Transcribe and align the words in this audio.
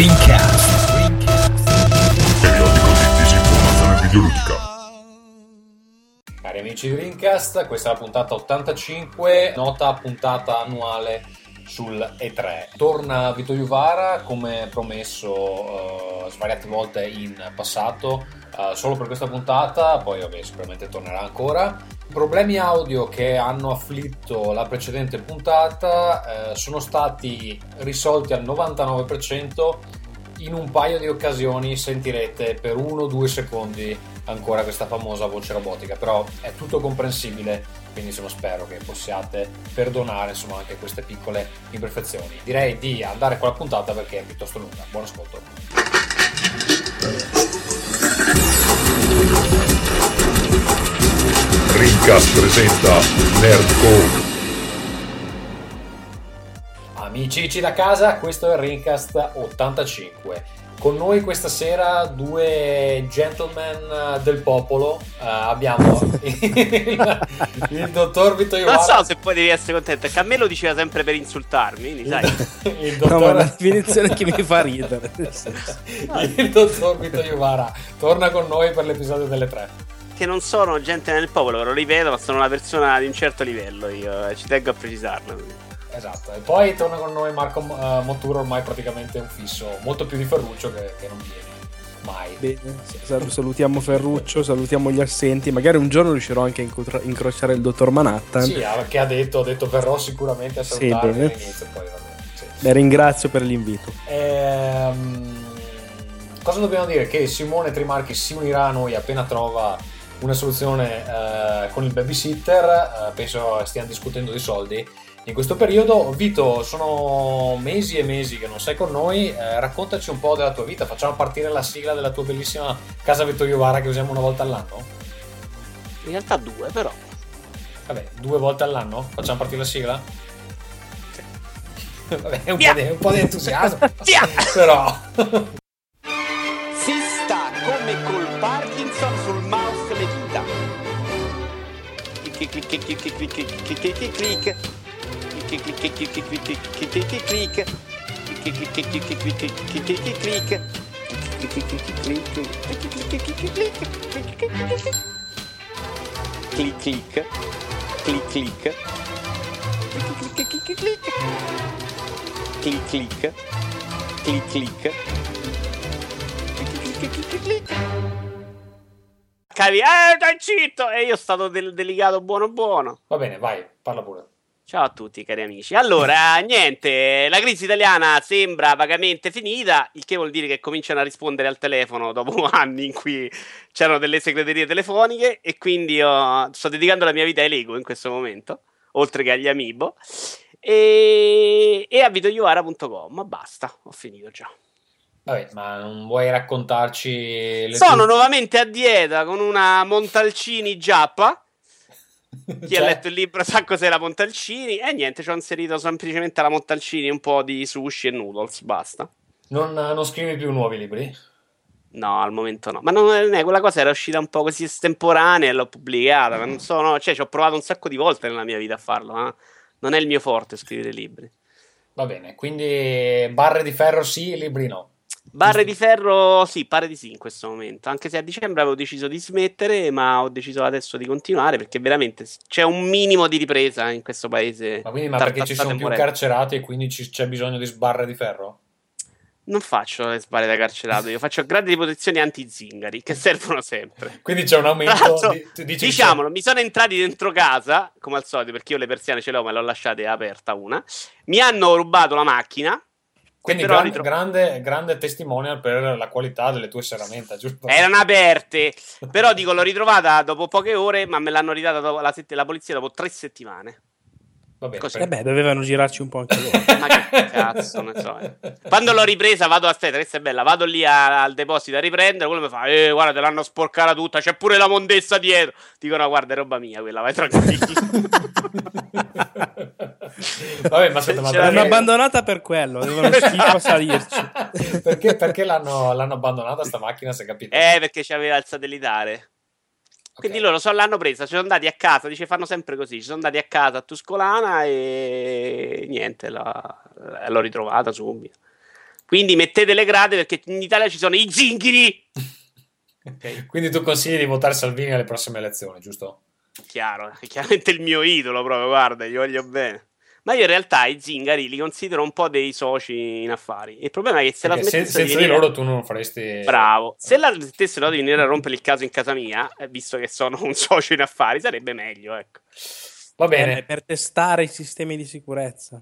Rincast. 0.00 0.96
Periodico 2.40 2.86
di 2.86 3.22
disinformazione 3.22 4.00
videoludica. 4.00 4.54
Cari 6.40 6.58
amici 6.58 6.88
di 6.88 6.94
Dreamcast, 6.94 7.66
questa 7.66 7.90
è 7.90 7.92
la 7.92 7.98
puntata 7.98 8.32
85, 8.32 9.52
nota 9.56 9.92
puntata 9.92 10.60
annuale 10.60 11.22
sul 11.66 11.98
E3. 12.18 12.78
Torna 12.78 13.32
Vito 13.32 13.52
Juvara 13.52 14.22
come 14.22 14.68
promesso 14.70 16.24
eh, 16.26 16.30
svariate 16.30 16.66
volte 16.66 17.06
in 17.06 17.34
passato, 17.54 18.24
eh, 18.56 18.74
solo 18.74 18.96
per 18.96 19.06
questa 19.06 19.28
puntata, 19.28 19.98
poi 19.98 20.20
vabbè, 20.20 20.40
sicuramente 20.40 20.88
tornerà 20.88 21.20
ancora. 21.20 21.76
I 22.10 22.12
problemi 22.12 22.56
audio 22.58 23.08
che 23.08 23.36
hanno 23.36 23.70
afflitto 23.70 24.52
la 24.52 24.66
precedente 24.66 25.18
puntata 25.20 26.50
eh, 26.50 26.56
sono 26.56 26.80
stati 26.80 27.56
risolti 27.76 28.32
al 28.32 28.42
99%. 28.42 29.99
In 30.40 30.54
un 30.54 30.70
paio 30.70 30.98
di 30.98 31.06
occasioni 31.06 31.76
sentirete 31.76 32.56
per 32.58 32.74
uno 32.74 33.02
o 33.02 33.06
due 33.06 33.28
secondi 33.28 33.94
ancora 34.24 34.62
questa 34.62 34.86
famosa 34.86 35.26
voce 35.26 35.52
robotica, 35.52 35.96
però 35.96 36.24
è 36.40 36.54
tutto 36.56 36.80
comprensibile, 36.80 37.62
quindi 37.92 38.08
insomma 38.08 38.30
spero 38.30 38.66
che 38.66 38.78
possiate 38.82 39.50
perdonare 39.74 40.30
insomma 40.30 40.56
anche 40.56 40.76
queste 40.76 41.02
piccole 41.02 41.46
imperfezioni. 41.72 42.40
Direi 42.42 42.78
di 42.78 43.02
andare 43.02 43.38
con 43.38 43.48
la 43.48 43.54
puntata 43.54 43.92
perché 43.92 44.20
è 44.20 44.22
piuttosto 44.22 44.58
lunga. 44.58 44.82
Buon 44.90 45.04
ascolto. 45.04 45.40
Rincast 51.76 52.40
presenta 52.40 52.98
Nerdcore. 53.40 54.39
Amici 57.10 57.58
da 57.58 57.72
casa, 57.72 58.18
questo 58.18 58.48
è 58.48 58.54
il 58.54 58.60
Rincast 58.60 59.32
85. 59.34 60.44
Con 60.78 60.94
noi 60.94 61.22
questa 61.22 61.48
sera 61.48 62.06
due 62.06 63.04
gentleman 63.10 64.22
del 64.22 64.38
popolo. 64.42 65.00
Eh, 65.20 65.26
abbiamo 65.26 66.00
il, 66.22 67.26
il 67.70 67.90
dottor 67.90 68.36
Vito 68.36 68.56
Non 68.58 68.78
so 68.78 69.02
se 69.02 69.16
poi 69.16 69.34
devi 69.34 69.48
essere 69.48 69.72
contento, 69.72 70.06
che 70.06 70.18
a 70.20 70.22
me 70.22 70.36
lo 70.36 70.46
diceva 70.46 70.72
sempre 70.76 71.02
per 71.02 71.16
insultarmi, 71.16 71.80
quindi 71.80 72.08
sai. 72.08 72.24
il 72.78 72.96
No, 73.02 73.06
ma 73.06 73.18
dottor, 73.18 73.34
la 73.34 73.42
definizione 73.42 74.14
che 74.14 74.24
mi 74.24 74.42
fa 74.44 74.60
ridere. 74.62 75.10
il 76.36 76.50
dottor 76.50 76.96
Vito 76.96 77.20
Iovara 77.20 77.72
torna 77.98 78.30
con 78.30 78.46
noi 78.46 78.70
per 78.70 78.84
l'episodio 78.84 79.26
delle 79.26 79.48
tre. 79.48 79.68
che 80.16 80.26
non 80.26 80.40
sono 80.40 80.80
gente 80.80 81.12
nel 81.12 81.28
popolo, 81.28 81.64
lo 81.64 81.72
ripeto, 81.72 82.10
ma 82.10 82.18
sono 82.18 82.38
una 82.38 82.48
persona 82.48 83.00
di 83.00 83.06
un 83.06 83.12
certo 83.12 83.42
livello, 83.42 83.88
io 83.88 84.28
eh, 84.28 84.36
ci 84.36 84.46
tengo 84.46 84.70
a 84.70 84.74
precisarlo. 84.74 85.69
Esatto, 86.00 86.32
e 86.32 86.38
poi 86.38 86.74
torna 86.74 86.96
con 86.96 87.12
noi 87.12 87.30
Marco 87.34 87.60
eh, 87.60 88.00
Mottura, 88.04 88.38
ormai 88.38 88.62
praticamente 88.62 89.18
un 89.18 89.28
fisso, 89.28 89.66
molto 89.82 90.06
più 90.06 90.16
di 90.16 90.24
Ferruccio 90.24 90.72
che, 90.72 90.94
che 90.98 91.08
non 91.08 91.18
viene 91.18 91.48
mai. 92.04 92.34
Bene, 92.38 92.78
sal- 93.02 93.30
salutiamo 93.30 93.80
Ferruccio, 93.80 94.42
salutiamo 94.42 94.90
gli 94.90 95.00
assenti. 95.02 95.50
Magari 95.50 95.76
un 95.76 95.90
giorno 95.90 96.12
riuscirò 96.12 96.42
anche 96.42 96.62
a 96.62 96.64
incontro- 96.64 97.02
incrociare 97.02 97.52
il 97.52 97.60
dottor 97.60 97.90
Manhattan. 97.90 98.44
Sì, 98.44 98.62
ah, 98.62 98.82
che 98.88 98.96
ha 98.98 99.04
detto, 99.04 99.40
ha 99.40 99.44
detto 99.44 99.68
verrò 99.68 99.98
sicuramente 99.98 100.60
a 100.60 100.62
Sì, 100.62 100.88
salutarmi 100.88 101.10
bene. 101.12 101.24
all'inizio, 101.34 101.66
poi 101.70 101.84
va 101.84 101.90
bene. 101.90 102.24
Sì. 102.34 102.44
Beh, 102.60 102.72
ringrazio 102.72 103.28
per 103.28 103.42
l'invito. 103.42 103.92
Ehm, 104.06 105.44
cosa 106.42 106.60
dobbiamo 106.60 106.86
dire? 106.86 107.06
Che 107.08 107.26
Simone 107.26 107.72
Trimarchi 107.72 108.14
si 108.14 108.32
unirà 108.32 108.64
a 108.68 108.70
noi 108.70 108.94
appena 108.94 109.24
trova 109.24 109.76
una 110.20 110.32
soluzione 110.32 111.04
eh, 111.06 111.68
con 111.72 111.84
il 111.84 111.92
babysitter. 111.92 112.64
eh, 112.64 113.12
penso 113.14 113.62
stiamo 113.66 113.86
discutendo 113.86 114.32
di 114.32 114.38
soldi 114.38 114.88
in 115.24 115.34
questo 115.34 115.56
periodo. 115.56 116.10
Vito, 116.12 116.62
sono 116.62 117.56
mesi 117.56 117.98
e 117.98 118.02
mesi 118.02 118.38
che 118.38 118.46
non 118.46 118.60
sei 118.60 118.74
con 118.74 118.90
noi. 118.90 119.30
eh, 119.30 119.60
raccontaci 119.60 120.10
un 120.10 120.20
po' 120.20 120.36
della 120.36 120.52
tua 120.52 120.64
vita. 120.64 120.86
Facciamo 120.86 121.14
partire 121.14 121.48
la 121.48 121.62
sigla 121.62 121.94
della 121.94 122.10
tua 122.10 122.24
bellissima 122.24 122.76
casa 123.02 123.24
Vittorio 123.24 123.58
Vara 123.58 123.80
che 123.80 123.88
usiamo 123.88 124.10
una 124.10 124.20
volta 124.20 124.42
all'anno. 124.42 124.98
In 126.04 126.10
realtà 126.12 126.36
due, 126.36 126.68
però. 126.72 126.90
Vabbè, 127.86 128.08
due 128.20 128.38
volte 128.38 128.62
all'anno? 128.64 129.02
Facciamo 129.02 129.38
partire 129.38 129.60
la 129.60 129.66
sigla? 129.66 130.00
Vabbè, 132.08 132.40
un, 132.50 132.56
po' 132.56 132.72
di, 132.72 132.80
un 132.82 132.98
po' 132.98 133.12
di 133.12 133.20
entusiasmo. 133.20 133.78
Via! 134.04 134.28
Però. 134.54 134.96
Si 136.74 136.92
sta 137.24 137.50
come 137.64 138.02
col 138.04 138.26
Parkinson 138.38 139.12
sul 139.24 139.42
mouse 139.42 139.94
le 139.94 140.06
dita. 140.06 140.42
Clic 142.32 142.48
clic 142.48 142.66
clic 142.66 142.84
clic 142.96 143.16
clic 143.16 143.32
clic 143.32 143.62
clic 143.62 143.92
clic 143.92 144.12
clic 144.12 144.56
clic. 145.50 145.62
Clic 145.62 145.80
clic 145.80 145.94
clic 145.94 146.12
clic 146.12 146.30
clic 146.30 146.60
clic 146.70 146.90
clic 146.90 147.00
clic 147.00 147.10
clic 147.10 147.26
clic. 147.26 147.66
Clic 148.40 148.54
clic 148.54 148.86
clic 148.90 149.08
clic 149.10 149.30
clic 149.30 149.40
clic 149.40 149.66
clic 153.10 153.26
clic 153.26 153.50
clic 164.20 164.46
clic. 164.46 164.60
Clic. 164.60 164.92
Capi, 169.52 169.78
eh, 169.78 170.16
dai 170.18 170.36
zitto! 170.38 170.88
E 170.90 171.02
io 171.02 171.14
ho 171.14 171.16
stato 171.16 171.48
del 171.48 171.74
delicato 171.74 172.20
buono 172.20 172.48
buono. 172.50 173.00
Va 173.08 173.18
bene, 173.18 173.38
vai, 173.38 173.66
parla 173.82 174.02
pure. 174.02 174.29
Ciao 174.70 174.84
a 174.84 174.90
tutti 174.90 175.24
cari 175.24 175.42
amici. 175.42 175.74
Allora, 175.74 176.36
niente, 176.46 177.26
la 177.28 177.40
crisi 177.40 177.64
italiana 177.64 178.20
sembra 178.24 178.76
vagamente 178.76 179.32
finita, 179.32 179.90
il 179.94 180.04
che 180.04 180.14
vuol 180.14 180.30
dire 180.30 180.46
che 180.46 180.60
cominciano 180.60 181.00
a 181.00 181.02
rispondere 181.02 181.48
al 181.48 181.58
telefono 181.58 182.12
dopo 182.12 182.44
anni 182.48 182.84
in 182.86 182.92
cui 182.92 183.28
c'erano 183.72 183.98
delle 183.98 184.20
segreterie 184.20 184.66
telefoniche 184.66 185.40
e 185.40 185.58
quindi 185.58 186.00
ho- 186.00 186.48
sto 186.52 186.68
dedicando 186.68 187.04
la 187.04 187.12
mia 187.12 187.24
vita 187.24 187.40
ai 187.40 187.48
Lego 187.48 187.76
in 187.76 187.82
questo 187.82 188.10
momento, 188.10 188.60
oltre 188.92 189.24
che 189.24 189.32
agli 189.32 189.48
Amiibo. 189.48 189.96
E, 190.60 191.88
e 191.90 192.00
a 192.02 192.08
videoiovara.com, 192.08 193.26
basta, 193.26 193.74
ho 193.82 193.90
finito 193.90 194.30
già. 194.30 194.48
Vabbè, 195.24 195.48
ma 195.52 195.80
non 195.80 196.06
vuoi 196.06 196.30
raccontarci 196.30 197.66
le 197.66 197.74
Sono 197.74 198.04
tue- 198.04 198.06
nuovamente 198.06 198.56
a 198.56 198.64
dieta 198.64 199.24
con 199.24 199.40
una 199.40 199.82
Montalcini 199.82 200.78
Giappa. 200.78 201.44
Chi 202.46 202.68
Cioè, 202.68 202.78
ha 202.78 202.84
letto 202.84 203.08
il 203.08 203.14
libro 203.14 203.42
sa 203.42 203.64
cos'è 203.64 203.88
la 203.88 203.98
Montalcini. 203.98 204.78
E 204.78 204.92
niente, 204.92 205.22
ci 205.22 205.30
ho 205.30 205.34
inserito 205.34 205.78
semplicemente 205.78 206.40
la 206.42 206.48
Montalcini, 206.48 207.10
un 207.10 207.20
po' 207.20 207.42
di 207.42 207.66
sushi 207.66 208.08
e 208.08 208.10
noodles, 208.12 208.62
basta. 208.62 209.08
Non, 209.48 209.72
non 209.72 210.04
scrivi 210.04 210.36
più 210.36 210.52
nuovi 210.52 210.78
libri? 210.78 211.14
No, 211.92 212.22
al 212.22 212.32
momento 212.32 212.70
no. 212.70 212.80
Ma 212.82 212.92
non 212.92 213.34
è, 213.34 213.42
quella 213.42 213.60
cosa 213.60 213.80
era 213.80 213.90
uscita 213.90 214.18
un 214.20 214.28
po' 214.28 214.42
così 214.42 214.64
estemporanea 214.64 215.48
e 215.48 215.52
l'ho 215.52 215.66
pubblicata. 215.66 216.38
Ma 216.38 216.44
non 216.44 216.60
sono, 216.60 216.98
cioè, 217.00 217.14
ci 217.14 217.20
ho 217.20 217.26
provato 217.26 217.56
un 217.56 217.62
sacco 217.62 217.88
di 217.88 217.96
volte 217.96 218.28
nella 218.28 218.44
mia 218.44 218.58
vita 218.58 218.74
a 218.74 218.78
farlo. 218.78 219.12
Ma 219.12 219.34
non 219.80 219.94
è 219.94 219.98
il 219.98 220.06
mio 220.06 220.20
forte 220.20 220.56
scrivere 220.56 220.92
libri. 220.92 221.30
Va 221.94 222.06
bene, 222.06 222.36
quindi 222.36 223.28
barre 223.32 223.62
di 223.64 223.72
ferro 223.72 224.04
sì, 224.04 224.36
libri 224.36 224.68
no. 224.68 224.89
Barre 225.32 225.64
di 225.64 225.74
ferro, 225.74 226.44
sì, 226.44 226.64
pare 226.64 226.88
di 226.88 226.96
sì 226.96 227.10
in 227.10 227.18
questo 227.18 227.48
momento. 227.48 227.88
Anche 227.88 228.08
se 228.08 228.16
a 228.18 228.20
dicembre 228.22 228.60
avevo 228.62 228.74
deciso 228.76 229.06
di 229.08 229.18
smettere, 229.18 229.90
ma 229.90 230.22
ho 230.22 230.28
deciso 230.28 230.62
adesso 230.64 230.96
di 230.96 231.06
continuare 231.06 231.56
perché 231.56 231.78
veramente 231.78 232.26
c'è 232.48 232.62
un 232.62 232.88
minimo 232.88 233.28
di 233.28 233.36
ripresa 233.36 233.90
in 233.90 234.02
questo 234.02 234.28
paese. 234.28 234.80
Ma 234.82 234.90
quindi 234.90 235.08
ma 235.08 235.18
perché 235.18 235.44
ci 235.44 235.54
sono 235.54 235.76
più 235.76 235.88
carcerati 235.88 236.56
e 236.56 236.60
quindi 236.60 236.88
ci- 236.88 237.08
c'è 237.10 237.28
bisogno 237.28 237.58
di 237.58 237.66
sbarre 237.66 238.06
di 238.06 238.14
ferro? 238.14 238.58
Non 239.42 239.60
faccio 239.60 240.06
le 240.06 240.20
sbarre 240.20 240.46
da 240.46 240.56
carcerato, 240.56 241.08
io 241.08 241.18
faccio 241.18 241.44
grandi 241.44 241.76
posizioni 241.76 242.20
anti-zingari 242.20 243.02
che 243.02 243.14
servono 243.14 243.60
sempre. 243.60 244.20
Quindi 244.22 244.44
c'è 244.44 244.58
un 244.58 244.66
aumento 244.66 245.18
di, 245.64 245.74
diciamolo, 245.74 246.30
mi 246.30 246.40
sono 246.40 246.60
entrati 246.60 246.96
dentro 246.96 247.32
casa, 247.32 247.92
come 247.98 248.16
al 248.18 248.24
solito, 248.24 248.52
perché 248.52 248.74
io 248.74 248.78
le 248.78 248.86
persiane 248.86 249.20
ce 249.20 249.32
le 249.32 249.38
ho, 249.38 249.42
ma 249.42 249.50
le 249.50 249.58
ho 249.58 249.62
lasciate 249.62 250.06
aperta 250.06 250.54
una. 250.54 250.84
Mi 251.24 251.40
hanno 251.40 251.74
rubato 251.74 252.14
la 252.14 252.22
macchina. 252.22 252.80
Quindi 253.40 253.62
grande, 253.62 253.84
ritro- 253.88 254.02
grande, 254.02 254.60
grande 254.60 254.98
testimonial 254.98 255.60
per 255.60 255.96
la 255.96 256.08
qualità 256.08 256.50
delle 256.52 256.68
tue 256.68 256.82
serramenta, 256.82 257.36
giusto? 257.36 257.66
Erano 257.68 257.96
aperte, 257.96 258.74
però 259.10 259.32
dico 259.32 259.52
l'ho 259.52 259.62
ritrovata 259.62 260.22
dopo 260.22 260.46
poche 260.46 260.74
ore, 260.74 261.06
ma 261.06 261.18
me 261.18 261.30
l'hanno 261.30 261.52
ridata 261.52 261.80
dopo 261.80 262.00
la, 262.00 262.12
sett- 262.12 262.32
la 262.32 262.44
polizia 262.44 262.74
dopo 262.74 262.90
tre 262.90 263.08
settimane. 263.08 263.82
Va 264.60 264.68
bene, 264.68 264.78
Così. 264.78 264.98
per- 264.98 265.06
Eh 265.06 265.08
beh, 265.08 265.22
dovevano 265.22 265.62
girarci 265.62 266.02
un 266.02 266.08
po' 266.10 266.18
anche 266.18 266.36
loro. 266.38 266.50
Ma 266.78 266.86
che 266.86 267.24
cazzo, 267.30 267.80
ne 267.80 267.92
so. 267.98 268.18
eh. 268.18 268.34
Quando 268.68 268.92
l'ho 268.92 269.04
ripresa, 269.04 269.46
vado, 269.46 269.66
aspetta, 269.66 269.96
questa 269.96 270.18
è 270.18 270.20
bella, 270.20 270.42
vado 270.42 270.66
lì 270.66 270.84
a- 270.84 271.22
al 271.22 271.32
deposito 271.32 271.78
a 271.78 271.80
riprendere, 271.80 272.26
quello 272.26 272.42
mi 272.42 272.48
fa, 272.50 272.64
eh, 272.66 272.90
guarda, 272.90 273.14
te 273.14 273.20
l'hanno 273.20 273.42
sporcata 273.42 273.94
tutta, 273.94 274.20
c'è 274.20 274.34
pure 274.34 274.58
la 274.58 274.68
mondessa 274.68 275.16
dietro. 275.16 275.54
Dico, 275.78 275.96
no, 275.96 276.06
guarda, 276.08 276.34
è 276.34 276.36
roba 276.36 276.58
mia 276.58 276.80
quella, 276.82 277.00
vai 277.00 277.14
tranquillo. 277.14 277.66
Vabbè, 280.68 280.90
ma 280.90 280.98
aspetta, 280.98 281.20
ma 281.22 281.30
L'hanno 281.32 281.60
abbandonata 281.62 282.22
per 282.22 282.42
quello, 282.42 282.80
avevano 282.80 283.10
schifo 283.12 283.42
a 283.56 283.58
salirci. 283.58 284.30
perché, 284.82 285.16
perché 285.16 285.44
l'hanno, 285.44 285.92
l'hanno 285.94 286.14
abbandonata 286.14 286.64
sta 286.64 286.78
macchina, 286.78 287.12
se 287.12 287.24
capito? 287.24 287.56
eh, 287.56 287.76
perché 287.80 288.02
c'aveva 288.04 288.36
il 288.36 288.44
satellitare. 288.46 289.30
Quindi 290.12 290.38
loro 290.38 290.58
so, 290.58 290.70
l'hanno 290.72 290.98
presa, 290.98 291.22
ci 291.24 291.30
sono 291.30 291.42
andati 291.42 291.66
a 291.66 291.72
casa, 291.72 292.08
dice 292.08 292.26
fanno 292.26 292.44
sempre 292.44 292.76
così, 292.76 292.96
ci 292.96 293.04
sono 293.04 293.14
andati 293.16 293.38
a 293.38 293.44
casa 293.44 293.78
a 293.78 293.82
Tuscolana 293.82 294.64
e 294.64 295.86
niente, 295.88 296.28
la- 296.28 296.82
l'ho 297.28 297.40
ritrovata 297.40 297.90
subito. 297.92 298.38
Quindi 299.06 299.34
mettete 299.34 299.72
le 299.74 299.84
grade 299.84 300.16
perché 300.16 300.42
in 300.46 300.60
Italia 300.62 300.88
ci 300.88 300.98
sono 300.98 301.16
i 301.16 301.30
zingheri. 301.30 302.08
Quindi 303.48 303.70
tu 303.70 303.82
consigli 303.82 304.18
di 304.18 304.24
votare 304.26 304.54
Salvini 304.54 304.92
alle 304.92 305.04
prossime 305.04 305.38
elezioni, 305.38 305.80
giusto? 305.80 306.20
Chiaro, 306.66 307.12
è 307.18 307.26
chiaramente 307.26 307.70
il 307.70 307.80
mio 307.80 308.02
idolo 308.02 308.42
proprio, 308.42 308.68
guarda, 308.68 309.06
gli 309.06 309.16
voglio 309.16 309.42
bene. 309.44 309.86
Ma 310.22 310.34
io 310.34 310.42
in 310.42 310.46
realtà 310.48 310.84
i 310.86 311.00
zingari 311.00 311.48
li 311.48 311.56
considero 311.58 312.02
un 312.02 312.12
po' 312.12 312.28
dei 312.28 312.52
soci 312.52 313.22
in 313.22 313.30
affari. 313.30 313.82
Il 313.82 313.90
problema 313.90 314.20
è 314.20 314.24
che 314.24 314.32
se 314.34 314.48
Perché 314.48 314.62
la 314.64 314.68
smettessero 314.68 314.84
senza 314.84 314.98
di 315.02 315.08
di 315.08 315.14
venire... 315.14 315.32
loro 315.32 315.50
tu 315.52 315.62
non 315.62 315.84
faresti... 315.84 316.40
Bravo. 316.44 316.94
Se 316.98 317.16
la 317.16 317.32
smettessero 317.32 317.88
di 317.90 317.96
venire 317.96 318.20
a 318.20 318.26
rompere 318.26 318.54
il 318.54 318.60
caso 318.60 318.84
in 318.84 318.90
casa 318.90 319.14
mia, 319.14 319.50
eh, 319.56 319.68
visto 319.68 319.96
che 319.98 320.08
sono 320.08 320.38
un 320.42 320.52
socio 320.54 320.92
in 320.92 321.00
affari, 321.00 321.40
sarebbe 321.40 321.72
meglio, 321.72 322.14
ecco. 322.14 322.40
Va 323.16 323.24
Eh, 323.24 323.28
bene. 323.28 323.62
per 323.62 323.82
testare 323.82 324.44
i 324.44 324.48
sistemi 324.48 324.96
di 324.96 325.04
sicurezza. 325.04 325.80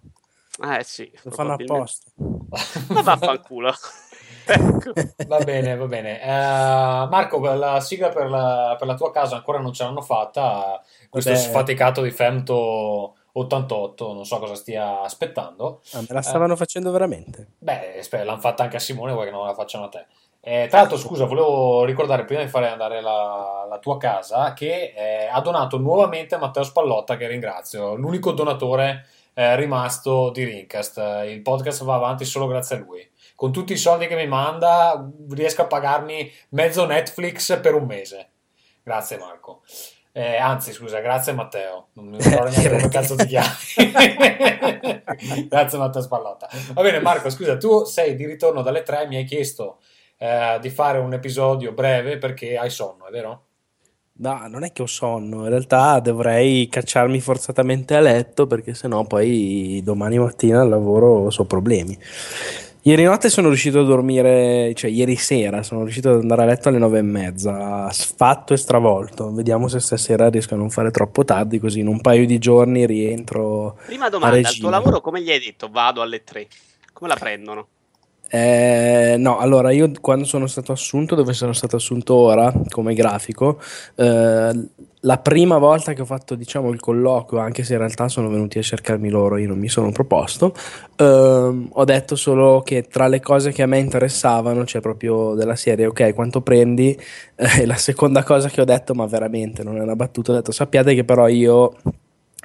Eh 0.61 0.83
sì, 0.83 1.11
Lo 1.23 1.31
fanno 1.31 1.53
apposta. 1.55 2.11
Ma 2.89 3.01
vaffanculo. 3.03 3.73
ecco. 4.47 4.93
Va 5.27 5.39
bene, 5.39 5.77
va 5.77 5.87
bene. 5.87 6.21
Eh, 6.21 6.27
Marco, 6.27 7.39
la 7.55 7.81
sigla 7.81 8.09
per 8.09 8.29
la, 8.29 8.75
per 8.79 8.87
la 8.89 8.95
tua 8.95 9.13
casa 9.13 9.37
ancora 9.37 9.59
non 9.61 9.73
ce 9.73 9.85
l'hanno 9.85 10.01
fatta. 10.03 10.83
Questo 11.09 11.31
Vabbè. 11.31 11.43
sfaticato 11.43 12.03
di 12.03 12.11
Femto 12.11 13.15
88, 13.39 14.13
non 14.13 14.25
so 14.25 14.39
cosa 14.39 14.55
stia 14.55 15.03
aspettando. 15.03 15.81
Ah, 15.93 16.01
me 16.01 16.07
la 16.11 16.23
stavano 16.23 16.57
facendo 16.57 16.91
veramente. 16.91 17.49
Beh, 17.59 18.03
l'hanno 18.11 18.41
fatta 18.41 18.63
anche 18.63 18.77
a 18.77 18.81
Simone, 18.81 19.13
vuoi 19.13 19.27
che 19.27 19.31
non 19.31 19.47
la 19.47 19.55
facciano 19.55 19.85
a 19.85 19.89
te. 19.89 20.07
Eh, 20.41 20.67
tra 20.69 20.79
l'altro, 20.79 20.97
scusa, 20.97 21.25
volevo 21.25 21.85
ricordare 21.85 22.25
prima 22.25 22.43
di 22.43 22.49
fare 22.49 22.69
andare 22.69 23.01
la, 23.01 23.67
la 23.69 23.79
tua 23.79 23.97
casa 23.99 24.53
che 24.55 24.95
eh, 24.97 25.29
ha 25.31 25.41
donato 25.41 25.79
nuovamente 25.79 26.37
Matteo 26.37 26.63
Spallotta, 26.63 27.17
che 27.17 27.27
ringrazio, 27.27 27.95
l'unico 27.95 28.33
donatore 28.33 29.07
eh, 29.35 29.57
rimasto 29.57 30.31
di 30.31 30.45
Rincast. 30.45 30.99
Eh, 30.99 31.33
Il 31.33 31.43
podcast 31.43 31.85
va 31.85 31.95
avanti 31.95 32.25
solo 32.25 32.47
grazie 32.47 32.77
a 32.77 32.79
lui. 32.79 33.09
Con 33.35 33.53
tutti 33.53 33.73
i 33.73 33.77
soldi 33.77 34.07
che 34.07 34.17
mi 34.17 34.27
manda, 34.27 35.09
riesco 35.31 35.63
a 35.63 35.67
pagarmi 35.67 36.31
mezzo 36.51 36.87
Netflix 36.87 37.61
per 37.61 37.75
un 37.75 37.85
mese. 37.85 38.31
Grazie, 38.83 39.19
Marco. 39.19 39.63
Eh, 40.19 40.37
anzi, 40.37 40.73
scusa, 40.73 40.99
grazie 40.99 41.33
Matteo. 41.33 41.91
Non 41.93 42.09
mi 42.09 42.17
ricordo 42.21 42.51
neanche 42.51 42.71
come 42.71 42.89
cazzo 42.89 43.15
ti 43.15 43.27
chiami. 43.27 43.47
grazie 45.47 45.79
Matteo 45.79 46.03
Spallotta. 46.03 46.49
Va 46.73 46.83
bene, 46.83 46.99
Marco, 46.99 47.31
scusa, 47.31 47.57
tu 47.57 47.85
sei 47.85 48.17
di 48.17 48.27
ritorno 48.27 48.63
dalle 48.63 48.83
tre, 48.83 49.07
mi 49.07 49.15
hai 49.15 49.25
chiesto 49.25 49.79
eh, 50.19 50.59
di 50.61 50.71
fare 50.71 50.99
un 50.99 51.13
episodio 51.13 51.71
breve 51.71 52.19
perché 52.19 52.59
hai 52.59 52.69
sonno, 52.69 53.07
è 53.07 53.13
vero? 53.13 53.45
No, 54.15 54.45
non 54.49 54.65
è 54.65 54.73
che 54.73 54.83
ho 54.83 54.87
sonno, 54.87 55.45
in 55.45 55.51
realtà 55.51 56.01
dovrei 56.01 56.67
cacciarmi 56.69 57.21
forzatamente 57.21 57.95
a 57.95 58.01
letto 58.01 58.49
perché 58.49 58.75
sennò 58.75 59.05
poi 59.05 59.81
domani 59.85 60.19
mattina 60.19 60.63
al 60.63 60.69
lavoro 60.69 61.29
ho 61.29 61.45
problemi. 61.45 61.97
Ieri 62.83 63.03
notte 63.03 63.29
sono 63.29 63.49
riuscito 63.49 63.81
a 63.81 63.85
dormire, 63.85 64.73
cioè 64.75 64.89
ieri 64.91 65.17
sera 65.17 65.63
sono 65.63 65.83
riuscito 65.83 66.11
ad 66.11 66.21
andare 66.21 66.43
a 66.43 66.45
letto 66.47 66.69
alle 66.69 66.79
nove 66.79 66.99
e 66.99 67.03
mezza, 67.03 67.91
sfatto 67.91 68.55
e 68.55 68.57
stravolto. 68.57 69.33
Vediamo 69.33 69.69
se 69.69 69.81
stasera 69.81 70.31
riesco 70.31 70.55
a 70.55 70.57
non 70.57 70.71
fare 70.71 70.91
troppo 70.91 71.25
tardi, 71.25 71.59
così 71.59 71.81
in 71.81 71.89
un 71.89 72.01
paio 72.01 72.25
di 72.25 72.39
giorni 72.39 72.87
rientro 72.87 73.77
Prima 73.85 74.09
domanda, 74.09 74.49
al 74.49 74.55
tuo 74.55 74.71
lavoro 74.71 75.01
come 75.01 75.21
gli 75.21 75.31
hai 75.31 75.41
detto? 75.41 75.69
Vado 75.71 76.01
alle 76.01 76.23
3. 76.23 76.47
Come 76.93 77.11
la 77.11 77.17
prendono? 77.17 77.67
Eh, 78.31 79.17
no, 79.19 79.39
allora 79.39 79.71
io 79.71 79.91
quando 80.01 80.25
sono 80.25 80.47
stato 80.47 80.73
assunto, 80.73 81.15
dove 81.15 81.33
sono 81.33 81.53
stato 81.53 81.77
assunto 81.77 82.15
ora 82.15 82.53
come 82.69 82.95
grafico, 82.95 83.61
eh, 83.97 84.69
la 85.03 85.19
prima 85.19 85.59
volta 85.59 85.93
che 85.93 86.03
ho 86.03 86.05
fatto 86.05 86.35
diciamo 86.35 86.71
il 86.71 86.81
colloquio, 86.81 87.41
anche 87.41 87.63
se 87.63 87.75
in 87.75 87.79
realtà 87.79 88.09
sono 88.09 88.29
venuti 88.29 88.59
a 88.59 88.63
cercarmi 88.63 89.09
loro, 89.09 89.37
io 89.37 89.49
non 89.49 89.59
mi 89.59 89.69
sono 89.69 89.93
proposto, 89.93 90.55
ehm, 90.97 91.69
ho 91.73 91.85
detto 91.85 92.17
solo 92.17 92.63
che 92.63 92.89
tra 92.89 93.07
le 93.07 93.21
cose 93.21 93.53
che 93.53 93.63
a 93.63 93.67
me 93.67 93.79
interessavano 93.79 94.65
c'è 94.65 94.81
proprio 94.81 95.35
della 95.35 95.57
serie, 95.57 95.87
ok, 95.87 96.15
quanto 96.15 96.41
prendi? 96.41 96.97
Eh, 97.41 97.67
la 97.67 97.77
seconda 97.77 98.25
cosa 98.25 98.49
che 98.49 98.61
ho 98.61 98.65
detto, 98.65 98.95
ma 98.95 99.07
veramente 99.07 99.63
non 99.63 99.77
è 99.77 99.81
una 99.81 99.95
battuta, 99.95 100.33
ho 100.33 100.35
detto 100.35 100.51
sappiate 100.51 100.95
che 100.97 101.05
però 101.05 101.29
io 101.29 101.73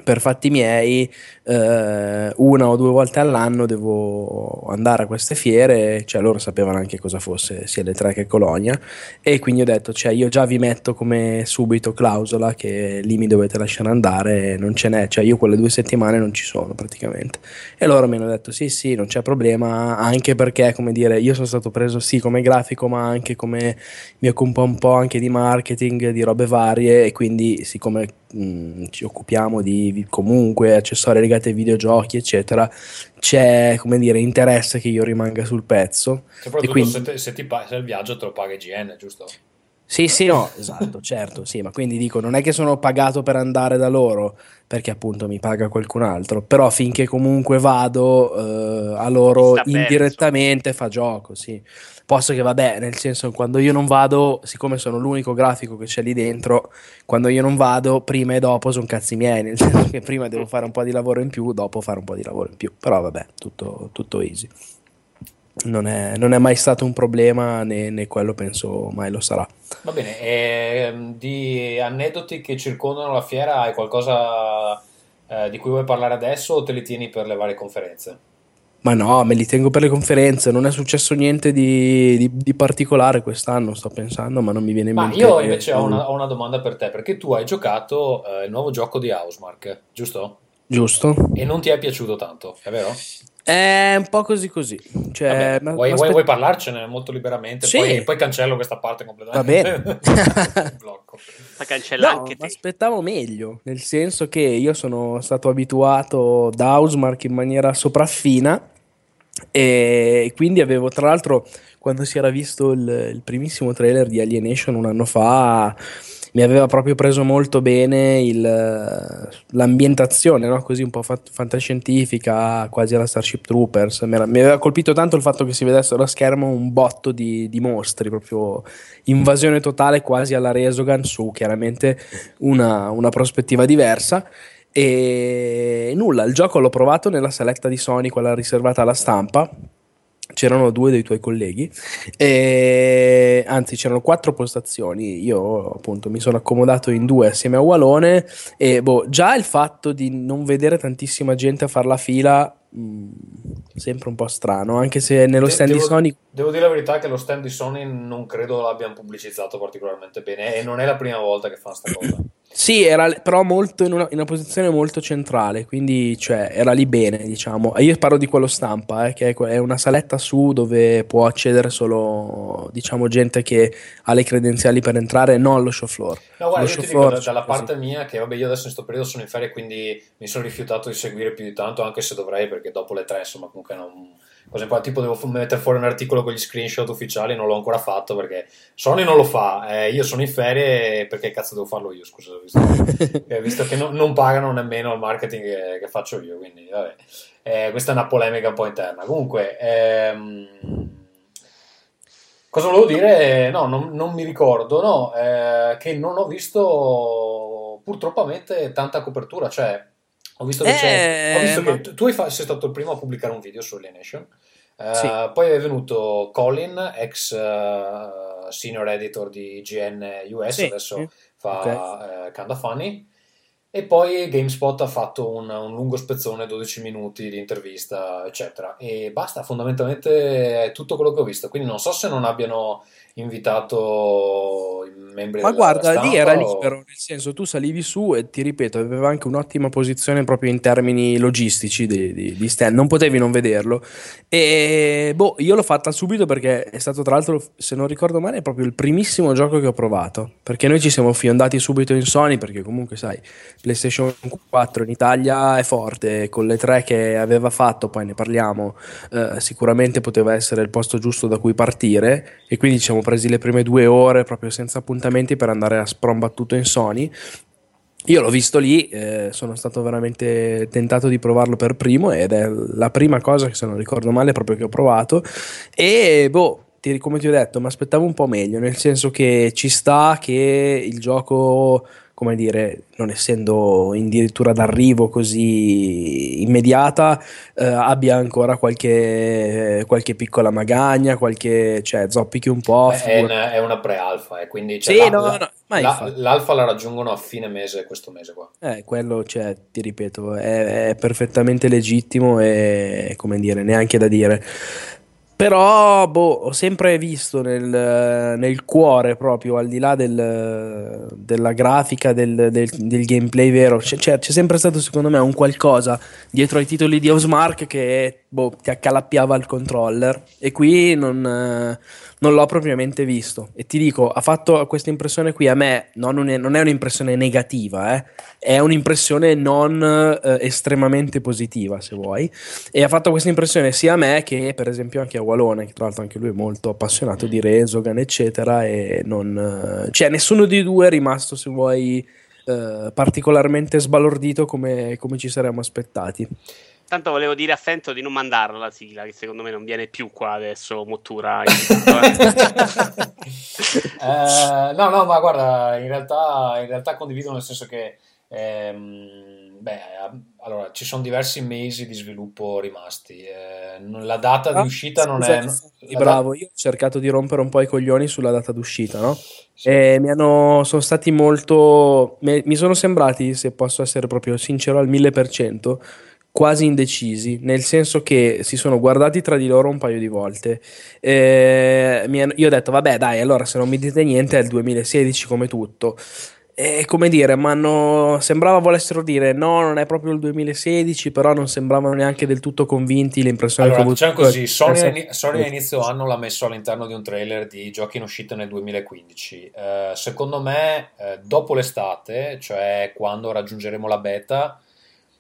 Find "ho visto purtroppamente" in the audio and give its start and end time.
206.18-208.72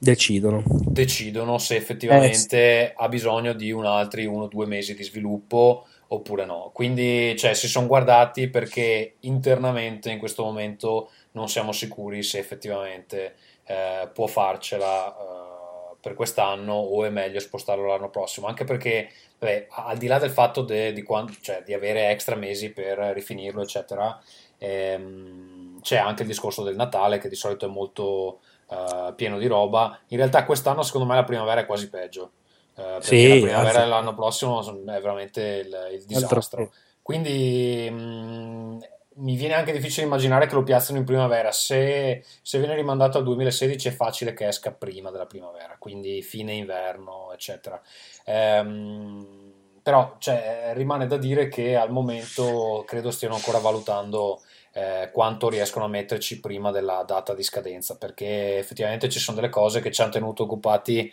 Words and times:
decidono. 0.03 0.63
decidono 0.65 1.57
se 1.57 1.75
effettivamente 1.77 2.93
ha 2.95 3.07
bisogno 3.07 3.53
di 3.53 3.71
un 3.71 3.85
altri 3.85 4.25
uno 4.25 4.43
o 4.43 4.47
due 4.47 4.65
mesi 4.65 4.95
di 4.95 5.03
sviluppo 5.03 5.85
oppure 6.07 6.45
no. 6.45 6.71
Quindi 6.73 7.35
cioè, 7.37 7.53
si 7.53 7.67
sono 7.67 7.87
guardati 7.87 8.49
perché 8.49 9.15
internamente 9.21 10.11
in 10.11 10.19
questo 10.19 10.43
momento 10.43 11.09
non 11.31 11.47
siamo 11.47 11.71
sicuri 11.71 12.21
se 12.21 12.37
effettivamente 12.37 13.35
eh, 13.65 14.09
può 14.13 14.27
farcela 14.27 15.07
eh, 15.07 15.95
per 15.99 16.13
quest'anno 16.13 16.73
o 16.73 17.05
è 17.05 17.09
meglio 17.09 17.39
spostarlo 17.39 17.87
l'anno 17.87 18.09
prossimo. 18.09 18.47
Anche 18.47 18.65
perché, 18.65 19.09
vabbè, 19.39 19.67
al 19.69 19.97
di 19.97 20.07
là 20.07 20.19
del 20.19 20.31
fatto 20.31 20.61
de- 20.61 20.91
di, 20.93 21.01
quan- 21.01 21.33
cioè, 21.41 21.63
di 21.65 21.73
avere 21.73 22.09
extra 22.09 22.35
mesi 22.35 22.71
per 22.71 22.97
rifinirlo, 22.97 23.61
eccetera, 23.61 24.21
ehm, 24.57 25.79
c'è 25.81 25.97
anche 25.97 26.21
il 26.23 26.27
discorso 26.27 26.63
del 26.63 26.75
Natale 26.75 27.17
che 27.17 27.29
di 27.29 27.35
solito 27.35 27.65
è 27.65 27.69
molto 27.69 28.41
eh, 28.69 29.13
pieno 29.15 29.37
di 29.37 29.47
roba. 29.47 29.99
In 30.07 30.17
realtà 30.17 30.45
quest'anno 30.45 30.83
secondo 30.83 31.07
me 31.07 31.15
la 31.15 31.23
primavera 31.23 31.61
è 31.61 31.65
quasi 31.65 31.89
peggio. 31.89 32.31
perché 32.73 33.01
Sì, 33.05 33.27
la 33.27 33.35
primavera 33.37 33.67
anzi. 33.69 33.79
dell'altro 33.79 34.13
prossimo 34.15 34.61
è 34.61 35.01
veramente 35.01 35.41
il, 35.41 35.89
il 35.93 36.05
disastro. 36.05 36.71
Quindi 37.01 37.89
mh, 37.91 38.77
mi 39.15 39.35
viene 39.35 39.53
anche 39.53 39.71
difficile 39.71 40.05
immaginare 40.05 40.47
che 40.47 40.55
lo 40.55 40.63
piazzino 40.63 40.97
in 40.97 41.05
primavera. 41.05 41.51
Se, 41.51 42.23
se 42.41 42.57
viene 42.59 42.75
rimandato 42.75 43.17
al 43.17 43.23
2016 43.23 43.89
è 43.89 43.91
facile 43.91 44.33
che 44.33 44.47
esca 44.47 44.71
prima 44.71 45.11
della 45.11 45.25
primavera, 45.25 45.75
quindi 45.77 46.21
fine 46.21 46.53
inverno, 46.53 47.31
eccetera. 47.33 47.79
Ehm, 48.25 49.51
però 49.83 50.15
cioè, 50.17 50.71
rimane 50.73 51.07
da 51.07 51.17
dire 51.17 51.49
che 51.49 51.75
al 51.75 51.91
momento 51.91 52.83
credo 52.87 53.11
stiano 53.11 53.35
ancora 53.35 53.59
valutando 53.59 54.41
eh, 54.73 55.09
quanto 55.13 55.49
riescono 55.49 55.85
a 55.85 55.87
metterci 55.89 56.39
prima 56.39 56.71
della 56.71 57.03
data 57.05 57.33
di 57.33 57.43
scadenza, 57.43 57.97
perché 57.97 58.57
effettivamente 58.57 59.09
ci 59.09 59.19
sono 59.19 59.37
delle 59.37 59.49
cose 59.49 59.81
che 59.81 59.91
ci 59.91 60.01
hanno 60.01 60.11
tenuto 60.11 60.43
occupati 60.43 61.11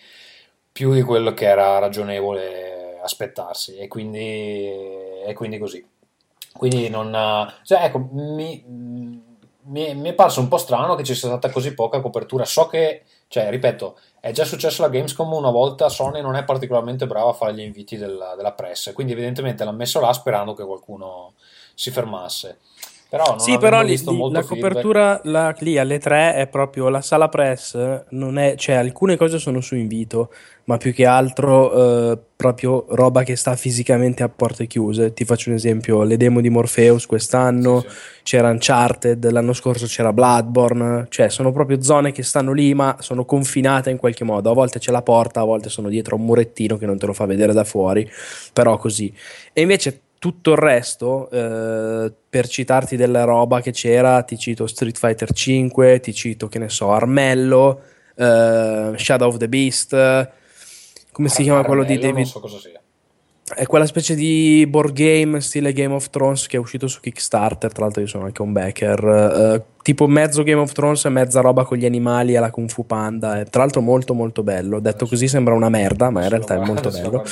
più 0.73 0.93
di 0.93 1.02
quello 1.02 1.35
che 1.35 1.47
era 1.47 1.79
ragionevole 1.79 2.99
aspettarsi 3.02 3.76
e 3.76 3.88
quindi, 3.88 4.19
e 4.19 5.33
quindi 5.35 5.59
così. 5.59 5.85
Quindi 6.52 6.88
non... 6.88 7.12
Cioè, 7.62 7.85
ecco, 7.85 8.09
mi, 8.12 8.62
mi, 8.67 9.95
mi, 9.95 10.09
è 10.09 10.14
parso 10.14 10.40
un 10.40 10.49
po' 10.49 10.59
strano 10.59 10.95
che 10.95 11.05
ci 11.05 11.14
sia 11.14 11.29
stata 11.29 11.50
così 11.50 11.75
poca 11.75 12.00
copertura. 12.00 12.45
So 12.45 12.67
che, 12.67 13.05
cioè, 13.29 13.50
ripeto, 13.50 13.99
è 14.21 14.33
già 14.33 14.45
successo 14.45 14.83
alla 14.83 14.93
Gamescom 14.93 15.33
una 15.33 15.50
volta, 15.50 15.88
Sony 15.88 16.21
non 16.21 16.35
è 16.35 16.45
particolarmente 16.45 17.07
brava 17.07 17.31
a 17.31 17.35
fare 17.35 17.55
gli 17.55 17.61
inviti 17.61 17.97
della, 17.97 18.35
della 18.37 18.52
press, 18.52 18.93
quindi 18.93 19.12
evidentemente 19.12 19.64
l'ha 19.64 19.73
messo 19.73 20.00
là 20.00 20.12
sperando 20.12 20.55
che 20.55 20.64
qualcuno 20.64 21.35
si 21.75 21.90
fermasse. 21.90 22.59
Però 23.11 23.38
sì, 23.40 23.59
però 23.59 23.83
lì, 23.83 24.00
la 24.31 24.45
copertura 24.45 25.21
la, 25.25 25.52
lì 25.59 25.76
alle 25.79 25.99
3 25.99 26.35
è 26.35 26.47
proprio 26.47 26.88
la 26.88 27.00
sala 27.00 27.29
press, 27.29 28.05
non 28.11 28.38
è, 28.38 28.55
cioè 28.55 28.76
alcune 28.76 29.17
cose 29.17 29.40
sono 29.40 29.61
su 29.61 29.75
invito, 29.75 30.33
ma 30.67 30.76
più 30.76 30.95
che 30.95 31.07
altro 31.07 32.12
eh, 32.12 32.19
proprio 32.37 32.87
roba 32.90 33.25
che 33.25 33.35
sta 33.35 33.57
fisicamente 33.57 34.23
a 34.23 34.29
porte 34.29 34.69
chiuse. 34.69 35.12
Ti 35.12 35.25
faccio 35.25 35.49
un 35.49 35.57
esempio, 35.57 36.05
le 36.05 36.17
demo 36.17 36.40
di 36.40 36.50
Morpheus 36.50 37.07
quest'anno, 37.07 37.81
sì, 37.81 37.88
sì. 37.88 37.95
c'era 38.23 38.50
Uncharted, 38.50 39.29
l'anno 39.29 39.55
scorso 39.55 39.87
c'era 39.87 40.12
Bloodborne, 40.12 41.07
cioè 41.09 41.31
sono 41.31 41.50
proprio 41.50 41.83
zone 41.83 42.12
che 42.12 42.23
stanno 42.23 42.52
lì 42.52 42.75
ma 42.75 42.95
sono 43.00 43.25
confinate 43.25 43.90
in 43.90 43.97
qualche 43.97 44.23
modo, 44.23 44.52
a 44.52 44.55
volte 44.55 44.79
c'è 44.79 44.93
la 44.93 45.02
porta, 45.02 45.40
a 45.40 45.45
volte 45.45 45.69
sono 45.69 45.88
dietro 45.88 46.14
un 46.14 46.25
murettino 46.25 46.76
che 46.76 46.87
non 46.87 46.97
te 46.97 47.07
lo 47.07 47.12
fa 47.12 47.26
vedere 47.26 47.52
da 47.52 47.64
fuori, 47.64 48.09
però 48.52 48.76
così. 48.76 49.12
E 49.52 49.62
invece 49.62 50.02
tutto 50.21 50.53
il 50.53 50.59
resto, 50.59 51.31
eh, 51.31 52.12
per 52.29 52.47
citarti 52.47 52.97
della 52.97 53.25
roba 53.25 53.62
che 53.62 53.73
c'era, 53.73 54.23
ti 54.23 54.39
cito 54.39 54.67
Street 54.67 54.99
Fighter 54.99 55.33
5, 55.33 55.99
ti 56.00 56.12
cito, 56.12 56.47
che 56.47 56.59
ne 56.59 56.69
so, 56.69 56.93
Armello, 56.93 57.81
eh, 58.17 58.93
Shadow 58.97 59.29
of 59.29 59.39
the 59.39 59.49
Beast, 59.49 60.29
come 61.11 61.29
si 61.29 61.43
chiama 61.43 61.65
quello 61.65 61.85
di 61.85 61.97
David? 61.97 62.17
Non 62.17 62.27
so 62.27 62.41
cosa 62.41 62.59
sia. 62.59 62.80
È 63.54 63.66
quella 63.66 63.87
specie 63.87 64.14
di 64.14 64.64
board 64.69 64.92
game 64.92 65.40
stile 65.40 65.73
Game 65.73 65.92
of 65.92 66.09
Thrones 66.11 66.47
che 66.47 66.57
è 66.57 66.61
uscito 66.61 66.87
su 66.87 67.00
Kickstarter. 67.00 67.73
Tra 67.73 67.85
l'altro, 67.85 68.00
io 68.00 68.07
sono 68.07 68.25
anche 68.25 68.42
un 68.42 68.52
backer. 68.52 69.02
Uh, 69.02 69.62
tipo 69.83 70.07
mezzo 70.07 70.42
Game 70.45 70.61
of 70.61 70.73
Thrones 70.73 71.04
e 71.04 71.09
mezza 71.09 71.40
roba 71.40 71.64
con 71.64 71.76
gli 71.76 71.85
animali 71.85 72.37
alla 72.37 72.50
Kung 72.50 72.71
Fu 72.71 72.87
Panda. 72.87 73.40
È, 73.40 73.45
tra 73.47 73.62
l'altro, 73.62 73.80
molto, 73.80 74.14
molto 74.14 74.42
bello. 74.45 74.78
Detto 74.78 75.07
così, 75.07 75.26
sembra 75.26 75.54
una 75.54 75.69
merda, 75.69 76.11
ma 76.11 76.23
in 76.23 76.28
realtà 76.28 76.54
è 76.54 76.64
molto 76.64 76.90
bello. 76.90 77.25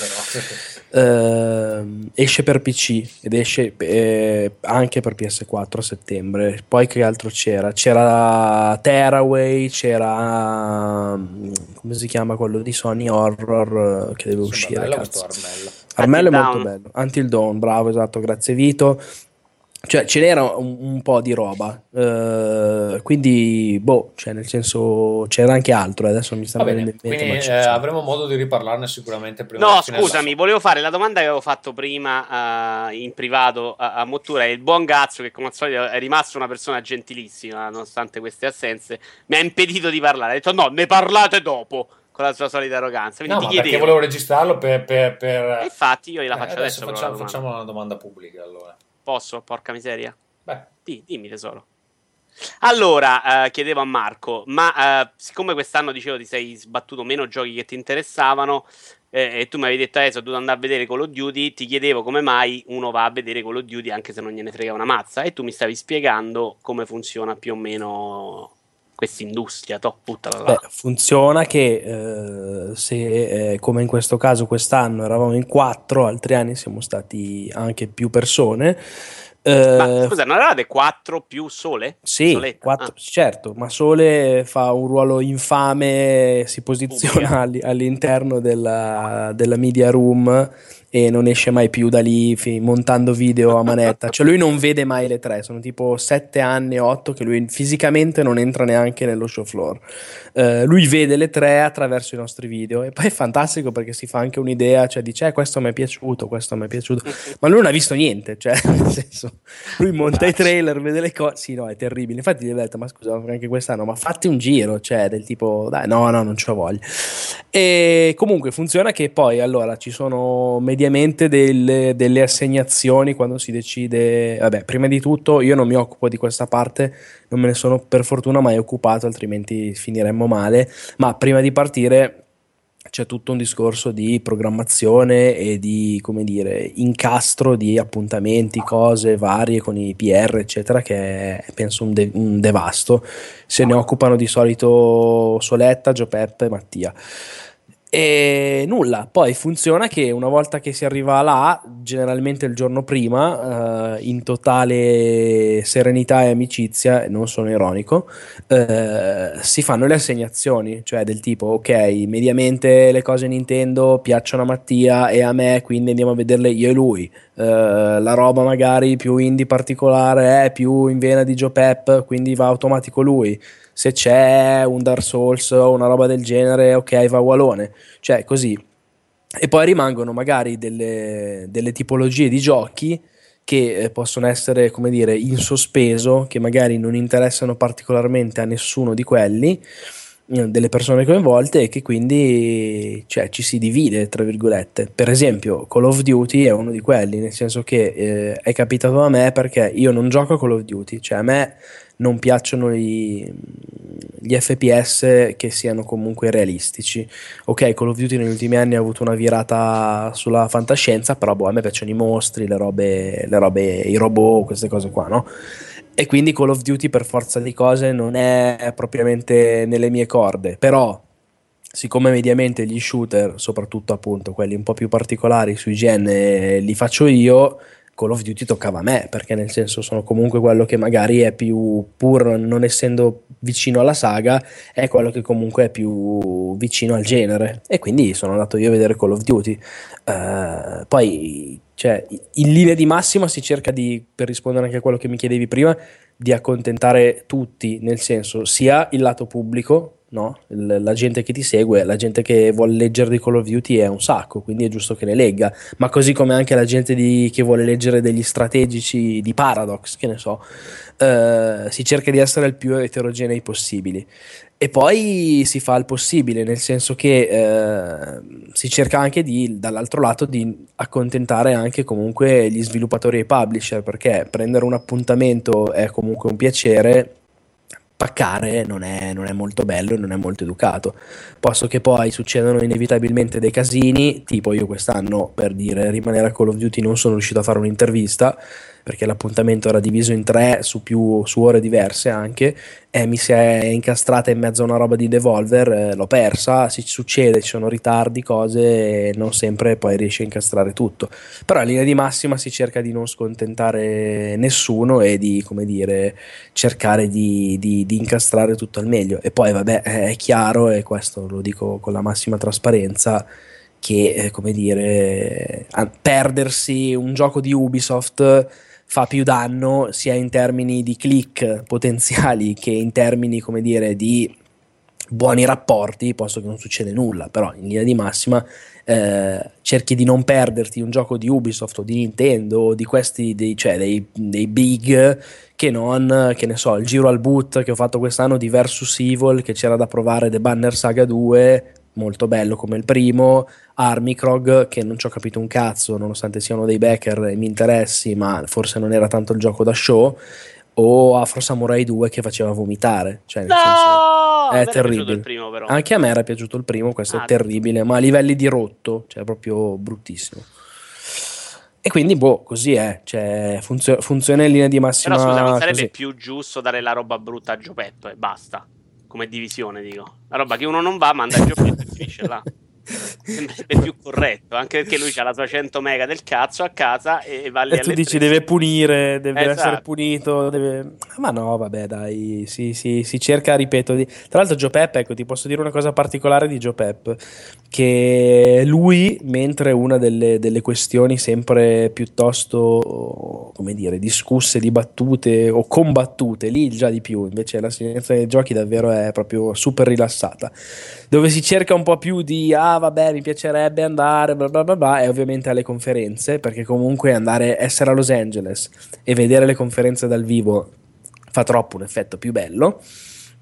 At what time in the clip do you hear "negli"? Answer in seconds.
208.17-208.31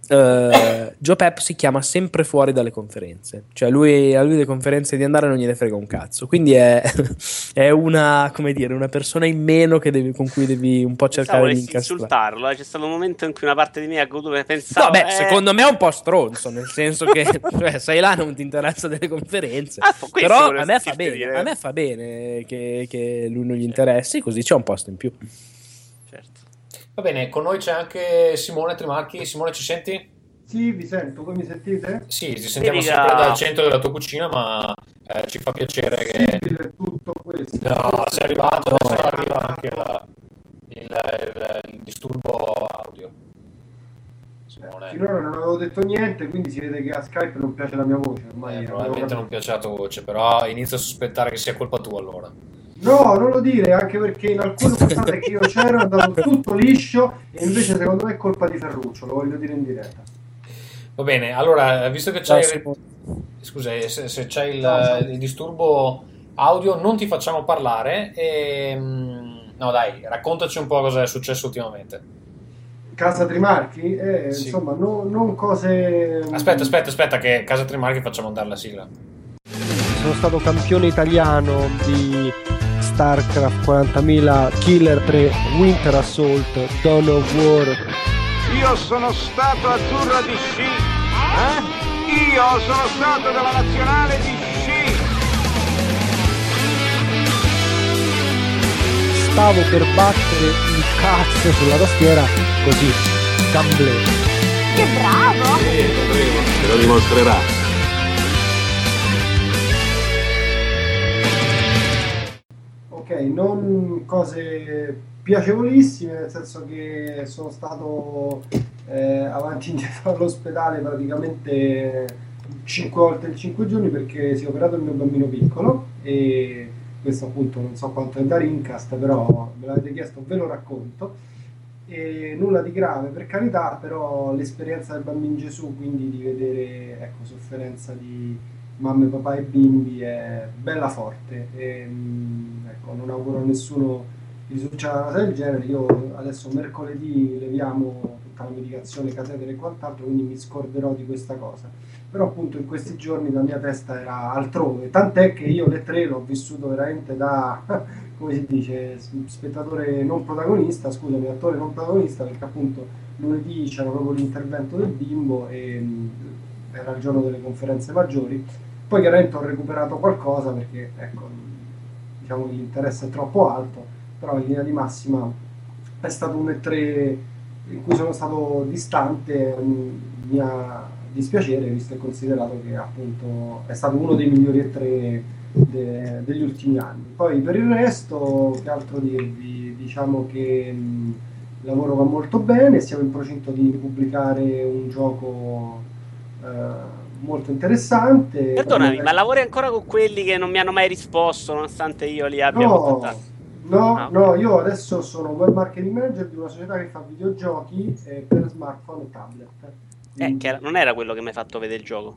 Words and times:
Eh, 0.08 0.94
Joe 0.98 1.16
Pep 1.16 1.38
si 1.38 1.54
chiama 1.54 1.82
sempre 1.82 2.24
fuori 2.24 2.52
dalle 2.52 2.70
conferenze, 2.70 3.44
cioè 3.52 3.70
lui, 3.70 4.14
a 4.14 4.22
lui 4.22 4.36
le 4.36 4.44
conferenze 4.44 4.96
di 4.96 5.04
andare 5.04 5.26
non 5.28 5.36
gliene 5.36 5.54
frega 5.54 5.74
un 5.74 5.86
cazzo, 5.86 6.26
quindi 6.26 6.52
è, 6.54 6.82
è 7.52 7.70
una, 7.70 8.30
come 8.34 8.52
dire, 8.52 8.72
una 8.74 8.88
persona 8.88 9.26
in 9.26 9.42
meno 9.42 9.78
che 9.78 9.90
devi- 9.90 10.12
con 10.12 10.28
cui 10.28 10.46
devi 10.46 10.84
un 10.84 10.96
po' 10.96 11.08
cercare 11.08 11.52
di 11.52 11.60
incastrare. 11.60 11.92
insultarlo. 11.92 12.48
eh. 12.48 12.54
C'è 12.56 12.62
stato 12.64 12.84
un 12.84 12.90
momento 12.90 13.24
in 13.24 13.32
cui 13.32 13.46
una 13.46 13.56
parte 13.56 13.80
di 13.80 13.86
me 13.86 13.98
ha 14.00 14.06
goduto 14.06 14.34
e 14.34 14.44
pensavo. 14.44 14.86
No, 14.86 14.90
beh, 14.92 15.06
eh, 15.06 15.10
secondo 15.10 15.52
me 15.52 15.62
è 15.62 15.68
un 15.68 15.76
po' 15.76 15.90
stronzo, 15.90 16.50
nel 16.50 16.66
senso 16.66 17.04
che 17.06 17.24
cioè, 17.58 17.78
sei 17.78 18.00
là, 18.00 18.14
non 18.14 18.34
ti 18.34 18.42
interessa 18.42 18.88
delle 18.88 19.08
conferenze. 19.08 19.80
Ah, 19.80 19.94
Però 20.12 20.48
a 20.48 20.64
me 20.64 20.80
bene, 20.94 21.24
a 21.36 21.42
me 21.42 21.54
fa 21.56 21.72
bene 21.72 22.44
che, 22.46 22.86
che 22.88 23.28
lui 23.30 23.44
non 23.44 23.56
gli 23.56 23.62
interessi, 23.62 24.20
così 24.20 24.42
c'è 24.42 24.54
un 24.54 24.62
posto 24.62 24.90
in 24.90 24.96
più. 24.96 25.12
Va 26.96 27.02
bene, 27.02 27.28
con 27.28 27.42
noi 27.42 27.58
c'è 27.58 27.72
anche 27.72 28.38
Simone 28.38 28.74
Trimarchi. 28.74 29.26
Simone, 29.26 29.52
ci 29.52 29.62
senti? 29.62 30.14
Sì, 30.46 30.70
vi 30.70 30.86
sento, 30.86 31.24
voi 31.24 31.34
mi 31.36 31.44
sentite? 31.44 32.04
Sì, 32.06 32.32
ti 32.32 32.40
sentiamo 32.40 32.78
Dica- 32.78 32.94
sempre 32.94 33.14
dal 33.16 33.34
centro 33.34 33.64
della 33.64 33.78
tua 33.78 33.90
cucina, 33.90 34.28
ma 34.28 34.72
eh, 35.06 35.26
ci 35.26 35.38
fa 35.38 35.52
piacere 35.52 35.94
che... 36.04 36.38
Tutto 36.74 37.12
questo? 37.22 37.58
No, 37.68 38.02
sei 38.08 38.24
arrivato, 38.24 38.76
adesso 38.76 39.02
arriva 39.08 39.46
anche 39.46 39.70
la- 39.74 40.06
il, 40.68 40.80
il- 40.80 41.60
il 41.74 41.80
disturbo 41.82 42.30
audio. 42.64 43.10
Simone, 44.46 44.88
Finora 44.88 45.20
non 45.20 45.34
avevo 45.34 45.56
detto 45.58 45.80
niente, 45.82 46.28
quindi 46.28 46.48
si 46.50 46.60
vede 46.60 46.82
che 46.82 46.88
a 46.92 47.02
Skype 47.02 47.38
non 47.38 47.52
piace 47.52 47.76
la 47.76 47.84
mia 47.84 47.96
voce. 47.98 48.22
Ormai 48.30 48.62
eh, 48.62 48.66
probabilmente 48.66 49.12
non 49.12 49.28
piace 49.28 49.50
la 49.50 49.58
tua 49.58 49.70
voce, 49.76 50.02
però 50.02 50.48
inizio 50.48 50.76
a 50.76 50.80
sospettare 50.80 51.28
che 51.28 51.36
sia 51.36 51.54
colpa 51.54 51.76
tua 51.76 51.98
allora. 51.98 52.32
No, 52.80 53.14
non 53.14 53.30
lo 53.30 53.40
dire, 53.40 53.72
anche 53.72 53.98
perché 53.98 54.32
in 54.32 54.40
alcune 54.40 54.76
puntate 54.76 55.18
che 55.18 55.30
io 55.30 55.38
c'ero 55.40 55.78
è 55.78 55.82
andato 55.82 56.20
tutto 56.20 56.54
liscio 56.54 57.20
e 57.32 57.44
invece 57.44 57.76
secondo 57.76 58.06
me 58.06 58.12
è 58.12 58.16
colpa 58.16 58.48
di 58.48 58.58
Ferruccio, 58.58 59.06
lo 59.06 59.14
voglio 59.14 59.36
dire 59.36 59.52
in 59.54 59.64
diretta. 59.64 60.02
Va 60.94 61.02
bene, 61.02 61.32
allora, 61.32 61.88
visto 61.88 62.10
che 62.10 62.20
c'hai... 62.20 62.42
Ciao, 62.42 62.50
Simone. 62.58 62.76
Scusa, 63.40 63.72
eh, 63.72 63.88
se, 63.88 64.08
se 64.08 64.26
c'è 64.26 64.44
il, 64.46 65.08
il 65.10 65.18
disturbo 65.18 66.04
audio 66.34 66.80
non 66.80 66.96
ti 66.96 67.06
facciamo 67.06 67.44
parlare 67.44 68.12
e... 68.14 68.76
mm, 68.78 69.24
No 69.58 69.70
dai, 69.70 70.02
raccontaci 70.02 70.58
un 70.58 70.66
po' 70.66 70.80
cosa 70.82 71.02
è 71.02 71.06
successo 71.06 71.46
ultimamente. 71.46 71.98
Casa 72.94 73.24
Trimarchi? 73.24 73.94
Eh, 73.96 74.30
Sì. 74.32 74.44
Insomma, 74.44 74.74
no- 74.76 75.02
non 75.08 75.34
cose... 75.34 76.22
Aspetta, 76.30 76.62
aspetta, 76.62 76.88
aspetta 76.88 77.18
che 77.18 77.42
Casa 77.44 77.64
Trimarchi 77.64 78.00
facciamo 78.02 78.28
andare 78.28 78.48
la 78.48 78.56
sigla. 78.56 78.86
sono 80.00 80.12
stato 80.12 80.36
campione 80.38 80.86
italiano 80.86 81.68
di 81.86 82.30
StarCraft 82.96 83.66
40.000 83.66 84.58
Killer 84.60 84.98
3 85.02 85.30
Winter 85.58 85.94
Assault 85.94 86.80
Dawn 86.82 87.06
of 87.08 87.34
War 87.34 87.66
Io 88.58 88.74
sono 88.76 89.12
stato 89.12 89.68
azzurro 89.68 90.22
di 90.22 90.34
sci. 90.34 90.62
Eh? 90.62 92.32
Io 92.32 92.60
sono 92.60 92.86
stato 92.96 93.30
della 93.30 93.52
nazionale 93.52 94.18
di 94.22 94.22
sci. 94.22 94.46
stavo 99.30 99.60
per 99.68 99.84
battere 99.94 100.46
il 100.46 100.84
cazzo 100.98 101.52
sulla 101.52 101.76
tastiera 101.76 102.22
così, 102.64 102.90
gamble. 103.52 103.92
Che 104.74 104.86
bravo! 104.94 105.58
Te 105.58 106.66
lo 106.66 106.76
dimostrerà. 106.78 107.65
Ok, 113.08 113.20
non 113.20 114.02
cose 114.04 115.00
piacevolissime, 115.22 116.12
nel 116.12 116.28
senso 116.28 116.66
che 116.66 117.22
sono 117.26 117.50
stato 117.50 118.42
eh, 118.88 119.26
avanti 119.26 119.68
e 119.68 119.70
indietro 119.78 120.12
all'ospedale 120.12 120.80
praticamente 120.80 122.04
5 122.64 123.00
volte 123.00 123.28
in 123.28 123.36
5 123.36 123.66
giorni 123.68 123.90
perché 123.90 124.34
si 124.34 124.44
è 124.44 124.48
operato 124.48 124.74
il 124.74 124.82
mio 124.82 124.94
bambino 124.94 125.26
piccolo 125.26 125.86
e 126.02 126.68
questo 127.00 127.26
appunto 127.26 127.60
non 127.60 127.76
so 127.76 127.90
quanto 127.90 128.18
è 128.18 128.24
da 128.24 128.38
Rincast, 128.38 128.96
però 128.96 129.52
me 129.56 129.66
l'avete 129.66 129.92
chiesto, 129.92 130.24
ve 130.26 130.34
lo 130.34 130.48
racconto. 130.48 131.14
E 131.86 132.34
nulla 132.36 132.60
di 132.60 132.72
grave 132.72 133.10
per 133.10 133.28
carità, 133.28 133.78
però 133.80 134.34
l'esperienza 134.34 134.94
del 134.94 135.04
bambino 135.04 135.36
Gesù, 135.36 135.76
quindi 135.76 136.10
di 136.10 136.24
vedere 136.24 137.00
ecco, 137.00 137.24
sofferenza 137.24 137.92
di 137.92 138.36
mamme, 138.78 139.06
papà 139.06 139.36
e 139.36 139.42
bimbi 139.42 140.00
è 140.00 140.48
bella 140.60 140.88
forte. 140.88 141.48
E, 141.54 141.86
mm, 141.88 142.65
non 142.94 143.10
auguro 143.10 143.38
a 143.38 143.42
nessuno 143.42 144.04
di 144.46 144.58
succedere 144.58 144.98
una 144.98 145.06
cosa 145.06 145.24
del 145.24 145.34
genere. 145.34 145.64
Io 145.64 146.12
adesso 146.16 146.48
mercoledì 146.52 147.38
leviamo 147.38 148.18
tutta 148.22 148.44
la 148.44 148.50
medicazione, 148.50 149.12
catetere 149.12 149.52
e 149.52 149.56
quant'altro, 149.56 150.04
quindi 150.04 150.22
mi 150.22 150.36
scorderò 150.36 150.92
di 150.92 151.06
questa 151.06 151.34
cosa. 151.34 151.68
Però 152.10 152.24
appunto 152.24 152.56
in 152.56 152.66
questi 152.66 152.96
giorni 152.96 153.32
la 153.32 153.42
mia 153.42 153.58
testa 153.58 154.00
era 154.00 154.32
altrove, 154.32 154.90
tant'è 154.90 155.32
che 155.32 155.44
io 155.44 155.66
le 155.66 155.82
tre 155.82 156.06
l'ho 156.06 156.22
vissuto 156.24 156.68
veramente 156.68 157.16
da, 157.16 157.62
come 158.16 158.34
si 158.34 158.46
dice, 158.46 158.98
spettatore 159.26 160.02
non 160.02 160.24
protagonista, 160.24 160.90
scusami, 160.90 161.26
attore 161.28 161.56
non 161.56 161.72
protagonista, 161.72 162.24
perché 162.24 162.44
appunto 162.44 162.86
lunedì 163.16 163.64
c'era 163.64 163.90
proprio 163.90 164.12
l'intervento 164.12 164.76
del 164.76 164.88
bimbo 164.88 165.48
e 165.48 165.80
mh, 165.80 166.10
era 166.72 166.92
il 166.92 167.00
giorno 167.00 167.22
delle 167.22 167.40
conferenze 167.40 167.92
maggiori. 167.92 168.44
Poi 168.88 169.00
chiaramente 169.00 169.36
ho 169.36 169.40
recuperato 169.40 169.96
qualcosa 169.96 170.52
perché 170.52 170.92
ecco, 170.96 171.28
diciamo 172.26 172.46
l'interesse 172.46 173.06
è 173.06 173.10
troppo 173.10 173.48
alto, 173.48 173.84
però 174.18 174.36
in 174.38 174.46
linea 174.46 174.62
di 174.62 174.72
massima 174.72 175.30
è 176.00 176.08
stato 176.08 176.36
un 176.36 176.48
E3 176.48 177.16
in 177.68 177.84
cui 177.84 177.94
sono 177.94 178.12
stato 178.12 178.66
distante, 178.68 179.56
mi 180.28 180.40
ha 180.40 180.88
dispiacere 181.12 181.68
visto 181.68 181.94
e 181.94 181.98
considerato 181.98 182.60
che 182.66 182.76
appunto 182.76 183.62
è 183.66 183.74
stato 183.74 183.96
uno 183.96 184.14
dei 184.14 184.28
migliori 184.28 184.58
E3 184.60 185.22
de- 185.52 186.22
degli 186.24 186.42
ultimi 186.42 186.78
anni. 186.78 187.04
Poi 187.14 187.40
per 187.40 187.54
il 187.54 187.68
resto, 187.68 188.58
che 188.60 188.70
altro 188.70 188.98
dirvi? 188.98 189.76
Diciamo 189.76 190.26
che 190.26 190.74
il 190.76 191.14
lavoro 191.60 191.94
va 191.94 192.04
molto 192.04 192.40
bene, 192.40 192.80
siamo 192.80 193.04
in 193.04 193.12
procinto 193.12 193.52
di 193.52 193.68
pubblicare 193.80 194.64
un 194.64 194.88
gioco 194.88 195.80
eh, 196.42 197.04
molto 197.20 197.50
interessante. 197.50 198.38
Perdonami, 198.54 199.00
ma 199.00 199.12
lavori 199.12 199.40
ancora 199.40 199.70
con 199.70 199.84
quelli 199.86 200.24
che 200.24 200.36
non 200.38 200.50
mi 200.50 200.58
hanno 200.58 200.72
mai 200.72 200.88
risposto, 200.88 201.54
nonostante 201.54 202.06
io 202.06 202.26
li 202.26 202.40
abbia 202.42 202.66
No, 202.66 202.80
contattati? 202.82 203.34
no, 203.68 203.94
Ah, 203.96 204.08
no, 204.10 204.34
io 204.36 204.58
adesso 204.58 205.02
sono 205.02 205.30
web 205.30 205.52
marketing 205.52 205.92
manager 205.92 206.28
di 206.28 206.36
una 206.36 206.48
società 206.48 206.78
che 206.78 206.86
fa 206.86 207.02
videogiochi 207.06 207.98
eh, 208.04 208.24
per 208.26 208.48
smartphone 208.48 209.02
e 209.04 209.10
tablet. 209.10 209.48
Eh, 210.18 210.36
che 210.38 210.48
era- 210.48 210.58
non 210.60 210.76
era 210.76 210.94
quello 210.94 211.12
che 211.14 211.20
mi 211.20 211.26
hai 211.28 211.32
fatto 211.32 211.58
vedere 211.58 211.80
il 211.80 211.84
gioco. 211.86 212.16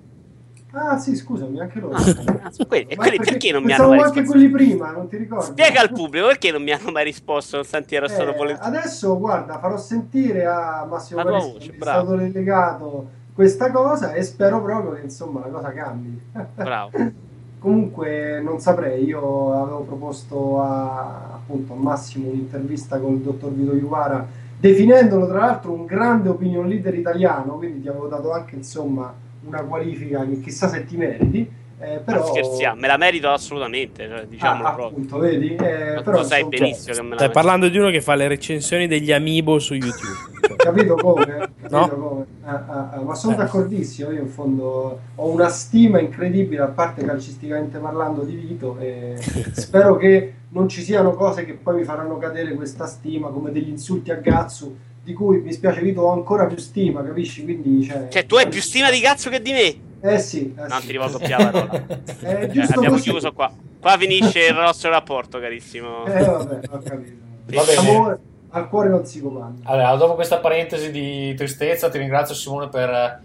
Ah 0.72 0.98
sì, 1.00 1.16
scusami, 1.16 1.60
anche 1.60 1.80
loro. 1.80 1.96
Ah, 1.96 2.04
ah, 2.44 2.66
quelli- 2.68 2.86
e 2.90 2.96
quelli 2.96 3.18
perché 3.18 3.52
non 3.52 3.64
mi 3.64 3.74
hanno 3.74 3.88
mai 3.88 4.00
anche 4.02 4.20
risposto? 4.20 4.32
quelli 4.40 4.50
prima, 4.52 4.92
non 4.92 5.08
ti 5.10 5.18
ricordi? 5.18 5.46
Spiega 5.52 5.82
al 5.82 5.92
pubblico 5.92 6.28
perché 6.28 6.52
non 6.52 6.62
mi 6.62 6.72
hanno 6.72 6.92
mai 6.92 7.04
risposto, 7.06 7.56
nonostante 7.56 7.96
ero 7.96 8.08
stato 8.08 8.32
Eh, 8.32 8.36
volentieri. 8.36 8.78
adesso 8.78 9.18
guarda, 9.18 9.58
farò 9.58 9.78
sentire 9.78 10.46
a 10.46 10.86
Massimo 10.88 11.24
Parisi, 11.24 11.74
stato 11.80 12.16
delegato 12.16 13.10
questa 13.40 13.72
cosa 13.72 14.12
e 14.12 14.24
spero 14.24 14.62
proprio 14.62 14.92
che 14.96 15.04
insomma 15.04 15.40
la 15.40 15.48
cosa 15.48 15.72
cambi. 15.72 16.20
Bravo. 16.56 16.92
Comunque 17.58 18.42
non 18.42 18.60
saprei, 18.60 19.06
io 19.06 19.54
avevo 19.54 19.84
proposto 19.84 20.62
a, 20.62 21.36
appunto, 21.36 21.72
a 21.72 21.78
Massimo 21.78 22.28
un'intervista 22.28 23.00
con 23.00 23.14
il 23.14 23.20
dottor 23.20 23.54
Vito 23.54 23.74
Iuvara, 23.74 24.28
definendolo 24.60 25.26
tra 25.30 25.40
l'altro 25.40 25.72
un 25.72 25.86
grande 25.86 26.28
opinion 26.28 26.68
leader 26.68 26.94
italiano, 26.94 27.54
quindi 27.54 27.80
ti 27.82 27.88
avevo 27.88 28.08
dato 28.08 28.34
anche 28.34 28.58
insomma 28.58 29.14
una 29.46 29.62
qualifica 29.62 30.26
che 30.26 30.42
chissà 30.42 30.68
se 30.68 30.84
ti 30.84 30.98
meriti, 30.98 31.50
eh, 31.82 32.00
però... 32.04 32.26
Scherziamo, 32.26 32.80
me 32.80 32.88
la 32.88 32.98
merito 32.98 33.30
assolutamente, 33.30 34.08
cioè, 34.08 34.26
diciamolo 34.26 34.68
Ah, 34.68 34.74
proprio. 34.74 34.98
appunto, 34.98 35.18
vedi? 35.20 35.56
Eh, 35.56 35.94
Ma 35.96 36.02
però, 36.02 36.22
tu 36.22 36.28
sai 36.28 36.42
insomma, 36.42 36.58
benissimo 36.58 36.94
che 36.96 37.02
me 37.02 37.10
la 37.10 37.16
Stai 37.16 37.28
merito. 37.28 37.32
parlando 37.32 37.70
di 37.70 37.78
uno 37.78 37.90
che 37.90 38.02
fa 38.02 38.16
le 38.16 38.28
recensioni 38.28 38.88
degli 38.88 39.12
amiibo 39.12 39.60
su 39.60 39.74
YouTube. 39.74 40.38
Cioè, 40.48 40.56
Capito 40.58 40.96
come? 40.96 41.24
Capito 41.26 41.68
No? 41.70 41.88
come? 41.90 42.26
Ah, 42.44 42.64
ah, 42.68 42.90
ah, 42.94 43.02
ma 43.02 43.16
sono 43.16 43.34
Eh. 43.34 43.38
d'accordissimo, 43.38 44.12
io 44.12 44.22
in 44.22 44.28
fondo 44.28 45.00
ho 45.16 45.28
una 45.30 45.48
stima 45.50 46.00
incredibile, 46.00 46.62
a 46.62 46.68
parte 46.68 47.06
calcisticamente 47.06 47.78
parlando 47.78 48.24
di 48.24 48.36
Vito, 48.36 48.78
e 48.80 49.16
spero 49.54 49.96
che 49.96 50.34
non 50.50 50.68
ci 50.68 50.82
siano 50.82 51.14
cose 51.14 51.46
che 51.46 51.54
poi 51.54 51.76
mi 51.76 51.84
faranno 51.84 52.18
cadere 52.18 52.54
questa 52.56 52.88
stima, 52.88 53.30
come 53.30 53.52
degli 53.52 53.70
insulti 53.70 54.12
a 54.12 54.16
Gazzu, 54.16 54.76
di 55.04 55.14
cui 55.14 55.40
mi 55.42 55.54
spiace 55.54 55.82
Vito 55.82 56.02
ho 56.02 56.12
ancora 56.12 56.46
più 56.46 56.58
stima, 56.58 57.04
capisci? 57.04 57.44
Quindi, 57.44 57.84
cioè, 57.86 58.08
Cioè, 58.10 58.26
tu 58.26 58.36
hai 58.36 58.48
più 58.48 58.62
stima 58.62 58.90
di 58.92 59.00
cazzo 59.00 59.30
che 59.30 59.42
di 59.42 59.52
me? 59.52 59.76
Eh 60.02 60.18
sì, 60.20 60.54
eh 60.58 60.68
Non 60.68 60.80
sì. 60.80 60.86
ti 60.88 60.92
rivolgo 60.94 61.18
più 61.18 61.28
la 61.30 61.50
parola. 61.50 61.86
Eh, 62.22 62.52
Eh, 62.54 62.62
abbiamo 62.62 62.96
così. 62.96 63.10
chiuso 63.10 63.32
qua. 63.34 63.52
Qua 63.80 63.98
finisce 63.98 64.46
il 64.48 64.54
nostro 64.56 64.90
rapporto, 64.90 65.40
carissimo. 65.40 66.06
Eh 66.06 66.24
vabbè, 66.24 66.60
ho 66.70 66.80
capito. 66.80 67.16
Va 67.46 67.64
bene. 67.64 67.78
Amore, 67.90 68.20
al 68.50 68.68
cuore 68.70 68.90
non 68.90 69.06
si 69.06 69.22
comanda. 69.22 69.70
Allora, 69.70 69.96
dopo 69.96 70.16
questa 70.16 70.38
parentesi 70.40 70.92
di 70.92 71.34
tristezza, 71.36 71.90
ti 71.90 71.98
ringrazio 71.98 72.36
Simone 72.36 72.68
per 72.70 73.22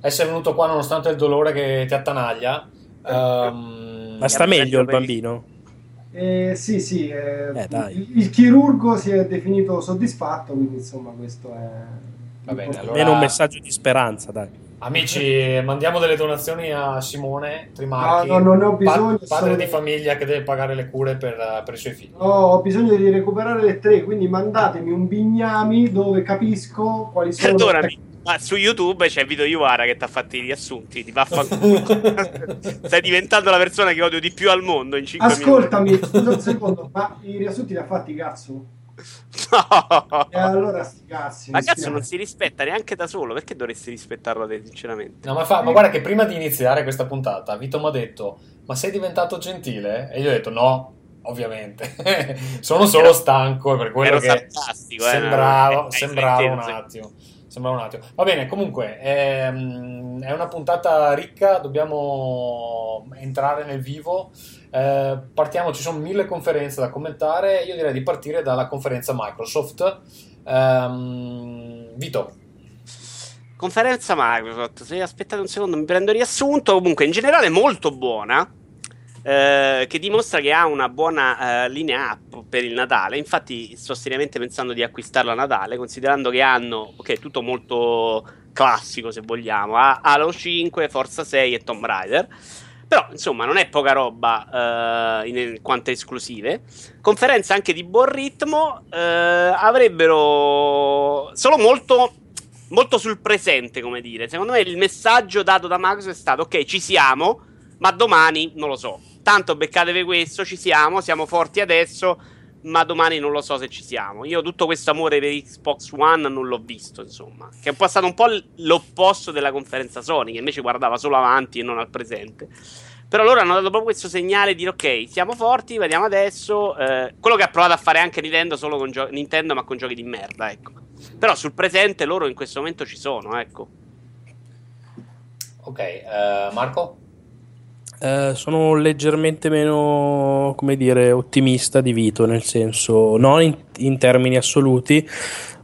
essere 0.00 0.28
venuto 0.28 0.54
qua 0.54 0.66
nonostante 0.66 1.08
il 1.08 1.16
dolore 1.16 1.52
che 1.52 1.84
ti 1.86 1.94
attanaglia. 1.94 2.68
Ehm, 3.06 4.16
Ma 4.18 4.28
sta 4.28 4.46
meglio 4.46 4.80
il 4.80 4.86
bambino? 4.86 5.44
Eh, 6.12 6.52
sì, 6.54 6.78
sì, 6.80 7.08
eh, 7.08 7.48
Eh, 7.54 7.66
dai. 7.68 7.96
il, 7.96 8.18
il 8.18 8.30
chirurgo 8.30 8.96
si 8.96 9.10
è 9.10 9.26
definito 9.26 9.80
soddisfatto, 9.80 10.52
quindi 10.52 10.76
insomma 10.76 11.10
questo 11.10 11.52
è... 11.52 11.68
Va 12.44 12.52
bene, 12.52 12.76
allora- 12.78 12.92
Almeno 12.92 13.12
un 13.12 13.18
messaggio 13.18 13.58
di 13.58 13.70
speranza, 13.70 14.30
dai. 14.30 14.48
Amici, 14.78 15.60
mandiamo 15.64 15.98
delle 15.98 16.16
donazioni 16.16 16.70
a 16.70 17.00
Simone 17.00 17.70
Trimarchi, 17.74 18.28
No, 18.28 18.38
no, 18.38 18.44
non 18.44 18.58
ne 18.58 18.64
ho 18.64 18.72
bisogno, 18.76 19.18
pa- 19.18 19.26
padre 19.26 19.50
sono- 19.52 19.56
di 19.56 19.66
famiglia 19.66 20.16
che 20.16 20.26
deve 20.26 20.42
pagare 20.42 20.74
le 20.74 20.90
cure 20.90 21.16
per, 21.16 21.62
per 21.64 21.74
i 21.74 21.76
suoi 21.76 21.92
figli. 21.94 22.12
No, 22.18 22.24
ho 22.26 22.60
bisogno 22.60 22.94
di 22.94 23.08
recuperare 23.08 23.62
le 23.62 23.78
tre, 23.78 24.02
quindi 24.02 24.28
mandatemi 24.28 24.90
un 24.90 25.06
bignami 25.08 25.90
dove 25.90 26.22
capisco 26.22 27.08
quali 27.12 27.32
sono... 27.32 27.54
Perdonami, 27.54 27.98
ma 28.24 28.38
su 28.38 28.56
YouTube 28.56 29.06
c'è 29.06 29.24
Vito 29.24 29.44
Iuvara 29.44 29.84
che 29.84 29.96
ti 29.96 30.04
ha 30.04 30.08
fatto 30.08 30.36
i 30.36 30.40
riassunti. 30.40 31.04
Ti 31.04 31.12
vaffanculo. 31.12 32.58
Stai 32.84 33.00
diventando 33.00 33.50
la 33.50 33.58
persona 33.58 33.92
che 33.92 34.02
odio 34.02 34.20
di 34.20 34.32
più 34.32 34.50
al 34.50 34.62
mondo 34.62 34.96
in 34.96 35.06
5 35.06 35.26
Ascoltami, 35.28 35.98
scusa 36.02 36.30
un 36.30 36.40
secondo, 36.40 36.90
ma 36.92 37.16
i 37.22 37.36
riassunti 37.38 37.72
li 37.72 37.78
ha 37.78 37.84
fatti 37.84 38.14
cazzo? 38.14 38.64
No. 39.50 40.28
E 40.30 40.38
allora 40.38 40.84
sti 40.84 41.04
cazzi. 41.06 41.50
Ma 41.50 41.60
cazzo, 41.60 41.90
non 41.90 42.02
si 42.02 42.16
rispetta 42.16 42.64
neanche 42.64 42.94
da 42.94 43.06
solo. 43.06 43.34
Perché 43.34 43.56
dovresti 43.56 43.90
rispettarlo 43.90 44.46
te, 44.46 44.62
sinceramente? 44.64 45.26
No, 45.26 45.34
ma, 45.34 45.44
fa- 45.44 45.62
ma 45.62 45.72
guarda 45.72 45.90
che 45.90 46.00
prima 46.00 46.24
di 46.24 46.34
iniziare 46.34 46.82
questa 46.82 47.06
puntata, 47.06 47.56
Vito 47.56 47.78
mi 47.80 47.86
ha 47.86 47.90
detto: 47.90 48.38
Ma 48.66 48.74
sei 48.74 48.90
diventato 48.90 49.38
gentile? 49.38 50.10
E 50.12 50.20
io 50.20 50.28
ho 50.28 50.32
detto: 50.32 50.50
No, 50.50 50.94
ovviamente. 51.22 51.94
Sono 52.60 52.86
solo 52.86 53.12
stanco 53.12 53.76
per 53.76 53.92
quello 53.92 54.16
Ero 54.16 54.20
che 54.20 54.32
eh, 54.32 54.48
sembrava, 54.96 55.74
no, 55.74 55.84
hai 55.86 55.92
sembrava 55.92 56.52
un 56.52 56.58
attimo. 56.60 57.12
Sembrava 57.54 57.76
un 57.78 57.84
attimo. 57.84 58.02
Va 58.16 58.24
bene, 58.24 58.48
comunque, 58.48 58.98
ehm, 58.98 60.20
è 60.24 60.32
una 60.32 60.48
puntata 60.48 61.14
ricca, 61.14 61.58
dobbiamo 61.58 63.06
entrare 63.14 63.64
nel 63.64 63.80
vivo. 63.80 64.32
Eh, 64.70 65.20
partiamo, 65.32 65.72
ci 65.72 65.80
sono 65.80 65.98
mille 65.98 66.26
conferenze 66.26 66.80
da 66.80 66.90
commentare. 66.90 67.62
Io 67.62 67.76
direi 67.76 67.92
di 67.92 68.02
partire 68.02 68.42
dalla 68.42 68.66
conferenza 68.66 69.12
Microsoft. 69.14 70.00
Ehm, 70.44 71.92
Vito, 71.94 72.32
Conferenza 73.56 74.14
Microsoft, 74.16 74.82
se 74.82 75.00
aspettate 75.00 75.40
un 75.40 75.46
secondo 75.46 75.76
mi 75.76 75.84
prendo 75.84 76.10
riassunto, 76.10 76.74
comunque 76.74 77.04
in 77.04 77.12
generale 77.12 77.50
molto 77.50 77.92
buona, 77.92 78.52
eh, 79.26 79.86
che 79.88 79.98
dimostra 79.98 80.40
che 80.40 80.52
ha 80.52 80.66
una 80.66 80.90
buona 80.90 81.64
eh, 81.64 81.70
linea 81.70 82.10
app 82.10 82.46
per 82.46 82.62
il 82.62 82.74
Natale, 82.74 83.16
infatti 83.16 83.74
sto 83.74 83.94
seriamente 83.94 84.38
pensando 84.38 84.74
di 84.74 84.82
acquistarla 84.82 85.32
a 85.32 85.34
Natale, 85.34 85.78
considerando 85.78 86.28
che 86.28 86.42
hanno, 86.42 86.92
ok, 86.96 87.18
tutto 87.18 87.40
molto 87.40 88.22
classico 88.52 89.10
se 89.10 89.22
vogliamo, 89.22 89.76
ha 89.76 90.00
Halo 90.02 90.30
5, 90.30 90.90
Forza 90.90 91.24
6 91.24 91.54
e 91.54 91.58
Tomb 91.60 91.86
Raider, 91.86 92.28
però 92.86 93.06
insomma 93.12 93.46
non 93.46 93.56
è 93.56 93.66
poca 93.70 93.92
roba 93.92 95.22
eh, 95.22 95.28
in 95.28 95.62
quanto 95.62 95.90
esclusive, 95.90 96.60
conferenze 97.00 97.54
anche 97.54 97.72
di 97.72 97.82
buon 97.82 98.10
ritmo, 98.10 98.82
eh, 98.92 98.98
avrebbero 98.98 101.30
solo 101.34 101.56
molto 101.56 102.12
molto 102.68 102.98
sul 102.98 103.20
presente, 103.20 103.80
come 103.80 104.00
dire. 104.00 104.28
Secondo 104.28 104.52
me 104.52 104.60
il 104.60 104.76
messaggio 104.76 105.42
dato 105.42 105.66
da 105.66 105.76
Microsoft 105.78 106.14
è 106.14 106.18
stato: 106.18 106.42
ok, 106.42 106.64
ci 106.64 106.80
siamo, 106.80 107.40
ma 107.78 107.90
domani 107.90 108.52
non 108.56 108.68
lo 108.68 108.76
so. 108.76 109.00
Tanto 109.24 109.56
beccatevi 109.56 110.04
questo, 110.04 110.44
ci 110.44 110.54
siamo, 110.56 111.00
siamo 111.00 111.24
forti 111.24 111.60
adesso. 111.60 112.20
ma 112.64 112.82
domani 112.84 113.18
non 113.18 113.30
lo 113.30 113.40
so 113.40 113.56
se 113.58 113.68
ci 113.68 113.82
siamo. 113.82 114.24
Io 114.24 114.40
tutto 114.42 114.66
questo 114.66 114.90
amore 114.90 115.18
per 115.18 115.30
Xbox 115.32 115.90
One 115.92 116.28
non 116.28 116.46
l'ho 116.46 116.58
visto, 116.58 117.02
insomma. 117.02 117.48
Che 117.50 117.68
è 117.68 117.70
un 117.70 117.76
po' 117.76 117.88
stato 117.88 118.06
un 118.06 118.14
po' 118.14 118.26
l'opposto 118.56 119.30
della 119.32 119.50
conferenza 119.50 120.00
Sony, 120.02 120.32
che 120.32 120.38
invece 120.38 120.60
guardava 120.60 120.96
solo 120.96 121.16
avanti 121.16 121.58
e 121.58 121.62
non 121.62 121.78
al 121.78 121.88
presente. 121.88 122.48
Però 123.06 123.22
loro 123.22 123.40
hanno 123.40 123.52
dato 123.52 123.64
proprio 123.68 123.84
questo 123.84 124.08
segnale 124.08 124.54
di 124.54 124.66
ok, 124.66 125.04
siamo 125.08 125.32
forti, 125.34 125.76
vediamo 125.78 126.04
adesso. 126.06 126.76
Eh, 126.76 127.14
quello 127.20 127.36
che 127.36 127.42
ha 127.44 127.48
provato 127.48 127.72
a 127.74 127.78
fare 127.78 127.98
anche 127.98 128.20
Nintendo, 128.20 128.56
solo 128.56 128.76
con 128.76 128.90
gio- 128.90 129.08
Nintendo, 129.10 129.54
ma 129.54 129.62
con 129.62 129.76
giochi 129.76 129.94
di 129.94 130.02
merda, 130.02 130.50
ecco. 130.50 130.72
Però 131.18 131.34
sul 131.34 131.52
presente 131.52 132.04
loro 132.06 132.26
in 132.26 132.34
questo 132.34 132.58
momento 132.60 132.84
ci 132.86 132.96
sono, 132.96 133.38
ecco. 133.38 133.68
Ok, 135.66 135.78
eh, 135.78 136.48
Marco? 136.52 136.98
Eh, 137.98 138.32
sono 138.34 138.74
leggermente 138.74 139.48
meno, 139.48 140.52
come 140.56 140.76
dire, 140.76 141.12
ottimista 141.12 141.80
di 141.80 141.92
Vito, 141.92 142.26
nel 142.26 142.42
senso, 142.42 143.16
non 143.16 143.42
in, 143.42 143.56
in 143.78 143.98
termini 143.98 144.36
assoluti, 144.36 145.08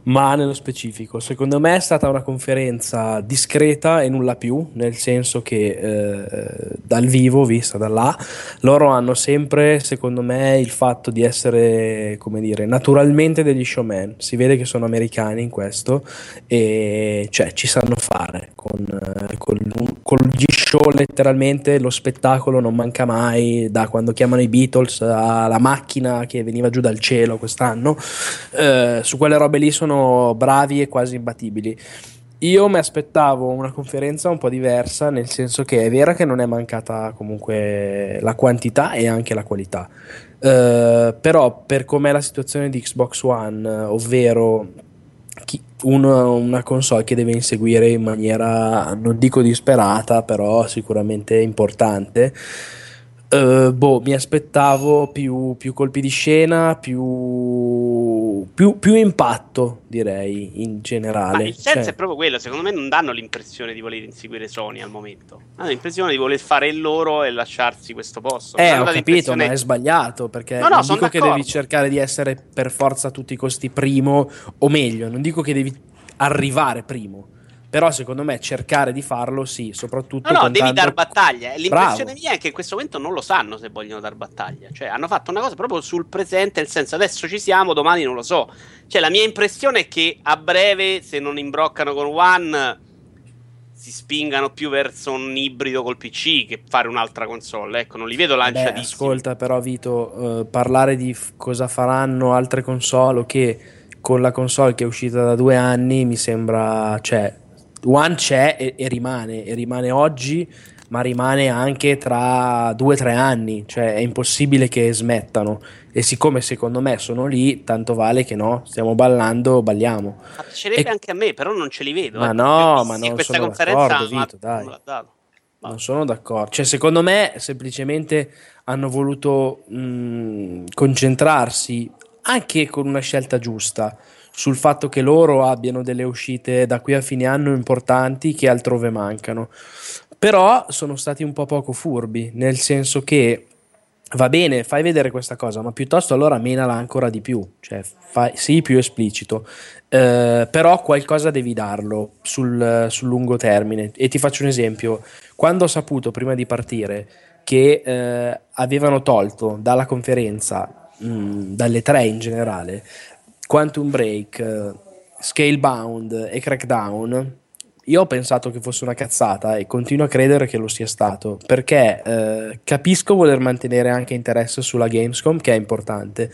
ma 0.03 0.35
nello 0.35 0.53
specifico. 0.53 1.19
Secondo 1.19 1.59
me 1.59 1.75
è 1.75 1.79
stata 1.79 2.09
una 2.09 2.21
conferenza 2.21 3.21
discreta 3.21 4.01
e 4.01 4.09
nulla 4.09 4.35
più, 4.35 4.69
nel 4.73 4.95
senso 4.95 5.41
che 5.41 5.67
eh, 5.67 6.77
dal 6.83 7.05
vivo, 7.05 7.45
vista 7.45 7.77
da 7.77 7.87
là, 7.87 8.17
loro 8.61 8.87
hanno 8.89 9.13
sempre, 9.13 9.79
secondo 9.79 10.21
me, 10.21 10.59
il 10.59 10.69
fatto 10.69 11.11
di 11.11 11.23
essere, 11.23 12.15
come 12.17 12.41
dire, 12.41 12.65
naturalmente 12.65 13.43
degli 13.43 13.65
showman. 13.65 14.15
Si 14.17 14.35
vede 14.35 14.57
che 14.57 14.65
sono 14.65 14.85
americani 14.85 15.41
in 15.41 15.49
questo 15.49 16.03
e 16.47 17.27
cioè 17.29 17.53
ci 17.53 17.67
sanno 17.67 17.95
fare 17.95 18.51
con, 18.55 18.85
con, 19.37 19.57
con 20.01 20.17
gli 20.31 20.45
show 20.47 20.89
letteralmente 20.91 21.79
lo 21.79 21.89
spettacolo 21.89 22.59
non 22.59 22.75
manca 22.75 23.05
mai 23.05 23.67
da 23.69 23.87
quando 23.87 24.13
chiamano 24.13 24.41
i 24.41 24.47
Beatles 24.47 25.01
alla 25.01 25.59
macchina 25.59 26.25
che 26.25 26.43
veniva 26.43 26.69
giù 26.69 26.79
dal 26.79 26.99
cielo 26.99 27.37
quest'anno 27.37 27.97
eh, 28.51 28.99
su 29.03 29.17
quelle 29.17 29.37
robe 29.37 29.57
lì 29.57 29.71
sono 29.71 29.90
bravi 30.35 30.81
e 30.81 30.87
quasi 30.87 31.15
imbattibili 31.15 31.77
io 32.39 32.67
mi 32.67 32.77
aspettavo 32.77 33.49
una 33.49 33.71
conferenza 33.71 34.29
un 34.29 34.37
po' 34.37 34.49
diversa 34.49 35.09
nel 35.09 35.29
senso 35.29 35.63
che 35.63 35.85
è 35.85 35.89
vero 35.89 36.13
che 36.13 36.25
non 36.25 36.39
è 36.39 36.45
mancata 36.45 37.13
comunque 37.15 38.19
la 38.21 38.35
quantità 38.35 38.93
e 38.93 39.07
anche 39.07 39.33
la 39.33 39.43
qualità 39.43 39.87
eh, 40.39 41.15
però 41.19 41.63
per 41.65 41.85
com'è 41.85 42.11
la 42.11 42.21
situazione 42.21 42.69
di 42.69 42.81
Xbox 42.81 43.23
One 43.23 43.69
ovvero 43.69 44.67
chi, 45.45 45.61
una, 45.83 46.25
una, 46.25 46.63
console 46.63 47.03
che 47.03 47.15
deve 47.15 47.31
inseguire 47.31 47.89
in 47.89 48.03
maniera 48.03 48.93
non 48.93 49.17
dico 49.17 49.41
disperata, 49.41 50.23
però 50.23 50.67
sicuramente 50.67 51.39
importante. 51.39 52.33
Uh, 53.31 53.71
boh, 53.71 54.01
mi 54.01 54.13
aspettavo 54.13 55.07
più, 55.07 55.55
più, 55.57 55.71
colpi 55.71 56.01
di 56.01 56.09
scena, 56.09 56.75
più, 56.75 58.45
più, 58.53 58.77
più, 58.77 58.93
impatto, 58.95 59.83
direi, 59.87 60.61
in 60.61 60.81
generale. 60.81 61.37
Ma 61.37 61.43
il 61.47 61.55
senso 61.55 61.83
cioè... 61.83 61.91
è 61.91 61.95
proprio 61.95 62.17
quello, 62.17 62.39
secondo 62.39 62.63
me 62.63 62.71
non 62.71 62.89
danno 62.89 63.13
l'impressione 63.13 63.71
di 63.71 63.79
voler 63.79 64.03
inseguire 64.03 64.49
Sony 64.49 64.81
al 64.81 64.89
momento. 64.89 65.39
Hanno 65.55 65.69
l'impressione 65.69 66.11
di 66.11 66.17
voler 66.17 66.39
fare 66.39 66.67
il 66.67 66.81
loro 66.81 67.23
e 67.23 67.31
lasciarsi 67.31 67.93
questo 67.93 68.19
posto. 68.19 68.57
Eh, 68.57 68.77
ho 68.77 68.83
capito, 68.83 69.33
ma 69.33 69.45
è 69.45 69.55
sbagliato, 69.55 70.27
perché 70.27 70.59
no, 70.59 70.67
no, 70.67 70.75
non 70.75 70.81
dico 70.81 70.95
d'accordo. 70.95 71.25
che 71.25 71.31
devi 71.31 71.45
cercare 71.45 71.87
di 71.87 71.97
essere 71.97 72.35
per 72.53 72.69
forza 72.69 73.07
a 73.07 73.11
tutti 73.11 73.31
i 73.31 73.37
costi 73.37 73.69
primo, 73.69 74.29
o 74.57 74.67
meglio, 74.67 75.07
non 75.07 75.21
dico 75.21 75.41
che 75.41 75.53
devi 75.53 75.73
arrivare 76.17 76.83
primo 76.83 77.29
però 77.71 77.89
secondo 77.89 78.25
me 78.25 78.37
cercare 78.41 78.91
di 78.91 79.01
farlo 79.01 79.45
sì, 79.45 79.71
soprattutto... 79.71 80.29
No, 80.29 80.41
no, 80.41 80.49
devi 80.49 80.73
dar 80.73 80.91
battaglia. 80.91 81.53
L'impressione 81.55 82.11
Bravo. 82.11 82.19
mia 82.19 82.31
è 82.31 82.37
che 82.37 82.47
in 82.47 82.53
questo 82.53 82.75
momento 82.75 82.97
non 82.97 83.13
lo 83.13 83.21
sanno 83.21 83.55
se 83.55 83.69
vogliono 83.69 84.01
dar 84.01 84.13
battaglia. 84.15 84.67
Cioè, 84.73 84.89
hanno 84.89 85.07
fatto 85.07 85.31
una 85.31 85.39
cosa 85.39 85.55
proprio 85.55 85.79
sul 85.79 86.05
presente, 86.07 86.59
nel 86.59 86.69
senso 86.69 86.95
adesso 86.95 87.29
ci 87.29 87.39
siamo, 87.39 87.71
domani 87.71 88.03
non 88.03 88.15
lo 88.15 88.23
so. 88.23 88.51
Cioè, 88.87 88.99
la 88.99 89.09
mia 89.09 89.23
impressione 89.23 89.79
è 89.79 89.87
che 89.87 90.19
a 90.21 90.35
breve, 90.35 91.01
se 91.01 91.19
non 91.19 91.37
imbroccano 91.37 91.93
con 91.93 92.07
One, 92.07 92.79
si 93.71 93.89
spingano 93.89 94.49
più 94.49 94.69
verso 94.69 95.13
un 95.13 95.33
ibrido 95.37 95.81
col 95.81 95.95
PC 95.95 96.45
che 96.45 96.61
fare 96.67 96.89
un'altra 96.89 97.25
console. 97.25 97.79
Ecco, 97.79 97.95
non 97.95 98.09
li 98.09 98.17
vedo 98.17 98.35
lanciatissimi. 98.35 98.73
Beh, 98.73 98.81
ascolta, 98.81 99.35
però, 99.37 99.61
Vito, 99.61 100.11
uh, 100.13 100.49
parlare 100.49 100.97
di 100.97 101.13
f- 101.13 101.35
cosa 101.37 101.69
faranno 101.69 102.33
altre 102.33 102.63
console 102.63 103.21
o 103.21 103.25
che 103.25 103.59
con 104.01 104.19
la 104.19 104.33
console 104.33 104.75
che 104.75 104.83
è 104.83 104.87
uscita 104.87 105.23
da 105.23 105.35
due 105.35 105.55
anni 105.55 106.03
mi 106.03 106.17
sembra, 106.17 106.99
cioè, 106.99 107.33
One 107.85 108.15
c'è 108.15 108.55
e, 108.59 108.73
e, 108.77 108.87
rimane, 108.87 109.43
e 109.43 109.53
rimane 109.53 109.91
oggi, 109.91 110.47
ma 110.89 111.01
rimane 111.01 111.47
anche 111.47 111.97
tra 111.97 112.73
due 112.73 112.95
o 112.95 112.97
tre 112.97 113.13
anni, 113.13 113.63
cioè 113.65 113.95
è 113.95 113.99
impossibile 113.99 114.67
che 114.67 114.93
smettano. 114.93 115.61
E 115.91 116.01
siccome 116.01 116.41
secondo 116.41 116.79
me 116.81 116.97
sono 116.97 117.25
lì, 117.25 117.63
tanto 117.63 117.93
vale 117.93 118.23
che 118.23 118.35
no, 118.35 118.63
stiamo 118.65 118.95
ballando, 118.95 119.61
balliamo. 119.61 120.17
Ma 120.37 120.43
piacerebbe 120.43 120.83
e... 120.83 120.89
anche 120.89 121.11
a 121.11 121.13
me, 121.13 121.33
però 121.33 121.53
non 121.53 121.69
ce 121.69 121.83
li 121.83 121.93
vedo. 121.93 122.19
Ma 122.19 122.31
eh, 122.31 122.33
no, 122.33 122.83
ma 122.83 122.97
non 122.97 123.13
questa 123.13 123.33
sono 123.33 123.47
conferenza 123.47 124.05
Vito, 124.05 124.37
dai. 124.39 124.69
Non 125.59 125.79
sono 125.79 126.05
d'accordo. 126.05 126.49
Cioè, 126.49 126.65
secondo 126.65 127.01
me, 127.01 127.33
semplicemente 127.37 128.31
hanno 128.65 128.89
voluto 128.89 129.63
mh, 129.67 130.63
concentrarsi 130.73 131.89
anche 132.23 132.67
con 132.67 132.87
una 132.87 132.99
scelta 132.99 133.37
giusta 133.37 133.97
sul 134.31 134.55
fatto 134.55 134.89
che 134.89 135.01
loro 135.01 135.45
abbiano 135.45 135.83
delle 135.83 136.03
uscite 136.03 136.65
da 136.65 136.79
qui 136.79 136.93
a 136.93 137.01
fine 137.01 137.25
anno 137.25 137.53
importanti 137.53 138.33
che 138.33 138.49
altrove 138.49 138.89
mancano. 138.89 139.49
Però 140.17 140.65
sono 140.69 140.95
stati 140.95 141.23
un 141.23 141.33
po' 141.33 141.45
poco 141.45 141.71
furbi, 141.71 142.31
nel 142.33 142.57
senso 142.57 143.01
che 143.01 143.47
va 144.15 144.29
bene, 144.29 144.63
fai 144.63 144.83
vedere 144.83 145.11
questa 145.11 145.35
cosa, 145.35 145.61
ma 145.61 145.71
piuttosto 145.71 146.13
allora 146.13 146.37
menala 146.37 146.73
ancora 146.73 147.09
di 147.09 147.21
più, 147.21 147.45
cioè 147.59 147.81
fai, 147.83 148.31
sii 148.35 148.61
più 148.61 148.77
esplicito, 148.77 149.47
eh, 149.89 150.47
però 150.49 150.81
qualcosa 150.81 151.31
devi 151.31 151.53
darlo 151.53 152.13
sul, 152.21 152.87
sul, 152.89 153.07
lungo 153.07 153.37
termine. 153.37 153.91
E 153.95 154.07
ti 154.07 154.17
faccio 154.17 154.43
un 154.43 154.49
esempio, 154.49 155.01
quando 155.35 155.65
ho 155.65 155.67
saputo 155.67 156.11
prima 156.11 156.35
di 156.35 156.45
partire 156.45 157.07
che 157.43 157.81
eh, 157.83 158.39
avevano 158.53 159.01
tolto 159.01 159.57
dalla 159.59 159.85
conferenza, 159.85 160.89
mh, 160.97 161.55
dalle 161.55 161.81
tre 161.81 162.05
in 162.05 162.19
generale, 162.19 162.83
Quantum 163.51 163.89
Break, 163.89 164.75
Scalebound 165.19 166.29
e 166.31 166.39
Crackdown, 166.39 167.35
io 167.83 167.99
ho 167.99 168.05
pensato 168.05 168.49
che 168.49 168.61
fosse 168.61 168.85
una 168.85 168.93
cazzata 168.93 169.57
e 169.57 169.67
continuo 169.67 170.05
a 170.05 170.07
credere 170.07 170.47
che 170.47 170.55
lo 170.55 170.69
sia 170.69 170.87
stato 170.87 171.37
perché 171.45 172.01
eh, 172.01 172.59
capisco 172.63 173.13
voler 173.13 173.39
mantenere 173.39 173.89
anche 173.89 174.13
interesse 174.13 174.61
sulla 174.61 174.87
Gamescom 174.87 175.41
che 175.41 175.51
è 175.51 175.57
importante. 175.57 176.31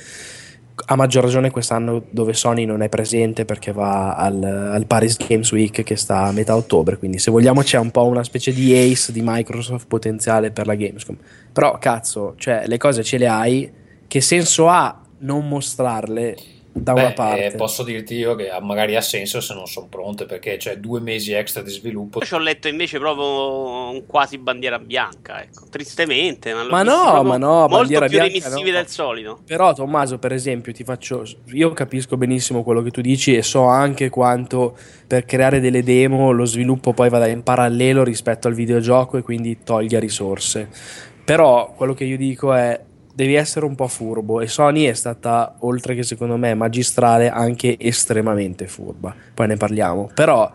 A 0.86 0.96
maggior 0.96 1.24
ragione 1.24 1.50
quest'anno 1.50 2.04
dove 2.12 2.34
Sony 2.34 2.66
non 2.66 2.84
è 2.84 2.88
presente 2.88 3.46
perché 3.46 3.72
va 3.72 4.14
al, 4.14 4.44
al, 4.44 4.86
Paris 4.86 5.18
Games 5.18 5.52
Week 5.52 5.82
che 5.82 5.96
sta 5.96 6.26
a 6.26 6.32
metà 6.32 6.56
ottobre 6.56 7.00
quindi 7.00 7.18
se 7.18 7.32
vogliamo 7.32 7.64
c'è 7.64 7.80
un 7.80 7.90
po' 7.90 8.06
una 8.06 8.24
specie 8.24 8.54
di 8.54 8.78
ace 8.78 9.12
di 9.12 9.24
Microsoft 9.24 9.88
potenziale 9.88 10.52
per 10.52 10.68
la 10.68 10.76
Gamescom. 10.76 11.18
Però 11.52 11.80
cazzo 11.80 12.36
cioè 12.38 12.68
le 12.68 12.78
cose 12.78 13.04
ce 13.04 13.18
le 13.18 13.28
hai 13.28 13.72
che 14.06 14.22
senso 14.22 14.70
ha 14.70 15.02
non 15.22 15.48
mostrarle 15.48 16.36
da 16.82 16.94
Beh, 16.94 17.02
una 17.02 17.14
parte. 17.14 17.46
Eh, 17.46 17.56
posso 17.56 17.84
dirti 17.84 18.16
io 18.16 18.36
che 18.36 18.50
magari 18.62 18.96
ha 18.96 19.02
senso 19.02 19.42
se 19.42 19.54
non 19.54 19.68
sono 19.68 19.88
pronte 19.88 20.26
perché 20.26 20.58
c'è 20.58 20.78
due 20.78 21.00
mesi 21.00 21.34
extra 21.34 21.62
di 21.62 21.70
sviluppo. 21.70 22.20
Io 22.20 22.26
ci 22.26 22.34
ho 22.34 22.40
letto 22.40 22.68
invece 22.68 23.00
proprio 23.00 23.92
un 23.92 24.06
quasi 24.06 24.38
bandiera 24.38 24.80
bianca, 24.80 25.42
ecco. 25.42 25.66
tristemente. 25.70 26.54
Ma, 26.54 26.64
ma 26.64 26.84
no, 26.84 27.24
ma 27.24 27.38
no, 27.38 27.68
molto 27.68 28.00
più 28.06 28.20
remissivi 28.20 28.72
no. 28.72 28.78
del 28.78 28.88
solito. 28.88 29.40
Però 29.46 29.74
Tommaso, 29.74 30.18
per 30.20 30.34
esempio, 30.34 30.72
ti 30.74 30.84
faccio 30.84 31.26
io 31.52 31.72
capisco 31.74 32.18
benissimo 32.18 32.64
quello 32.64 32.82
che 32.82 32.92
tu 32.92 33.02
dici 33.02 33.36
e 33.36 33.42
so 33.42 33.66
anche 33.66 34.10
quanto 34.10 34.78
per 35.08 35.26
creare 35.26 35.60
delle 35.60 35.84
demo 35.84 36.32
lo 36.32 36.46
sviluppo 36.46 36.94
poi 36.94 37.10
vada 37.10 37.28
in 37.28 37.44
parallelo 37.44 38.04
rispetto 38.04 38.48
al 38.48 38.54
videogioco 38.54 39.18
e 39.18 39.22
quindi 39.22 39.60
toglia 39.64 40.00
risorse. 40.00 40.70
Però 41.24 41.74
quello 41.76 41.94
che 41.94 42.06
io 42.06 42.18
dico 42.18 42.54
è 42.54 42.80
devi 43.18 43.34
essere 43.34 43.66
un 43.66 43.74
po' 43.74 43.88
furbo 43.88 44.42
e 44.42 44.48
Sony 44.48 44.84
è 44.84 44.94
stata, 44.94 45.56
oltre 45.62 45.96
che 45.96 46.04
secondo 46.04 46.38
me 46.38 46.54
magistrale, 46.54 47.32
anche 47.32 47.76
estremamente 47.80 48.68
furba. 48.68 49.12
Poi 49.34 49.48
ne 49.48 49.58
parliamo. 49.58 50.12
Però, 50.14 50.54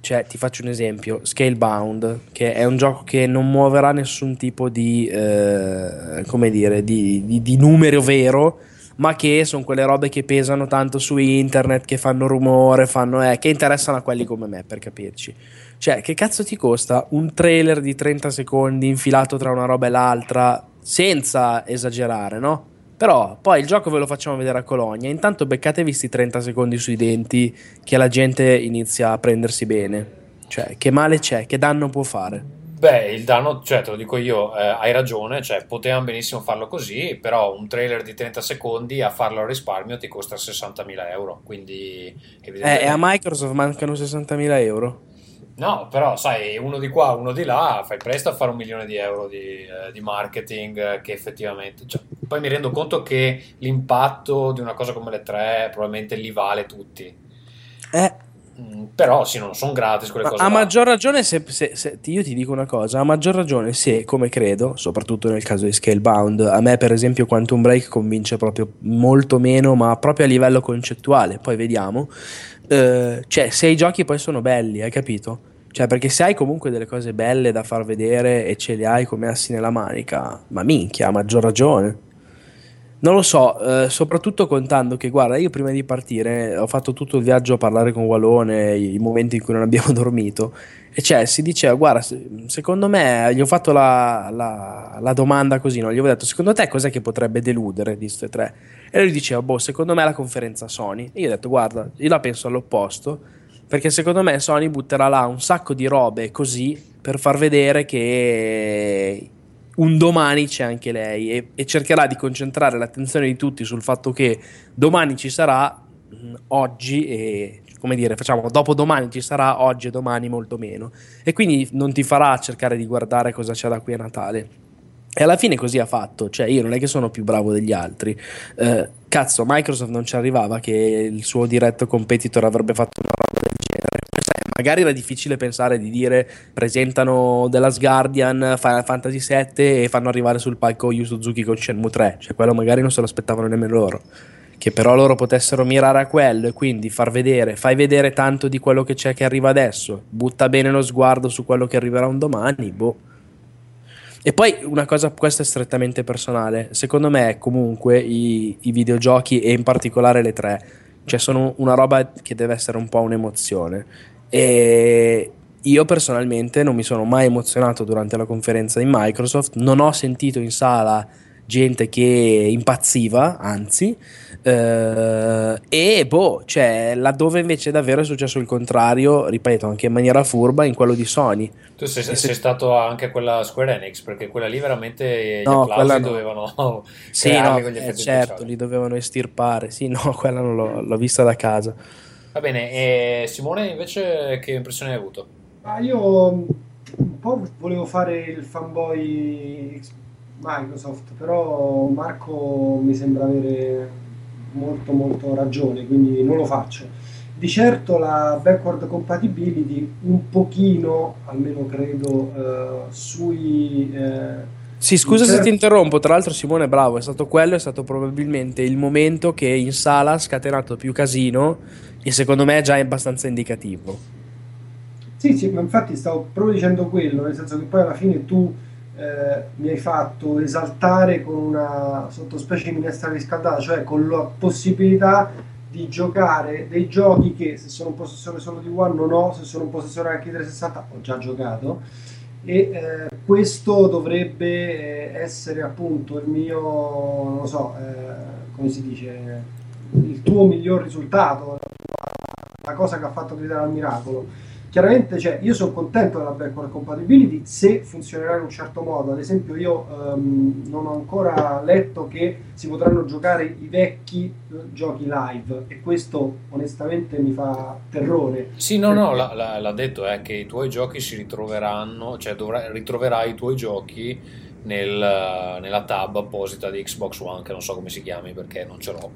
cioè, 0.00 0.24
ti 0.24 0.38
faccio 0.38 0.62
un 0.62 0.68
esempio, 0.68 1.18
Scalebound, 1.24 2.20
che 2.30 2.54
è 2.54 2.64
un 2.64 2.76
gioco 2.76 3.02
che 3.02 3.26
non 3.26 3.50
muoverà 3.50 3.90
nessun 3.90 4.36
tipo 4.36 4.68
di, 4.68 5.08
eh, 5.08 6.22
come 6.28 6.50
dire, 6.50 6.84
di, 6.84 7.24
di, 7.26 7.42
di 7.42 7.56
numero 7.56 8.00
vero, 8.00 8.60
ma 8.98 9.16
che 9.16 9.44
sono 9.44 9.64
quelle 9.64 9.82
robe 9.82 10.08
che 10.10 10.22
pesano 10.22 10.68
tanto 10.68 11.00
su 11.00 11.16
internet, 11.16 11.86
che 11.86 11.98
fanno 11.98 12.28
rumore, 12.28 12.86
fanno, 12.86 13.28
eh, 13.28 13.36
che 13.40 13.48
interessano 13.48 13.98
a 13.98 14.02
quelli 14.02 14.24
come 14.24 14.46
me, 14.46 14.62
per 14.64 14.78
capirci. 14.78 15.34
Cioè, 15.76 16.02
che 16.02 16.14
cazzo 16.14 16.44
ti 16.44 16.54
costa 16.54 17.04
un 17.10 17.34
trailer 17.34 17.80
di 17.80 17.96
30 17.96 18.30
secondi 18.30 18.86
infilato 18.86 19.36
tra 19.38 19.50
una 19.50 19.64
roba 19.64 19.88
e 19.88 19.90
l'altra 19.90 20.69
senza 20.80 21.66
esagerare, 21.66 22.38
no? 22.38 22.66
Però 22.96 23.38
poi 23.40 23.60
il 23.60 23.66
gioco 23.66 23.88
ve 23.90 23.98
lo 23.98 24.06
facciamo 24.06 24.36
vedere 24.36 24.58
a 24.58 24.62
Colonia. 24.62 25.08
Intanto 25.08 25.46
beccatevi 25.46 25.92
sti 25.92 26.08
30 26.08 26.40
secondi 26.40 26.76
sui 26.76 26.96
denti 26.96 27.56
che 27.82 27.96
la 27.96 28.08
gente 28.08 28.58
inizia 28.58 29.12
a 29.12 29.18
prendersi 29.18 29.64
bene. 29.64 30.18
Cioè, 30.48 30.74
che 30.76 30.90
male 30.90 31.18
c'è? 31.18 31.46
Che 31.46 31.56
danno 31.56 31.88
può 31.88 32.02
fare? 32.02 32.58
Beh, 32.80 33.12
il 33.12 33.24
danno, 33.24 33.62
cioè, 33.62 33.82
te 33.82 33.90
lo 33.90 33.96
dico 33.96 34.16
io, 34.16 34.56
eh, 34.56 34.66
hai 34.66 34.90
ragione, 34.90 35.42
cioè, 35.42 35.66
potevano 35.66 36.04
benissimo 36.04 36.40
farlo 36.40 36.66
così, 36.66 37.18
però 37.20 37.54
un 37.54 37.68
trailer 37.68 38.02
di 38.02 38.14
30 38.14 38.40
secondi 38.40 39.02
a 39.02 39.10
farlo 39.10 39.40
a 39.40 39.46
risparmio 39.46 39.98
ti 39.98 40.08
costa 40.08 40.36
60.000 40.36 41.10
euro, 41.10 41.42
quindi 41.44 42.06
Eh, 42.06 42.48
evidentemente... 42.48 42.84
e 42.84 42.88
a 42.88 42.96
Microsoft 42.98 43.52
mancano 43.52 43.92
60.000 43.92 44.60
euro. 44.62 45.00
No, 45.56 45.88
però 45.88 46.16
sai, 46.16 46.56
uno 46.56 46.78
di 46.78 46.88
qua, 46.88 47.12
uno 47.14 47.32
di 47.32 47.44
là, 47.44 47.82
fai 47.86 47.98
presto 48.00 48.30
a 48.30 48.34
fare 48.34 48.50
un 48.50 48.56
milione 48.56 48.86
di 48.86 48.96
euro 48.96 49.28
di, 49.28 49.36
eh, 49.66 49.92
di 49.92 50.00
marketing 50.00 50.78
eh, 50.78 51.00
che 51.02 51.12
effettivamente... 51.12 51.86
cioè, 51.86 52.00
poi 52.26 52.40
mi 52.40 52.48
rendo 52.48 52.70
conto 52.70 53.02
che 53.02 53.56
l'impatto 53.58 54.52
di 54.52 54.60
una 54.60 54.72
cosa 54.74 54.92
come 54.94 55.10
le 55.10 55.22
tre 55.22 55.68
probabilmente 55.70 56.14
li 56.16 56.30
vale 56.30 56.64
tutti. 56.66 57.14
Eh, 57.92 58.10
Mm, 58.60 58.86
però 58.94 59.24
sì, 59.24 59.38
non 59.38 59.54
sono 59.54 59.72
gratis 59.72 60.10
quelle 60.10 60.24
Ma 60.24 60.30
cose 60.30 60.44
a 60.44 60.48
là. 60.48 60.50
maggior 60.50 60.86
ragione 60.86 61.22
se, 61.22 61.42
se- 61.46 61.72
se- 61.74 61.98
io 62.04 62.22
ti 62.22 62.34
dico 62.34 62.52
una 62.52 62.66
cosa, 62.66 63.00
a 63.00 63.04
maggior 63.04 63.34
ragione 63.34 63.72
se, 63.72 64.04
come 64.04 64.28
credo, 64.28 64.76
soprattutto 64.76 65.30
nel 65.30 65.42
caso 65.42 65.64
di 65.64 65.72
Scalebound, 65.72 66.40
a 66.40 66.60
me 66.60 66.76
per 66.76 66.92
esempio 66.92 67.24
Quantum 67.24 67.62
Break 67.62 67.88
convince 67.88 68.36
proprio 68.36 68.72
molto 68.80 69.38
meno, 69.38 69.74
ma 69.74 69.96
proprio 69.96 70.26
a 70.26 70.28
livello 70.28 70.60
concettuale, 70.60 71.38
poi 71.38 71.56
vediamo, 71.56 72.08
eh, 72.70 73.24
cioè 73.26 73.50
se 73.50 73.66
i 73.66 73.76
giochi 73.76 74.04
poi 74.04 74.18
sono 74.18 74.40
belli, 74.40 74.80
hai 74.80 74.90
capito? 74.90 75.40
Cioè 75.72 75.86
perché 75.88 76.08
se 76.08 76.22
hai 76.24 76.34
comunque 76.34 76.70
delle 76.70 76.86
cose 76.86 77.12
belle 77.14 77.52
da 77.52 77.62
far 77.64 77.84
vedere 77.84 78.46
e 78.46 78.56
ce 78.56 78.74
le 78.76 78.86
hai 78.86 79.04
come 79.04 79.28
assi 79.28 79.52
nella 79.52 79.70
manica, 79.70 80.40
ma 80.48 80.62
minchia, 80.62 81.08
a 81.08 81.10
maggior 81.10 81.42
ragione. 81.42 81.98
Non 83.02 83.14
lo 83.14 83.22
so, 83.22 83.84
eh, 83.84 83.88
soprattutto 83.88 84.46
contando 84.46 84.98
che, 84.98 85.08
guarda, 85.08 85.38
io 85.38 85.48
prima 85.48 85.70
di 85.70 85.84
partire 85.84 86.58
ho 86.58 86.66
fatto 86.66 86.92
tutto 86.92 87.16
il 87.16 87.22
viaggio 87.24 87.54
a 87.54 87.56
parlare 87.56 87.92
con 87.92 88.04
Walone, 88.04 88.76
i, 88.76 88.94
i 88.94 88.98
momenti 88.98 89.36
in 89.36 89.42
cui 89.42 89.54
non 89.54 89.62
abbiamo 89.62 89.92
dormito, 89.94 90.52
e 90.92 91.00
cioè 91.00 91.24
si 91.24 91.40
diceva, 91.40 91.72
guarda, 91.74 92.02
se- 92.02 92.28
secondo 92.46 92.88
me, 92.88 93.32
gli 93.34 93.40
ho 93.40 93.46
fatto 93.46 93.72
la, 93.72 94.28
la- 94.30 94.98
la 95.00 95.12
domanda 95.14 95.60
così, 95.60 95.80
no? 95.80 95.88
gli 95.88 95.92
avevo 95.92 96.08
detto, 96.08 96.26
secondo 96.26 96.52
te 96.52 96.68
cos'è 96.68 96.90
che 96.90 97.00
potrebbe 97.00 97.40
deludere 97.40 97.92
di 97.92 98.04
queste 98.06 98.28
tre? 98.28 98.54
E 98.90 99.00
lui 99.00 99.12
diceva, 99.12 99.40
boh, 99.40 99.58
secondo 99.58 99.94
me 99.94 100.02
è 100.02 100.04
la 100.04 100.12
conferenza 100.12 100.66
Sony. 100.68 101.10
E 101.12 101.20
io 101.20 101.28
ho 101.28 101.30
detto, 101.30 101.48
guarda, 101.48 101.88
io 101.96 102.08
la 102.08 102.20
penso 102.20 102.48
all'opposto, 102.48 103.20
perché 103.66 103.88
secondo 103.90 104.22
me 104.22 104.38
Sony 104.40 104.68
butterà 104.68 105.06
là 105.06 105.26
un 105.26 105.40
sacco 105.40 105.74
di 105.74 105.86
robe 105.86 106.32
così 106.32 106.76
per 107.00 107.18
far 107.18 107.38
vedere 107.38 107.84
che 107.84 109.30
un 109.76 109.96
domani 109.96 110.46
c'è 110.46 110.64
anche 110.64 110.92
lei 110.92 111.30
e, 111.30 111.50
e 111.54 111.64
cercherà 111.66 112.06
di 112.06 112.16
concentrare 112.16 112.76
l'attenzione 112.78 113.26
di 113.26 113.36
tutti 113.36 113.64
sul 113.64 113.82
fatto 113.82 114.10
che 114.10 114.38
domani 114.74 115.16
ci 115.16 115.30
sarà 115.30 115.82
mh, 116.08 116.34
oggi 116.48 117.06
e 117.06 117.62
come 117.78 117.94
dire 117.94 118.16
facciamo 118.16 118.50
dopo 118.50 118.74
domani 118.74 119.08
ci 119.10 119.20
sarà 119.20 119.62
oggi 119.62 119.86
e 119.86 119.90
domani 119.90 120.28
molto 120.28 120.58
meno 120.58 120.90
e 121.22 121.32
quindi 121.32 121.68
non 121.72 121.92
ti 121.92 122.02
farà 122.02 122.36
cercare 122.38 122.76
di 122.76 122.84
guardare 122.84 123.32
cosa 123.32 123.52
c'è 123.52 123.68
da 123.68 123.80
qui 123.80 123.94
a 123.94 123.98
Natale 123.98 124.59
e 125.12 125.24
alla 125.24 125.36
fine 125.36 125.56
così 125.56 125.78
ha 125.78 125.86
fatto, 125.86 126.30
cioè 126.30 126.46
io 126.46 126.62
non 126.62 126.72
è 126.72 126.78
che 126.78 126.86
sono 126.86 127.10
più 127.10 127.24
bravo 127.24 127.52
degli 127.52 127.72
altri. 127.72 128.16
Eh, 128.56 128.88
cazzo, 129.08 129.44
Microsoft 129.44 129.90
non 129.90 130.04
ci 130.04 130.14
arrivava 130.14 130.60
che 130.60 130.72
il 130.72 131.24
suo 131.24 131.46
diretto 131.46 131.88
competitor 131.88 132.44
avrebbe 132.44 132.74
fatto 132.74 133.00
una 133.02 133.10
roba 133.16 133.40
del 133.40 133.56
genere. 133.58 133.98
Sai, 134.22 134.52
magari 134.56 134.82
era 134.82 134.92
difficile 134.92 135.36
pensare 135.36 135.80
di 135.80 135.90
dire 135.90 136.28
presentano 136.54 137.48
The 137.50 137.58
Last 137.58 137.80
Guardian, 137.80 138.54
Final 138.56 138.84
Fantasy 138.84 139.18
VII 139.18 139.82
e 139.82 139.88
fanno 139.88 140.08
arrivare 140.08 140.38
sul 140.38 140.56
palco 140.56 140.92
Yu 140.92 141.04
Suzuki 141.04 141.42
con 141.42 141.56
Shenmue 141.56 141.90
3, 141.90 142.16
cioè 142.20 142.36
quello 142.36 142.54
magari 142.54 142.80
non 142.80 142.92
se 142.92 143.00
lo 143.00 143.06
aspettavano 143.06 143.48
nemmeno 143.48 143.74
loro. 143.74 144.02
Che 144.56 144.70
però 144.70 144.94
loro 144.94 145.16
potessero 145.16 145.64
mirare 145.64 146.00
a 146.00 146.06
quello 146.06 146.46
e 146.46 146.52
quindi 146.52 146.88
far 146.88 147.10
vedere, 147.10 147.56
fai 147.56 147.74
vedere 147.74 148.12
tanto 148.12 148.46
di 148.46 148.58
quello 148.58 148.84
che 148.84 148.94
c'è 148.94 149.12
che 149.12 149.24
arriva 149.24 149.48
adesso, 149.48 150.02
butta 150.08 150.48
bene 150.48 150.70
lo 150.70 150.82
sguardo 150.82 151.28
su 151.28 151.44
quello 151.44 151.66
che 151.66 151.76
arriverà 151.76 152.06
un 152.06 152.18
domani, 152.18 152.70
boh. 152.70 153.08
E 154.22 154.34
poi 154.34 154.58
una 154.64 154.84
cosa, 154.84 155.10
questa 155.12 155.42
è 155.42 155.46
strettamente 155.46 156.04
personale, 156.04 156.68
secondo 156.72 157.08
me 157.08 157.38
comunque 157.38 157.98
i, 157.98 158.54
i 158.60 158.72
videogiochi 158.72 159.40
e 159.40 159.52
in 159.52 159.62
particolare 159.62 160.22
le 160.22 160.34
tre, 160.34 160.60
cioè 161.06 161.18
sono 161.18 161.54
una 161.56 161.72
roba 161.72 162.12
che 162.20 162.34
deve 162.34 162.52
essere 162.52 162.76
un 162.76 162.88
po' 162.88 163.00
un'emozione. 163.00 163.86
E 164.28 165.30
io 165.62 165.84
personalmente 165.86 166.62
non 166.62 166.74
mi 166.74 166.82
sono 166.82 167.04
mai 167.04 167.26
emozionato 167.26 167.84
durante 167.84 168.18
la 168.18 168.26
conferenza 168.26 168.78
di 168.78 168.86
Microsoft, 168.86 169.56
non 169.56 169.80
ho 169.80 169.92
sentito 169.92 170.38
in 170.38 170.50
sala 170.50 171.06
gente 171.50 171.88
che 171.88 172.00
impazziva, 172.02 173.38
anzi, 173.38 173.96
eh, 174.42 175.60
e 175.68 176.06
boh, 176.06 176.42
cioè 176.46 176.94
laddove 176.94 177.40
invece 177.40 177.70
davvero 177.72 178.00
è 178.02 178.04
successo 178.04 178.38
il 178.38 178.46
contrario, 178.46 179.26
ripeto, 179.28 179.66
anche 179.66 179.86
in 179.86 179.92
maniera 179.92 180.22
furba, 180.24 180.64
in 180.64 180.74
quello 180.74 180.94
di 180.94 181.04
Sony. 181.04 181.50
Tu 181.76 181.86
sei, 181.86 182.02
E 182.06 182.14
se- 182.14 182.16
sei 182.16 182.34
stato 182.34 182.76
anche 182.76 183.06
a 183.06 183.10
quella 183.10 183.42
Square 183.42 183.74
Enix, 183.76 184.02
perché 184.02 184.28
quella 184.28 184.46
lì 184.48 184.58
veramente 184.60 185.46
gli 185.46 185.52
No, 185.52 185.52
applausi 185.52 185.72
quella 185.74 185.98
no. 185.98 186.08
dovevano 186.08 186.84
Sì, 187.10 187.40
no, 187.40 187.60
con 187.60 187.72
gli 187.72 187.78
eh, 187.78 187.94
certo, 187.96 188.44
li 188.44 188.56
dovevano 188.56 188.96
estirpare. 188.96 189.70
Sì, 189.70 189.88
no, 189.88 190.12
quella 190.16 190.40
non 190.40 190.54
l'ho, 190.56 190.80
l'ho 190.82 190.96
vista 190.96 191.22
da 191.22 191.34
casa. 191.36 191.74
Va 192.32 192.40
bene, 192.40 193.22
e 193.22 193.26
Simone 193.26 193.68
invece 193.68 194.38
che 194.40 194.52
impressione 194.52 194.92
hai 194.92 194.98
avuto? 194.98 195.26
Ma 195.62 195.78
io 195.80 196.30
un 196.32 197.18
po' 197.18 197.42
volevo 197.58 197.84
fare 197.86 198.18
il 198.20 198.44
fanboy 198.44 199.80
Microsoft, 200.42 201.12
però 201.16 201.86
Marco 201.86 202.80
mi 202.82 202.94
sembra 202.94 203.24
avere 203.24 203.90
molto 204.52 204.92
molto 204.92 205.34
ragione, 205.34 205.86
quindi 205.86 206.22
non 206.22 206.36
lo 206.36 206.44
faccio. 206.44 206.86
Di 207.34 207.48
certo 207.48 207.96
la 207.98 208.38
backward 208.42 208.86
compatibility 208.86 209.90
un 210.02 210.28
pochino, 210.28 211.16
almeno 211.26 211.64
credo, 211.66 212.32
eh, 212.36 212.92
sui... 212.92 213.90
eh, 213.94 214.58
Sì, 214.76 214.96
scusa 214.96 215.24
se 215.24 215.30
certo- 215.30 215.44
ti 215.44 215.50
interrompo. 215.50 216.00
Tra 216.00 216.14
l'altro, 216.14 216.32
Simone, 216.32 216.68
bravo, 216.68 216.98
è 216.98 217.02
stato 217.02 217.26
quello, 217.26 217.54
è 217.54 217.58
stato 217.58 217.82
probabilmente 217.82 218.62
il 218.62 218.76
momento 218.76 219.32
che 219.32 219.46
in 219.48 219.72
sala 219.72 220.12
ha 220.12 220.18
scatenato 220.18 220.76
più 220.76 220.92
casino. 220.92 221.58
E 222.02 222.12
secondo 222.12 222.44
me 222.46 222.58
è 222.58 222.62
già 222.62 222.76
abbastanza 222.76 223.28
indicativo. 223.28 223.96
Sì, 225.16 225.36
sì, 225.36 225.48
ma 225.50 225.60
infatti 225.60 225.96
stavo 225.96 226.28
proprio 226.32 226.54
dicendo 226.54 226.86
quello, 226.86 227.22
nel 227.24 227.34
senso 227.34 227.58
che 227.58 227.64
poi 227.64 227.82
alla 227.82 227.92
fine 227.94 228.24
tu 228.24 228.52
eh, 229.00 229.44
mi 229.56 229.70
hai 229.70 229.78
fatto 229.78 230.38
esaltare 230.40 231.22
con 231.22 231.34
una 231.34 232.08
sottospecie 232.10 232.68
di 232.68 232.76
minestra 232.76 233.10
riscaldata, 233.10 233.58
cioè 233.58 233.82
con 233.82 234.06
la 234.06 234.28
possibilità 234.38 235.30
di 235.70 235.88
giocare 235.88 236.68
dei 236.68 236.88
giochi 236.88 237.32
che 237.32 237.56
se 237.56 237.68
sono 237.68 237.90
un 237.90 237.94
possessore 237.94 238.40
solo 238.40 238.58
di 238.58 238.70
One 238.74 238.94
non 238.94 239.12
ho, 239.12 239.32
se 239.32 239.44
sono 239.44 239.64
un 239.64 239.70
possessore 239.70 240.10
anche 240.10 240.24
di 240.24 240.30
360 240.32 240.86
ho 240.90 241.00
già 241.00 241.16
giocato 241.16 241.80
e 242.44 242.56
eh, 242.56 243.08
questo 243.24 243.86
dovrebbe 243.86 245.12
eh, 245.14 245.20
essere 245.20 245.62
appunto 245.62 246.18
il 246.18 246.26
mio, 246.26 246.60
non 246.60 247.46
so, 247.46 247.74
eh, 247.78 248.52
come 248.54 248.68
si 248.68 248.82
dice, 248.82 249.42
il 249.92 250.22
tuo 250.22 250.44
miglior 250.44 250.82
risultato, 250.82 251.58
la 252.64 252.74
cosa 252.74 252.98
che 252.98 253.04
ha 253.04 253.10
fatto 253.10 253.36
gridare 253.36 253.64
al 253.64 253.72
miracolo. 253.72 254.48
Chiaramente, 254.70 255.18
cioè, 255.18 255.40
io 255.42 255.52
sono 255.52 255.72
contento 255.72 256.18
della 256.18 256.30
backward 256.30 256.70
compatibility 256.70 257.40
se 257.44 257.82
funzionerà 257.82 258.36
in 258.36 258.42
un 258.44 258.50
certo 258.50 258.82
modo. 258.82 259.10
Ad 259.12 259.18
esempio, 259.18 259.56
io 259.56 259.84
ehm, 260.14 260.68
non 260.68 260.86
ho 260.86 260.94
ancora 260.94 261.60
letto 261.64 262.06
che 262.06 262.38
si 262.54 262.68
potranno 262.68 263.04
giocare 263.04 263.44
i 263.44 263.66
vecchi 263.66 264.32
eh, 264.52 264.56
giochi 264.72 265.06
live 265.08 265.64
e 265.66 265.80
questo 265.80 266.36
onestamente 266.50 267.18
mi 267.18 267.32
fa 267.32 267.76
terrore. 267.90 268.50
Sì, 268.56 268.78
no, 268.78 268.92
no, 268.92 269.12
l'ha, 269.12 269.34
l'ha- 269.34 269.58
l'ha 269.58 269.72
detto, 269.72 270.06
è 270.06 270.22
che 270.22 270.34
i 270.34 270.46
tuoi 270.46 270.70
giochi 270.70 271.00
si 271.00 271.16
ritroveranno, 271.16 272.16
cioè 272.18 272.36
dovrai, 272.36 272.70
ritroverai 272.70 273.30
i 273.30 273.34
tuoi 273.34 273.56
giochi 273.56 274.20
nel- 274.62 275.58
nella 275.60 275.82
tab 275.82 276.14
apposita 276.14 276.70
di 276.70 276.80
Xbox 276.80 277.18
One, 277.18 277.42
che 277.42 277.50
non 277.50 277.60
so 277.60 277.74
come 277.74 277.88
si 277.90 278.02
chiami 278.04 278.32
perché 278.34 278.64
non 278.64 278.78
ce 278.78 278.92
l'ho. 278.92 279.10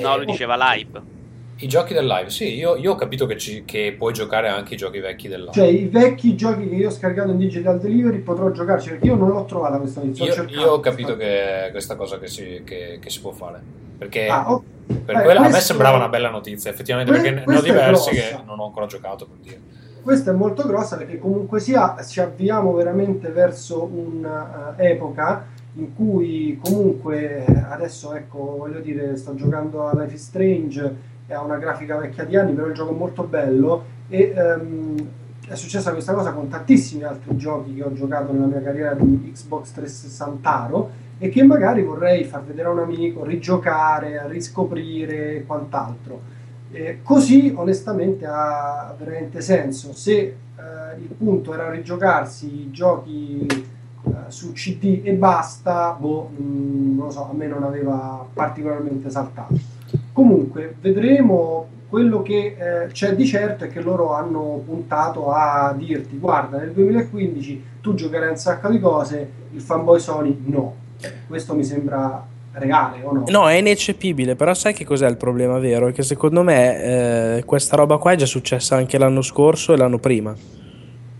No, 0.00 0.14
Eh, 0.14 0.16
lui 0.16 0.26
diceva 0.26 0.56
live. 0.74 1.13
I 1.56 1.68
giochi 1.68 1.94
del 1.94 2.06
live, 2.06 2.30
sì, 2.30 2.54
io, 2.56 2.74
io 2.76 2.92
ho 2.92 2.94
capito 2.96 3.26
che, 3.26 3.38
ci- 3.38 3.62
che 3.64 3.94
puoi 3.96 4.12
giocare 4.12 4.48
anche 4.48 4.74
i 4.74 4.76
giochi 4.76 4.98
vecchi 4.98 5.28
del 5.28 5.40
live. 5.40 5.52
Cioè, 5.52 5.66
i 5.66 5.86
vecchi 5.86 6.34
giochi 6.34 6.68
che 6.68 6.74
io 6.74 6.88
ho 6.88 6.90
scaricato 6.90 7.30
in 7.30 7.36
digital 7.38 7.78
delivery 7.78 8.18
potrò 8.18 8.50
giocarci 8.50 8.88
perché 8.90 9.06
io 9.06 9.14
non 9.14 9.28
l'ho 9.30 9.44
trovata 9.44 9.78
questa 9.78 10.00
notizia. 10.02 10.42
ho 10.42 10.46
Io, 10.46 10.60
io 10.60 10.70
ho 10.72 10.80
capito 10.80 11.16
che 11.16 11.66
è 11.66 11.70
questa 11.70 11.94
cosa 11.94 12.18
che 12.18 12.26
si, 12.26 12.62
che- 12.64 12.98
che 13.00 13.08
si 13.10 13.20
può 13.20 13.30
fare. 13.30 13.60
Perché 13.96 14.26
Ah, 14.26 14.52
ok. 14.52 14.62
per 15.04 15.16
Eh, 15.16 15.22
quella- 15.22 15.40
a 15.40 15.42
me 15.44 15.50
questo- 15.50 15.66
sembrava 15.66 15.96
una 15.96 16.08
bella 16.08 16.28
notizia, 16.28 16.70
effettivamente, 16.70 17.12
Que- 17.12 17.20
perché 17.22 17.44
ne 17.46 17.56
ho 17.56 17.60
diversi 17.62 18.10
che 18.10 18.36
non 18.44 18.58
ho 18.58 18.64
ancora 18.66 18.86
giocato 18.86 19.24
per 19.26 19.36
dire. 19.40 19.60
Questa 20.02 20.32
è 20.32 20.34
molto 20.34 20.66
grossa 20.66 20.96
perché 20.96 21.18
comunque 21.18 21.60
sia 21.60 21.94
ci 22.04 22.20
avviamo 22.20 22.72
veramente 22.74 23.28
verso 23.30 23.84
un'epoca 23.84 25.46
in 25.76 25.94
cui 25.94 26.58
comunque 26.62 27.44
eh, 27.46 27.64
adesso 27.70 28.12
ecco 28.14 28.56
voglio 28.58 28.80
dire 28.80 29.16
sto 29.16 29.34
giocando 29.34 29.86
a 29.86 29.92
Life 30.02 30.14
is 30.14 30.22
Strange 30.24 31.12
ha 31.32 31.42
una 31.42 31.56
grafica 31.56 31.96
vecchia 31.96 32.24
di 32.24 32.36
anni 32.36 32.52
però 32.52 32.66
il 32.66 32.74
gioco 32.74 32.92
è 32.92 32.96
molto 32.96 33.22
bello 33.22 33.84
e 34.08 34.34
ehm, 34.36 35.08
è 35.46 35.54
successa 35.54 35.92
questa 35.92 36.14
cosa 36.14 36.32
con 36.32 36.48
tantissimi 36.48 37.02
altri 37.02 37.36
giochi 37.36 37.74
che 37.74 37.82
ho 37.82 37.92
giocato 37.92 38.32
nella 38.32 38.46
mia 38.46 38.62
carriera 38.62 38.94
di 38.94 39.30
Xbox 39.32 39.72
360 39.72 41.02
e 41.18 41.28
che 41.28 41.42
magari 41.42 41.82
vorrei 41.82 42.24
far 42.24 42.44
vedere 42.44 42.68
a 42.68 42.72
un 42.72 42.80
amico, 42.80 43.24
rigiocare, 43.24 44.26
riscoprire 44.28 45.36
e 45.36 45.46
quant'altro. 45.46 46.32
Eh, 46.72 47.00
così 47.02 47.52
onestamente 47.54 48.26
ha 48.26 48.94
veramente 48.98 49.40
senso. 49.40 49.92
Se 49.92 50.12
eh, 50.18 50.36
il 50.98 51.14
punto 51.16 51.54
era 51.54 51.70
rigiocarsi 51.70 52.62
i 52.62 52.70
giochi 52.70 53.46
eh, 53.46 54.12
su 54.28 54.52
CD 54.52 55.02
e 55.04 55.12
basta, 55.12 55.96
boh, 55.98 56.30
mh, 56.36 56.96
non 56.96 57.06
lo 57.06 57.10
so, 57.10 57.28
a 57.30 57.32
me 57.32 57.46
non 57.46 57.62
aveva 57.62 58.26
particolarmente 58.32 59.08
saltato. 59.10 59.73
Comunque, 60.12 60.74
vedremo. 60.80 61.68
Quello 61.94 62.22
che 62.22 62.56
eh, 62.58 62.86
c'è 62.88 63.14
di 63.14 63.24
certo 63.24 63.64
è 63.64 63.68
che 63.68 63.80
loro 63.80 64.14
hanno 64.14 64.60
puntato 64.64 65.30
a 65.30 65.72
dirti: 65.76 66.18
guarda, 66.18 66.58
nel 66.58 66.72
2015 66.72 67.64
tu 67.80 67.94
giocherai 67.94 68.30
un 68.30 68.36
sacco 68.36 68.68
di 68.68 68.80
cose, 68.80 69.30
il 69.52 69.60
fanboy 69.60 70.00
Sony 70.00 70.36
no. 70.46 70.74
Questo 71.28 71.54
mi 71.54 71.62
sembra 71.62 72.26
reale 72.54 73.02
o 73.02 73.12
no? 73.12 73.24
No, 73.28 73.48
è 73.48 73.54
ineccepibile, 73.54 74.36
però 74.36 74.54
sai 74.54 74.72
che 74.72 74.84
cos'è 74.84 75.08
il 75.08 75.16
problema 75.16 75.58
vero? 75.58 75.88
È 75.88 75.92
che 75.92 76.02
secondo 76.02 76.42
me 76.42 77.36
eh, 77.36 77.44
questa 77.44 77.76
roba 77.76 77.96
qua 77.98 78.12
è 78.12 78.16
già 78.16 78.26
successa 78.26 78.76
anche 78.76 78.98
l'anno 78.98 79.22
scorso 79.22 79.72
e 79.72 79.76
l'anno 79.76 79.98
prima. 79.98 80.34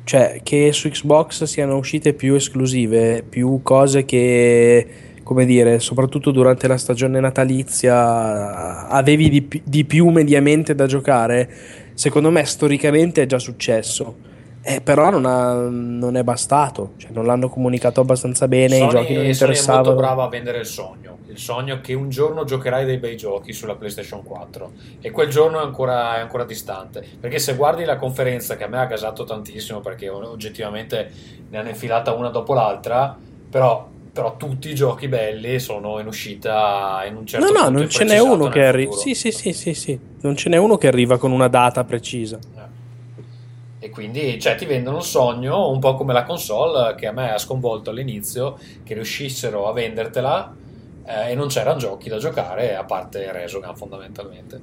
Cioè, 0.04 0.40
che 0.42 0.70
su 0.72 0.88
Xbox 0.90 1.44
siano 1.44 1.76
uscite 1.76 2.12
più 2.12 2.34
esclusive, 2.34 3.24
più 3.26 3.60
cose 3.62 4.04
che, 4.04 4.86
come 5.24 5.44
dire, 5.46 5.80
soprattutto 5.80 6.30
durante 6.30 6.68
la 6.68 6.76
stagione 6.76 7.18
natalizia 7.18 8.86
avevi 8.88 9.28
di, 9.28 9.42
pi- 9.42 9.62
di 9.64 9.84
più 9.84 10.08
mediamente 10.10 10.74
da 10.76 10.86
giocare, 10.86 11.50
secondo 11.94 12.30
me 12.30 12.44
storicamente 12.44 13.22
è 13.22 13.26
già 13.26 13.38
successo. 13.40 14.32
Eh, 14.66 14.80
però 14.80 15.10
non, 15.10 15.26
ha- 15.26 15.68
non 15.68 16.16
è 16.16 16.22
bastato, 16.22 16.92
cioè, 16.96 17.10
non 17.12 17.26
l'hanno 17.26 17.50
comunicato 17.50 18.00
abbastanza 18.00 18.48
bene, 18.48 18.76
i 18.76 18.78
Sony, 18.78 18.90
giochi 18.90 19.12
non 19.12 19.16
Sony 19.16 19.26
è 19.26 19.32
interessavano. 19.32 19.84
molto 19.84 20.00
brava 20.00 20.24
a 20.24 20.28
vendere 20.28 20.58
il 20.60 20.64
sogno, 20.64 21.18
il 21.26 21.36
sogno 21.36 21.80
che 21.82 21.92
un 21.92 22.08
giorno 22.08 22.44
giocherai 22.44 22.86
dei 22.86 22.96
bei 22.96 23.14
giochi 23.14 23.52
sulla 23.52 23.74
PlayStation 23.74 24.22
4 24.22 24.72
e 25.02 25.10
quel 25.10 25.28
giorno 25.28 25.60
è 25.60 25.62
ancora, 25.62 26.16
è 26.16 26.20
ancora 26.20 26.44
distante, 26.44 27.04
perché 27.20 27.38
se 27.40 27.56
guardi 27.56 27.84
la 27.84 27.96
conferenza 27.96 28.56
che 28.56 28.64
a 28.64 28.68
me 28.68 28.78
ha 28.78 28.86
gasato 28.86 29.24
tantissimo 29.24 29.80
perché 29.80 30.08
oggettivamente 30.08 31.10
ne 31.50 31.58
hanno 31.58 31.68
infilata 31.68 32.12
una 32.14 32.30
dopo 32.30 32.54
l'altra, 32.54 33.14
però, 33.50 33.86
però 34.14 34.36
tutti 34.36 34.68
i 34.70 34.74
giochi 34.76 35.08
belli 35.08 35.58
sono 35.58 35.98
in 35.98 36.06
uscita 36.06 37.02
in 37.06 37.16
un 37.16 37.26
certo 37.26 37.46
no, 37.46 37.52
no, 37.52 37.64
punto 37.64 37.80
non 37.80 37.88
ce 37.90 38.04
n'è 38.04 38.18
uno 38.20 38.46
che 38.48 38.64
arriva. 38.64 38.92
Sì, 38.92 39.12
sì, 39.14 39.32
sì, 39.32 39.52
sì, 39.52 39.74
sì. 39.74 39.98
Non 40.20 40.36
ce 40.36 40.48
n'è 40.48 40.56
uno 40.56 40.76
che 40.78 40.86
arriva 40.86 41.18
con 41.18 41.32
una 41.32 41.48
data 41.48 41.82
precisa. 41.82 42.38
E 43.80 43.90
quindi 43.90 44.40
cioè, 44.40 44.54
ti 44.54 44.66
vendono 44.66 44.98
un 44.98 45.02
sogno, 45.02 45.68
un 45.68 45.80
po' 45.80 45.94
come 45.96 46.12
la 46.12 46.22
console 46.22 46.94
che 46.94 47.08
a 47.08 47.12
me 47.12 47.32
ha 47.32 47.38
sconvolto 47.38 47.90
all'inizio, 47.90 48.56
che 48.84 48.94
riuscissero 48.94 49.68
a 49.68 49.72
vendertela 49.72 50.54
eh, 51.04 51.32
e 51.32 51.34
non 51.34 51.48
c'erano 51.48 51.78
giochi 51.78 52.08
da 52.08 52.16
giocare, 52.18 52.76
a 52.76 52.84
parte 52.84 53.30
Resogun 53.32 53.74
fondamentalmente. 53.76 54.60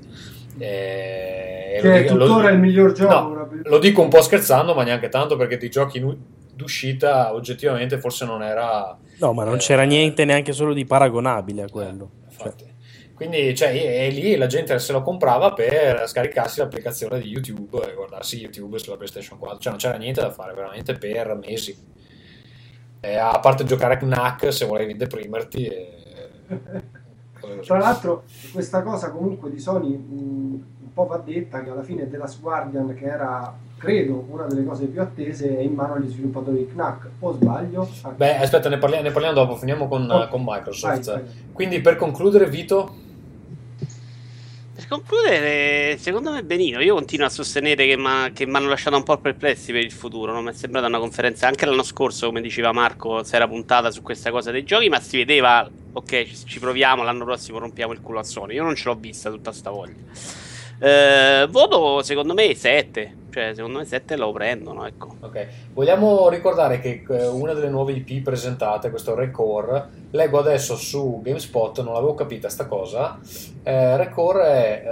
E- 0.57 1.73
e 1.75 1.79
Che 1.81 1.87
lo 1.87 1.93
è 1.93 2.01
dico- 2.01 2.15
lo- 2.15 2.25
tuttora 2.25 2.49
il 2.49 2.59
miglior 2.59 2.93
gioco. 2.93 3.13
no, 3.13 3.49
lo 3.63 3.77
dico 3.79 4.01
un 4.01 4.07
po' 4.09 4.21
scherzando, 4.21 4.73
ma 4.73 4.83
neanche 4.83 5.09
tanto 5.09 5.35
perché 5.35 5.57
di 5.57 5.69
giochi 5.69 5.97
in- 5.99 6.17
d'uscita 6.61 7.33
oggettivamente 7.33 7.99
forse 7.99 8.25
non 8.25 8.41
era... 8.43 8.97
No, 9.19 9.33
ma 9.33 9.43
non 9.43 9.55
Eh, 9.55 9.57
c'era 9.57 9.83
niente 9.83 10.23
neanche 10.25 10.53
solo 10.53 10.73
di 10.73 10.85
paragonabile 10.85 11.63
a 11.63 11.69
quello. 11.69 12.09
infatti. 12.29 12.69
Quindi 13.13 13.53
cioè, 13.55 13.69
e, 13.69 14.07
e 14.07 14.09
lì 14.09 14.35
la 14.35 14.47
gente 14.47 14.79
se 14.79 14.91
lo 14.93 15.03
comprava 15.03 15.53
per 15.53 16.07
scaricarsi 16.07 16.59
l'applicazione 16.59 17.19
di 17.19 17.27
YouTube 17.29 17.79
e 17.87 17.93
guardarsi 17.93 18.39
YouTube 18.39 18.79
sulla 18.79 18.95
PlayStation 18.95 19.37
4. 19.37 19.59
Cioè 19.59 19.71
non 19.71 19.79
c'era 19.79 19.97
niente 19.97 20.21
da 20.21 20.31
fare 20.31 20.53
veramente 20.53 20.93
per 20.95 21.35
mesi. 21.35 21.77
E 22.99 23.15
a 23.17 23.39
parte 23.39 23.63
giocare 23.63 23.95
a 23.95 23.97
Knack 23.97 24.51
se 24.53 24.65
volevi 24.65 24.95
deprimerti. 24.95 25.65
E... 25.65 25.89
Tra 27.65 27.77
l'altro, 27.79 28.23
questa 28.51 28.83
cosa 28.83 29.11
comunque 29.11 29.49
di 29.49 29.59
Sony 29.59 29.95
mh, 29.95 30.63
un 30.81 30.93
po' 30.93 31.05
va 31.05 31.17
detta 31.17 31.63
che 31.63 31.69
alla 31.71 31.81
fine 31.83 32.07
The 32.09 32.17
Last 32.17 32.39
Guardian, 32.39 32.93
che 32.93 33.05
era 33.05 33.55
credo 33.81 34.25
una 34.29 34.45
delle 34.45 34.63
cose 34.63 34.85
più 34.85 35.01
attese, 35.01 35.57
è 35.57 35.61
in 35.61 35.73
mano 35.73 35.95
agli 35.95 36.07
sviluppatori 36.07 36.57
di 36.57 36.67
Knack. 36.67 37.09
O 37.19 37.33
sbaglio? 37.33 37.89
Beh, 38.15 38.37
aspetta, 38.37 38.69
ne 38.69 38.77
parliamo, 38.77 39.03
ne 39.03 39.11
parliamo 39.11 39.35
dopo, 39.35 39.55
finiamo 39.55 39.87
con, 39.87 40.09
Oh, 40.09 40.27
con 40.27 40.43
Microsoft. 40.45 41.05
vai, 41.05 41.21
vai. 41.23 41.31
Quindi 41.51 41.81
per 41.81 41.95
concludere, 41.95 42.47
Vito, 42.47 42.95
Per 44.73 44.87
concludere, 44.87 45.97
secondo 45.97 46.31
me 46.31 46.43
benino. 46.43 46.79
Io 46.79 46.95
continuo 46.95 47.25
a 47.25 47.29
sostenere 47.29 47.85
che 47.85 47.97
mi 47.97 48.55
hanno 48.55 48.67
lasciato 48.69 48.95
un 48.97 49.03
po' 49.03 49.17
perplessi 49.17 49.71
per 49.71 49.83
il 49.83 49.91
futuro. 49.91 50.31
Non 50.31 50.43
mi 50.43 50.51
è 50.51 50.53
sembrata 50.53 50.87
una 50.87 50.97
conferenza. 50.99 51.47
Anche 51.47 51.65
l'anno 51.65 51.83
scorso, 51.83 52.27
come 52.27 52.41
diceva 52.41 52.71
Marco, 52.71 53.23
si 53.23 53.35
era 53.35 53.47
puntata 53.47 53.91
su 53.91 54.01
questa 54.01 54.31
cosa 54.31 54.49
dei 54.49 54.63
giochi, 54.63 54.89
ma 54.89 54.99
si 54.99 55.17
vedeva, 55.17 55.69
ok, 55.93 56.23
ci, 56.23 56.35
ci 56.45 56.59
proviamo, 56.59 57.03
l'anno 57.03 57.25
prossimo 57.25 57.59
rompiamo 57.59 57.93
il 57.93 58.01
culo 58.01 58.19
a 58.19 58.23
Sony. 58.23 58.55
Io 58.55 58.63
non 58.63 58.75
ce 58.75 58.85
l'ho 58.89 58.95
vista 58.95 59.29
tutta 59.29 59.51
sta 59.51 59.69
voglia. 59.69 60.49
Eh, 60.83 61.47
voto, 61.51 62.01
secondo 62.01 62.33
me, 62.33 62.55
7. 62.55 63.15
Cioè, 63.31 63.53
secondo 63.53 63.77
me 63.77 63.85
7 63.85 64.17
lo 64.17 64.31
prendono, 64.31 64.85
ecco. 64.85 65.15
Ok, 65.21 65.47
vogliamo 65.73 66.27
ricordare 66.27 66.79
che 66.81 67.03
eh, 67.07 67.27
una 67.27 67.53
delle 67.53 67.69
nuove 67.69 67.93
IP 67.93 68.23
presentate, 68.23 68.89
questo 68.89 69.13
Recore, 69.15 69.87
leggo 70.09 70.39
adesso 70.39 70.75
su 70.75 71.21
GameSpot, 71.23 71.81
non 71.83 71.93
l'avevo 71.93 72.13
capita 72.15 72.49
sta 72.49 72.65
cosa, 72.65 73.19
eh, 73.63 73.95
Recore 73.95 74.43
è 74.43 74.83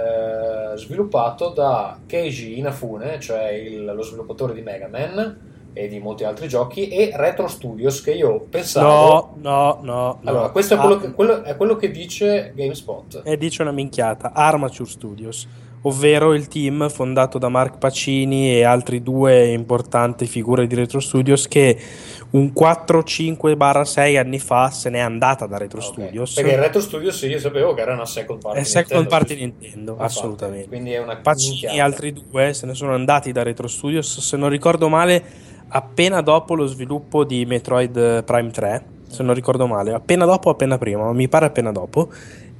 eh, 0.72 0.76
sviluppato 0.78 1.48
da 1.50 1.98
Keiji 2.06 2.56
Inafune, 2.58 3.18
cioè 3.20 3.48
il- 3.50 3.84
lo 3.84 4.02
sviluppatore 4.02 4.54
di 4.54 4.62
Mega 4.62 4.86
Man 4.88 5.48
e 5.74 5.86
di 5.88 5.98
molti 5.98 6.24
altri 6.24 6.48
giochi, 6.48 6.88
e 6.88 7.10
Retro 7.14 7.46
Studios, 7.46 8.00
che 8.00 8.12
io 8.12 8.40
pensavo... 8.48 8.88
No, 8.88 9.34
no, 9.42 9.78
no. 9.82 10.18
no. 10.22 10.30
Allora, 10.30 10.48
questo 10.48 10.74
è 10.74 10.76
Ah, 10.78 10.80
quello, 10.80 10.96
che, 10.98 11.10
quello- 11.12 11.42
è 11.42 11.56
quello 11.56 11.76
che 11.76 11.90
dice 11.90 12.52
GameSpot. 12.56 13.20
E 13.22 13.36
dice 13.36 13.60
una 13.62 13.70
minchiata, 13.70 14.32
Armature 14.32 14.88
Studios, 14.88 15.46
ovvero 15.82 16.34
il 16.34 16.48
team 16.48 16.88
fondato 16.90 17.38
da 17.38 17.48
Mark 17.48 17.78
Pacini 17.78 18.54
e 18.54 18.64
altri 18.64 19.02
due 19.02 19.48
importanti 19.48 20.26
figure 20.26 20.66
di 20.66 20.74
Retro 20.74 21.00
Studios 21.00 21.48
che 21.48 21.78
un 22.30 22.52
4-5-6 22.54 24.18
anni 24.18 24.38
fa 24.38 24.70
se 24.70 24.90
n'è 24.90 24.98
andata 24.98 25.46
da 25.46 25.56
Retro 25.56 25.78
Ok, 25.78 25.84
Studios. 25.84 26.34
Perché 26.34 26.56
Retro 26.56 26.80
Studios 26.80 27.20
io 27.22 27.38
sapevo 27.38 27.74
che 27.74 27.80
era 27.80 27.94
una 27.94 28.06
second 28.06 28.40
party. 28.40 28.60
È 28.60 28.62
second 28.62 29.00
Nintendo, 29.00 29.16
party. 29.16 29.34
Nintendo, 29.36 29.92
Infatti, 29.92 30.10
assolutamente. 30.10 30.68
Quindi 30.68 30.92
è 30.92 30.98
una 30.98 31.16
Pacini 31.16 31.74
e 31.74 31.80
altri 31.80 32.12
due 32.12 32.52
se 32.52 32.66
ne 32.66 32.74
sono 32.74 32.94
andati 32.94 33.32
da 33.32 33.42
Retro 33.42 33.66
Studios, 33.66 34.20
se 34.20 34.36
non 34.36 34.48
ricordo 34.48 34.88
male, 34.88 35.22
appena 35.68 36.20
dopo 36.20 36.54
lo 36.54 36.66
sviluppo 36.66 37.24
di 37.24 37.44
Metroid 37.46 38.24
Prime 38.24 38.50
3, 38.50 38.84
se 39.08 39.22
non 39.22 39.34
ricordo 39.34 39.66
male, 39.66 39.92
appena 39.92 40.24
dopo 40.24 40.48
o 40.48 40.52
appena 40.52 40.78
prima, 40.78 41.04
ma 41.04 41.12
mi 41.12 41.28
pare 41.28 41.46
appena 41.46 41.72
dopo, 41.72 42.10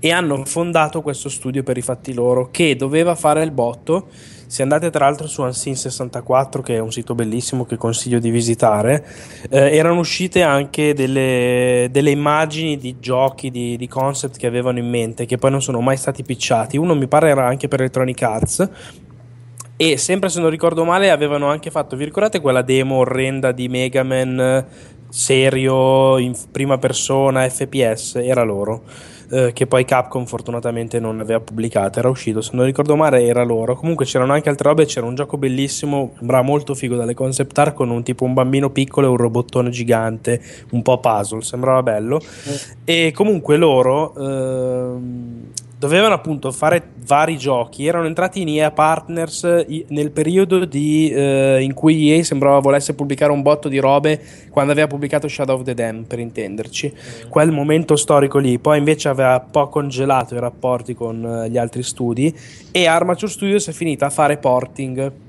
e 0.00 0.10
hanno 0.10 0.44
fondato 0.46 1.02
questo 1.02 1.28
studio 1.28 1.62
per 1.62 1.76
i 1.76 1.82
fatti 1.82 2.14
loro 2.14 2.48
che 2.50 2.74
doveva 2.74 3.14
fare 3.14 3.44
il 3.44 3.50
botto. 3.50 4.08
Se 4.46 4.62
andate 4.62 4.90
tra 4.90 5.04
l'altro 5.04 5.28
su 5.28 5.42
Unseen 5.42 5.76
64, 5.76 6.62
che 6.62 6.74
è 6.74 6.78
un 6.80 6.90
sito 6.90 7.14
bellissimo 7.14 7.64
che 7.64 7.76
consiglio 7.76 8.18
di 8.18 8.30
visitare, 8.30 9.06
eh, 9.48 9.76
erano 9.76 10.00
uscite 10.00 10.42
anche 10.42 10.92
delle, 10.92 11.88
delle 11.92 12.10
immagini 12.10 12.76
di 12.76 12.96
giochi, 12.98 13.50
di, 13.50 13.76
di 13.76 13.86
concept 13.86 14.38
che 14.38 14.48
avevano 14.48 14.78
in 14.78 14.88
mente, 14.88 15.26
che 15.26 15.36
poi 15.36 15.52
non 15.52 15.62
sono 15.62 15.80
mai 15.80 15.96
stati 15.96 16.24
picciati. 16.24 16.76
Uno 16.78 16.96
mi 16.96 17.06
pare 17.06 17.28
era 17.28 17.46
anche 17.46 17.68
per 17.68 17.80
Electronic 17.80 18.20
Arts. 18.22 18.68
E 19.76 19.96
sempre 19.96 20.28
se 20.28 20.40
non 20.40 20.50
ricordo 20.50 20.84
male, 20.84 21.10
avevano 21.10 21.46
anche 21.46 21.70
fatto, 21.70 21.96
vi 21.96 22.04
ricordate 22.04 22.40
quella 22.40 22.62
demo 22.62 22.96
orrenda 22.96 23.52
di 23.52 23.68
Mega 23.68 24.02
Man 24.02 24.66
serio 25.08 26.18
in 26.18 26.34
prima 26.50 26.78
persona 26.78 27.48
FPS? 27.48 28.16
Era 28.16 28.42
loro. 28.42 28.82
Eh, 29.30 29.52
che 29.52 29.66
poi 29.66 29.84
Capcom 29.84 30.24
fortunatamente 30.24 30.98
non 30.98 31.20
aveva 31.20 31.40
pubblicato, 31.40 31.98
era 31.98 32.08
uscito, 32.08 32.40
se 32.40 32.50
non 32.54 32.64
ricordo 32.64 32.96
male 32.96 33.24
era 33.24 33.44
loro. 33.44 33.76
Comunque 33.76 34.04
c'erano 34.04 34.32
anche 34.32 34.48
altre 34.48 34.68
robe, 34.68 34.86
c'era 34.86 35.06
un 35.06 35.14
gioco 35.14 35.38
bellissimo, 35.38 36.12
sembrava 36.18 36.42
molto 36.42 36.74
figo 36.74 36.96
dalle 36.96 37.14
concept 37.14 37.56
art 37.58 37.74
con 37.74 37.90
un 37.90 38.02
tipo 38.02 38.24
un 38.24 38.34
bambino 38.34 38.70
piccolo 38.70 39.06
e 39.06 39.10
un 39.10 39.16
robottone 39.16 39.70
gigante, 39.70 40.40
un 40.70 40.82
po' 40.82 40.98
puzzle, 40.98 41.42
sembrava 41.42 41.82
bello. 41.82 42.20
E 42.84 43.12
comunque 43.14 43.56
loro 43.56 44.14
ehm, 44.16 45.52
dovevano 45.80 46.12
appunto 46.12 46.52
fare 46.52 46.90
vari 47.06 47.38
giochi, 47.38 47.86
erano 47.86 48.06
entrati 48.06 48.42
in 48.42 48.48
EA 48.48 48.70
Partners 48.70 49.64
nel 49.88 50.10
periodo 50.10 50.66
di, 50.66 51.10
eh, 51.10 51.62
in 51.62 51.72
cui 51.72 52.12
EA 52.12 52.22
sembrava 52.22 52.58
volesse 52.58 52.92
pubblicare 52.94 53.32
un 53.32 53.40
botto 53.40 53.66
di 53.66 53.78
robe 53.78 54.20
quando 54.50 54.72
aveva 54.72 54.88
pubblicato 54.88 55.26
Shadow 55.26 55.56
of 55.56 55.62
the 55.62 55.72
Dam, 55.72 56.04
per 56.04 56.18
intenderci. 56.18 56.92
Quel 57.30 57.50
momento 57.50 57.96
storico 57.96 58.36
lì, 58.36 58.58
poi 58.58 58.76
invece 58.76 59.08
aveva 59.08 59.42
un 59.42 59.50
po' 59.50 59.68
congelato 59.70 60.34
i 60.34 60.38
rapporti 60.38 60.92
con 60.92 61.24
eh, 61.24 61.48
gli 61.48 61.56
altri 61.56 61.82
studi. 61.82 62.36
E 62.70 62.86
Armature 62.86 63.32
Studios 63.32 63.66
è 63.68 63.72
finita 63.72 64.04
a 64.04 64.10
fare 64.10 64.36
porting 64.36 65.28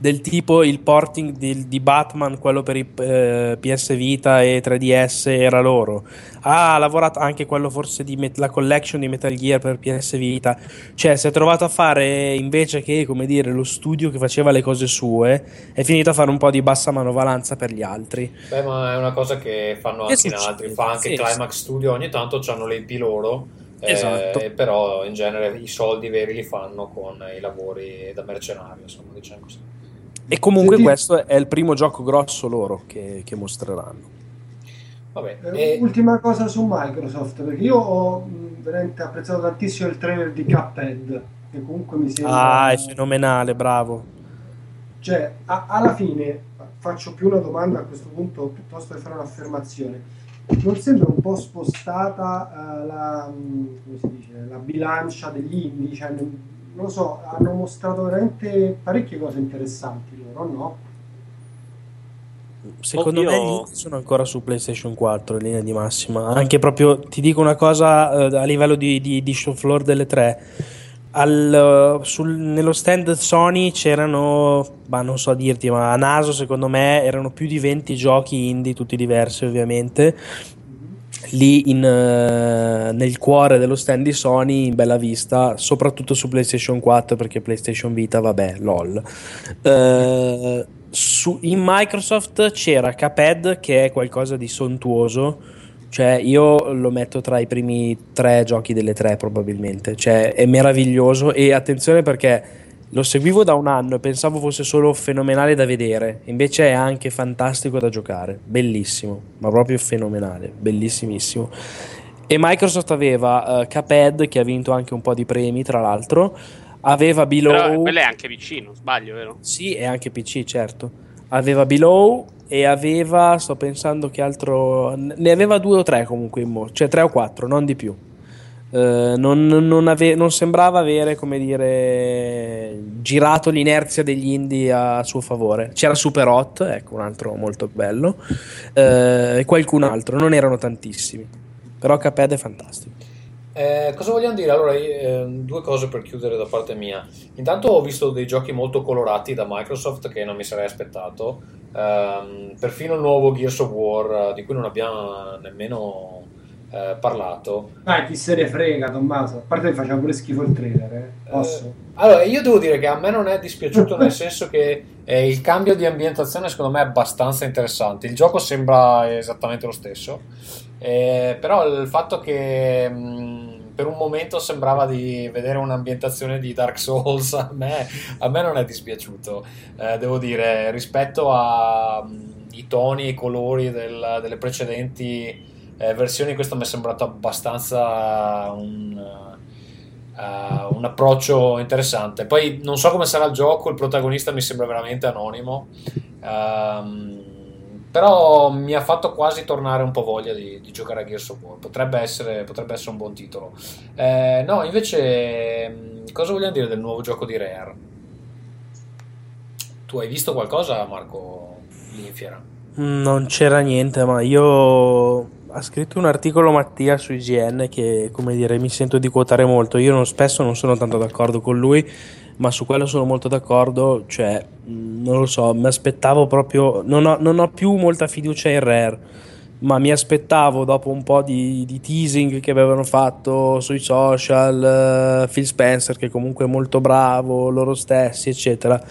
del 0.00 0.22
tipo 0.22 0.62
il 0.62 0.80
porting 0.80 1.36
di, 1.36 1.68
di 1.68 1.78
Batman, 1.78 2.38
quello 2.38 2.62
per 2.62 2.76
i 2.76 2.90
eh, 3.00 3.58
PS 3.60 3.94
Vita 3.94 4.42
e 4.42 4.62
3DS 4.64 5.28
era 5.28 5.60
loro. 5.60 6.04
Ha 6.40 6.78
lavorato 6.78 7.18
anche 7.18 7.44
quello 7.44 7.68
forse 7.68 8.02
la 8.36 8.48
collection 8.48 9.02
di 9.02 9.08
Metal 9.08 9.34
Gear 9.34 9.60
per 9.60 9.78
PS 9.78 10.16
Vita. 10.16 10.58
Cioè, 10.94 11.16
si 11.16 11.26
è 11.26 11.30
trovato 11.30 11.64
a 11.64 11.68
fare 11.68 12.34
invece 12.34 12.80
che, 12.80 13.04
come 13.04 13.26
dire, 13.26 13.50
lo 13.52 13.62
studio 13.62 14.08
che 14.08 14.16
faceva 14.16 14.50
le 14.52 14.62
cose 14.62 14.86
sue, 14.86 15.44
è 15.74 15.82
finito 15.82 16.08
a 16.08 16.14
fare 16.14 16.30
un 16.30 16.38
po' 16.38 16.50
di 16.50 16.62
bassa 16.62 16.90
manovalanza 16.92 17.56
per 17.56 17.70
gli 17.70 17.82
altri. 17.82 18.34
Beh, 18.48 18.62
ma 18.62 18.94
è 18.94 18.96
una 18.96 19.12
cosa 19.12 19.36
che 19.36 19.76
fanno 19.78 20.06
Che 20.06 20.14
anche 20.14 20.28
in 20.28 20.34
altri. 20.34 20.70
Fa 20.70 20.92
anche 20.92 21.10
Sì, 21.10 21.14
Climax 21.14 21.50
Studio, 21.50 21.92
ogni 21.92 22.08
tanto 22.08 22.40
hanno 22.46 22.66
le 22.66 22.76
IP 22.76 22.98
loro 22.98 23.46
eh, 23.80 23.92
Esatto. 23.92 24.40
però 24.54 25.04
in 25.04 25.14
genere 25.14 25.56
i 25.58 25.66
soldi 25.66 26.08
veri 26.08 26.34
li 26.34 26.42
fanno 26.42 26.88
con 26.88 27.22
i 27.36 27.40
lavori 27.40 28.12
da 28.14 28.22
mercenario, 28.22 28.82
insomma, 28.82 29.12
diciamo 29.14 29.40
così. 29.42 29.58
E 30.32 30.38
comunque 30.38 30.76
Senti- 30.76 30.84
questo 30.84 31.26
è 31.26 31.34
il 31.34 31.48
primo 31.48 31.74
gioco 31.74 32.04
grosso 32.04 32.46
loro 32.46 32.82
che, 32.86 33.22
che 33.24 33.34
mostreranno. 33.34 34.18
Vabbè, 35.12 35.38
Eh, 35.42 35.72
e- 35.72 35.78
Ultima 35.80 36.18
cosa 36.18 36.46
su 36.46 36.64
Microsoft, 36.70 37.42
perché 37.42 37.60
io 37.64 37.74
ho 37.76 38.24
veramente 38.60 39.02
apprezzato 39.02 39.40
tantissimo 39.40 39.88
il 39.88 39.98
trailer 39.98 40.30
di 40.32 40.44
Cuphead, 40.44 41.22
che 41.50 41.64
comunque 41.64 41.96
mi 41.98 42.08
sembra... 42.10 42.60
Ah, 42.62 42.70
è 42.70 42.76
fenomenale, 42.76 43.56
bravo. 43.56 44.04
Cioè, 45.00 45.32
a- 45.46 45.64
alla 45.66 45.94
fine 45.96 46.38
faccio 46.78 47.12
più 47.14 47.26
una 47.26 47.38
domanda 47.38 47.80
a 47.80 47.82
questo 47.82 48.08
punto 48.08 48.46
piuttosto 48.54 48.94
che 48.94 49.00
fare 49.00 49.16
un'affermazione. 49.16 50.00
Non 50.62 50.76
sembra 50.76 51.06
un 51.08 51.20
po' 51.20 51.34
spostata 51.34 52.52
eh, 52.82 52.86
la, 52.86 53.26
mh, 53.28 53.66
come 53.84 53.98
si 53.98 54.08
dice, 54.16 54.46
la 54.48 54.58
bilancia 54.58 55.30
degli 55.30 55.64
indie? 55.66 55.94
Cioè, 55.96 56.10
non, 56.10 56.40
non 56.74 56.84
lo 56.84 56.90
so, 56.90 57.20
hanno 57.24 57.52
mostrato 57.52 58.04
veramente 58.04 58.78
parecchie 58.80 59.18
cose 59.18 59.38
interessanti 59.40 60.16
loro, 60.34 60.52
no? 60.52 60.76
Secondo 62.80 63.20
Oddio. 63.20 63.62
me 63.62 63.74
sono 63.74 63.96
ancora 63.96 64.24
su 64.24 64.42
PlayStation 64.44 64.94
4 64.94 65.36
in 65.36 65.42
linea 65.42 65.60
di 65.62 65.72
massima. 65.72 66.28
Anche 66.28 66.58
proprio, 66.58 66.98
ti 66.98 67.20
dico 67.20 67.40
una 67.40 67.54
cosa 67.54 68.28
eh, 68.28 68.36
a 68.36 68.44
livello 68.44 68.74
di, 68.74 69.00
di, 69.00 69.22
di 69.22 69.32
show 69.32 69.54
floor 69.54 69.82
delle 69.82 70.06
tre. 70.06 70.42
Al, 71.12 71.98
eh, 72.02 72.04
sul- 72.04 72.36
nello 72.36 72.72
stand 72.72 73.10
Sony 73.12 73.70
c'erano, 73.70 74.66
ma 74.88 75.00
non 75.00 75.18
so 75.18 75.32
dirti, 75.32 75.70
ma 75.70 75.92
a 75.92 75.96
naso 75.96 76.32
secondo 76.32 76.68
me 76.68 77.02
erano 77.02 77.30
più 77.30 77.46
di 77.46 77.58
20 77.58 77.96
giochi 77.96 78.48
indie, 78.48 78.74
tutti 78.74 78.94
diversi 78.94 79.46
ovviamente. 79.46 80.14
Lì 81.30 81.70
in, 81.70 81.84
eh, 81.84 82.92
nel 82.92 83.18
cuore 83.18 83.58
dello 83.58 83.76
stand 83.76 84.04
di 84.04 84.12
Sony 84.12 84.66
in 84.66 84.74
bella 84.74 84.96
vista, 84.96 85.56
soprattutto 85.56 86.14
su 86.14 86.28
PlayStation 86.28 86.80
4 86.80 87.16
perché 87.16 87.40
PlayStation 87.40 87.94
Vita, 87.94 88.20
vabbè, 88.20 88.56
lol. 88.58 89.02
Eh, 89.62 90.66
su- 90.90 91.38
in 91.42 91.62
Microsoft 91.64 92.50
c'era 92.52 92.94
Cuphead 92.94 93.60
che 93.60 93.84
è 93.84 93.92
qualcosa 93.92 94.36
di 94.36 94.48
sontuoso, 94.48 95.38
cioè 95.90 96.20
io 96.22 96.72
lo 96.72 96.90
metto 96.90 97.20
tra 97.20 97.38
i 97.38 97.46
primi 97.46 97.96
tre 98.12 98.44
giochi 98.44 98.72
delle 98.72 98.94
tre 98.94 99.16
probabilmente, 99.16 99.96
cioè 99.96 100.32
è 100.34 100.46
meraviglioso. 100.46 101.32
E 101.32 101.52
attenzione 101.52 102.02
perché 102.02 102.68
lo 102.92 103.02
seguivo 103.04 103.44
da 103.44 103.54
un 103.54 103.68
anno 103.68 103.96
e 103.96 104.00
pensavo 104.00 104.40
fosse 104.40 104.64
solo 104.64 104.92
fenomenale 104.92 105.54
da 105.54 105.64
vedere, 105.64 106.22
invece 106.24 106.68
è 106.68 106.72
anche 106.72 107.10
fantastico 107.10 107.78
da 107.78 107.88
giocare, 107.88 108.38
bellissimo, 108.44 109.20
ma 109.38 109.48
proprio 109.48 109.78
fenomenale, 109.78 110.52
bellissimissimo. 110.58 111.50
E 112.26 112.36
Microsoft 112.38 112.90
aveva 112.90 113.60
eh, 113.60 113.66
Cuphead 113.66 114.26
che 114.28 114.40
ha 114.40 114.44
vinto 114.44 114.72
anche 114.72 114.94
un 114.94 115.02
po' 115.02 115.14
di 115.14 115.24
premi 115.24 115.62
tra 115.62 115.80
l'altro, 115.80 116.36
aveva 116.80 117.26
Below... 117.26 117.52
Però 117.52 117.80
quello 117.80 117.98
è 118.00 118.02
anche 118.02 118.26
vicino, 118.26 118.74
sbaglio, 118.74 119.14
vero? 119.14 119.36
Sì, 119.40 119.74
e 119.74 119.84
anche 119.84 120.10
PC, 120.10 120.42
certo. 120.42 120.90
Aveva 121.28 121.64
Below 121.66 122.26
e 122.48 122.66
aveva, 122.66 123.38
sto 123.38 123.54
pensando 123.54 124.08
che 124.08 124.20
altro, 124.20 124.96
ne 124.96 125.30
aveva 125.30 125.58
due 125.58 125.78
o 125.78 125.82
tre 125.84 126.04
comunque 126.04 126.40
in 126.42 126.50
mo- 126.50 126.70
cioè 126.72 126.88
tre 126.88 127.02
o 127.02 127.08
quattro, 127.08 127.46
non 127.46 127.64
di 127.64 127.76
più. 127.76 127.94
Eh, 128.72 129.14
non, 129.16 129.46
non 129.46 129.88
ave- 129.88 130.14
non 130.14 130.30
sembrava 130.30 130.78
avere, 130.78 131.16
come 131.16 131.38
dire, 131.38 132.78
girato 133.00 133.50
l'inerzia 133.50 134.02
degli 134.02 134.28
indie 134.28 134.72
a 134.72 135.02
suo 135.02 135.20
favore. 135.20 135.72
C'era 135.74 135.94
Super 135.94 136.28
Hot, 136.28 136.60
ecco, 136.60 136.94
un 136.94 137.00
altro 137.00 137.34
molto 137.34 137.68
bello, 137.72 138.16
eh, 138.72 139.38
e 139.40 139.44
qualcun 139.44 139.82
altro, 139.82 140.18
non 140.18 140.34
erano 140.34 140.56
tantissimi. 140.56 141.26
Però 141.78 141.96
Cuphead 141.98 142.32
è 142.32 142.36
fantastico. 142.36 143.08
Eh, 143.52 143.92
cosa 143.96 144.12
vogliamo 144.12 144.34
dire? 144.34 144.50
Allora, 144.52 144.72
eh, 144.74 145.24
due 145.28 145.60
cose 145.62 145.88
per 145.88 146.02
chiudere 146.02 146.36
da 146.36 146.46
parte 146.46 146.74
mia. 146.74 147.04
Intanto 147.34 147.68
ho 147.68 147.80
visto 147.80 148.10
dei 148.10 148.26
giochi 148.26 148.52
molto 148.52 148.82
colorati 148.82 149.34
da 149.34 149.44
Microsoft 149.48 150.08
che 150.08 150.24
non 150.24 150.36
mi 150.36 150.44
sarei 150.44 150.66
aspettato. 150.66 151.42
Ehm, 151.74 152.54
perfino 152.58 152.94
il 152.94 153.00
nuovo 153.00 153.32
Gears 153.32 153.58
of 153.58 153.70
War, 153.70 154.30
eh, 154.30 154.34
di 154.34 154.44
cui 154.44 154.54
non 154.54 154.64
abbiamo 154.64 155.36
nemmeno 155.42 156.19
eh, 156.70 156.96
parlato. 157.00 157.70
Dai, 157.82 158.06
chi 158.06 158.14
se 158.16 158.34
ne 158.36 158.46
frega, 158.46 158.90
Tommaso. 158.90 159.38
A 159.38 159.42
parte 159.46 159.70
che 159.70 159.74
faceva 159.74 159.98
pure 159.98 160.12
schifo 160.12 160.42
il 160.42 160.52
trailer, 160.52 160.92
eh. 160.92 161.10
Posso? 161.28 161.72
Allora, 161.94 162.22
io 162.22 162.42
devo 162.42 162.58
dire 162.58 162.78
che 162.78 162.86
a 162.86 162.98
me 162.98 163.10
non 163.10 163.28
è 163.28 163.38
dispiaciuto 163.38 163.96
nel 163.96 164.12
senso 164.12 164.48
che 164.48 164.84
eh, 165.04 165.28
il 165.28 165.40
cambio 165.40 165.74
di 165.74 165.84
ambientazione 165.84 166.48
secondo 166.48 166.72
me 166.72 166.80
è 166.80 166.84
abbastanza 166.84 167.44
interessante. 167.44 168.06
Il 168.06 168.14
gioco 168.14 168.38
sembra 168.38 169.16
esattamente 169.16 169.66
lo 169.66 169.72
stesso, 169.72 170.22
eh, 170.78 171.36
però 171.40 171.66
il 171.66 171.86
fatto 171.88 172.20
che 172.20 172.88
mh, 172.88 173.72
per 173.74 173.86
un 173.86 173.96
momento 173.96 174.38
sembrava 174.38 174.86
di 174.86 175.28
vedere 175.32 175.58
un'ambientazione 175.58 176.38
di 176.38 176.52
Dark 176.52 176.78
Souls 176.78 177.32
a 177.34 177.50
me, 177.52 177.86
a 178.18 178.28
me 178.28 178.42
non 178.42 178.56
è 178.56 178.64
dispiaciuto, 178.64 179.44
eh, 179.76 179.98
devo 179.98 180.18
dire, 180.18 180.70
rispetto 180.70 181.32
ai 181.32 182.66
toni 182.68 183.04
e 183.04 183.08
i 183.08 183.14
colori 183.14 183.70
del- 183.70 184.18
delle 184.22 184.36
precedenti 184.36 185.49
eh, 185.80 185.94
versioni, 185.94 186.34
questo 186.34 186.56
mi 186.56 186.62
è 186.62 186.66
sembrato 186.66 187.04
abbastanza 187.04 188.52
un... 188.52 189.28
Uh, 190.12 190.76
un 190.76 190.84
approccio 190.84 191.56
interessante. 191.58 192.26
Poi 192.26 192.60
non 192.62 192.76
so 192.76 192.90
come 192.90 193.06
sarà 193.06 193.24
il 193.24 193.32
gioco, 193.32 193.70
il 193.70 193.74
protagonista 193.74 194.32
mi 194.32 194.42
sembra 194.42 194.66
veramente 194.66 195.06
anonimo, 195.06 195.68
Ehm, 196.20 197.18
però 197.90 198.50
mi 198.50 198.74
ha 198.74 198.80
fatto 198.80 199.12
quasi 199.12 199.44
tornare 199.44 199.82
un 199.82 199.90
po' 199.90 200.04
voglia 200.04 200.32
di, 200.32 200.60
di 200.60 200.70
giocare 200.70 201.02
a 201.02 201.04
Gears 201.04 201.28
of 201.30 201.38
War. 201.40 201.58
Potrebbe 201.58 201.98
essere, 201.98 202.44
potrebbe 202.44 202.74
essere 202.74 202.90
un 202.90 202.96
buon 202.98 203.14
titolo. 203.14 203.52
Eh, 203.96 204.44
no, 204.46 204.62
invece, 204.62 205.68
mh, 205.68 206.12
cosa 206.12 206.32
vogliamo 206.32 206.52
dire 206.52 206.68
del 206.68 206.78
nuovo 206.78 207.00
gioco 207.00 207.24
di 207.24 207.36
Rare? 207.36 207.74
Tu 209.86 209.98
hai 209.98 210.06
visto 210.06 210.32
qualcosa, 210.34 210.84
Marco 210.86 211.56
Linfiera? 211.96 212.40
Non 212.74 213.26
c'era 213.26 213.58
niente, 213.58 214.04
ma 214.04 214.20
io 214.20 215.28
ha 215.52 215.62
scritto 215.62 215.98
un 215.98 216.04
articolo 216.04 216.50
Mattia 216.52 216.96
su 216.96 217.12
IGN 217.12 217.68
che, 217.70 218.10
come 218.12 218.34
dire, 218.34 218.58
mi 218.58 218.68
sento 218.68 218.98
di 218.98 219.08
quotare 219.08 219.44
molto. 219.44 219.78
Io 219.78 219.92
non- 219.92 220.06
spesso 220.06 220.42
non 220.42 220.56
sono 220.56 220.76
tanto 220.76 220.98
d'accordo 220.98 221.40
con 221.40 221.58
lui, 221.58 221.88
ma 222.36 222.50
su 222.50 222.64
quello 222.66 222.86
sono 222.86 223.04
molto 223.04 223.28
d'accordo. 223.28 224.04
Cioè, 224.06 224.44
non 224.66 225.18
lo 225.18 225.26
so, 225.26 225.52
mi 225.54 225.66
aspettavo 225.66 226.26
proprio. 226.26 226.82
Non 226.84 227.06
ho, 227.06 227.16
non 227.20 227.38
ho 227.38 227.48
più 227.48 227.74
molta 227.74 228.06
fiducia 228.06 228.48
in 228.48 228.60
Rare, 228.60 228.98
ma 229.60 229.78
mi 229.78 229.90
aspettavo 229.90 230.64
dopo 230.64 230.90
un 230.90 231.02
po' 231.02 231.22
di, 231.22 231.64
di 231.66 231.80
teasing 231.80 232.40
che 232.40 232.50
avevano 232.50 232.84
fatto 232.84 233.60
sui 233.60 233.78
social, 233.78 235.24
eh, 235.24 235.32
Phil 235.32 235.46
Spencer, 235.46 235.96
che 235.96 236.08
comunque 236.08 236.44
è 236.44 236.48
molto 236.48 236.80
bravo, 236.80 237.50
loro 237.50 237.74
stessi, 237.74 238.30
eccetera 238.30 238.82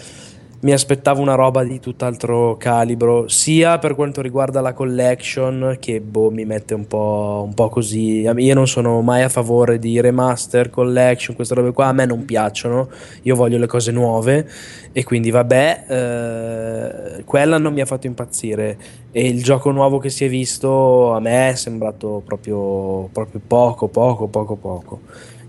mi 0.62 0.74
aspettavo 0.74 1.22
una 1.22 1.36
roba 1.36 1.64
di 1.64 1.80
tutt'altro 1.80 2.57
calibro, 2.57 3.30
sia 3.30 3.78
per 3.78 3.95
quanto 3.95 4.22
riguarda 4.22 4.60
la 4.60 4.74
collection, 4.74 5.78
che 5.80 6.01
boh, 6.01 6.32
mi 6.32 6.43
mette 6.43 6.74
un 6.74 6.86
po', 6.86 7.43
un 7.45 7.53
po' 7.53 7.70
così. 7.70 8.22
Io 8.22 8.53
non 8.53 8.68
sono 8.68 8.99
mai 9.01 9.24
a 9.24 9.30
favore 9.30 9.80
di 9.80 10.01
remaster, 10.01 10.70
collection, 10.70 11.36
queste 11.36 11.53
robe 11.53 11.72
qua, 11.72 11.88
a 11.88 11.93
me 11.93 12.05
non 12.05 12.26
piacciono, 12.26 12.89
io 13.22 13.36
voglio 13.36 13.57
le 13.57 13.68
cose 13.68 13.91
nuove 13.91 14.49
e 14.91 15.03
quindi 15.05 15.32
vabbè, 15.32 15.86
eh, 15.88 17.24
quella 17.24 17.57
non 17.57 17.74
mi 17.74 17.80
ha 17.80 17.86
fatto 17.86 18.07
impazzire. 18.07 18.78
E 19.12 19.28
il 19.28 19.41
gioco 19.41 19.72
nuovo 19.72 19.97
che 19.97 20.10
si 20.10 20.26
è 20.26 20.30
visto 20.30 21.14
a 21.14 21.20
me 21.22 21.49
è 21.51 21.55
sembrato 21.55 22.22
proprio, 22.26 23.07
proprio 23.14 23.39
poco, 23.47 23.88
poco, 23.88 24.28
poco, 24.28 24.55
poco 24.55 24.99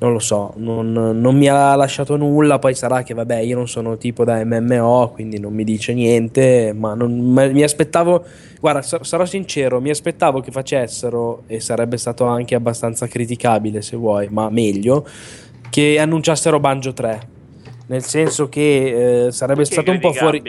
non 0.00 0.12
lo 0.12 0.18
so, 0.18 0.54
non, 0.56 0.92
non 0.92 1.36
mi 1.36 1.46
ha 1.48 1.74
lasciato 1.74 2.16
nulla, 2.16 2.58
poi 2.58 2.74
sarà 2.74 3.02
che 3.02 3.12
vabbè 3.12 3.38
io 3.40 3.54
non 3.54 3.68
sono 3.68 3.98
tipo 3.98 4.24
da 4.24 4.42
MMO, 4.42 5.10
quindi 5.12 5.38
non 5.38 5.52
mi 5.52 5.62
dice 5.62 5.92
niente, 5.92 6.72
ma, 6.74 6.94
non, 6.94 7.20
ma 7.20 7.46
mi 7.48 7.62
aspettavo, 7.62 8.24
guarda 8.60 8.80
sar- 8.80 9.04
sarò 9.04 9.26
sincero, 9.26 9.78
mi 9.78 9.90
aspettavo 9.90 10.40
che 10.40 10.50
facessero, 10.50 11.42
e 11.46 11.60
sarebbe 11.60 11.98
stato 11.98 12.24
anche 12.24 12.54
abbastanza 12.54 13.06
criticabile 13.06 13.82
se 13.82 13.96
vuoi, 13.96 14.28
ma 14.30 14.48
meglio, 14.48 15.06
che 15.68 15.98
annunciassero 15.98 16.58
Banjo 16.60 16.94
3, 16.94 17.28
nel 17.88 18.02
senso 18.02 18.48
che 18.48 19.26
eh, 19.26 19.32
sarebbe 19.32 19.64
Perché 19.64 19.74
stato 19.74 19.90
un 19.90 20.00
po' 20.00 20.12
fuori 20.14 20.42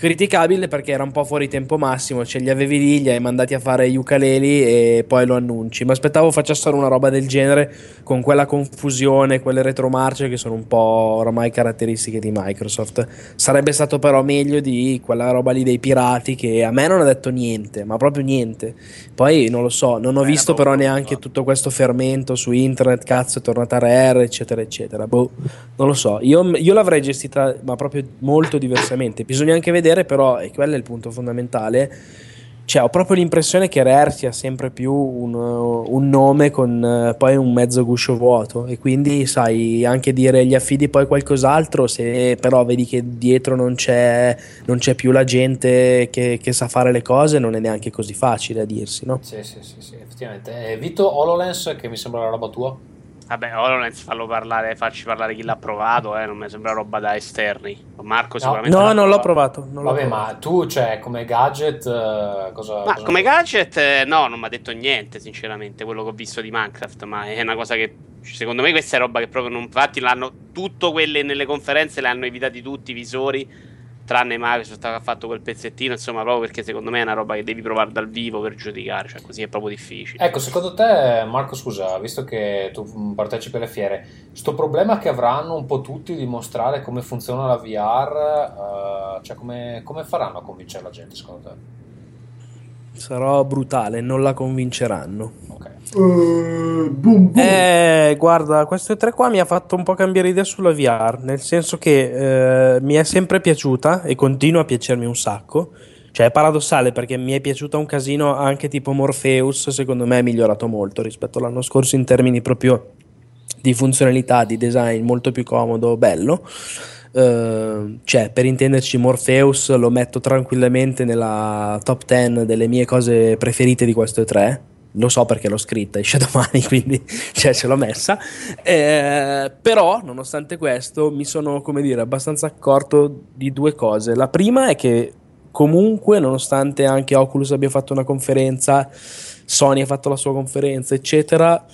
criticabile? 0.00 0.68
perché 0.68 0.92
era 0.92 1.02
un 1.02 1.12
po' 1.12 1.24
fuori 1.24 1.48
tempo 1.48 1.76
massimo, 1.76 2.24
ce 2.24 2.38
li 2.38 2.48
avevi 2.48 2.78
lì, 2.78 3.02
li 3.02 3.10
hai 3.10 3.20
mandati 3.20 3.54
a 3.54 3.58
fare 3.58 3.90
gli 3.90 3.96
ukuleli 3.96 4.62
e 4.62 5.04
poi 5.06 5.26
lo 5.26 5.36
annunci. 5.36 5.84
Ma 5.84 5.92
aspettavo 5.92 6.30
facessero 6.30 6.76
una 6.76 6.88
roba 6.88 7.10
del 7.10 7.28
genere 7.28 7.72
con 8.02 8.22
quella 8.22 8.46
confusione, 8.46 9.40
quelle 9.40 9.62
retromarce 9.62 10.28
che 10.28 10.36
sono 10.36 10.54
un 10.54 10.66
po' 10.66 10.76
oramai 10.76 11.50
caratteristiche 11.50 12.18
di 12.18 12.30
Microsoft. 12.32 13.06
Sarebbe 13.34 13.72
stato 13.72 13.98
però 13.98 14.22
meglio 14.22 14.60
di 14.60 15.00
quella 15.04 15.30
roba 15.30 15.50
lì 15.52 15.62
dei 15.62 15.78
pirati 15.78 16.34
che 16.34 16.64
a 16.64 16.70
me 16.70 16.86
non 16.86 17.00
ha 17.00 17.04
detto 17.04 17.30
niente, 17.30 17.84
ma 17.84 17.96
proprio 17.96 18.24
niente. 18.24 18.74
Poi 19.14 19.48
non 19.50 19.62
lo 19.62 19.68
so, 19.68 19.98
non 19.98 20.16
ho 20.16 20.20
Era 20.20 20.30
visto 20.30 20.54
però 20.54 20.74
neanche 20.74 21.14
fatto. 21.14 21.20
tutto 21.20 21.44
questo 21.44 21.68
fermento 21.70 22.34
su 22.34 22.52
internet, 22.52 23.04
cazzo 23.04 23.40
è 23.40 23.42
tornata 23.42 23.78
Rare, 23.78 24.22
eccetera, 24.22 24.60
eccetera. 24.60 25.06
Boh, 25.06 25.30
non 25.76 25.88
lo 25.88 25.94
so, 25.94 26.18
io, 26.22 26.56
io 26.56 26.72
l'avrei 26.72 27.02
gestita 27.02 27.56
ma 27.62 27.76
proprio 27.76 28.04
molto 28.20 28.56
diversamente. 28.56 29.24
Bisogna 29.24 29.54
anche 29.54 29.70
vedere 29.70 29.89
però, 30.04 30.40
e 30.40 30.50
quello 30.52 30.74
è 30.74 30.76
il 30.76 30.82
punto 30.82 31.10
fondamentale, 31.10 31.90
cioè, 32.70 32.84
ho 32.84 32.88
proprio 32.88 33.16
l'impressione 33.16 33.68
che 33.68 33.82
Rare 33.82 34.12
sia 34.12 34.30
sempre 34.30 34.70
più 34.70 34.92
un, 34.92 35.34
un 35.34 36.08
nome 36.08 36.50
con 36.50 36.84
eh, 36.84 37.14
poi 37.16 37.34
un 37.34 37.52
mezzo 37.52 37.84
guscio 37.84 38.16
vuoto 38.16 38.66
e 38.66 38.78
quindi 38.78 39.26
sai 39.26 39.84
anche 39.84 40.12
dire 40.12 40.46
gli 40.46 40.54
affidi 40.54 40.88
poi 40.88 41.08
qualcos'altro 41.08 41.88
se 41.88 42.36
però 42.40 42.64
vedi 42.64 42.84
che 42.84 43.02
dietro 43.04 43.56
non 43.56 43.74
c'è, 43.74 44.36
non 44.66 44.78
c'è 44.78 44.94
più 44.94 45.10
la 45.10 45.24
gente 45.24 46.10
che, 46.12 46.38
che 46.40 46.52
sa 46.52 46.68
fare 46.68 46.92
le 46.92 47.02
cose 47.02 47.40
non 47.40 47.56
è 47.56 47.58
neanche 47.58 47.90
così 47.90 48.14
facile 48.14 48.60
a 48.60 48.64
dirsi, 48.64 49.04
no? 49.04 49.18
Sì, 49.20 49.42
sì, 49.42 49.56
sì, 49.62 49.74
sì 49.78 49.96
effettivamente. 50.20 50.72
Eh, 50.72 50.76
Vito 50.78 51.18
HoloLens, 51.18 51.74
che 51.76 51.88
mi 51.88 51.96
sembra 51.96 52.20
la 52.20 52.28
roba 52.28 52.48
tua. 52.48 52.76
Vabbè, 53.30 53.56
HoloLens 53.56 54.02
fallo 54.02 54.26
parlare, 54.26 54.74
farci 54.74 55.04
parlare 55.04 55.36
chi 55.36 55.44
l'ha 55.44 55.54
provato, 55.54 56.18
eh, 56.18 56.26
non 56.26 56.36
mi 56.36 56.48
sembra 56.48 56.72
roba 56.72 56.98
da 56.98 57.14
esterni. 57.14 57.80
Marco 58.02 58.40
sicuramente. 58.40 58.76
No, 58.76 58.92
non 58.92 59.08
l'ho 59.08 59.20
provato. 59.20 59.64
Non 59.70 59.84
Vabbè, 59.84 60.02
l'ho 60.02 60.08
ma 60.08 60.36
tu, 60.40 60.66
cioè, 60.66 60.98
come 60.98 61.24
gadget, 61.24 61.84
uh, 61.84 62.50
cosa. 62.52 62.78
Ma 62.84 62.94
cosa 62.94 63.04
come 63.04 63.22
gadget, 63.22 63.76
eh, 63.76 64.02
no, 64.04 64.26
non 64.26 64.40
mi 64.40 64.46
ha 64.46 64.48
detto 64.48 64.72
niente, 64.72 65.20
sinceramente, 65.20 65.84
quello 65.84 66.02
che 66.02 66.08
ho 66.08 66.12
visto 66.12 66.40
di 66.40 66.50
Minecraft. 66.50 67.04
Ma 67.04 67.26
è 67.26 67.40
una 67.40 67.54
cosa 67.54 67.76
che. 67.76 67.94
Secondo 68.22 68.62
me 68.62 68.72
questa 68.72 68.96
è 68.96 68.98
roba 68.98 69.20
che 69.20 69.28
proprio 69.28 69.52
non. 69.52 69.62
Infatti, 69.62 70.00
l'hanno. 70.00 70.32
Tutto 70.52 70.90
quelle 70.90 71.22
nelle 71.22 71.46
conferenze 71.46 72.00
le 72.00 72.08
hanno 72.08 72.24
evitati 72.24 72.60
tutti 72.62 72.90
i 72.90 72.94
visori. 72.94 73.48
Tranne 74.10 74.38
Microsoft 74.38 74.80
che 74.80 74.88
ha 74.88 74.98
fatto 74.98 75.28
quel 75.28 75.40
pezzettino, 75.40 75.92
insomma, 75.92 76.22
proprio 76.22 76.40
perché 76.40 76.64
secondo 76.64 76.90
me 76.90 76.98
è 76.98 77.02
una 77.02 77.12
roba 77.12 77.36
che 77.36 77.44
devi 77.44 77.62
provare 77.62 77.92
dal 77.92 78.08
vivo 78.08 78.40
per 78.40 78.56
giudicare, 78.56 79.06
cioè 79.06 79.20
così 79.20 79.42
è 79.42 79.46
proprio 79.46 79.70
difficile. 79.70 80.24
Ecco, 80.24 80.40
secondo 80.40 80.74
te, 80.74 81.22
Marco, 81.28 81.54
scusa, 81.54 81.96
visto 82.00 82.24
che 82.24 82.72
tu 82.72 83.14
partecipi 83.14 83.58
alle 83.58 83.68
fiere, 83.68 84.04
sto 84.32 84.56
problema 84.56 84.98
che 84.98 85.08
avranno 85.08 85.54
un 85.54 85.64
po' 85.64 85.80
tutti 85.80 86.16
di 86.16 86.26
mostrare 86.26 86.82
come 86.82 87.02
funziona 87.02 87.46
la 87.46 87.58
VR, 87.58 89.18
eh, 89.20 89.22
cioè 89.22 89.36
come, 89.36 89.82
come 89.84 90.02
faranno 90.02 90.38
a 90.38 90.42
convincere 90.42 90.82
la 90.82 90.90
gente, 90.90 91.14
secondo 91.14 91.48
te? 91.48 92.98
Sarò 92.98 93.44
brutale, 93.44 94.00
non 94.00 94.24
la 94.24 94.34
convinceranno. 94.34 95.32
Ok. 95.50 95.70
Eh, 95.92 96.90
boom, 96.90 97.30
boom. 97.32 97.32
Eh, 97.34 98.14
guarda, 98.16 98.64
questo 98.66 98.96
3 98.96 99.12
qua 99.12 99.28
mi 99.28 99.40
ha 99.40 99.44
fatto 99.44 99.74
un 99.74 99.82
po' 99.82 99.94
cambiare 99.94 100.28
idea 100.28 100.44
sulla 100.44 100.72
VR, 100.72 101.18
nel 101.22 101.40
senso 101.40 101.78
che 101.78 102.74
eh, 102.76 102.80
mi 102.80 102.94
è 102.94 103.02
sempre 103.02 103.40
piaciuta 103.40 104.02
e 104.02 104.14
continua 104.14 104.60
a 104.60 104.64
piacermi 104.64 105.04
un 105.04 105.16
sacco. 105.16 105.72
Cioè 106.12 106.26
è 106.26 106.30
paradossale 106.30 106.90
perché 106.90 107.16
mi 107.16 107.32
è 107.32 107.40
piaciuta 107.40 107.76
un 107.76 107.86
casino 107.86 108.34
anche 108.34 108.68
tipo 108.68 108.92
Morpheus, 108.92 109.70
secondo 109.70 110.06
me 110.06 110.18
è 110.18 110.22
migliorato 110.22 110.66
molto 110.66 111.02
rispetto 111.02 111.38
all'anno 111.38 111.62
scorso 111.62 111.94
in 111.94 112.04
termini 112.04 112.42
proprio 112.42 112.94
di 113.60 113.74
funzionalità, 113.74 114.44
di 114.44 114.56
design, 114.56 115.04
molto 115.04 115.30
più 115.30 115.44
comodo, 115.44 115.96
bello. 115.96 116.44
Uh, 117.12 117.98
cioè, 118.04 118.30
per 118.30 118.44
intenderci, 118.44 118.96
Morpheus 118.96 119.74
lo 119.76 119.90
metto 119.90 120.20
tranquillamente 120.20 121.04
nella 121.04 121.78
top 121.82 122.04
10 122.04 122.44
delle 122.46 122.68
mie 122.68 122.84
cose 122.84 123.36
preferite 123.36 123.84
di 123.84 123.92
questo 123.92 124.22
E3. 124.22 124.58
Lo 124.94 125.08
so 125.08 125.24
perché 125.24 125.48
l'ho 125.48 125.56
scritta, 125.56 125.98
esce 125.98 126.18
domani, 126.30 126.62
quindi 126.66 127.02
cioè, 127.32 127.54
ce 127.54 127.66
l'ho 127.66 127.76
messa. 127.76 128.18
Eh, 128.62 129.52
però, 129.60 130.00
nonostante 130.02 130.56
questo, 130.56 131.10
mi 131.10 131.24
sono, 131.24 131.62
come 131.62 131.82
dire, 131.82 132.00
abbastanza 132.00 132.46
accorto 132.46 133.22
di 133.34 133.52
due 133.52 133.74
cose. 133.74 134.14
La 134.14 134.28
prima 134.28 134.68
è 134.68 134.76
che, 134.76 135.12
comunque, 135.50 136.18
nonostante 136.18 136.84
anche 136.86 137.14
Oculus 137.14 137.52
abbia 137.52 137.70
fatto 137.70 137.92
una 137.92 138.04
conferenza, 138.04 138.88
Sony 138.92 139.82
ha 139.82 139.86
fatto 139.86 140.08
la 140.08 140.16
sua 140.16 140.32
conferenza, 140.32 140.94
eccetera 140.94 141.64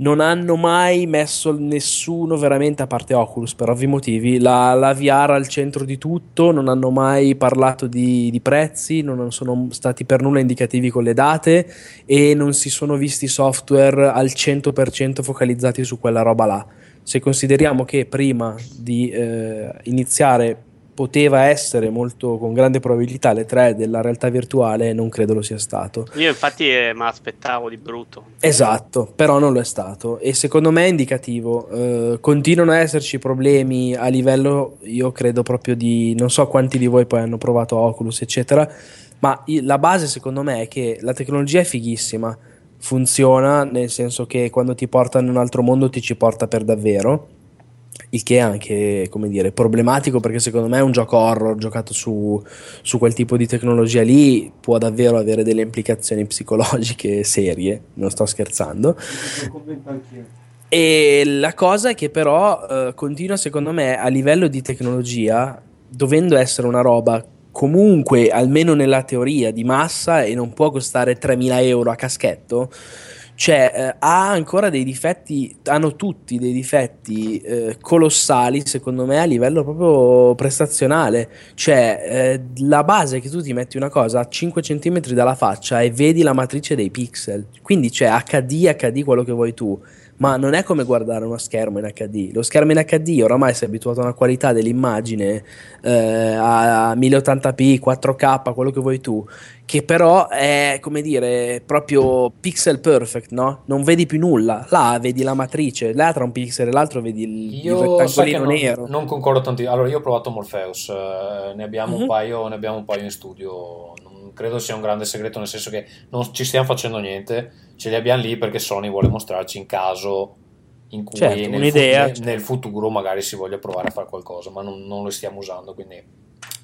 non 0.00 0.20
hanno 0.20 0.56
mai 0.56 1.06
messo 1.06 1.54
nessuno 1.58 2.36
veramente, 2.36 2.82
a 2.82 2.86
parte 2.86 3.14
Oculus 3.14 3.54
per 3.54 3.68
ovvi 3.68 3.86
motivi, 3.86 4.38
la, 4.38 4.72
la 4.74 4.94
VR 4.94 5.30
al 5.30 5.46
centro 5.46 5.84
di 5.84 5.98
tutto, 5.98 6.52
non 6.52 6.68
hanno 6.68 6.90
mai 6.90 7.34
parlato 7.36 7.86
di, 7.86 8.30
di, 8.30 8.40
prezzi, 8.40 9.02
non 9.02 9.30
sono 9.30 9.68
stati 9.70 10.04
per 10.04 10.22
nulla 10.22 10.40
indicativi 10.40 10.90
con 10.90 11.02
le 11.02 11.12
date 11.12 11.70
e 12.06 12.34
non 12.34 12.54
si 12.54 12.70
sono 12.70 12.96
visti 12.96 13.28
software 13.28 14.08
al 14.08 14.26
100% 14.26 15.22
focalizzati 15.22 15.84
su 15.84 15.98
quella 15.98 16.22
roba 16.22 16.46
là. 16.46 16.66
Se 17.02 17.20
consideriamo 17.20 17.84
che 17.84 18.06
prima 18.06 18.54
di 18.78 19.10
eh, 19.10 19.70
iniziare 19.84 20.64
poteva 21.00 21.44
essere 21.44 21.88
molto 21.88 22.36
con 22.36 22.52
grande 22.52 22.78
probabilità 22.78 23.32
le 23.32 23.46
tre 23.46 23.74
della 23.74 24.02
realtà 24.02 24.28
virtuale, 24.28 24.92
non 24.92 25.08
credo 25.08 25.32
lo 25.32 25.40
sia 25.40 25.56
stato. 25.56 26.06
Io 26.16 26.28
infatti 26.28 26.68
eh, 26.68 26.92
mi 26.94 27.04
aspettavo 27.04 27.70
di 27.70 27.78
brutto. 27.78 28.24
Esatto, 28.38 29.10
però 29.16 29.38
non 29.38 29.54
lo 29.54 29.60
è 29.60 29.64
stato 29.64 30.18
e 30.18 30.34
secondo 30.34 30.70
me 30.70 30.84
è 30.84 30.88
indicativo. 30.88 31.70
Eh, 31.70 32.18
continuano 32.20 32.72
a 32.72 32.80
esserci 32.80 33.18
problemi 33.18 33.94
a 33.94 34.08
livello, 34.08 34.76
io 34.82 35.10
credo 35.10 35.42
proprio 35.42 35.74
di, 35.74 36.14
non 36.18 36.28
so 36.28 36.46
quanti 36.48 36.76
di 36.76 36.86
voi 36.86 37.06
poi 37.06 37.20
hanno 37.20 37.38
provato 37.38 37.76
Oculus, 37.76 38.20
eccetera, 38.20 38.70
ma 39.20 39.42
la 39.62 39.78
base 39.78 40.06
secondo 40.06 40.42
me 40.42 40.60
è 40.60 40.68
che 40.68 40.98
la 41.00 41.14
tecnologia 41.14 41.60
è 41.60 41.64
fighissima, 41.64 42.36
funziona 42.76 43.64
nel 43.64 43.88
senso 43.88 44.26
che 44.26 44.50
quando 44.50 44.74
ti 44.74 44.86
porta 44.86 45.18
in 45.18 45.30
un 45.30 45.38
altro 45.38 45.62
mondo 45.62 45.88
ti 45.88 46.02
ci 46.02 46.14
porta 46.14 46.46
per 46.46 46.62
davvero 46.62 47.38
il 48.10 48.22
che 48.22 48.36
è 48.36 48.40
anche 48.40 49.06
come 49.08 49.28
dire 49.28 49.52
problematico 49.52 50.20
perché 50.20 50.40
secondo 50.40 50.68
me 50.68 50.80
un 50.80 50.90
gioco 50.90 51.16
horror 51.16 51.56
giocato 51.56 51.92
su, 51.92 52.42
su, 52.82 52.98
quel 52.98 53.14
tipo 53.14 53.36
di 53.36 53.46
tecnologia 53.46 54.02
lì 54.02 54.50
può 54.60 54.78
davvero 54.78 55.16
avere 55.16 55.44
delle 55.44 55.62
implicazioni 55.62 56.26
psicologiche 56.26 57.22
serie 57.24 57.80
non 57.94 58.10
sto 58.10 58.26
scherzando. 58.26 58.96
E 60.68 61.22
la 61.24 61.54
cosa 61.54 61.90
è 61.90 61.94
che 61.94 62.10
però 62.10 62.66
eh, 62.66 62.92
continua 62.94 63.36
secondo 63.36 63.72
me 63.72 63.98
a 63.98 64.08
livello 64.08 64.48
di 64.48 64.62
tecnologia 64.62 65.60
dovendo 65.88 66.36
essere 66.36 66.66
una 66.66 66.80
roba 66.80 67.24
comunque 67.50 68.28
almeno 68.28 68.74
nella 68.74 69.02
teoria 69.02 69.50
di 69.50 69.64
massa 69.64 70.22
e 70.22 70.34
non 70.34 70.52
può 70.52 70.70
costare 70.70 71.18
3.000 71.18 71.64
euro 71.64 71.90
a 71.90 71.96
caschetto 71.96 72.70
cioè 73.40 73.72
eh, 73.74 73.96
ha 74.00 74.28
ancora 74.28 74.68
dei 74.68 74.84
difetti, 74.84 75.56
hanno 75.64 75.96
tutti 75.96 76.36
dei 76.36 76.52
difetti 76.52 77.38
eh, 77.38 77.78
colossali 77.80 78.66
secondo 78.66 79.06
me 79.06 79.18
a 79.18 79.24
livello 79.24 79.64
proprio 79.64 80.34
prestazionale, 80.34 81.30
cioè 81.54 82.02
eh, 82.04 82.40
la 82.66 82.84
base 82.84 83.18
che 83.18 83.30
tu 83.30 83.40
ti 83.40 83.54
metti 83.54 83.78
una 83.78 83.88
cosa 83.88 84.20
a 84.20 84.28
5 84.28 84.60
cm 84.60 85.00
dalla 85.14 85.34
faccia 85.34 85.80
e 85.80 85.90
vedi 85.90 86.20
la 86.20 86.34
matrice 86.34 86.74
dei 86.74 86.90
pixel, 86.90 87.46
quindi 87.62 87.88
c'è 87.88 88.10
HD, 88.10 88.76
HD 88.76 89.02
quello 89.04 89.24
che 89.24 89.32
vuoi 89.32 89.54
tu, 89.54 89.80
ma 90.20 90.36
non 90.36 90.52
è 90.52 90.62
come 90.62 90.84
guardare 90.84 91.24
uno 91.24 91.38
schermo 91.38 91.78
in 91.78 91.90
HD. 91.94 92.30
Lo 92.32 92.42
schermo 92.42 92.72
in 92.72 92.84
HD 92.86 93.20
oramai 93.22 93.54
sei 93.54 93.68
abituato 93.68 94.00
a 94.00 94.04
una 94.04 94.12
qualità 94.12 94.52
dell'immagine 94.52 95.42
eh, 95.82 96.34
a 96.38 96.94
1080p, 96.94 97.78
4K, 97.80 98.52
quello 98.52 98.70
che 98.70 98.80
vuoi 98.80 99.00
tu, 99.00 99.24
che 99.64 99.82
però 99.82 100.28
è 100.28 100.76
come 100.82 101.00
dire 101.00 101.62
proprio 101.64 102.30
pixel 102.38 102.80
perfect, 102.80 103.30
no? 103.30 103.62
Non 103.64 103.82
vedi 103.82 104.04
più 104.04 104.18
nulla. 104.18 104.66
Là 104.68 104.98
vedi 105.00 105.22
la 105.22 105.32
matrice, 105.32 105.94
là 105.94 106.12
tra 106.12 106.24
un 106.24 106.32
pixel 106.32 106.68
e 106.68 106.72
l'altro 106.72 107.00
vedi 107.00 107.22
il, 107.22 107.64
io, 107.64 107.82
il 107.82 107.88
rettangolino 107.88 108.38
non, 108.44 108.52
nero. 108.54 108.86
Non 108.88 109.06
concordo 109.06 109.40
tanto. 109.40 109.62
Allora, 109.70 109.88
io 109.88 109.98
ho 109.98 110.02
provato 110.02 110.28
Morpheus, 110.30 110.90
eh, 110.90 111.54
ne, 111.54 111.62
abbiamo 111.62 111.94
Mhm. 111.94 112.00
un 112.02 112.06
paio, 112.06 112.46
ne 112.48 112.54
abbiamo 112.56 112.76
un 112.76 112.84
paio 112.84 113.02
in 113.04 113.10
studio. 113.10 113.92
Non 114.30 114.38
credo 114.38 114.60
sia 114.60 114.76
un 114.76 114.80
grande 114.80 115.04
segreto, 115.06 115.40
nel 115.40 115.48
senso 115.48 115.70
che 115.70 115.86
non 116.10 116.32
ci 116.32 116.44
stiamo 116.44 116.64
facendo 116.64 116.98
niente, 116.98 117.52
ce 117.74 117.88
li 117.88 117.96
abbiamo 117.96 118.22
lì 118.22 118.36
perché 118.36 118.60
Sony 118.60 118.88
vuole 118.88 119.08
mostrarci 119.08 119.58
in 119.58 119.66
caso 119.66 120.36
in 120.90 121.02
cui 121.02 121.18
Certo, 121.18 121.48
nel, 121.48 121.58
un'idea, 121.58 122.02
fu- 122.06 122.14
certo. 122.14 122.24
nel 122.30 122.40
futuro 122.40 122.90
magari 122.90 123.22
si 123.22 123.34
voglia 123.34 123.58
provare 123.58 123.88
a 123.88 123.90
fare 123.90 124.06
qualcosa, 124.08 124.50
ma 124.50 124.62
non, 124.62 124.86
non 124.86 125.02
lo 125.02 125.10
stiamo 125.10 125.38
usando, 125.40 125.74
quindi 125.74 126.00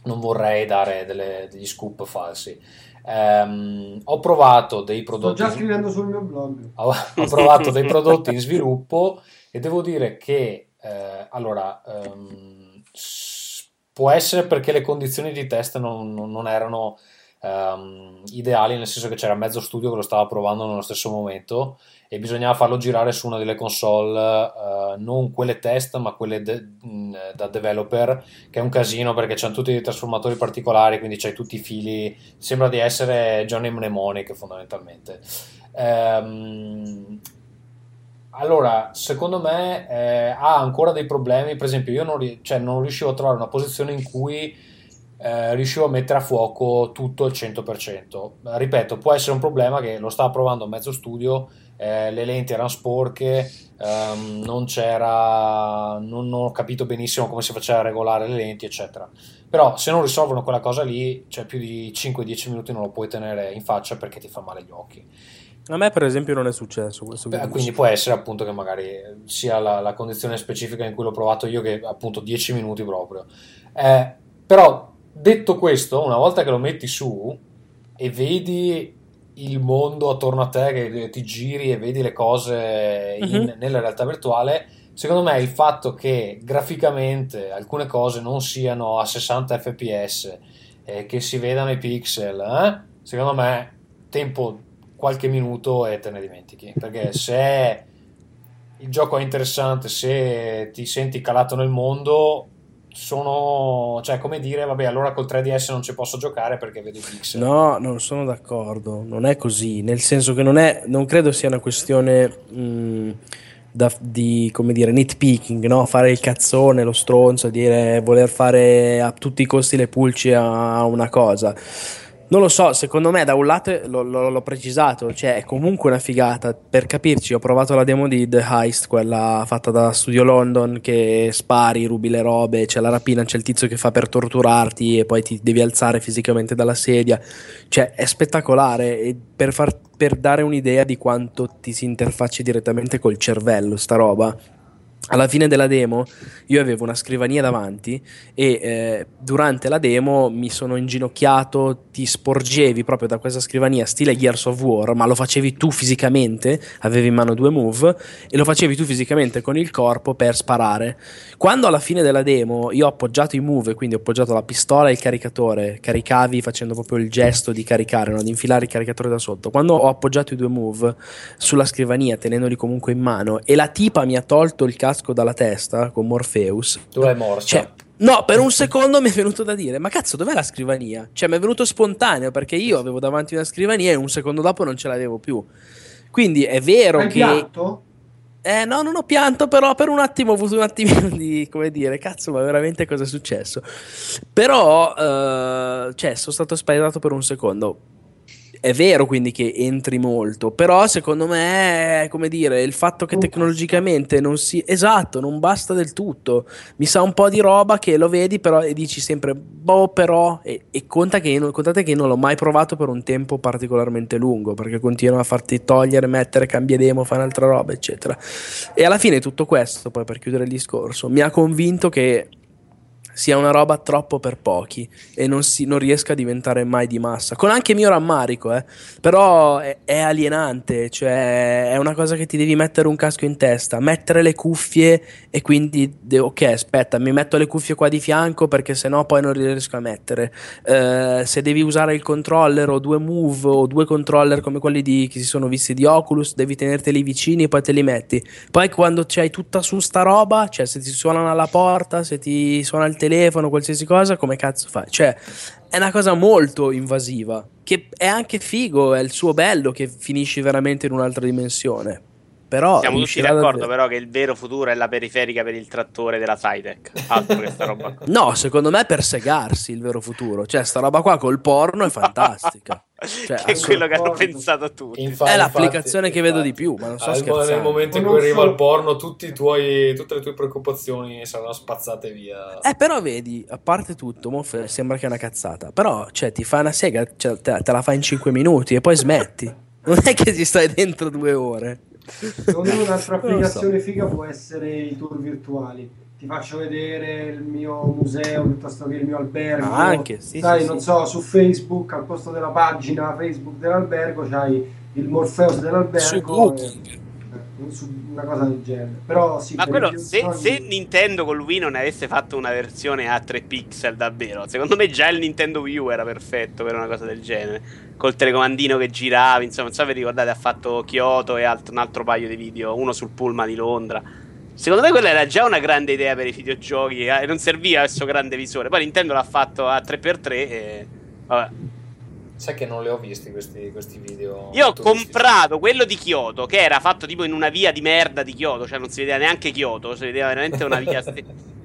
non 0.04 0.20
vorrei 0.20 0.64
dare 0.64 1.04
delle- 1.06 1.48
degli 1.50 1.66
scoop 1.66 2.04
falsi. 2.04 2.56
Ehm, 3.04 4.00
ho 4.04 4.20
provato 4.20 4.82
dei 4.82 5.00
Sto 5.00 5.10
prodotti 5.10 5.42
già 5.42 5.50
scrivendo 5.50 5.90
sul 5.90 6.06
mio 6.06 6.20
blog. 6.20 6.70
ho, 6.76 6.94
ho 7.16 7.26
provato 7.26 7.70
dei 7.72 7.84
prodotti 7.84 8.30
in 8.30 8.38
sviluppo 8.38 9.22
e 9.50 9.58
devo 9.58 9.82
dire 9.82 10.16
che 10.18 10.68
eh, 10.80 11.26
allora 11.30 11.82
s- 12.92 13.68
può 13.92 14.10
essere 14.10 14.46
perché 14.46 14.70
le 14.70 14.82
condizioni 14.82 15.32
di 15.32 15.46
test 15.48 15.78
non- 15.78 16.14
non 16.14 16.46
erano 16.46 16.98
ehm, 17.46 18.22
ideali, 18.32 18.76
nel 18.76 18.86
senso 18.86 19.08
che 19.08 19.14
c'era 19.14 19.34
mezzo 19.34 19.60
studio 19.60 19.90
che 19.90 19.96
lo 19.96 20.02
stava 20.02 20.26
provando 20.26 20.66
nello 20.66 20.80
stesso 20.80 21.10
momento 21.10 21.78
e 22.08 22.18
bisognava 22.18 22.54
farlo 22.54 22.76
girare 22.76 23.12
su 23.12 23.26
una 23.26 23.38
delle 23.38 23.54
console, 23.54 24.52
eh, 24.52 24.94
non 24.98 25.32
quelle 25.32 25.58
test, 25.58 25.96
ma 25.96 26.12
quelle 26.12 26.42
de- 26.42 26.60
mh, 26.82 27.16
da 27.34 27.48
developer, 27.48 28.24
che 28.50 28.60
è 28.60 28.62
un 28.62 28.68
casino 28.68 29.14
perché 29.14 29.34
c'hanno 29.34 29.54
tutti 29.54 29.72
dei 29.72 29.82
trasformatori 29.82 30.36
particolari, 30.36 30.98
quindi 30.98 31.16
c'hai 31.16 31.32
tutti 31.32 31.56
i 31.56 31.58
fili, 31.58 32.16
sembra 32.38 32.68
di 32.68 32.78
essere 32.78 33.44
Johnny 33.46 33.70
Mnemonic 33.70 34.32
fondamentalmente. 34.34 35.20
Ehm, 35.72 37.20
allora, 38.38 38.90
secondo 38.92 39.40
me 39.40 39.88
eh, 39.88 40.28
ha 40.28 40.56
ancora 40.58 40.92
dei 40.92 41.06
problemi. 41.06 41.56
Per 41.56 41.66
esempio, 41.66 41.92
io 41.92 42.04
non, 42.04 42.18
ri- 42.18 42.40
cioè, 42.42 42.58
non 42.58 42.82
riuscivo 42.82 43.10
a 43.10 43.14
trovare 43.14 43.36
una 43.36 43.48
posizione 43.48 43.92
in 43.92 44.02
cui 44.02 44.54
eh, 45.18 45.54
riuscivo 45.54 45.86
a 45.86 45.88
mettere 45.88 46.18
a 46.18 46.22
fuoco 46.22 46.92
tutto 46.92 47.24
al 47.24 47.32
100%. 47.32 48.30
Ripeto, 48.42 48.98
può 48.98 49.12
essere 49.12 49.32
un 49.32 49.38
problema 49.38 49.80
che 49.80 49.98
lo 49.98 50.10
stava 50.10 50.30
provando 50.30 50.64
a 50.64 50.68
mezzo 50.68 50.92
studio, 50.92 51.48
eh, 51.76 52.10
le 52.10 52.24
lenti 52.24 52.52
erano 52.52 52.68
sporche, 52.68 53.50
ehm, 53.78 54.42
non 54.44 54.64
c'era, 54.66 55.98
non, 55.98 56.28
non 56.28 56.44
ho 56.44 56.50
capito 56.50 56.86
benissimo 56.86 57.28
come 57.28 57.42
si 57.42 57.52
faceva 57.52 57.80
a 57.80 57.82
regolare 57.82 58.28
le 58.28 58.36
lenti, 58.36 58.66
eccetera. 58.66 59.08
Però 59.48 59.76
se 59.76 59.90
non 59.90 60.02
risolvono 60.02 60.42
quella 60.42 60.60
cosa 60.60 60.82
lì, 60.82 61.24
cioè 61.28 61.46
più 61.46 61.58
di 61.58 61.92
5-10 61.94 62.50
minuti 62.50 62.72
non 62.72 62.82
lo 62.82 62.90
puoi 62.90 63.08
tenere 63.08 63.52
in 63.52 63.62
faccia 63.62 63.96
perché 63.96 64.20
ti 64.20 64.28
fa 64.28 64.40
male 64.40 64.64
gli 64.64 64.70
occhi. 64.70 65.06
A 65.68 65.76
me, 65.76 65.90
per 65.90 66.04
esempio, 66.04 66.34
non 66.34 66.46
è 66.46 66.52
successo 66.52 67.04
questo. 67.04 67.28
Beh, 67.28 67.48
quindi 67.48 67.72
può 67.72 67.86
essere 67.86 68.14
appunto 68.14 68.44
che 68.44 68.52
magari 68.52 69.00
sia 69.24 69.58
la, 69.58 69.80
la, 69.80 69.94
condizione 69.94 70.36
specifica 70.36 70.84
in 70.84 70.94
cui 70.94 71.02
l'ho 71.02 71.10
provato 71.10 71.48
io 71.48 71.60
che 71.60 71.80
appunto 71.82 72.20
10 72.20 72.52
minuti 72.52 72.84
proprio. 72.84 73.26
Eh, 73.74 74.14
però 74.46 74.95
detto 75.18 75.56
questo, 75.56 76.04
una 76.04 76.16
volta 76.16 76.44
che 76.44 76.50
lo 76.50 76.58
metti 76.58 76.86
su 76.86 77.36
e 77.96 78.10
vedi 78.10 78.94
il 79.34 79.58
mondo 79.60 80.10
attorno 80.10 80.42
a 80.42 80.48
te, 80.48 80.72
che 80.72 81.08
ti 81.10 81.22
giri 81.22 81.70
e 81.70 81.78
vedi 81.78 82.02
le 82.02 82.12
cose 82.12 83.18
in, 83.20 83.34
uh-huh. 83.34 83.54
nella 83.58 83.80
realtà 83.80 84.04
virtuale, 84.04 84.66
secondo 84.92 85.22
me 85.22 85.38
il 85.40 85.48
fatto 85.48 85.94
che 85.94 86.38
graficamente 86.42 87.50
alcune 87.50 87.86
cose 87.86 88.20
non 88.20 88.40
siano 88.40 88.98
a 88.98 89.04
60 89.04 89.58
fps, 89.58 90.38
eh, 90.84 91.06
che 91.06 91.20
si 91.20 91.38
vedano 91.38 91.70
i 91.70 91.78
pixel, 91.78 92.40
eh, 92.40 92.80
secondo 93.02 93.34
me 93.34 93.72
tempo 94.08 94.60
qualche 94.96 95.28
minuto 95.28 95.86
e 95.86 95.98
te 95.98 96.10
ne 96.10 96.20
dimentichi. 96.20 96.72
Perché 96.78 97.12
se 97.12 97.84
il 98.78 98.88
gioco 98.88 99.18
è 99.18 99.22
interessante, 99.22 99.88
se 99.88 100.70
ti 100.72 100.86
senti 100.86 101.20
calato 101.20 101.56
nel 101.56 101.68
mondo, 101.68 102.48
sono, 102.96 104.00
cioè, 104.02 104.18
come 104.18 104.40
dire, 104.40 104.64
vabbè, 104.64 104.84
allora 104.84 105.12
col 105.12 105.26
3DS 105.26 105.70
non 105.70 105.82
ci 105.82 105.94
posso 105.94 106.16
giocare 106.16 106.56
perché 106.56 106.80
vedo 106.80 106.96
i 106.96 107.02
pixel. 107.02 107.42
No, 107.42 107.76
non 107.76 108.00
sono 108.00 108.24
d'accordo, 108.24 109.04
non 109.06 109.26
è 109.26 109.36
così, 109.36 109.82
nel 109.82 110.00
senso 110.00 110.32
che 110.32 110.42
non 110.42 110.56
è, 110.56 110.84
non 110.86 111.04
credo 111.04 111.30
sia 111.30 111.48
una 111.48 111.58
questione 111.58 112.26
mh, 112.48 113.10
da, 113.70 113.92
di, 114.00 114.48
come 114.50 114.72
dire, 114.72 114.92
nitpicking, 114.92 115.66
no? 115.66 115.84
Fare 115.84 116.10
il 116.10 116.20
cazzone, 116.20 116.84
lo 116.84 116.92
stronzo, 116.92 117.50
dire, 117.50 118.00
voler 118.00 118.30
fare 118.30 119.02
a 119.02 119.12
tutti 119.12 119.42
i 119.42 119.46
costi 119.46 119.76
le 119.76 119.88
pulci 119.88 120.32
a 120.32 120.82
una 120.84 121.10
cosa 121.10 121.54
non 122.28 122.40
lo 122.40 122.48
so, 122.48 122.72
secondo 122.72 123.12
me 123.12 123.24
da 123.24 123.34
un 123.34 123.46
lato 123.46 123.80
lo, 123.86 124.02
lo, 124.02 124.28
l'ho 124.28 124.42
precisato, 124.42 125.12
cioè 125.14 125.36
è 125.36 125.44
comunque 125.44 125.90
una 125.90 125.98
figata. 126.00 126.54
Per 126.54 126.86
capirci, 126.86 127.34
ho 127.34 127.38
provato 127.38 127.74
la 127.74 127.84
demo 127.84 128.08
di 128.08 128.28
The 128.28 128.44
Heist, 128.48 128.88
quella 128.88 129.44
fatta 129.46 129.70
da 129.70 129.92
Studio 129.92 130.24
London, 130.24 130.80
che 130.82 131.28
spari, 131.30 131.86
rubi 131.86 132.08
le 132.08 132.22
robe, 132.22 132.66
c'è 132.66 132.80
la 132.80 132.88
rapina, 132.88 133.24
c'è 133.24 133.36
il 133.36 133.44
tizio 133.44 133.68
che 133.68 133.76
fa 133.76 133.92
per 133.92 134.08
torturarti 134.08 134.98
e 134.98 135.04
poi 135.04 135.22
ti 135.22 135.38
devi 135.40 135.60
alzare 135.60 136.00
fisicamente 136.00 136.56
dalla 136.56 136.74
sedia. 136.74 137.20
Cioè 137.68 137.92
è 137.92 138.04
spettacolare 138.04 139.00
e 139.00 139.16
per, 139.36 139.52
far, 139.52 139.78
per 139.96 140.16
dare 140.16 140.42
un'idea 140.42 140.82
di 140.82 140.96
quanto 140.96 141.48
ti 141.60 141.72
si 141.72 141.84
interfacci 141.84 142.42
direttamente 142.42 142.98
col 142.98 143.18
cervello, 143.18 143.76
sta 143.76 143.94
roba 143.94 144.36
alla 145.08 145.28
fine 145.28 145.46
della 145.46 145.68
demo 145.68 146.04
io 146.46 146.60
avevo 146.60 146.82
una 146.82 146.94
scrivania 146.94 147.40
davanti 147.40 148.00
e 148.34 148.58
eh, 148.62 149.06
durante 149.18 149.68
la 149.68 149.78
demo 149.78 150.28
mi 150.30 150.50
sono 150.50 150.76
inginocchiato, 150.76 151.84
ti 151.92 152.06
sporgevi 152.06 152.82
proprio 152.82 153.08
da 153.08 153.18
questa 153.18 153.40
scrivania 153.40 153.84
stile 153.86 154.16
Gears 154.16 154.46
of 154.46 154.60
War, 154.60 154.94
ma 154.94 155.06
lo 155.06 155.14
facevi 155.14 155.56
tu 155.56 155.70
fisicamente, 155.70 156.60
avevi 156.80 157.08
in 157.08 157.14
mano 157.14 157.34
due 157.34 157.50
move 157.50 157.96
e 158.28 158.36
lo 158.36 158.44
facevi 158.44 158.74
tu 158.74 158.84
fisicamente 158.84 159.42
con 159.42 159.56
il 159.56 159.70
corpo 159.70 160.14
per 160.14 160.34
sparare. 160.34 160.98
Quando 161.36 161.68
alla 161.68 161.78
fine 161.78 162.02
della 162.02 162.22
demo 162.22 162.72
io 162.72 162.86
ho 162.86 162.88
appoggiato 162.88 163.36
i 163.36 163.40
move, 163.40 163.74
quindi 163.74 163.94
ho 163.94 163.98
appoggiato 163.98 164.32
la 164.34 164.42
pistola 164.42 164.88
e 164.88 164.92
il 164.92 164.98
caricatore, 164.98 165.78
caricavi 165.80 166.42
facendo 166.42 166.74
proprio 166.74 166.98
il 166.98 167.10
gesto 167.10 167.52
di 167.52 167.62
caricare, 167.62 168.12
no? 168.12 168.22
di 168.22 168.30
infilare 168.30 168.64
il 168.64 168.70
caricatore 168.70 169.08
da 169.08 169.18
sotto. 169.18 169.50
Quando 169.50 169.74
ho 169.74 169.88
appoggiato 169.88 170.34
i 170.34 170.36
due 170.36 170.48
move 170.48 170.96
sulla 171.36 171.64
scrivania, 171.64 172.16
tenendoli 172.16 172.56
comunque 172.56 172.92
in 172.92 173.00
mano, 173.00 173.40
e 173.44 173.54
la 173.54 173.68
tipa 173.68 174.04
mi 174.04 174.16
ha 174.16 174.22
tolto 174.22 174.64
il 174.64 174.74
casco 174.74 174.85
casco 174.86 175.12
dalla 175.12 175.34
testa 175.34 175.90
con 175.90 176.06
Morpheus. 176.06 176.80
Tu 176.90 177.00
l'hai 177.00 177.16
morso. 177.16 177.46
Cioè, 177.46 177.68
no, 177.98 178.24
per 178.24 178.38
un 178.38 178.50
secondo 178.50 179.00
mi 179.00 179.10
è 179.10 179.12
venuto 179.12 179.42
da 179.42 179.54
dire, 179.54 179.78
ma 179.78 179.88
cazzo, 179.88 180.16
dov'è 180.16 180.32
la 180.32 180.42
scrivania? 180.42 181.08
Cioè, 181.12 181.28
mi 181.28 181.36
è 181.36 181.40
venuto 181.40 181.64
spontaneo 181.64 182.30
perché 182.30 182.56
io 182.56 182.78
avevo 182.78 183.00
davanti 183.00 183.34
una 183.34 183.44
scrivania 183.44 183.90
e 183.90 183.94
un 183.94 184.08
secondo 184.08 184.42
dopo 184.42 184.64
non 184.64 184.76
ce 184.76 184.88
l'avevo 184.88 185.18
più. 185.18 185.44
Quindi 186.10 186.44
è 186.44 186.60
vero 186.60 187.00
Hai 187.00 187.08
che... 187.08 187.12
pianto? 187.14 187.82
Eh, 188.42 188.64
no, 188.64 188.82
non 188.82 188.94
ho 188.94 189.02
pianto, 189.02 189.48
però 189.48 189.74
per 189.74 189.88
un 189.88 189.98
attimo 189.98 190.30
ho 190.30 190.34
avuto 190.34 190.54
un 190.54 190.62
attimino 190.62 191.08
di, 191.08 191.48
come 191.50 191.72
dire, 191.72 191.98
cazzo, 191.98 192.30
ma 192.30 192.40
veramente 192.42 192.86
cosa 192.86 193.02
è 193.02 193.06
successo? 193.06 193.60
Però, 194.32 194.92
uh, 194.92 195.92
cioè, 195.94 196.14
sono 196.14 196.32
stato 196.32 196.54
spaventato 196.54 197.00
per 197.00 197.10
un 197.10 197.24
secondo 197.24 197.78
è 198.60 198.72
vero 198.72 199.06
quindi 199.06 199.32
che 199.32 199.52
entri 199.54 199.98
molto, 199.98 200.50
però 200.50 200.86
secondo 200.86 201.26
me, 201.26 202.06
come 202.10 202.28
dire, 202.28 202.62
il 202.62 202.72
fatto 202.72 203.06
che 203.06 203.18
tecnologicamente 203.18 204.20
non 204.20 204.38
si... 204.38 204.62
Esatto, 204.66 205.20
non 205.20 205.38
basta 205.38 205.74
del 205.74 205.92
tutto. 205.92 206.46
Mi 206.76 206.86
sa 206.86 207.02
un 207.02 207.12
po' 207.12 207.28
di 207.28 207.40
roba 207.40 207.78
che 207.78 207.96
lo 207.96 208.08
vedi 208.08 208.38
però 208.40 208.62
e 208.62 208.72
dici 208.72 209.00
sempre, 209.00 209.34
boh 209.34 209.88
però, 209.88 210.40
e, 210.42 210.66
e 210.70 210.86
conta 210.86 211.20
che, 211.20 211.38
contate 211.50 211.82
che 211.82 211.94
non 211.94 212.08
l'ho 212.08 212.16
mai 212.16 212.36
provato 212.36 212.76
per 212.76 212.88
un 212.88 213.02
tempo 213.02 213.38
particolarmente 213.38 214.16
lungo, 214.16 214.54
perché 214.54 214.78
continuano 214.78 215.20
a 215.20 215.24
farti 215.24 215.64
togliere, 215.64 216.06
mettere, 216.06 216.46
cambia 216.46 216.76
demo, 216.76 217.04
fare 217.04 217.20
un'altra 217.20 217.46
roba, 217.46 217.72
eccetera. 217.72 218.16
E 218.74 218.84
alla 218.84 218.98
fine 218.98 219.20
tutto 219.20 219.46
questo, 219.46 219.90
poi 219.90 220.04
per 220.04 220.18
chiudere 220.18 220.44
il 220.44 220.50
discorso, 220.50 221.08
mi 221.08 221.20
ha 221.20 221.30
convinto 221.30 221.88
che 221.88 222.28
sia 223.16 223.38
una 223.38 223.50
roba 223.50 223.78
troppo 223.78 224.18
per 224.20 224.36
pochi 224.36 224.86
e 225.14 225.26
non, 225.26 225.42
si, 225.42 225.64
non 225.64 225.78
riesca 225.78 226.12
a 226.12 226.14
diventare 226.14 226.64
mai 226.64 226.86
di 226.86 226.98
massa. 226.98 227.34
Con 227.34 227.48
anche 227.48 227.74
mio 227.74 227.88
rammarico, 227.88 228.52
eh. 228.52 228.62
però 229.00 229.58
è, 229.58 229.78
è, 229.86 230.00
alienante, 230.00 230.90
cioè 230.90 231.70
è 231.70 231.78
una 231.78 231.94
cosa 231.94 232.14
che 232.14 232.26
ti 232.26 232.36
devi 232.36 232.54
mettere 232.54 232.88
un 232.88 232.94
casco 232.94 233.24
in 233.24 233.38
testa, 233.38 233.80
mettere 233.80 234.20
le 234.20 234.34
cuffie 234.34 235.02
e 235.30 235.40
quindi, 235.40 235.90
ok, 236.14 236.42
aspetta, 236.42 236.98
mi 236.98 237.10
metto 237.10 237.38
le 237.38 237.46
cuffie 237.46 237.74
qua 237.74 237.88
di 237.88 238.00
fianco 238.00 238.48
perché 238.48 238.74
sennò 238.74 239.06
poi 239.06 239.22
non 239.22 239.32
riesco 239.32 239.78
a 239.78 239.80
mettere. 239.80 240.30
Uh, 240.66 241.24
se 241.24 241.40
devi 241.40 241.62
usare 241.62 241.94
il 241.94 242.02
controller 242.02 242.68
o 242.68 242.78
due 242.78 242.98
move 242.98 243.48
o 243.48 243.66
due 243.66 243.86
controller 243.86 244.42
come 244.42 244.58
quelli 244.58 244.82
di, 244.82 245.08
che 245.10 245.20
si 245.20 245.24
sono 245.24 245.48
visti 245.48 245.72
di 245.72 245.86
Oculus, 245.86 246.34
devi 246.34 246.54
tenerteli 246.54 247.02
vicini 247.02 247.44
e 247.44 247.48
poi 247.48 247.62
te 247.62 247.72
li 247.72 247.82
metti. 247.82 248.22
Poi 248.50 248.68
quando 248.68 249.04
c'hai 249.06 249.30
tutta 249.30 249.62
su 249.62 249.80
sta 249.80 250.02
roba, 250.02 250.48
cioè 250.48 250.66
se 250.66 250.80
ti 250.80 250.90
suonano 250.90 251.30
alla 251.30 251.46
porta, 251.46 252.02
se 252.02 252.18
ti 252.18 252.62
suona 252.62 252.84
il 252.84 252.92
telefono, 252.92 253.04
telefono, 253.08 253.48
qualsiasi 253.48 253.84
cosa, 253.84 254.16
come 254.16 254.36
cazzo 254.36 254.68
fai? 254.68 254.86
Cioè, 254.88 255.16
è 255.68 255.76
una 255.76 255.90
cosa 255.90 256.14
molto 256.14 256.70
invasiva, 256.70 257.46
che 257.62 257.88
è 257.96 258.06
anche 258.06 258.38
figo, 258.38 258.94
è 258.94 259.00
il 259.00 259.10
suo 259.10 259.34
bello 259.34 259.72
che 259.72 259.88
finisci 259.88 260.40
veramente 260.40 260.86
in 260.86 260.92
un'altra 260.92 261.24
dimensione. 261.24 262.14
Però 262.48 262.80
siamo 262.80 263.00
tutti 263.00 263.20
d'accordo 263.20 263.60
davvero... 263.60 263.68
però 263.68 263.88
che 263.88 263.96
il 263.96 264.08
vero 264.08 264.36
futuro 264.36 264.70
è 264.70 264.74
la 264.74 264.86
periferica 264.86 265.42
per 265.42 265.54
il 265.54 265.66
trattore 265.66 266.18
della 266.18 266.36
Sidec 266.36 266.92
altro 267.08 267.40
che 267.40 267.50
sta 267.50 267.64
roba 267.64 267.92
qua. 267.92 268.06
no 268.08 268.34
secondo 268.34 268.70
me 268.70 268.80
è 268.80 268.86
per 268.86 269.02
segarsi 269.02 269.72
il 269.72 269.80
vero 269.80 270.00
futuro. 270.00 270.46
Cioè 270.46 270.62
sta 270.64 270.80
roba 270.80 271.02
qua 271.02 271.18
col 271.18 271.40
porno 271.40 271.84
è 271.84 271.90
fantastica. 271.90 272.80
Cioè, 272.98 273.36
che 273.36 273.52
è 273.52 273.60
quello 273.60 273.86
che 273.88 273.94
hanno 273.94 274.12
pensato 274.12 274.72
tutti. 274.72 275.02
Infatti, 275.02 275.30
è 275.30 275.36
l'applicazione 275.36 276.06
infatti, 276.06 276.12
che 276.12 276.20
vedo 276.22 276.40
di 276.40 276.54
più 276.54 276.76
ma 276.78 276.88
non 276.88 276.98
so 276.98 277.12
scherzando 277.12 277.50
nel 277.50 277.60
momento 277.60 277.98
in 277.98 278.04
cui 278.04 278.16
arriva 278.16 278.42
il 278.44 278.54
porno 278.54 278.96
tutti 278.96 279.30
tuoi, 279.34 279.94
tutte 279.94 280.14
le 280.14 280.20
tue 280.22 280.32
preoccupazioni 280.32 281.26
saranno 281.26 281.52
spazzate 281.52 282.10
via. 282.12 282.58
Eh 282.60 282.74
però 282.74 283.02
vedi 283.02 283.44
a 283.50 283.58
parte 283.58 283.94
tutto 283.96 284.42
sembra 284.64 284.96
che 284.96 285.02
è 285.02 285.08
una 285.08 285.18
cazzata. 285.18 285.72
Però 285.72 286.08
cioè 286.10 286.32
ti 286.32 286.42
fa 286.42 286.60
una 286.60 286.72
sega 286.72 287.06
cioè, 287.16 287.38
te, 287.38 287.60
te 287.62 287.72
la 287.72 287.82
fai 287.82 287.96
in 287.96 288.02
5 288.02 288.30
minuti 288.32 288.74
e 288.74 288.80
poi 288.80 288.96
smetti. 288.96 289.54
Non 289.84 289.98
è 290.02 290.14
che 290.14 290.34
ci 290.34 290.46
stai 290.46 290.72
dentro 290.72 291.10
due 291.10 291.34
ore 291.34 291.80
Secondo 292.08 292.74
me 292.74 292.82
un'altra 292.82 293.16
applicazione 293.16 293.78
so. 293.78 293.84
figa 293.84 294.06
può 294.06 294.24
essere 294.24 294.70
i 294.70 294.96
tour 294.96 295.18
virtuali. 295.18 295.90
Ti 296.18 296.26
faccio 296.26 296.58
vedere 296.58 297.24
il 297.24 297.42
mio 297.42 297.84
museo 297.84 298.42
piuttosto 298.42 298.86
che 298.86 298.96
il 298.96 299.06
mio 299.06 299.18
albergo. 299.18 299.66
Ah, 299.66 299.86
anche, 299.88 300.20
sì, 300.20 300.40
Sai, 300.40 300.62
sì, 300.62 300.66
non 300.66 300.78
sì. 300.78 300.84
so, 300.84 301.04
su 301.04 301.20
Facebook 301.20 301.92
al 301.92 302.04
posto 302.04 302.30
della 302.30 302.48
pagina 302.48 303.14
Facebook 303.16 303.58
dell'albergo 303.58 304.26
c'hai 304.26 304.64
il 304.94 305.08
Morpheus 305.08 305.58
dell'albergo. 305.60 306.54
E 306.54 307.04
una 307.58 308.22
cosa 308.22 308.44
del 308.44 308.62
genere. 308.62 309.00
Però 309.06 309.40
sì, 309.40 309.54
Ma 309.54 309.66
quello, 309.66 309.96
se, 309.96 310.26
se, 310.32 310.58
Nintendo 310.58 311.24
con 311.24 311.38
Wii 311.38 311.58
non 311.58 311.74
avesse 311.74 312.06
fatto 312.06 312.36
una 312.36 312.50
versione 312.50 313.08
a 313.08 313.18
3 313.18 313.40
pixel 313.42 313.96
davvero, 313.96 314.46
secondo 314.46 314.76
me 314.76 314.88
già 314.88 315.08
il 315.08 315.18
Nintendo 315.18 315.60
Wii 315.60 315.78
U 315.78 315.90
era 315.90 316.04
perfetto 316.04 316.64
per 316.64 316.74
una 316.74 316.86
cosa 316.86 317.04
del 317.06 317.20
genere. 317.20 317.84
Col 317.96 318.14
telecomandino 318.14 318.76
che 318.76 318.90
girava, 318.90 319.42
insomma, 319.42 319.68
non 319.68 319.74
so 319.74 319.82
se 319.82 319.88
vi 319.88 320.00
ricordate, 320.00 320.28
ha 320.28 320.34
fatto 320.34 320.84
Kyoto 320.86 321.36
e 321.38 321.44
alt- 321.44 321.70
un 321.70 321.78
altro 321.78 322.04
paio 322.04 322.28
di 322.28 322.36
video, 322.36 322.76
uno 322.76 322.92
sul 322.92 323.08
pullman 323.08 323.46
di 323.48 323.54
Londra. 323.54 324.02
Secondo 324.52 324.84
me 324.84 324.90
quella 324.90 325.10
era 325.10 325.26
già 325.26 325.44
una 325.44 325.58
grande 325.58 325.92
idea 325.92 326.14
per 326.14 326.26
i 326.26 326.32
videogiochi 326.32 327.06
eh, 327.06 327.22
e 327.22 327.26
non 327.26 327.38
serviva 327.38 327.80
questo 327.80 328.04
grande 328.04 328.36
visore. 328.36 328.68
Poi 328.68 328.80
Nintendo 328.80 329.12
l'ha 329.12 329.22
fatto 329.22 329.66
a 329.66 329.78
3x3 329.78 330.30
e 330.30 330.86
vabbè. 331.26 331.50
Sai 332.36 332.54
che 332.54 332.66
non 332.66 332.82
li 332.82 332.88
ho 332.88 332.98
visti 332.98 333.30
questi, 333.30 333.70
questi 333.72 333.98
video. 333.98 334.50
Io 334.52 334.66
ho 334.66 334.72
comprato 334.74 335.58
quello 335.58 335.84
di 335.84 335.96
Kyoto, 335.96 336.44
che 336.44 336.58
era 336.58 336.80
fatto 336.80 337.06
tipo 337.06 337.24
in 337.24 337.32
una 337.32 337.48
via 337.48 337.72
di 337.72 337.80
merda 337.80 338.22
di 338.22 338.34
Kyoto, 338.34 338.66
cioè 338.66 338.78
non 338.78 338.90
si 338.90 339.00
vedeva 339.00 339.16
neanche 339.16 339.50
Kyoto, 339.50 339.96
si 339.96 340.04
vedeva 340.04 340.28
veramente 340.28 340.62
una 340.62 340.78
via. 340.78 341.02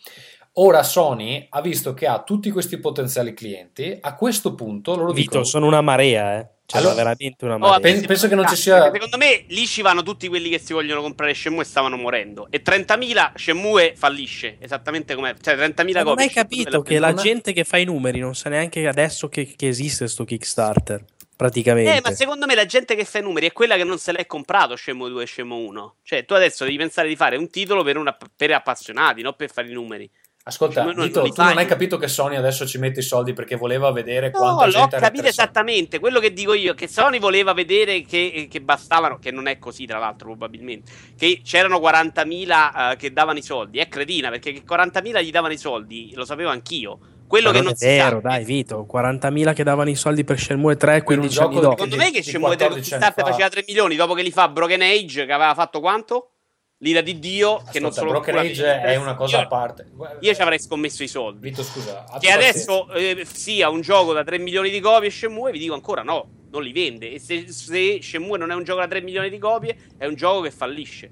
Ora 0.55 0.82
Sony 0.82 1.47
ha 1.49 1.61
visto 1.61 1.95
che 1.95 2.09
ha 2.09 2.20
tutti 2.22 2.51
questi 2.51 2.78
potenziali 2.78 3.34
clienti, 3.34 3.97
a 4.01 4.16
questo 4.16 4.55
punto 4.55 4.97
loro 4.97 5.12
Vito, 5.12 5.20
dicono 5.20 5.45
sono 5.45 5.66
una 5.66 5.80
marea, 5.80 6.38
eh. 6.38 6.49
Cioè, 6.70 6.78
Allora- 6.80 6.94
veramente 6.94 7.44
una 7.44 7.54
Oh, 7.54 7.58
marea. 7.58 7.80
pen- 7.80 8.06
penso 8.06 8.28
che 8.28 8.34
non 8.36 8.46
ci 8.46 8.54
sia- 8.54 8.92
Secondo 8.92 9.16
me 9.16 9.44
lì 9.48 9.66
ci 9.66 9.82
vanno 9.82 10.04
tutti 10.04 10.28
quelli 10.28 10.48
che 10.50 10.60
si 10.60 10.72
vogliono 10.72 11.00
comprare 11.02 11.34
Shenmue 11.34 11.62
e 11.64 11.66
stavano 11.66 11.96
morendo. 11.96 12.46
E 12.48 12.62
30.000 12.62 13.32
Shenmue 13.34 13.94
fallisce, 13.96 14.56
esattamente 14.60 15.16
come... 15.16 15.34
Cioè 15.40 15.56
30.000 15.56 15.98
Ma 15.98 16.02
non 16.04 16.14
copie. 16.14 16.24
hai 16.26 16.30
capito 16.30 16.82
che 16.82 16.98
la 17.00 17.12
gente 17.14 17.52
che 17.52 17.64
fa 17.64 17.76
i 17.78 17.84
numeri 17.84 18.20
non 18.20 18.36
sa 18.36 18.48
neanche 18.50 18.86
adesso 18.86 19.28
che, 19.28 19.52
che 19.56 19.66
esiste 19.66 20.06
sto 20.06 20.24
Kickstarter, 20.24 21.02
praticamente. 21.36 21.96
Eh, 21.96 22.00
ma 22.04 22.12
secondo 22.12 22.46
me 22.46 22.54
la 22.54 22.66
gente 22.66 22.94
che 22.94 23.04
fa 23.04 23.18
i 23.18 23.22
numeri 23.22 23.46
è 23.48 23.52
quella 23.52 23.74
che 23.76 23.82
non 23.84 23.98
se 23.98 24.12
l'è 24.12 24.26
comprato 24.26 24.76
Shenmue 24.76 25.08
2 25.10 25.22
e 25.24 25.26
Shenmue 25.26 25.56
1. 25.66 25.94
Cioè, 26.04 26.24
tu 26.24 26.34
adesso 26.34 26.64
devi 26.64 26.76
pensare 26.76 27.08
di 27.08 27.16
fare 27.16 27.36
un 27.36 27.50
titolo 27.50 27.82
per, 27.82 27.96
una- 27.96 28.16
per 28.36 28.52
appassionati, 28.52 29.22
non 29.22 29.34
per 29.36 29.51
fare 29.51 29.68
i 29.68 29.72
numeri. 29.72 30.09
Ascolta, 30.42 30.82
Cioè, 30.84 30.94
non- 30.94 31.04
Vito, 31.06 31.20
non 31.20 31.32
tu 31.34 31.42
non 31.42 31.58
hai 31.58 31.66
capito 31.66 31.98
che 31.98 32.08
Sony 32.08 32.34
adesso 32.34 32.66
ci 32.66 32.78
mette 32.78 33.00
i 33.00 33.02
soldi 33.02 33.34
perché 33.34 33.56
voleva 33.56 33.92
vedere 33.92 34.30
No, 34.30 34.38
quanta 34.38 34.64
l'ho 34.64 34.70
gente 34.72 34.96
era 34.96 35.04
capito 35.06 35.26
interessata. 35.26 35.42
esattamente. 35.42 35.98
Quello 35.98 36.18
che 36.18 36.32
dico 36.32 36.54
io, 36.54 36.72
che 36.74 36.88
Sony 36.88 37.18
voleva 37.18 37.52
vedere 37.52 38.00
che, 38.02 38.48
che 38.50 38.60
bastavano, 38.62 39.18
che 39.18 39.30
non 39.30 39.46
è 39.48 39.58
così 39.58 39.84
tra 39.84 39.98
l'altro 39.98 40.28
probabilmente, 40.28 40.90
che 41.16 41.42
c'erano 41.44 41.78
40.000 41.78 42.92
eh, 42.92 42.96
che 42.96 43.12
davano 43.12 43.38
i 43.38 43.42
soldi. 43.42 43.78
È 43.80 43.88
cretina, 43.88 44.30
perché 44.30 44.52
che 44.52 44.62
40.000 44.64 45.22
gli 45.22 45.30
davano 45.30 45.52
i 45.52 45.58
soldi, 45.58 46.12
lo 46.14 46.24
sapevo 46.24 46.48
anch'io. 46.48 46.98
Quello 47.28 47.52
che 47.52 47.60
non 47.60 47.72
è 47.72 47.76
si 47.76 47.86
vero, 47.86 48.20
sa. 48.22 48.28
dai, 48.28 48.44
Vito. 48.44 48.86
40.000 48.90 49.52
che 49.52 49.62
davano 49.62 49.90
i 49.90 49.94
soldi 49.94 50.24
per 50.24 50.38
Shenmue 50.40 50.76
3 50.76 50.90
Per 50.90 50.98
un 51.00 51.04
15 51.04 51.38
anni 51.38 51.48
gioco 51.54 51.60
dopo. 51.64 51.82
Secondo 51.84 51.96
me 52.02 52.10
che 52.10 52.22
Shenmue 52.22 52.56
3 52.56 52.66
14 52.66 52.94
anni 52.94 53.02
Kickstarter 53.02 53.24
fa. 53.24 53.30
faceva 53.30 53.48
3 53.50 53.64
milioni 53.68 53.94
dopo 53.94 54.14
che 54.14 54.22
li 54.22 54.30
fa 54.32 54.48
Broken 54.48 54.80
Age, 54.82 55.26
che 55.26 55.32
aveva 55.32 55.54
fatto 55.54 55.78
quanto? 55.80 56.30
L'ira 56.82 57.01
di 57.01 57.19
Dio, 57.19 57.62
che 57.70 57.78
non 57.81 57.90
Ascolta, 57.90 57.93
solo 57.93 58.11
brokerage 58.11 58.62
pura- 58.62 58.82
è 58.82 58.97
una 58.97 59.15
cosa 59.15 59.36
io- 59.39 59.43
a 59.43 59.47
parte. 59.47 59.86
Io 60.20 60.35
ci 60.35 60.40
avrei 60.40 60.59
scommesso 60.59 61.02
i 61.02 61.09
soldi. 61.09 61.48
Vito, 61.48 61.62
scusa. 61.62 62.05
Che 62.19 62.31
adesso 62.31 62.90
eh, 62.93 63.27
sia 63.31 63.69
un 63.69 63.81
gioco 63.81 64.12
da 64.12 64.24
3 64.24 64.39
milioni 64.39 64.70
di 64.70 64.81
copie 64.81 65.11
Shenmue, 65.11 65.52
vi 65.52 65.59
dico 65.59 65.74
ancora 65.74 66.02
no, 66.02 66.28
non 66.51 66.62
li 66.62 66.73
vende. 66.73 67.12
E 67.12 67.19
se, 67.19 67.51
se 67.52 68.01
Shenmue 68.02 68.39
non 68.39 68.51
è 68.51 68.55
un 68.55 68.65
gioco 68.65 68.81
da 68.81 68.89
3 68.89 69.02
milioni 69.02 69.28
di 69.31 69.39
copie, 69.39 69.77
è 69.98 70.07
un 70.07 70.15
gioco 70.15 70.40
che 70.43 70.51
fallisce. 70.51 71.11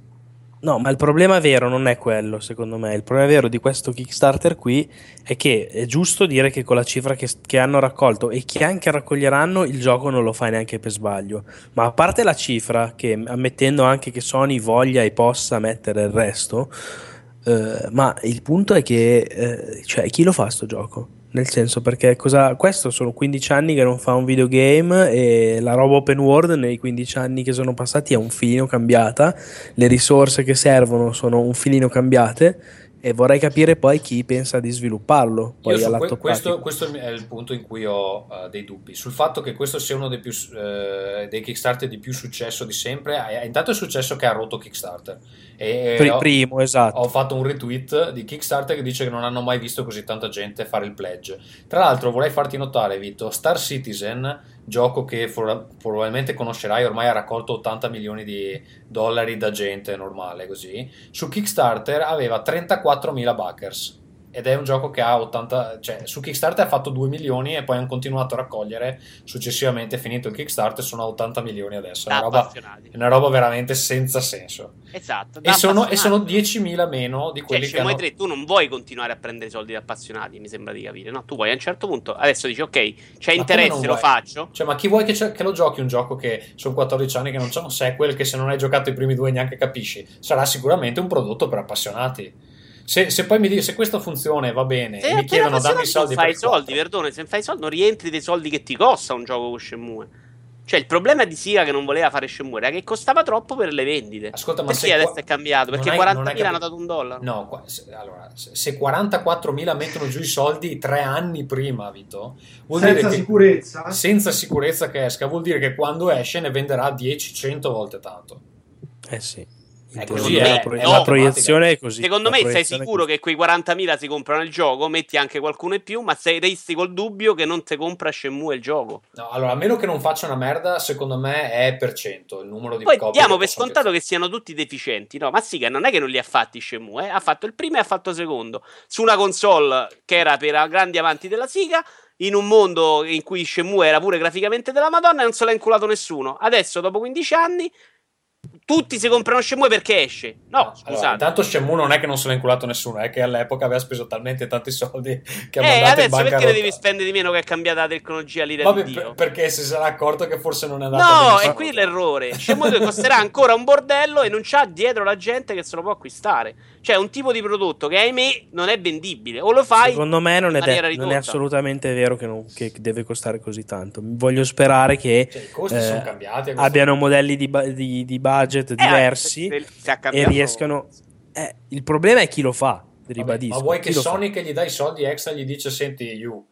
No, 0.61 0.79
ma 0.79 0.91
il 0.91 0.97
problema 0.97 1.39
vero 1.39 1.69
non 1.69 1.87
è 1.87 1.97
quello, 1.97 2.41
secondo 2.41 2.79
me. 2.79 2.95
Il 2.95 3.05
problema 3.05 3.29
vero 3.29 3.49
di 3.49 3.59
questo 3.59 3.93
Kickstarter 3.93 4.57
qui 4.57 4.91
è 5.23 5.37
che 5.37 5.69
è 5.69 5.87
giusto 5.87 6.27
dire 6.27 6.51
che 6.51 6.65
con 6.65 6.75
la 6.75 6.83
cifra 6.83 7.15
che, 7.15 7.29
che 7.47 7.59
hanno 7.59 7.79
raccolto 7.79 8.31
e 8.31 8.43
che 8.45 8.65
anche 8.65 8.91
raccoglieranno, 8.91 9.65
il 9.65 9.81
gioco 9.81 10.11
non 10.11 10.25
lo 10.25 10.33
fai 10.33 10.51
neanche 10.51 10.81
per 10.81 10.91
sbaglio. 10.91 11.45
Ma 11.75 11.85
a 11.85 11.93
parte 11.93 12.25
la 12.25 12.35
cifra, 12.35 12.95
che 12.97 13.13
ammettendo 13.27 13.85
anche 13.85 14.11
che 14.11 14.21
Sony 14.21 14.59
voglia 14.59 15.03
e 15.03 15.13
possa 15.13 15.61
mettere 15.61 16.03
il 16.03 16.11
resto, 16.11 16.71
eh, 17.45 17.89
ma 17.91 18.17
il 18.23 18.43
punto 18.43 18.75
è 18.75 18.83
che, 18.83 19.19
eh, 19.19 19.83
cioè, 19.85 20.09
chi 20.11 20.25
lo 20.25 20.33
fa 20.33 20.51
sto 20.51 20.67
gioco? 20.67 21.18
Nel 21.31 21.49
senso, 21.49 21.83
perché 21.83 22.17
cosa, 22.17 22.55
questo 22.55 22.89
sono 22.89 23.13
15 23.13 23.53
anni 23.53 23.75
che 23.75 23.85
non 23.85 23.99
fa 23.99 24.15
un 24.15 24.25
videogame 24.25 25.11
e 25.11 25.59
la 25.61 25.75
roba 25.75 25.97
open 25.97 26.19
world 26.19 26.53
nei 26.53 26.79
15 26.79 27.19
anni 27.19 27.43
che 27.43 27.53
sono 27.53 27.75
passati 27.75 28.15
è 28.15 28.17
un 28.17 28.31
filino 28.31 28.67
cambiata, 28.67 29.35
le 29.75 29.87
risorse 29.89 30.43
che 30.43 30.55
servono 30.55 31.13
sono 31.13 31.41
un 31.41 31.53
filino 31.53 31.89
cambiate 31.89 32.59
e 33.01 33.13
vorrei 33.13 33.39
capire 33.39 33.77
poi 33.77 34.01
chi 34.01 34.25
pensa 34.25 34.59
di 34.61 34.71
svilupparlo. 34.71 35.57
Poi 35.61 35.83
all'atto 35.83 36.07
que- 36.07 36.19
questo, 36.19 36.59
questo 36.59 36.93
è 36.93 37.09
il 37.09 37.27
punto 37.27 37.53
in 37.53 37.63
cui 37.63 37.85
ho 37.85 38.27
eh, 38.31 38.49
dei 38.51 38.65
dubbi 38.65 38.95
sul 38.95 39.13
fatto 39.13 39.41
che 39.41 39.55
questo 39.55 39.79
sia 39.79 39.95
uno 39.97 40.09
dei, 40.09 40.19
più, 40.19 40.33
eh, 40.57 41.29
dei 41.31 41.41
Kickstarter 41.41 41.89
di 41.89 41.99
più 41.99 42.13
successo 42.13 42.65
di 42.65 42.73
sempre. 42.73 43.41
Intanto 43.45 43.71
è 43.71 43.75
successo 43.75 44.17
che 44.17 44.27
ha 44.27 44.33
rotto 44.33 44.59
Kickstarter. 44.59 45.19
E, 45.57 45.95
Pri- 45.97 46.09
ho- 46.09 46.19
primo, 46.19 46.61
esatto. 46.61 46.99
Ho 46.99 47.09
fatto 47.09 47.35
un 47.35 47.43
retweet 47.45 48.11
di 48.11 48.25
Kickstarter 48.25 48.77
che 48.77 48.83
dice 48.83 49.05
che 49.05 49.11
non 49.11 49.23
hanno 49.25 49.43
mai 49.43 49.59
visto 49.59 49.85
così 49.85 50.05
tanta 50.05 50.29
gente 50.29 50.65
fare 50.65 50.87
il 50.87 50.93
pledge. 50.93 51.39
Tra 51.67 51.81
l'altro, 51.81 52.11
vorrei 52.11 52.31
farti 52.31 52.57
notare, 52.57 52.99
Vito, 52.99 53.31
Star 53.31 53.59
Citizen, 53.59 54.57
gioco 54.69 55.05
che 55.05 55.29
for- 55.29 55.67
probabilmente 55.81 56.35
conoscerai, 56.35 56.85
ormai 56.85 57.09
ha 57.09 57.13
raccolto 57.13 57.55
80 57.55 57.89
milioni 57.89 58.25
di 58.25 58.61
dollari 58.87 59.37
da 59.37 59.51
gente 59.51 59.97
normale 59.97 60.47
così. 60.47 60.89
Su 61.11 61.29
Kickstarter 61.29 62.03
aveva 62.03 62.43
34.000 62.43 63.35
backers. 63.35 63.98
Ed 64.39 64.47
è 64.47 64.55
un 64.55 64.63
gioco 64.63 64.91
che 64.91 65.01
ha 65.01 65.21
80, 65.21 65.81
cioè 65.81 66.03
su 66.05 66.21
Kickstarter 66.21 66.65
ha 66.65 66.69
fatto 66.69 66.91
2 66.91 67.09
milioni 67.09 67.57
e 67.57 67.65
poi 67.65 67.77
hanno 67.77 67.89
continuato 67.89 68.37
a 68.37 68.39
raccogliere 68.39 69.01
successivamente, 69.25 69.99
finito 69.99 70.29
il 70.29 70.35
Kickstarter, 70.37 70.85
sono 70.85 71.03
a 71.03 71.07
80 71.07 71.41
milioni 71.41 71.75
adesso. 71.75 72.09
È 72.09 72.13
una 72.13 72.21
roba, 72.21 72.53
è 72.53 72.95
una 72.95 73.09
roba 73.09 73.31
veramente 73.31 73.75
senza 73.75 74.21
senso. 74.21 74.75
Esatto. 74.93 75.41
E 75.43 75.53
sono, 75.55 75.89
e 75.89 75.97
sono 75.97 76.15
appassionati. 76.15 76.61
10.000 76.61 76.89
meno 76.89 77.33
di 77.33 77.41
Cioè, 77.41 77.49
quelli 77.49 77.63
che 77.63 77.71
Shenmue 77.71 77.91
hanno... 77.91 78.01
3, 78.01 78.15
tu 78.15 78.27
non 78.27 78.45
vuoi 78.45 78.69
continuare 78.69 79.13
a 79.13 79.17
prendere 79.17 79.51
soldi 79.51 79.73
da 79.73 79.81
appassionati, 79.81 80.39
mi 80.39 80.47
sembra 80.47 80.73
di 80.73 80.83
capire, 80.83 81.11
no? 81.11 81.25
Tu 81.25 81.35
vuoi 81.35 81.51
a 81.51 81.55
un 81.55 81.59
certo 81.59 81.89
punto, 81.89 82.15
adesso 82.15 82.47
dici, 82.47 82.61
ok, 82.61 82.95
c'è 83.19 83.35
Ma 83.35 83.41
interesse, 83.41 83.87
lo 83.89 83.97
faccio. 83.97 84.51
Cioè, 84.53 84.65
ma 84.65 84.77
chi 84.77 84.87
vuoi 84.87 85.03
che, 85.03 85.15
che 85.33 85.43
lo 85.43 85.51
giochi 85.51 85.81
un 85.81 85.89
gioco 85.89 86.15
che 86.15 86.53
sono 86.55 86.75
14 86.75 87.17
anni 87.17 87.33
che 87.33 87.39
non 87.39 87.49
c'è 87.49 87.61
un 87.61 87.73
sequel, 87.73 88.15
che 88.15 88.25
se 88.25 88.37
non 88.37 88.49
hai 88.51 88.57
giocato 88.57 88.89
i 88.89 88.93
primi 88.93 89.17
due 89.17 89.33
neanche 89.33 89.57
capisci? 89.57 90.07
Sarà 90.21 90.45
sicuramente 90.45 91.01
un 91.01 91.09
prodotto 91.09 91.49
per 91.49 91.59
appassionati. 91.59 92.47
Se, 92.89 93.11
se 93.11 93.27
poi 93.27 93.39
mi 93.39 93.49
dici 93.49 93.61
se 93.61 93.75
questo 93.75 94.01
funziona 94.01 94.47
e 94.49 94.53
va 94.53 94.65
bene, 94.65 94.99
Se 94.99 95.09
e 95.09 95.15
mi 95.17 95.25
chiedono 95.27 95.61
dammi 95.61 95.83
i 95.83 95.87
soldi 95.87 96.15
fai 96.15 96.25
per 96.29 96.35
i 96.35 96.39
soldi, 96.39 96.73
perdone, 96.73 97.11
se 97.11 97.27
fai 97.27 97.41
i 97.41 97.43
soldi 97.43 97.61
non 97.61 97.69
rientri 97.69 98.09
dei 98.09 98.23
soldi 98.23 98.49
che 98.49 98.63
ti 98.63 98.75
costa 98.77 99.13
un 99.13 99.25
gioco 99.25 99.51
con 99.51 99.59
Shenmue. 99.61 100.09
Cioè, 100.65 100.79
il 100.81 100.87
problema 100.87 101.25
di 101.27 101.35
Sega 101.37 101.65
che 101.65 101.71
non 101.73 101.85
voleva 101.85 102.09
fare 102.09 102.27
Shenmue 102.27 102.61
era 102.61 102.71
che 102.71 102.85
costava 102.85 103.23
troppo 103.23 103.57
per 103.57 103.75
le 103.75 103.85
vendite. 103.85 104.31
Ascolta, 104.31 104.63
ma 104.63 104.69
Perché 104.69 104.87
se 104.87 104.93
adesso 104.95 105.11
qua- 105.13 105.21
è 105.21 105.25
cambiato? 105.25 105.71
Perché 105.71 105.91
hai- 105.91 105.97
non 105.99 106.07
hai 106.07 106.15
40.000 106.15 106.31
capito- 106.31 106.47
hanno 106.49 106.59
dato 106.59 106.75
un 106.77 106.87
dollaro. 106.87 107.23
No, 107.23 107.47
qua- 107.47 107.63
se, 107.67 107.85
allora, 107.93 108.31
se 108.33 108.51
se 108.55 108.79
44.000 108.79 109.75
mettono 109.75 110.09
giù 110.09 110.21
i 110.21 110.25
soldi 110.25 110.79
tre 110.79 111.03
anni 111.03 111.45
prima, 111.45 111.91
Vito, 111.91 112.37
vuol 112.67 112.81
Senza 112.81 112.95
dire 112.97 113.09
che 113.11 113.15
sicurezza. 113.17 113.91
senza 113.91 114.31
sicurezza 114.31 114.89
che 114.91 115.05
esca, 115.05 115.27
vuol 115.27 115.43
dire 115.43 115.59
che 115.59 115.75
quando 115.75 116.11
esce 116.11 116.41
ne 116.41 116.51
venderà 116.51 116.91
10-100 116.91 117.71
volte 117.71 117.99
tanto. 118.01 118.41
Eh 119.11 119.21
sì. 119.21 119.47
È 119.99 120.07
così, 120.07 120.35
teoria 120.35 120.45
è- 120.45 120.55
la, 120.55 120.59
pro- 120.61 120.77
è 120.77 120.85
la 120.85 121.03
proiezione 121.03 121.71
è 121.71 121.79
così. 121.79 122.03
Secondo 122.03 122.31
me 122.31 122.49
sei 122.51 122.65
sicuro 122.65 123.05
che 123.05 123.19
quei 123.19 123.37
40.000 123.37 123.99
si 123.99 124.07
comprano 124.07 124.43
il 124.43 124.51
gioco, 124.51 124.89
metti 124.89 125.17
anche 125.17 125.41
qualcuno 125.41 125.75
in 125.75 125.83
più, 125.83 126.01
ma 126.01 126.15
sei 126.15 126.39
resti 126.39 126.75
col 126.75 126.93
dubbio 126.93 127.35
che 127.35 127.45
non 127.45 127.63
ti 127.65 127.77
compra 127.77 128.11
Shenmue 128.11 128.55
il 128.55 128.61
gioco. 128.61 129.03
No, 129.13 129.29
allora, 129.31 129.53
a 129.53 129.55
meno 129.55 129.77
che 129.77 129.87
non 129.87 130.01
faccia 130.01 130.27
una 130.27 130.37
merda, 130.37 130.79
secondo 130.79 131.19
me 131.19 131.51
è 131.51 131.77
per 131.77 131.93
cento 131.93 132.41
il 132.41 132.49
numero 132.49 132.77
di 132.77 132.85
Poi 132.85 132.97
copie 132.97 133.21
diamo 133.21 133.37
per 133.37 133.49
scontato 133.49 133.91
che 133.91 134.01
siano 134.01 134.29
tutti 134.29 134.55
deficienti. 134.55 135.19
No, 135.19 135.31
ma 135.31 135.41
sì, 135.41 135.59
che 135.59 135.69
non 135.69 135.85
è 135.85 135.91
che 135.91 135.99
non 135.99 136.09
li 136.09 136.19
ha 136.19 136.23
fatti 136.23 136.61
Shenmue, 136.61 137.07
eh. 137.07 137.09
ha 137.09 137.21
fatto 137.21 137.47
il 137.47 137.55
primo 137.55 137.77
e 137.77 137.81
ha 137.81 137.85
fatto 137.85 138.11
il 138.11 138.17
secondo. 138.17 138.63
Su 138.87 139.03
una 139.03 139.17
console 139.17 139.89
che 140.05 140.17
era 140.17 140.37
per 140.37 140.55
i 140.55 140.69
grandi 140.69 140.99
amanti 140.99 141.29
della 141.29 141.47
Siga, 141.47 141.85
in 142.21 142.35
un 142.35 142.47
mondo 142.47 143.05
in 143.05 143.23
cui 143.23 143.45
Shenmue 143.45 143.87
era 143.87 144.01
pure 144.01 144.19
graficamente 144.19 144.73
della 144.73 144.91
Madonna 144.91 145.21
e 145.21 145.25
non 145.25 145.33
se 145.33 145.45
l'ha 145.45 145.53
inculato 145.53 145.87
nessuno. 145.87 146.37
Adesso, 146.41 146.81
dopo 146.81 146.99
15 146.99 147.35
anni, 147.35 147.73
tutti 148.69 148.99
si 148.99 149.09
comprano 149.09 149.41
Shenmue 149.41 149.71
perché 149.71 150.03
esce. 150.03 150.41
No, 150.51 150.59
Allora, 150.59 150.75
scusate. 150.77 151.13
intanto 151.13 151.43
Shenmue 151.43 151.75
non 151.75 151.91
è 151.91 151.99
che 151.99 152.07
non 152.07 152.19
se 152.19 152.29
l'ha 152.29 152.35
inculato 152.35 152.67
nessuno, 152.67 152.99
è 152.99 153.09
che 153.09 153.23
all'epoca 153.23 153.65
aveva 153.65 153.81
speso 153.81 154.07
talmente 154.07 154.47
tanti 154.47 154.71
soldi 154.71 155.23
che 155.49 155.59
ha 155.59 155.65
eh, 155.65 155.71
mandato 155.81 156.01
in 156.01 156.07
adesso 156.13 156.23
perché 156.23 156.45
ne 156.45 156.53
devi 156.53 156.71
spendere 156.71 157.07
di 157.07 157.13
meno 157.13 157.31
che 157.33 157.39
è 157.39 157.43
cambiata 157.45 157.81
la 157.81 157.89
tecnologia 157.89 158.45
Vabbè, 158.45 158.83
di 158.83 158.93
per- 158.93 159.15
perché 159.15 159.49
si 159.49 159.63
sarà 159.63 159.87
accorto 159.87 160.27
che 160.27 160.39
forse 160.39 160.67
non 160.67 160.83
è 160.83 160.85
andato 160.85 161.03
No, 161.03 161.39
è 161.39 161.55
qui 161.55 161.73
l'errore. 161.73 162.35
Shenmue 162.35 162.69
2 162.69 162.81
costerà 162.81 163.17
ancora 163.17 163.55
un 163.55 163.65
bordello 163.65 164.21
e 164.21 164.29
non 164.29 164.41
c'ha 164.43 164.67
dietro 164.67 165.03
la 165.03 165.17
gente 165.17 165.55
che 165.55 165.63
se 165.63 165.75
lo 165.75 165.81
può 165.81 165.93
acquistare. 165.93 166.55
Cioè, 166.89 166.97
un 166.97 167.11
tipo 167.11 167.33
di 167.33 167.43
prodotto 167.43 167.87
che, 167.87 167.99
ahimè, 167.99 168.45
non 168.53 168.71
è 168.71 168.81
vendibile. 168.81 169.43
O 169.43 169.53
lo 169.53 169.63
fai 169.63 169.91
Secondo 169.91 170.21
me 170.21 170.41
non 170.41 170.57
è, 170.57 170.61
de- 170.61 170.97
non 170.97 171.11
è 171.11 171.17
assolutamente 171.17 171.93
vero 171.93 172.17
che, 172.17 172.27
non- 172.27 172.47
che 172.55 172.73
deve 172.81 173.03
costare 173.05 173.41
così 173.41 173.67
tanto. 173.67 174.01
Voglio 174.03 174.43
sperare 174.43 174.97
che 174.97 175.29
Cioè, 175.31 175.43
i 175.43 175.51
costi 175.51 175.77
eh, 175.77 175.83
sono 175.83 176.01
cambiati. 176.01 176.53
abbiano 176.57 176.95
modelli 176.95 177.37
di, 177.37 177.47
ba- 177.47 177.67
di- 177.67 178.07
di 178.07 178.19
budget 178.19 178.71
Eh, 178.71 178.75
diversi 178.75 179.49
se- 179.51 179.67
se 179.83 179.99
e 180.13 180.25
riescano. 180.27 180.89
eh, 181.35 181.57
il 181.69 181.83
problema 181.83 182.21
è 182.21 182.29
chi 182.29 182.41
lo 182.41 182.53
fa, 182.53 182.83
Vabbè, 182.83 183.13
ribadisco. 183.13 183.57
ma 183.57 183.61
vuoi 183.63 183.81
che 183.81 183.93
lo 183.93 184.01
fa. 184.01 184.09
Sony 184.13 184.31
che 184.31 184.43
gli 184.43 184.53
dai 184.55 184.69
i 184.69 184.71
soldi 184.71 185.05
extra 185.05 185.33
gli 185.33 185.45
dice 185.45 185.69
senti 185.69 186.05
you 186.05 186.47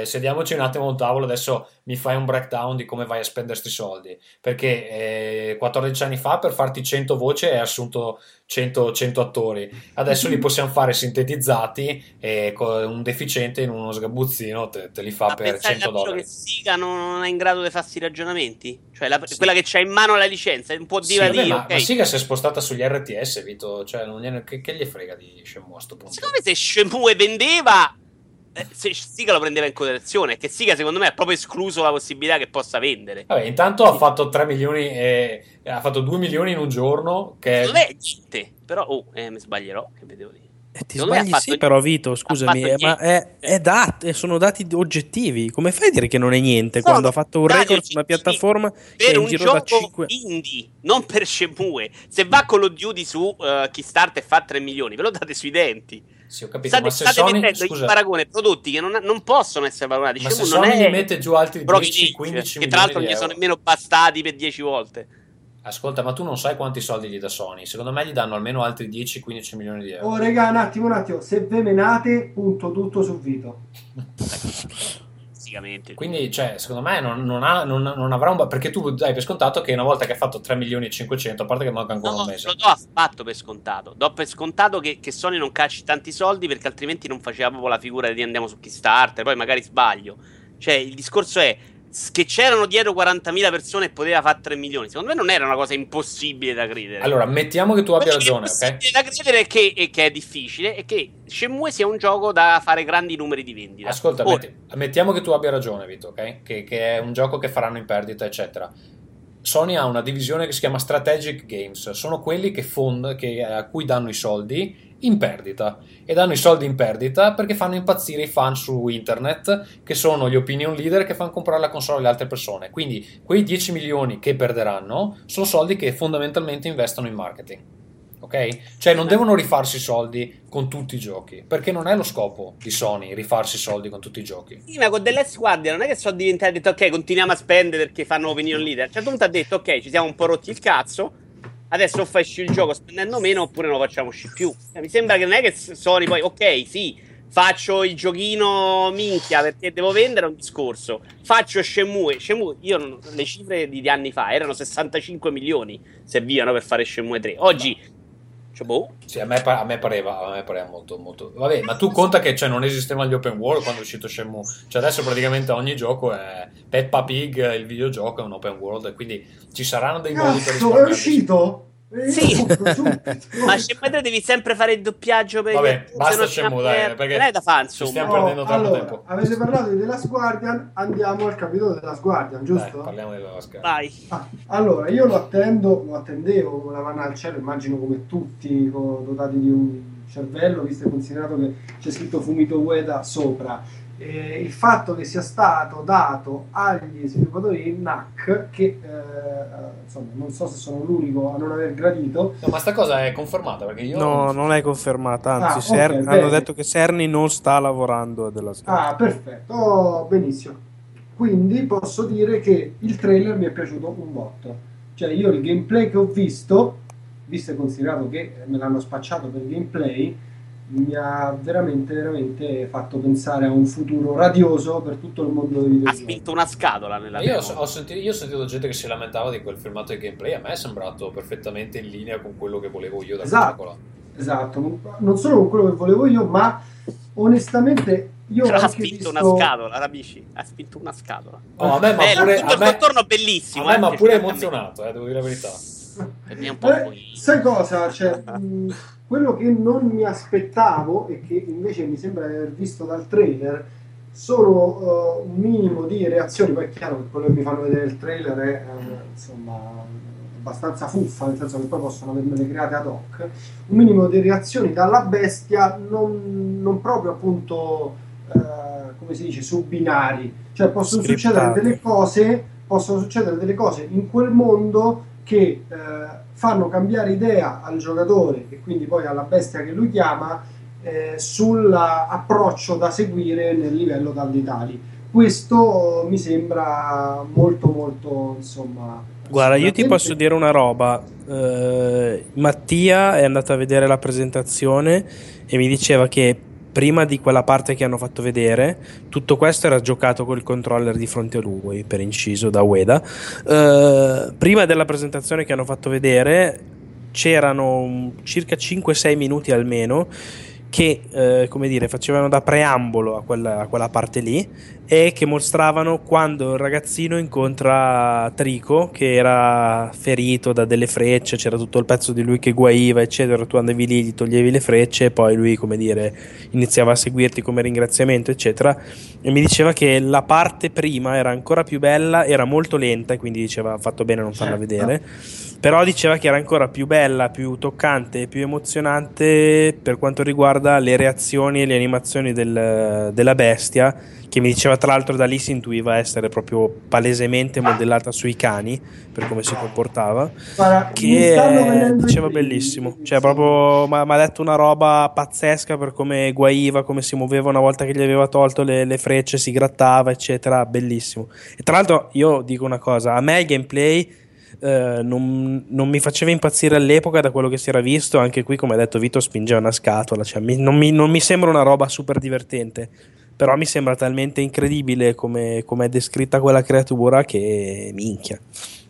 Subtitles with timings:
[0.00, 3.20] eh, sediamoci un attimo a un tavolo adesso mi fai un breakdown di come vai
[3.20, 4.18] a spendere questi soldi.
[4.40, 9.70] Perché eh, 14 anni fa per farti 100 voci hai assunto 100, 100 attori.
[9.94, 15.10] Adesso li possiamo fare sintetizzati e con un deficiente in uno sgabuzzino te, te li
[15.10, 16.22] fa Ma per pensate 100 davvero dollari.
[16.22, 18.78] che Siga non è in grado di farsi ragionamenti?
[18.94, 21.72] Cioè, la- quella che c'ha in mano la licenza Sì, dire vabbè, di, ma, ok.
[21.72, 25.14] ma Siga si è spostata sugli RTS Vito cioè non gliene- che, che gli frega
[25.14, 26.12] di Shenmue a sto punto?
[26.14, 27.94] Secondo me se Shenmue vendeva
[28.70, 32.38] se Siga lo prendeva in considerazione, che Siga secondo me ha proprio escluso la possibilità
[32.38, 33.24] che possa vendere.
[33.26, 37.64] Vabbè, intanto ha fatto 3 milioni e ha fatto 2 milioni in un giorno che
[37.64, 40.44] Non è niente, però oh, eh, mi sbaglierò, che vedevo dire.
[40.76, 44.38] Eh, ti Secondo sbagli sì, però Vito, scusami, eh, ma è, è dat- eh, sono
[44.38, 45.48] dati oggettivi.
[45.52, 47.92] Come fai a dire che non è niente Sono quando ha fatto un record su
[47.94, 51.90] una piattaforma che è Per in un giro gioco da 5 indie, non per Shenmue.
[52.08, 55.32] Se va Call of Duty su uh, Kickstarter e fa 3 milioni, ve lo date
[55.32, 56.02] sui denti.
[56.26, 58.98] Sì, ho capito, State, ma se state Sony, mettendo scusa, in paragone prodotti che non,
[59.02, 60.22] non possono essere paragonati.
[60.22, 62.78] ma se Shenmue non Sony è mette giù altri Broken 10, Age, 15 che tra
[62.78, 65.08] l'altro milioni gli sono nemmeno bastati per 10 volte.
[65.66, 67.64] Ascolta, ma tu non sai quanti soldi gli dà Sony.
[67.64, 70.08] Secondo me gli danno almeno altri 10-15 milioni di euro.
[70.08, 71.20] Oh, raga, un attimo, un attimo.
[71.20, 73.60] Se ve menate, punto tutto su Vito.
[75.54, 75.94] Fisicamente.
[75.94, 78.46] Quindi, cioè, secondo me non, non ha- non- non avrà un...
[78.48, 81.42] Perché tu dai per scontato che una volta che ha fatto 3 milioni e 500,
[81.42, 82.48] a parte che manca ancora No, un mese.
[82.48, 83.94] lo do affatto per scontato.
[83.96, 87.68] Do per scontato che, che Sony non cacci tanti soldi perché altrimenti non faceva proprio
[87.68, 89.22] la figura di andiamo su Kickstarter.
[89.24, 90.16] Poi magari sbaglio.
[90.58, 91.56] Cioè, il discorso è:
[92.12, 94.88] che c'erano dietro 40.000 persone e poteva fare 3 milioni.
[94.88, 97.00] Secondo me non era una cosa impossibile da credere.
[97.00, 98.90] Allora, mettiamo che tu abbia ragione, ok?
[98.92, 102.60] da credere è che, e che è difficile è che Shenmue sia un gioco da
[102.64, 103.88] fare grandi numeri di vendita.
[103.88, 106.42] Ascolta, Ora, metti- mettiamo che tu abbia ragione, Vito, ok?
[106.42, 108.72] Che, che è un gioco che faranno in perdita, eccetera.
[109.40, 113.66] Sony ha una divisione che si chiama Strategic Games, sono quelli che fond- che- a
[113.66, 118.22] cui danno i soldi in perdita e danno i soldi in perdita perché fanno impazzire
[118.22, 122.08] i fan su internet che sono gli opinion leader che fanno comprare la console alle
[122.08, 122.70] altre persone.
[122.70, 127.60] Quindi quei 10 milioni che perderanno sono soldi che fondamentalmente investono in marketing.
[128.20, 128.78] Ok?
[128.78, 132.54] Cioè non devono rifarsi i soldi con tutti i giochi, perché non è lo scopo
[132.56, 134.62] di Sony rifarsi i soldi con tutti i giochi.
[134.64, 137.36] Sì, ma con The Last Guardian non è che sono diventati detto ok, continuiamo a
[137.36, 138.84] spendere perché fanno opinion leader.
[138.84, 141.12] A un certo punto ha detto ok, ci siamo un po' rotti il cazzo.
[141.74, 144.54] Adesso o fai uscire il gioco spendendo meno oppure non lo facciamo uscire più.
[144.74, 146.96] Eh, Mi sembra che non è che Sony poi, ok, sì,
[147.28, 151.00] faccio il giochino minchia perché devo vendere un discorso.
[151.24, 152.20] Faccio Shenmue.
[152.20, 157.18] Shenmue, io non- le cifre di, anni fa erano 65 milioni servivano per fare Shenmue
[157.18, 157.34] 3.
[157.38, 157.76] Oggi,
[158.54, 161.32] cioè, boh, Sì, a me, a me pareva, a me pareva molto, molto...
[161.34, 164.42] Vabbè, ma tu conta che cioè, non esistevano gli open world quando è uscito Shenmue.
[164.68, 168.94] Cioè adesso praticamente ogni gioco è Peppa Pig, il videogioco è un open world e
[168.94, 170.90] quindi ci saranno dei modi per Cazzo, è risparmiare.
[170.90, 171.68] uscito?
[171.94, 172.44] Eh, Sì.
[173.46, 176.94] ma 3 devi sempre fare il doppiaggio per Vabbè, basta no dai, merda.
[176.96, 177.90] perché non è da fare, insomma.
[177.90, 179.02] stiamo Oh, perdendo troppo allora, tempo.
[179.06, 182.78] avete parlato di The Last Guardian, andiamo al capitolo della Guardian, Dai, giusto?
[182.78, 183.60] parliamo della Oscar.
[183.60, 183.92] Vai.
[184.08, 188.68] Ah, allora, io lo attendo, lo attendevo con la manna al cielo, immagino come tutti
[189.06, 189.80] dotati di un
[190.10, 193.62] cervello, visto e considerato che c'è scritto Fumito Ueda sopra.
[193.96, 200.30] E il fatto che sia stato dato agli sviluppatori di NAC, che eh, insomma non
[200.30, 203.82] so se sono l'unico a non aver gradito, No, ma sta cosa è confermata perché
[203.82, 203.96] io...
[203.98, 206.30] No, non è confermata, anzi, Ah, Ser- ok, hanno bene.
[206.30, 208.64] detto che Cerny non sta lavorando a della Sky.
[208.68, 210.54] Ah, perfetto, Oh, benissimo.
[211.16, 214.56] Quindi posso dire che il trailer mi è piaciuto un botto.
[214.94, 216.78] Cioè, io il gameplay che ho visto,
[217.26, 220.16] visto e considerato che me l'hanno spacciato per gameplay,
[220.66, 225.68] mi ha veramente, veramente fatto pensare a un futuro radioso per tutto il mondo dei
[225.68, 226.02] Ha videogiochi.
[226.02, 229.30] spinto una scatola nella Io ho, ho sentito, io ho sentito gente che si lamentava
[229.30, 232.68] di quel filmato di gameplay, a me è sembrato perfettamente in linea con quello che
[232.68, 233.56] volevo io da Esatto.
[233.56, 233.76] quella
[234.16, 236.62] Esatto, non- solo con quello che volevo io, ma
[237.14, 239.10] onestamente io ho Però ha spinto visto...
[239.10, 240.26] una scatola, capisci?
[240.34, 241.40] Ha spinto una scatola.
[241.56, 243.66] Oh, a me, ma Bello, pure, tutto il me, contorno bellissimo.
[243.66, 245.50] a me eh, pure emozionato, eh, devo dire la verità.
[246.26, 247.90] Per me è un po' Eh, sai cosa?
[247.90, 248.74] Cioè, mh,
[249.06, 253.64] quello che non mi aspettavo e che invece mi sembra di aver visto dal trailer
[254.10, 256.52] sono uh, un minimo di reazioni.
[256.52, 259.84] Poi è chiaro che quello che mi fanno vedere il trailer è eh, insomma
[260.38, 263.28] abbastanza fuffa, nel senso che poi possono avermele create ad hoc.
[263.66, 267.94] Un minimo di reazioni dalla bestia, non, non proprio appunto
[268.32, 268.40] eh,
[268.98, 271.28] come si dice su binari, cioè possono Scriptate.
[271.28, 275.64] succedere delle cose, possono succedere delle cose in quel mondo che eh,
[276.32, 280.42] fanno cambiare idea al giocatore e quindi poi alla bestia che lui chiama
[280.82, 284.80] eh, sull'approccio da seguire nel livello dal di tali.
[285.10, 291.02] Questo mi sembra molto molto insomma Guarda, io ti posso dire una roba.
[291.26, 295.04] Eh, Mattia è andato a vedere la presentazione
[295.46, 296.36] e mi diceva che
[296.74, 298.76] prima di quella parte che hanno fatto vedere,
[299.08, 303.00] tutto questo era giocato col controller di fronte a lui, per inciso da Ueda.
[303.46, 306.60] Eh, prima della presentazione che hanno fatto vedere,
[307.12, 310.08] c'erano circa 5-6 minuti almeno
[310.74, 314.44] che eh, come dire facevano da preambolo a quella, a quella parte lì
[314.86, 321.56] e che mostravano quando il ragazzino incontra Trico che era ferito da delle frecce c'era
[321.56, 325.04] tutto il pezzo di lui che guaiva eccetera tu andavi lì gli toglievi le frecce
[325.04, 326.12] e poi lui come dire
[326.50, 328.76] iniziava a seguirti come ringraziamento eccetera
[329.20, 333.16] e mi diceva che la parte prima era ancora più bella era molto lenta e
[333.16, 334.74] quindi diceva fatto bene a non farla Certo.
[334.74, 335.02] vedere
[335.64, 340.78] però diceva che era ancora più bella, più toccante e più emozionante per quanto riguarda
[340.78, 343.96] le reazioni e le animazioni del- della bestia,
[344.28, 348.78] che mi diceva tra l'altro da lì si intuiva essere proprio palesemente modellata sui cani
[349.10, 355.10] per come si comportava, Guarda, che diceva bellissimo, cioè proprio mi ha detto una roba
[355.14, 358.98] pazzesca per come guaiva, come si muoveva una volta che gli aveva tolto le, le
[358.98, 361.30] frecce, si grattava eccetera, bellissimo.
[361.56, 364.22] E tra l'altro io dico una cosa, a me il gameplay
[364.64, 368.18] eh, non, non mi faceva impazzire all'epoca da quello che si era visto.
[368.18, 370.24] Anche qui, come ha detto Vito, spingeva una scatola.
[370.24, 372.88] Cioè, mi- non, mi, non mi sembra una roba super divertente.
[373.36, 378.40] Però mi sembra talmente incredibile come, come è descritta quella creatura che minchia.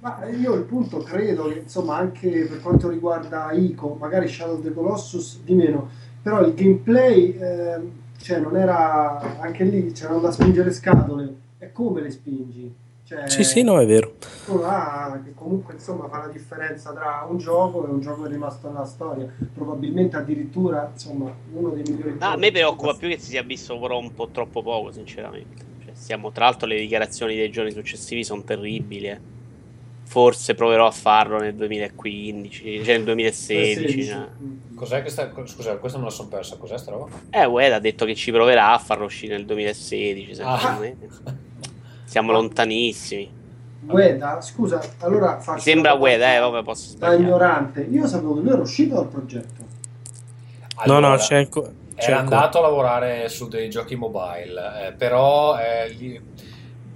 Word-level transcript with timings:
Ma 0.01 0.21
io 0.29 0.55
il 0.55 0.63
punto 0.63 0.99
credo 0.99 1.49
che 1.49 1.61
insomma 1.61 1.97
anche 1.97 2.29
per 2.45 2.61
quanto 2.61 2.89
riguarda 2.89 3.51
Ico, 3.53 3.97
magari 3.99 4.29
Shadow 4.29 4.59
of 4.59 4.63
the 4.63 4.73
Colossus 4.73 5.41
di 5.43 5.55
meno, 5.55 5.89
però 6.23 6.43
il 6.43 6.53
gameplay 6.53 7.37
ehm, 7.41 7.91
cioè 8.21 8.39
non 8.39 8.55
era 8.57 9.41
anche 9.41 9.65
lì 9.65 9.91
c'erano 9.93 10.21
da 10.21 10.31
spingere 10.31 10.71
scatole. 10.73 11.35
E 11.59 11.73
come 11.73 12.03
le 12.03 12.11
spingi? 12.11 12.75
Cioè, 13.20 13.28
Sì, 13.31 13.45
sì, 13.45 13.62
no, 13.62 13.78
è 13.81 13.86
vero. 13.86 14.15
là 14.61 15.20
che 15.24 15.32
comunque 15.35 15.74
insomma 15.74 16.09
fa 16.09 16.19
la 16.27 16.28
differenza 16.32 16.93
tra 16.93 17.27
un 17.28 17.39
gioco 17.39 17.86
e 17.86 17.91
un 17.91 18.01
gioco 18.01 18.23
che 18.23 18.28
è 18.28 18.32
rimasto 18.32 18.69
nella 18.69 18.85
storia. 18.85 19.27
Probabilmente 19.55 20.16
addirittura 20.16 20.91
insomma 20.93 21.32
uno 21.53 21.70
dei 21.70 21.82
migliori 21.86 22.16
No, 22.19 22.27
a 22.27 22.36
me 22.36 22.51
preoccupa 22.51 22.95
più 22.95 23.09
che 23.09 23.19
si 23.19 23.31
sia 23.31 23.43
visto 23.43 23.78
però 23.78 23.99
un 23.99 24.12
po' 24.15 24.28
troppo 24.28 24.62
poco, 24.62 24.91
sinceramente. 24.93 25.62
Cioè, 25.85 25.95
stiamo, 25.95 26.31
tra 26.32 26.45
l'altro, 26.47 26.66
le 26.66 26.78
dichiarazioni 26.78 27.35
dei 27.36 27.51
giorni 27.51 27.70
successivi 27.70 28.24
sono 28.24 28.43
terribili. 28.43 29.07
eh. 29.09 29.32
Forse 30.07 30.55
proverò 30.55 30.86
a 30.86 30.91
farlo 30.91 31.39
nel 31.39 31.55
2015, 31.55 32.85
cioè 32.85 32.97
nel 32.97 33.05
2016. 33.05 34.03
Sì, 34.03 34.11
no. 34.12 34.28
sì. 34.39 34.74
Cos'è 34.74 35.03
che 35.03 35.09
sta... 35.09 35.31
Scusa, 35.45 35.77
questa 35.78 35.99
me 35.99 36.05
la 36.05 36.11
sono 36.11 36.28
persa. 36.28 36.57
Cos'è 36.57 36.77
sta 36.78 36.91
roba? 36.91 37.09
Eh, 37.31 37.45
Ued 37.47 37.73
ha 37.73 37.78
detto 37.81 38.05
che 38.05 38.15
ci 38.15 38.31
proverà 38.31 38.73
a 38.74 38.78
farlo 38.78 39.07
uscire 39.07 39.35
nel 39.36 39.47
2016. 39.47 40.35
secondo 40.35 40.59
Ah. 40.66 40.78
me. 40.78 40.97
Siamo 42.15 42.31
lontanissimi. 42.31 43.28
Ueda, 43.89 44.41
scusa, 44.41 44.81
allora 44.99 45.41
faccio 45.41 45.57
Mi 45.57 45.61
sembra 45.62 45.95
Ued, 45.95 46.20
eh, 46.20 46.39
vabbè, 46.39 46.62
posso 46.62 46.97
da 46.97 47.12
ignorante. 47.12 47.81
Io 47.81 48.07
sapevo 48.07 48.35
che 48.35 48.41
lui 48.43 48.51
era 48.53 48.61
uscito 48.61 48.95
dal 48.95 49.09
progetto. 49.09 49.65
no, 50.86 51.01
no, 51.01 51.07
Allora, 51.07 51.16
c'è, 51.16 51.49
Era 51.97 52.19
ancora. 52.19 52.36
andato 52.36 52.59
a 52.59 52.61
lavorare 52.61 53.28
su 53.28 53.49
dei 53.49 53.69
giochi 53.69 53.97
mobile, 53.97 54.86
eh, 54.86 54.93
però 54.93 55.59
eh, 55.59 55.91
gli- 55.91 56.20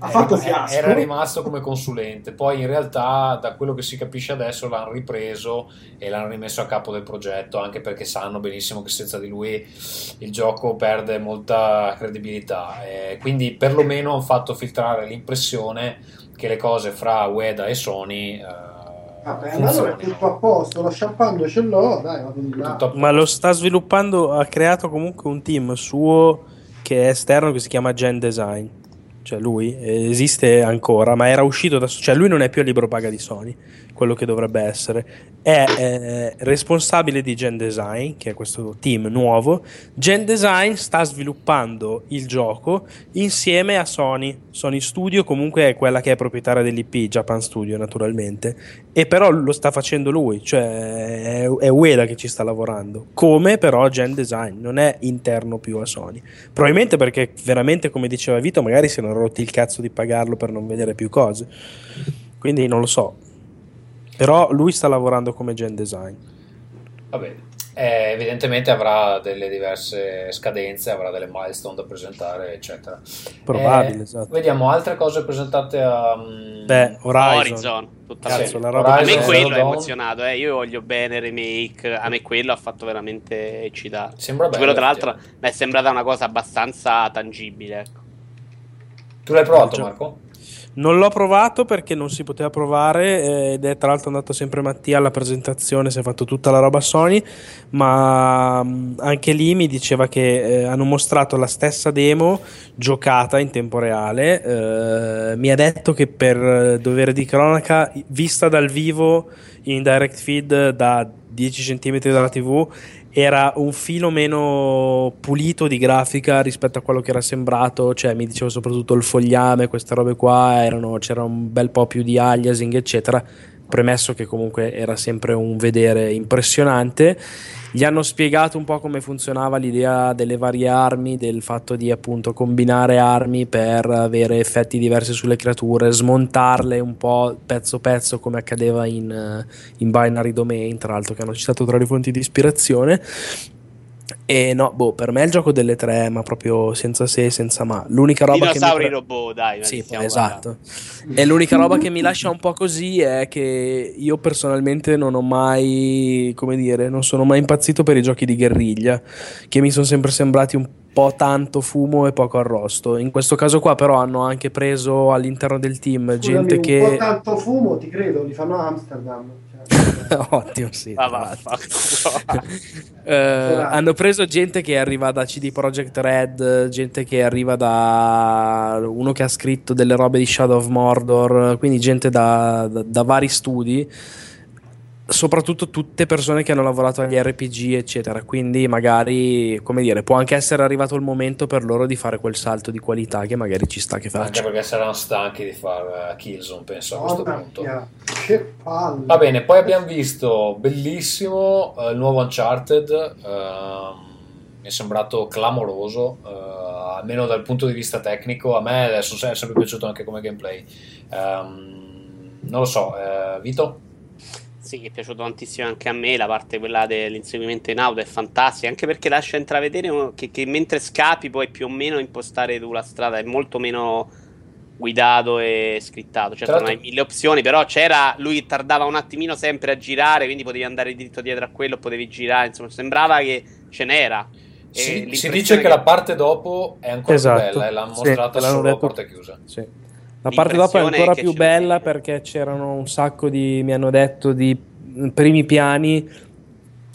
Ha 0.00 0.08
era- 0.08 0.18
fatto 0.20 0.36
fiasco. 0.36 0.76
era 0.76 0.92
rimasto 0.92 1.42
come 1.42 1.60
consulente. 1.60 2.32
Poi 2.32 2.60
in 2.60 2.66
realtà, 2.66 3.38
da 3.40 3.54
quello 3.54 3.74
che 3.74 3.82
si 3.82 3.96
capisce 3.96 4.32
adesso, 4.32 4.68
l'hanno 4.68 4.92
ripreso 4.92 5.70
e 5.98 6.08
l'hanno 6.08 6.28
rimesso 6.28 6.60
a 6.60 6.66
capo 6.66 6.92
del 6.92 7.02
progetto, 7.02 7.58
anche 7.60 7.80
perché 7.80 8.04
sanno 8.04 8.38
benissimo 8.38 8.82
che 8.82 8.90
senza 8.90 9.18
di 9.18 9.28
lui 9.28 9.66
il 10.18 10.30
gioco 10.30 10.76
perde 10.76 11.18
molta 11.18 11.94
credibilità. 11.98 12.82
Eh, 12.84 13.18
quindi 13.20 13.52
perlomeno 13.52 14.12
hanno 14.12 14.20
fatto 14.20 14.54
filtrare 14.54 15.06
l'impressione 15.06 15.98
che 16.36 16.46
le 16.48 16.56
cose 16.56 16.90
fra 16.90 17.24
Ueda 17.26 17.66
e 17.66 17.74
Sony... 17.74 18.38
eh, 18.40 18.66
Vabbè, 19.24 19.50
allora 19.60 19.92
è 19.92 19.96
tutto 19.96 20.26
a 20.26 20.36
posto, 20.36 20.80
lo 20.80 20.88
champagne 20.90 21.48
ce 21.48 21.60
l'ho, 21.60 22.00
dai, 22.02 22.22
vado 22.22 22.40
di 22.40 22.56
là. 22.56 22.78
Ma 22.94 23.10
lo 23.10 23.26
sta 23.26 23.50
sviluppando, 23.52 24.32
ha 24.32 24.46
creato 24.46 24.88
comunque 24.88 25.28
un 25.28 25.42
team 25.42 25.74
suo 25.74 26.44
che 26.80 27.02
è 27.02 27.08
esterno 27.08 27.52
che 27.52 27.58
si 27.58 27.68
chiama 27.68 27.92
Gen 27.92 28.18
Design. 28.18 28.66
Cioè 29.28 29.38
lui 29.38 29.76
esiste 29.78 30.62
ancora, 30.62 31.14
ma 31.14 31.28
era 31.28 31.42
uscito 31.42 31.76
da... 31.76 31.86
Cioè 31.86 32.14
lui 32.14 32.28
non 32.28 32.40
è 32.40 32.48
più 32.48 32.62
a 32.62 32.64
libro 32.64 32.88
paga 32.88 33.10
di 33.10 33.18
Sony, 33.18 33.54
quello 33.98 34.14
che 34.14 34.24
dovrebbe 34.24 34.62
essere. 34.62 35.04
È 35.42 35.64
eh, 35.76 36.34
responsabile 36.38 37.20
di 37.20 37.34
Gen 37.34 37.56
Design, 37.56 38.12
che 38.16 38.30
è 38.30 38.34
questo 38.34 38.76
team 38.78 39.06
nuovo. 39.06 39.62
Gen 39.92 40.24
Design 40.24 40.74
sta 40.74 41.02
sviluppando 41.02 42.04
il 42.08 42.28
gioco 42.28 42.86
insieme 43.12 43.76
a 43.76 43.84
Sony. 43.84 44.38
Sony 44.50 44.80
Studio 44.80 45.24
comunque 45.24 45.68
è 45.68 45.74
quella 45.74 46.00
che 46.00 46.12
è 46.12 46.16
proprietaria 46.16 46.62
dell'IP, 46.62 47.08
Japan 47.08 47.42
Studio 47.42 47.76
naturalmente. 47.76 48.56
E 48.92 49.06
però 49.06 49.30
lo 49.30 49.52
sta 49.52 49.72
facendo 49.72 50.10
lui, 50.10 50.42
cioè 50.44 51.42
è, 51.42 51.48
è 51.48 51.68
Ueda 51.68 52.04
che 52.04 52.14
ci 52.14 52.28
sta 52.28 52.44
lavorando. 52.44 53.06
Come 53.14 53.58
però 53.58 53.88
Gen 53.88 54.14
Design, 54.14 54.60
non 54.60 54.78
è 54.78 54.96
interno 55.00 55.58
più 55.58 55.78
a 55.78 55.86
Sony. 55.86 56.22
Probabilmente 56.52 56.96
perché 56.96 57.32
veramente, 57.44 57.90
come 57.90 58.06
diceva 58.06 58.38
Vito, 58.38 58.62
magari 58.62 58.88
si 58.88 59.00
erano 59.00 59.14
rotti 59.14 59.42
il 59.42 59.50
cazzo 59.50 59.82
di 59.82 59.90
pagarlo 59.90 60.36
per 60.36 60.52
non 60.52 60.68
vedere 60.68 60.94
più 60.94 61.08
cose. 61.08 61.48
Quindi 62.38 62.68
non 62.68 62.78
lo 62.80 62.86
so. 62.86 63.26
Però 64.18 64.50
lui 64.52 64.72
sta 64.72 64.88
lavorando 64.88 65.32
come 65.32 65.54
Gen 65.54 65.74
Design. 65.74 66.14
Vabbè, 67.10 67.34
eh, 67.74 68.10
evidentemente 68.12 68.70
avrà 68.70 69.18
delle 69.20 69.48
diverse 69.48 70.30
scadenze, 70.32 70.90
avrà 70.90 71.10
delle 71.10 71.28
milestone 71.32 71.76
da 71.76 71.84
presentare, 71.84 72.52
eccetera. 72.52 73.00
Probabile, 73.44 73.98
Eh, 74.00 74.02
esatto. 74.02 74.28
Vediamo 74.30 74.70
altre 74.70 74.96
cose 74.96 75.24
presentate 75.24 75.80
a. 75.80 76.16
mm, 76.16 76.66
Beh, 76.66 76.98
Horizon. 77.02 77.36
Horizon. 77.38 77.88
Tutta 78.08 78.28
la 78.28 78.34
Sì, 78.34 78.40
Cazzo, 78.42 78.58
la 78.58 78.68
A 78.68 78.70
roba 78.70 78.92
Horizon 78.94 79.06
me 79.06 79.14
che- 79.20 79.22
Zero 79.22 79.26
quello 79.40 79.54
ha 79.54 79.58
Dawn. 79.58 79.72
emozionato, 79.72 80.24
eh. 80.24 80.36
io 80.36 80.54
voglio 80.56 80.82
bene 80.82 81.20
remake, 81.20 81.94
a 81.94 82.08
me 82.08 82.20
quello 82.22 82.52
ha 82.52 82.56
fatto 82.56 82.84
veramente 82.86 83.62
eccitare. 83.62 84.12
Sembra 84.16 84.46
bello. 84.46 84.58
quello 84.58 84.72
tra 84.74 84.86
l'altro 84.86 85.14
mi 85.38 85.48
è 85.48 85.52
sembrata 85.52 85.90
una 85.90 86.02
cosa 86.02 86.24
abbastanza 86.24 87.08
tangibile. 87.10 87.78
Ecco. 87.80 88.00
Tu 89.24 89.32
l'hai 89.34 89.44
provato. 89.44 89.80
Marco? 89.80 90.18
Non 90.78 90.98
l'ho 90.98 91.08
provato 91.08 91.64
perché 91.64 91.96
non 91.96 92.08
si 92.08 92.22
poteva 92.22 92.50
provare 92.50 93.20
eh, 93.20 93.52
ed 93.54 93.64
è 93.64 93.76
tra 93.76 93.88
l'altro 93.88 94.10
andato 94.10 94.32
sempre 94.32 94.62
Mattia 94.62 94.98
alla 94.98 95.10
presentazione, 95.10 95.90
si 95.90 95.98
è 95.98 96.02
fatto 96.02 96.24
tutta 96.24 96.52
la 96.52 96.60
roba 96.60 96.80
Sony, 96.80 97.20
ma 97.70 98.62
mh, 98.62 98.94
anche 98.98 99.32
lì 99.32 99.56
mi 99.56 99.66
diceva 99.66 100.06
che 100.06 100.60
eh, 100.60 100.64
hanno 100.64 100.84
mostrato 100.84 101.36
la 101.36 101.48
stessa 101.48 101.90
demo 101.90 102.40
giocata 102.76 103.40
in 103.40 103.50
tempo 103.50 103.80
reale, 103.80 104.40
eh, 105.32 105.36
mi 105.36 105.50
ha 105.50 105.56
detto 105.56 105.92
che 105.92 106.06
per 106.06 106.36
eh, 106.36 106.78
dovere 106.78 107.12
di 107.12 107.24
cronaca, 107.24 107.92
vista 108.06 108.48
dal 108.48 108.70
vivo 108.70 109.30
in 109.64 109.82
direct 109.82 110.16
feed 110.16 110.70
da 110.70 111.10
10 111.28 111.76
cm 111.78 111.98
dalla 111.98 112.28
TV, 112.28 112.66
era 113.10 113.52
un 113.56 113.72
filo 113.72 114.10
meno 114.10 115.12
pulito 115.20 115.66
di 115.66 115.78
grafica 115.78 116.40
rispetto 116.40 116.78
a 116.78 116.82
quello 116.82 117.00
che 117.00 117.10
era 117.10 117.20
sembrato, 117.20 117.94
cioè 117.94 118.14
mi 118.14 118.26
dicevo 118.26 118.50
soprattutto 118.50 118.94
il 118.94 119.02
fogliame, 119.02 119.68
queste 119.68 119.94
robe 119.94 120.14
qua, 120.14 120.64
erano- 120.64 120.98
c'era 120.98 121.22
un 121.22 121.52
bel 121.52 121.70
po' 121.70 121.86
più 121.86 122.02
di 122.02 122.18
aliasing, 122.18 122.74
eccetera. 122.74 123.22
Premesso 123.68 124.14
che 124.14 124.24
comunque 124.24 124.72
era 124.72 124.96
sempre 124.96 125.34
un 125.34 125.56
vedere 125.56 126.12
impressionante. 126.12 127.18
Gli 127.70 127.84
hanno 127.84 128.02
spiegato 128.02 128.56
un 128.56 128.64
po' 128.64 128.80
come 128.80 129.00
funzionava 129.02 129.58
l'idea 129.58 130.14
delle 130.14 130.38
varie 130.38 130.68
armi, 130.68 131.16
del 131.18 131.42
fatto 131.42 131.76
di 131.76 131.90
appunto 131.90 132.32
combinare 132.32 132.98
armi 132.98 133.46
per 133.46 133.86
avere 133.90 134.38
effetti 134.38 134.78
diversi 134.78 135.12
sulle 135.12 135.36
creature, 135.36 135.92
smontarle 135.92 136.80
un 136.80 136.96
po' 136.96 137.36
pezzo 137.44 137.78
pezzo 137.78 138.20
come 138.20 138.38
accadeva 138.38 138.86
in, 138.86 139.10
eh, 139.10 139.46
in 139.78 139.90
Binary 139.90 140.32
Domain, 140.32 140.78
tra 140.78 140.94
l'altro 140.94 141.14
che 141.14 141.22
hanno 141.22 141.34
citato 141.34 141.66
tra 141.66 141.76
le 141.76 141.86
fonti 141.86 142.10
di 142.10 142.20
ispirazione. 142.20 143.02
E 144.30 144.52
no, 144.52 144.72
boh, 144.74 144.92
per 144.92 145.10
me 145.10 145.22
è 145.22 145.24
il 145.24 145.30
gioco 145.30 145.52
delle 145.52 145.74
tre, 145.74 146.10
ma 146.10 146.22
proprio 146.22 146.74
senza 146.74 147.06
se 147.06 147.24
e 147.24 147.30
senza 147.30 147.64
ma. 147.64 147.82
L'unica 147.88 148.26
roba 148.26 148.48
che 148.48 148.52
mi 148.52 148.58
Dinosauri 148.58 148.88
robot, 148.90 149.34
dai. 149.34 149.64
sì, 149.64 149.82
esatto. 149.88 150.58
E 151.14 151.24
l'unica 151.24 151.56
roba 151.56 151.78
che 151.78 151.88
mi 151.88 152.02
lascia 152.02 152.28
un 152.28 152.38
po' 152.38 152.52
così 152.52 153.00
è 153.00 153.26
che 153.30 153.94
io 153.96 154.18
personalmente 154.18 154.98
non 154.98 155.14
ho 155.14 155.22
mai, 155.22 156.32
come 156.34 156.56
dire, 156.56 156.90
non 156.90 157.02
sono 157.04 157.24
mai 157.24 157.38
impazzito 157.38 157.82
per 157.82 157.96
i 157.96 158.02
giochi 158.02 158.26
di 158.26 158.36
guerriglia, 158.36 159.00
che 159.48 159.60
mi 159.62 159.70
sono 159.70 159.86
sempre 159.86 160.10
sembrati 160.10 160.56
un 160.56 160.68
po' 160.92 161.14
tanto 161.16 161.62
fumo 161.62 162.06
e 162.06 162.12
poco 162.12 162.36
arrosto. 162.36 162.98
In 162.98 163.10
questo 163.10 163.34
caso 163.34 163.60
qua 163.60 163.76
però 163.76 163.94
hanno 163.94 164.20
anche 164.20 164.50
preso 164.50 165.10
all'interno 165.10 165.58
del 165.58 165.78
team 165.78 166.16
Scusami, 166.16 166.20
gente 166.20 166.54
un 166.56 166.60
po' 166.60 166.90
che... 166.90 166.96
tanto 166.98 167.36
fumo, 167.38 167.78
ti 167.78 167.88
credo, 167.88 168.24
li 168.24 168.34
fanno 168.34 168.56
a 168.56 168.66
Amsterdam. 168.66 169.30
Ottimo, 170.30 170.68
sì. 170.72 170.94
Fa- 170.94 171.36
Eh, 173.08 173.14
hanno 173.14 173.94
preso 173.94 174.26
gente 174.26 174.60
che 174.60 174.76
arriva 174.76 175.12
da 175.12 175.24
CD 175.24 175.50
Projekt 175.50 175.96
Red, 175.96 176.68
gente 176.68 177.04
che 177.04 177.22
arriva 177.22 177.56
da 177.56 178.78
uno 178.84 179.12
che 179.12 179.22
ha 179.22 179.28
scritto 179.28 179.72
delle 179.72 179.96
robe 179.96 180.18
di 180.18 180.26
Shadow 180.26 180.58
of 180.58 180.66
Mordor, 180.66 181.56
quindi 181.58 181.80
gente 181.80 182.10
da, 182.10 182.68
da- 182.70 182.82
da 182.84 183.02
vari 183.04 183.28
studi, 183.28 183.90
soprattutto 185.10 185.70
tutte 185.70 186.04
persone 186.04 186.42
che 186.42 186.52
hanno 186.52 186.62
lavorato 186.62 187.00
agli 187.00 187.16
RPG, 187.16 187.72
eccetera. 187.74 188.22
Quindi 188.24 188.68
magari, 188.68 189.58
come 189.62 189.80
dire, 189.80 190.02
può 190.02 190.16
anche 190.16 190.34
essere 190.34 190.62
arrivato 190.62 190.94
il 190.94 191.00
momento 191.00 191.46
per 191.46 191.64
loro 191.64 191.86
di 191.86 191.96
fare 191.96 192.18
quel 192.18 192.36
salto 192.36 192.70
di 192.70 192.78
qualità 192.78 193.24
che 193.24 193.34
magari 193.34 193.66
ci 193.66 193.80
sta 193.80 193.98
che 193.98 194.08
Anche 194.12 194.18
faccia. 194.18 194.42
perché 194.42 194.62
saranno 194.62 194.92
stanchi 194.92 195.44
di 195.44 195.52
fare 195.52 196.14
Killzone, 196.16 196.62
penso 196.64 196.96
a 196.96 197.00
questo 197.00 197.22
Mamma 197.22 197.38
punto. 197.40 197.60
mia, 197.62 197.88
che 198.26 198.38
palle. 198.62 199.06
Va 199.06 199.16
bene, 199.16 199.42
poi 199.42 199.58
abbiamo 199.58 199.86
visto 199.86 200.56
bellissimo 200.58 201.74
eh, 201.78 201.90
il 201.92 201.96
nuovo 201.96 202.20
Uncharted. 202.20 202.90
ehm, 203.24 204.06
mi 204.60 204.66
è 204.66 204.70
sembrato 204.70 205.26
clamoroso, 205.28 206.18
eh, 206.26 206.96
almeno 206.98 207.24
dal 207.26 207.42
punto 207.42 207.64
di 207.66 207.72
vista 207.72 208.00
tecnico. 208.00 208.56
A 208.56 208.60
me 208.60 208.84
adesso 208.86 209.14
è 209.26 209.34
sempre 209.34 209.56
piaciuto 209.56 209.86
anche 209.86 210.04
come 210.04 210.20
gameplay. 210.20 210.64
Ehm, 211.10 212.36
non 212.40 212.60
lo 212.60 212.66
so, 212.66 212.94
eh, 212.96 213.40
Vito? 213.40 213.80
Sì, 214.68 214.84
è 214.84 214.90
piaciuto 214.90 215.22
tantissimo 215.22 215.66
anche 215.66 215.88
a 215.88 215.94
me. 215.94 216.18
La 216.18 216.26
parte 216.26 216.58
quella 216.58 216.84
dell'inseguimento 216.84 217.70
in 217.70 217.78
auto 217.78 218.00
è 218.00 218.04
fantastica. 218.04 218.68
Anche 218.68 218.84
perché 218.84 219.08
lascia 219.08 219.38
intravedere 219.38 220.12
che, 220.14 220.30
che 220.30 220.44
mentre 220.44 220.78
scapi 220.78 221.30
puoi 221.30 221.48
più 221.48 221.64
o 221.64 221.68
meno 221.70 221.98
impostare 221.98 222.60
tu 222.60 222.70
la 222.70 222.82
strada. 222.82 223.16
È 223.16 223.22
molto 223.22 223.58
meno 223.58 224.10
guidato 224.76 225.38
e 225.38 225.78
scrittato. 225.80 226.36
Certo, 226.36 226.52
Certo. 226.52 226.60
non 226.60 226.70
hai 226.70 226.76
mille 226.76 227.00
opzioni, 227.00 227.40
però 227.40 227.64
c'era. 227.64 228.14
Lui 228.18 228.44
tardava 228.44 228.84
un 228.84 228.94
attimino 228.94 229.34
sempre 229.36 229.72
a 229.72 229.78
girare, 229.78 230.26
quindi 230.26 230.42
potevi 230.42 230.64
andare 230.64 230.94
dritto 230.94 231.22
dietro 231.22 231.46
a 231.46 231.48
quello, 231.48 231.78
potevi 231.78 232.06
girare. 232.06 232.48
Insomma, 232.48 232.68
sembrava 232.68 233.20
che 233.20 233.42
ce 233.70 233.86
n'era. 233.86 234.28
Si, 234.70 235.08
si 235.12 235.30
dice 235.30 235.62
che, 235.62 235.68
la 235.68 235.80
parte 235.80 236.14
dopo 236.14 236.76
è 236.80 236.90
ancora 236.90 237.14
Esatto. 237.14 237.40
più 237.40 237.58
bella 237.58 237.68
e 237.68 237.70
l'hanno 237.72 237.94
Sì, 237.94 238.02
mostrata 238.04 238.38
l'hanno 238.38 238.52
solo 238.56 238.68
a 238.68 238.72
detto. 238.72 238.86
porte 238.86 239.06
chiuse. 239.06 239.38
Sì. 239.46 239.86
La 240.22 240.30
parte 240.34 240.56
dopo 240.56 240.78
è 240.78 240.80
ancora 240.80 241.14
più 241.14 241.32
bella 241.32 241.78
perché 241.78 242.20
c'erano 242.22 242.72
un 242.74 242.88
sacco 242.88 243.28
di, 243.28 243.62
mi 243.64 243.72
hanno 243.72 243.90
detto, 243.90 244.32
di 244.32 244.56
primi 245.14 245.44
piani 245.44 246.08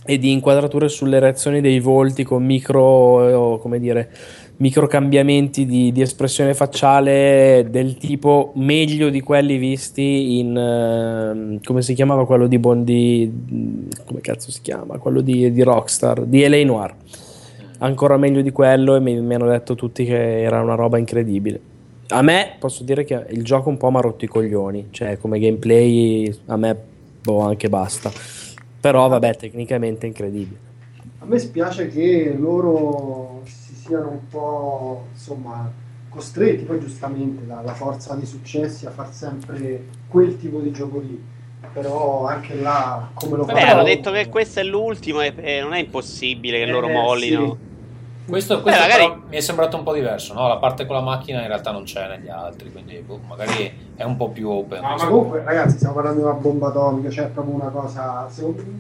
e 0.06 0.18
di 0.18 0.32
inquadrature 0.32 0.90
sulle 0.90 1.20
reazioni 1.20 1.62
dei 1.62 1.80
volti 1.80 2.24
con 2.24 2.44
micro, 2.44 3.56
eh, 3.56 3.60
come 3.60 3.80
dire, 3.80 4.10
micro 4.58 4.88
cambiamenti 4.88 5.66
di, 5.66 5.94
di, 5.94 6.02
espressione 6.02 6.54
facciale 6.54 7.68
del 7.70 7.98
tipo 7.98 8.52
meglio 8.56 9.10
di 9.10 9.22
quelli 9.22 9.58
visti 9.58 10.40
in 10.40 10.56
uh, 10.56 11.60
come 11.64 11.82
si 11.82 11.94
chiamava 11.94 12.26
quello 12.26 12.48
di 12.48 12.60
Bondi 12.60 13.90
come 14.06 14.20
cazzo 14.20 14.52
si 14.52 14.62
chiama? 14.62 14.98
Quello 14.98 15.22
di, 15.22 15.52
di 15.52 15.64
Rockstar 15.64 16.26
di 16.26 16.46
L.A. 16.48 16.64
Noir. 16.66 16.96
Ancora 17.80 18.18
meglio 18.18 18.42
di 18.42 18.52
quello 18.52 18.96
e 18.96 19.00
mi, 19.00 19.20
mi 19.20 19.34
hanno 19.34 19.48
detto 19.48 19.76
tutti 19.76 20.04
che 20.04 20.42
era 20.42 20.62
una 20.62 20.76
roba 20.76 20.98
incredibile 20.98 21.72
a 22.14 22.22
me 22.22 22.56
posso 22.60 22.84
dire 22.84 23.04
che 23.04 23.26
il 23.30 23.44
gioco 23.44 23.70
un 23.70 23.78
po' 23.78 23.90
mi 23.90 23.98
ha 23.98 24.02
rotto 24.02 24.24
i 24.24 24.28
coglioni 24.28 24.88
cioè 24.92 25.18
come 25.18 25.40
gameplay 25.40 26.34
a 26.46 26.58
me 26.58 26.78
boh 27.22 27.42
anche 27.42 27.70
basta. 27.70 28.12
Però 28.80 29.08
vabbè 29.08 29.36
tecnicamente 29.38 30.06
è 30.06 30.10
incredibile. 30.10 30.72
A 31.20 31.26
me 31.26 31.40
spiace 31.40 31.88
che 31.88 32.36
loro 32.38 33.42
si 33.46 33.74
siano 33.76 34.10
un 34.10 34.28
po' 34.30 35.06
insomma 35.14 35.72
costretti 36.10 36.64
poi 36.66 36.80
giustamente 36.80 37.46
dalla 37.46 37.74
forza 37.74 38.14
dei 38.14 38.26
successi 38.26 38.86
a 38.86 38.92
far 38.92 39.12
sempre 39.12 39.86
quel 40.08 40.38
tipo 40.38 40.60
di 40.60 40.72
gioco 40.72 41.00
lì. 41.00 41.32
Però 41.72 42.28
anche 42.28 42.56
là 42.56 43.10
come 43.14 43.38
lo 43.38 43.46
fanno 43.46 43.58
Beh, 43.58 43.66
hanno 43.66 43.84
detto 43.84 44.12
che 44.12 44.28
questo 44.28 44.60
è 44.60 44.64
l'ultimo 44.64 45.22
e, 45.22 45.34
e 45.38 45.62
non 45.62 45.74
è 45.74 45.80
impossibile 45.80 46.58
che 46.58 46.64
eh, 46.66 46.72
loro 46.72 46.90
mollino. 46.90 47.58
sì. 47.60 47.73
Questo, 48.26 48.62
questo 48.62 48.82
Beh, 48.82 48.88
magari... 48.88 49.22
mi 49.30 49.36
è 49.38 49.40
sembrato 49.42 49.78
un 49.78 49.84
po' 49.84 49.94
diverso, 49.94 50.34
no? 50.34 50.48
La 50.48 50.58
parte 50.58 50.86
con 50.86 50.96
la 50.96 51.02
macchina 51.02 51.42
in 51.42 51.48
realtà 51.48 51.72
non 51.72 51.84
c'è 51.84 52.08
negli 52.08 52.30
altri, 52.30 52.72
quindi 52.72 53.04
boh, 53.06 53.20
magari 53.28 53.72
è 53.96 54.04
un 54.04 54.16
po' 54.16 54.30
più 54.30 54.50
open. 54.50 54.82
No, 54.82 54.96
ma 54.96 55.08
comunque, 55.08 55.44
ragazzi, 55.44 55.76
stiamo 55.78 55.96
parlando 55.96 56.20
di 56.20 56.26
una 56.26 56.36
bomba 56.36 56.68
atomica, 56.68 57.10
cioè 57.10 57.26
è 57.26 57.30
proprio 57.30 57.56
una 57.56 57.70
cosa. 57.70 58.28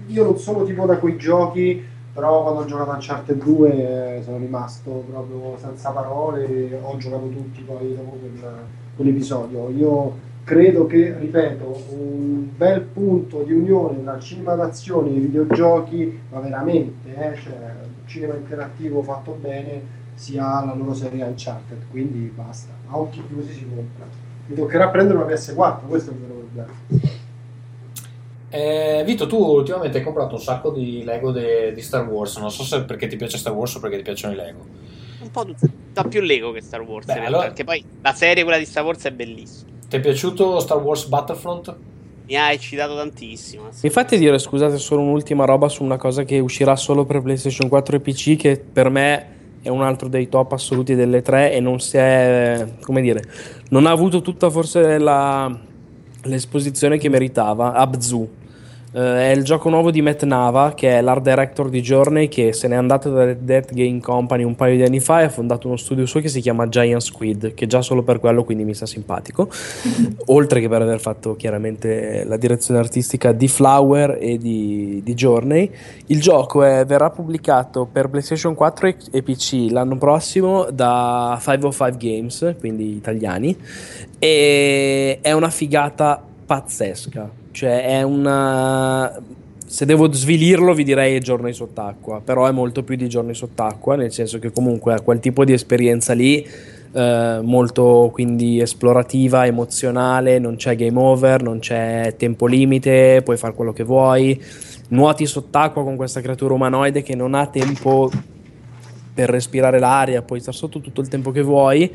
Io 0.07 0.24
non 0.24 0.38
sono 0.38 0.64
tipo 0.64 0.86
da 0.86 0.98
quei 0.98 1.18
giochi 1.18 1.91
però 2.14 2.44
quando 2.44 2.61
ho 2.61 2.65
giocato 2.65 2.91
a 2.91 2.94
Uncharted 2.94 3.44
2 3.44 4.22
sono 4.24 4.38
rimasto 4.38 5.03
proprio 5.10 5.57
senza 5.57 5.90
parole, 5.90 6.80
ho 6.80 6.95
giocato 6.98 7.28
tutti 7.28 7.61
poi 7.61 7.95
dopo 7.95 8.18
quel, 8.20 8.53
quell'episodio. 8.95 9.70
Io 9.70 10.14
credo 10.44 10.86
che, 10.86 11.15
ripeto, 11.18 11.86
un 11.90 12.49
bel 12.56 12.82
punto 12.82 13.41
di 13.41 13.53
unione 13.53 14.03
tra 14.03 14.20
cinema 14.20 14.53
d'azione 14.53 15.10
e 15.10 15.20
videogiochi, 15.20 16.20
ma 16.30 16.40
veramente, 16.40 17.15
eh, 17.15 17.36
cioè, 17.36 17.83
cinema 18.14 18.35
interattivo 18.35 19.02
fatto 19.02 19.31
bene, 19.40 20.02
sia 20.14 20.64
la 20.64 20.73
loro 20.76 20.94
serie 20.94 21.23
Uncharted, 21.23 21.85
quindi 21.90 22.31
basta, 22.34 22.72
a 22.90 22.98
occhi 22.98 23.23
chiusi 23.27 23.53
si 23.53 23.68
compra. 23.68 24.06
Mi 24.45 24.56
toccherà 24.56 24.90
prendere 24.90 25.18
una 25.18 25.27
PS4, 25.27 25.88
questo 25.88 26.11
è 26.11 26.14
il 26.14 26.19
vero 26.19 26.34
problema. 26.34 26.72
Eh, 28.49 29.02
Vito, 29.03 29.26
tu 29.26 29.38
ultimamente 29.38 29.98
hai 29.98 30.03
comprato 30.03 30.35
un 30.35 30.41
sacco 30.41 30.69
di 30.69 31.03
Lego 31.03 31.31
de, 31.31 31.73
di 31.73 31.81
Star 31.81 32.07
Wars. 32.07 32.38
Non 32.38 32.52
so 32.52 32.64
se 32.64 32.84
perché 32.84 33.07
ti 33.07 33.15
piace 33.15 33.40
Star 33.40 33.53
Wars 33.53 33.73
o 33.76 33.80
perché 33.80 33.98
ti 33.98 34.03
piacciono 34.03 34.34
i 34.34 34.35
Lego. 34.35 34.64
Un 35.22 35.31
po' 35.31 35.48
da 35.91 36.03
più 36.03 36.22
Lego 36.22 36.52
che 36.52 36.61
Star 36.61 36.81
Wars. 36.81 37.07
Beh, 37.07 37.26
allora... 37.26 37.45
Perché 37.45 37.64
poi 37.64 37.84
la 38.02 38.14
serie, 38.14 38.44
quella 38.44 38.60
di 38.60 38.65
Star 38.65 38.84
Wars, 38.84 39.03
è 39.06 39.11
bellissima. 39.11 39.72
Ti 39.90 39.95
è 39.95 39.99
piaciuto 39.99 40.60
Star 40.60 40.77
Wars 40.77 41.06
Battlefront? 41.07 41.76
Mi 42.26 42.36
ha 42.36 42.52
eccitato 42.52 42.95
tantissimo. 42.95 43.70
Mi 43.82 43.90
fate 43.90 44.18
dire, 44.18 44.40
scusate, 44.40 44.78
solo 44.78 45.02
un'ultima 45.02 45.45
roba 45.45 45.68
su 45.68 45.84
una 45.84 45.98
cosa 45.98 46.24
che 46.24 46.40
uscirà 46.40 46.76
solo 46.76 47.06
per 47.06 47.22
PlayStation 47.22 47.68
4 47.68 47.98
e 47.98 48.00
PC, 48.00 48.36
che 48.38 48.60
per 48.60 48.90
me 48.90 49.28
è 49.62 49.70
un 49.70 49.82
altro 49.82 50.08
dei 50.08 50.30
top 50.30 50.54
assoluti 50.54 50.95
delle 50.95 51.22
tre 51.22 51.54
e 51.54 51.60
non 51.60 51.80
si 51.80 51.98
è, 51.98 52.66
come 52.82 53.02
dire, 53.02 53.24
non 53.70 53.86
ha 53.86 53.91
avuto 53.91 54.22
tutta 54.22 54.50
forse 54.50 54.98
la, 54.98 55.58
l'esposizione 56.24 56.98
che 56.98 57.10
meritava. 57.10 57.74
Abzu 57.74 58.41
Uh, 58.94 58.99
è 58.99 59.32
il 59.36 59.44
gioco 59.44 59.70
nuovo 59.70 59.90
di 59.90 60.03
Matt 60.03 60.24
Nava, 60.24 60.76
che 60.76 60.99
è 60.99 61.02
l'art 61.02 61.24
director 61.24 61.68
di 61.68 61.82
Journey, 61.82 62.28
che 62.28 62.53
se 62.53 62.68
n'è 62.68 62.76
andato 62.76 63.10
da 63.10 63.34
Death 63.34 63.74
Game 63.74 63.99
Company 63.99 64.44
un 64.44 64.53
paio 64.53 64.76
di 64.76 64.84
anni 64.84 64.99
fa 64.99 65.22
e 65.22 65.24
ha 65.24 65.30
fondato 65.30 65.65
uno 65.65 65.78
studio 65.78 66.06
suo 66.06 66.20
che 66.20 66.28
si 66.28 66.41
chiama 66.41 66.70
Giant 66.70 67.02
Squid, 67.02 67.56
che 67.56 67.65
già 67.65 67.82
solo 67.82 68.03
per 68.03 68.20
quello 68.20 68.44
quindi 68.44 68.64
mi 68.64 68.76
sta 68.76 68.86
simpatico, 68.86 69.49
oltre 70.28 70.61
che 70.61 70.70
per 70.70 70.84
aver 70.84 70.99
fatto 70.99 71.36
chiaramente 71.36 72.24
la 72.24 72.38
direzione 72.38 72.80
artistica 72.80 73.32
di 73.32 73.48
Flower 73.48 74.20
e 74.22 74.38
di, 74.38 75.02
di 75.03 75.14
Journey. 75.15 75.72
Il 76.07 76.22
gioco 76.22 76.61
è, 76.61 76.86
verrà 76.86 77.10
pubblicato 77.10 77.88
per 77.91 78.10
PlayStation 78.10 78.53
4 78.53 78.88
e, 78.88 78.95
e 79.11 79.24
PC 79.24 79.70
l'anno 79.72 79.98
prossimo 79.98 80.68
da 80.70 81.36
505 81.41 81.98
Games, 81.98 82.56
quindi 82.60 82.95
italiani, 82.95 83.57
e 84.20 85.18
è 85.20 85.32
una 85.32 85.49
figata 85.49 86.24
pazzesca 86.45 87.41
cioè 87.54 87.86
è 87.86 88.02
una... 88.02 89.22
Se 89.66 89.86
devo 89.86 90.12
svilirlo 90.12 90.74
vi 90.74 90.84
direi 90.84 91.20
giorni 91.20 91.54
sott'acqua, 91.54 92.22
però 92.24 92.46
è 92.48 92.52
molto 92.52 92.84
più 92.84 92.96
di 92.96 93.08
giorni 93.08 93.34
sott'acqua, 93.34 93.96
nel 93.96 94.12
senso 94.12 94.38
che 94.38 94.52
comunque 94.52 94.94
ha 94.94 95.02
quel 95.02 95.20
tipo 95.20 95.46
di 95.46 95.54
esperienza 95.54 96.14
lì, 96.14 96.46
eh, 96.92 97.40
molto 97.42 98.10
quindi 98.12 98.60
esplorativa, 98.60 99.46
emozionale, 99.46 100.38
non 100.38 100.58
c'è 100.58 100.76
game 100.76 101.00
over, 101.00 101.42
non 101.42 101.60
c'è 101.60 102.14
tempo 102.18 102.46
limite, 102.46 103.22
puoi 103.24 103.38
fare 103.38 103.54
quello 103.56 103.74
che 103.74 103.84
vuoi, 103.84 104.40
nuoti 104.90 105.26
sott'acqua 105.26 105.84
con 105.84 105.96
questa 105.96 106.22
creatura 106.22 106.54
umanoide 106.54 107.02
che 107.02 107.16
non 107.16 107.34
ha 107.34 107.48
tempo 107.48 108.12
per 109.14 109.30
respirare 109.30 109.80
l'aria, 109.80 110.22
puoi 110.22 110.40
stare 110.40 110.58
sotto 110.58 110.82
tutto 110.82 111.02
il 111.02 111.08
tempo 111.08 111.32
che 111.32 111.42
vuoi 111.42 111.92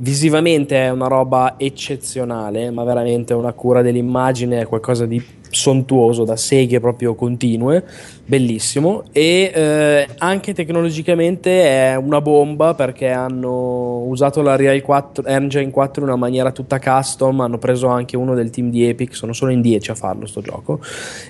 Visivamente 0.00 0.76
è 0.76 0.90
una 0.90 1.08
roba 1.08 1.54
eccezionale, 1.56 2.70
ma 2.70 2.84
veramente 2.84 3.34
una 3.34 3.52
cura 3.52 3.82
dell'immagine, 3.82 4.60
è 4.60 4.66
qualcosa 4.66 5.06
di 5.06 5.20
sontuoso, 5.50 6.24
da 6.24 6.36
seghe 6.36 6.80
proprio 6.80 7.14
continue, 7.14 7.84
bellissimo. 8.24 9.04
E 9.12 9.50
eh, 9.54 10.08
anche 10.18 10.54
tecnologicamente 10.54 11.64
è 11.64 11.96
una 11.96 12.20
bomba 12.20 12.74
perché 12.74 13.10
hanno 13.10 14.02
usato 14.04 14.42
la 14.42 14.56
Real 14.56 14.80
4, 14.80 15.24
Engine 15.24 15.70
4 15.70 16.02
in 16.02 16.08
una 16.08 16.16
maniera 16.16 16.52
tutta 16.52 16.78
custom. 16.78 17.40
Hanno 17.40 17.58
preso 17.58 17.88
anche 17.88 18.16
uno 18.16 18.34
del 18.34 18.50
team 18.50 18.70
di 18.70 18.86
Epic, 18.86 19.14
sono 19.14 19.32
solo 19.32 19.52
in 19.52 19.60
10 19.60 19.90
a 19.90 19.94
farlo 19.94 20.26
sto 20.26 20.40
gioco. 20.40 20.80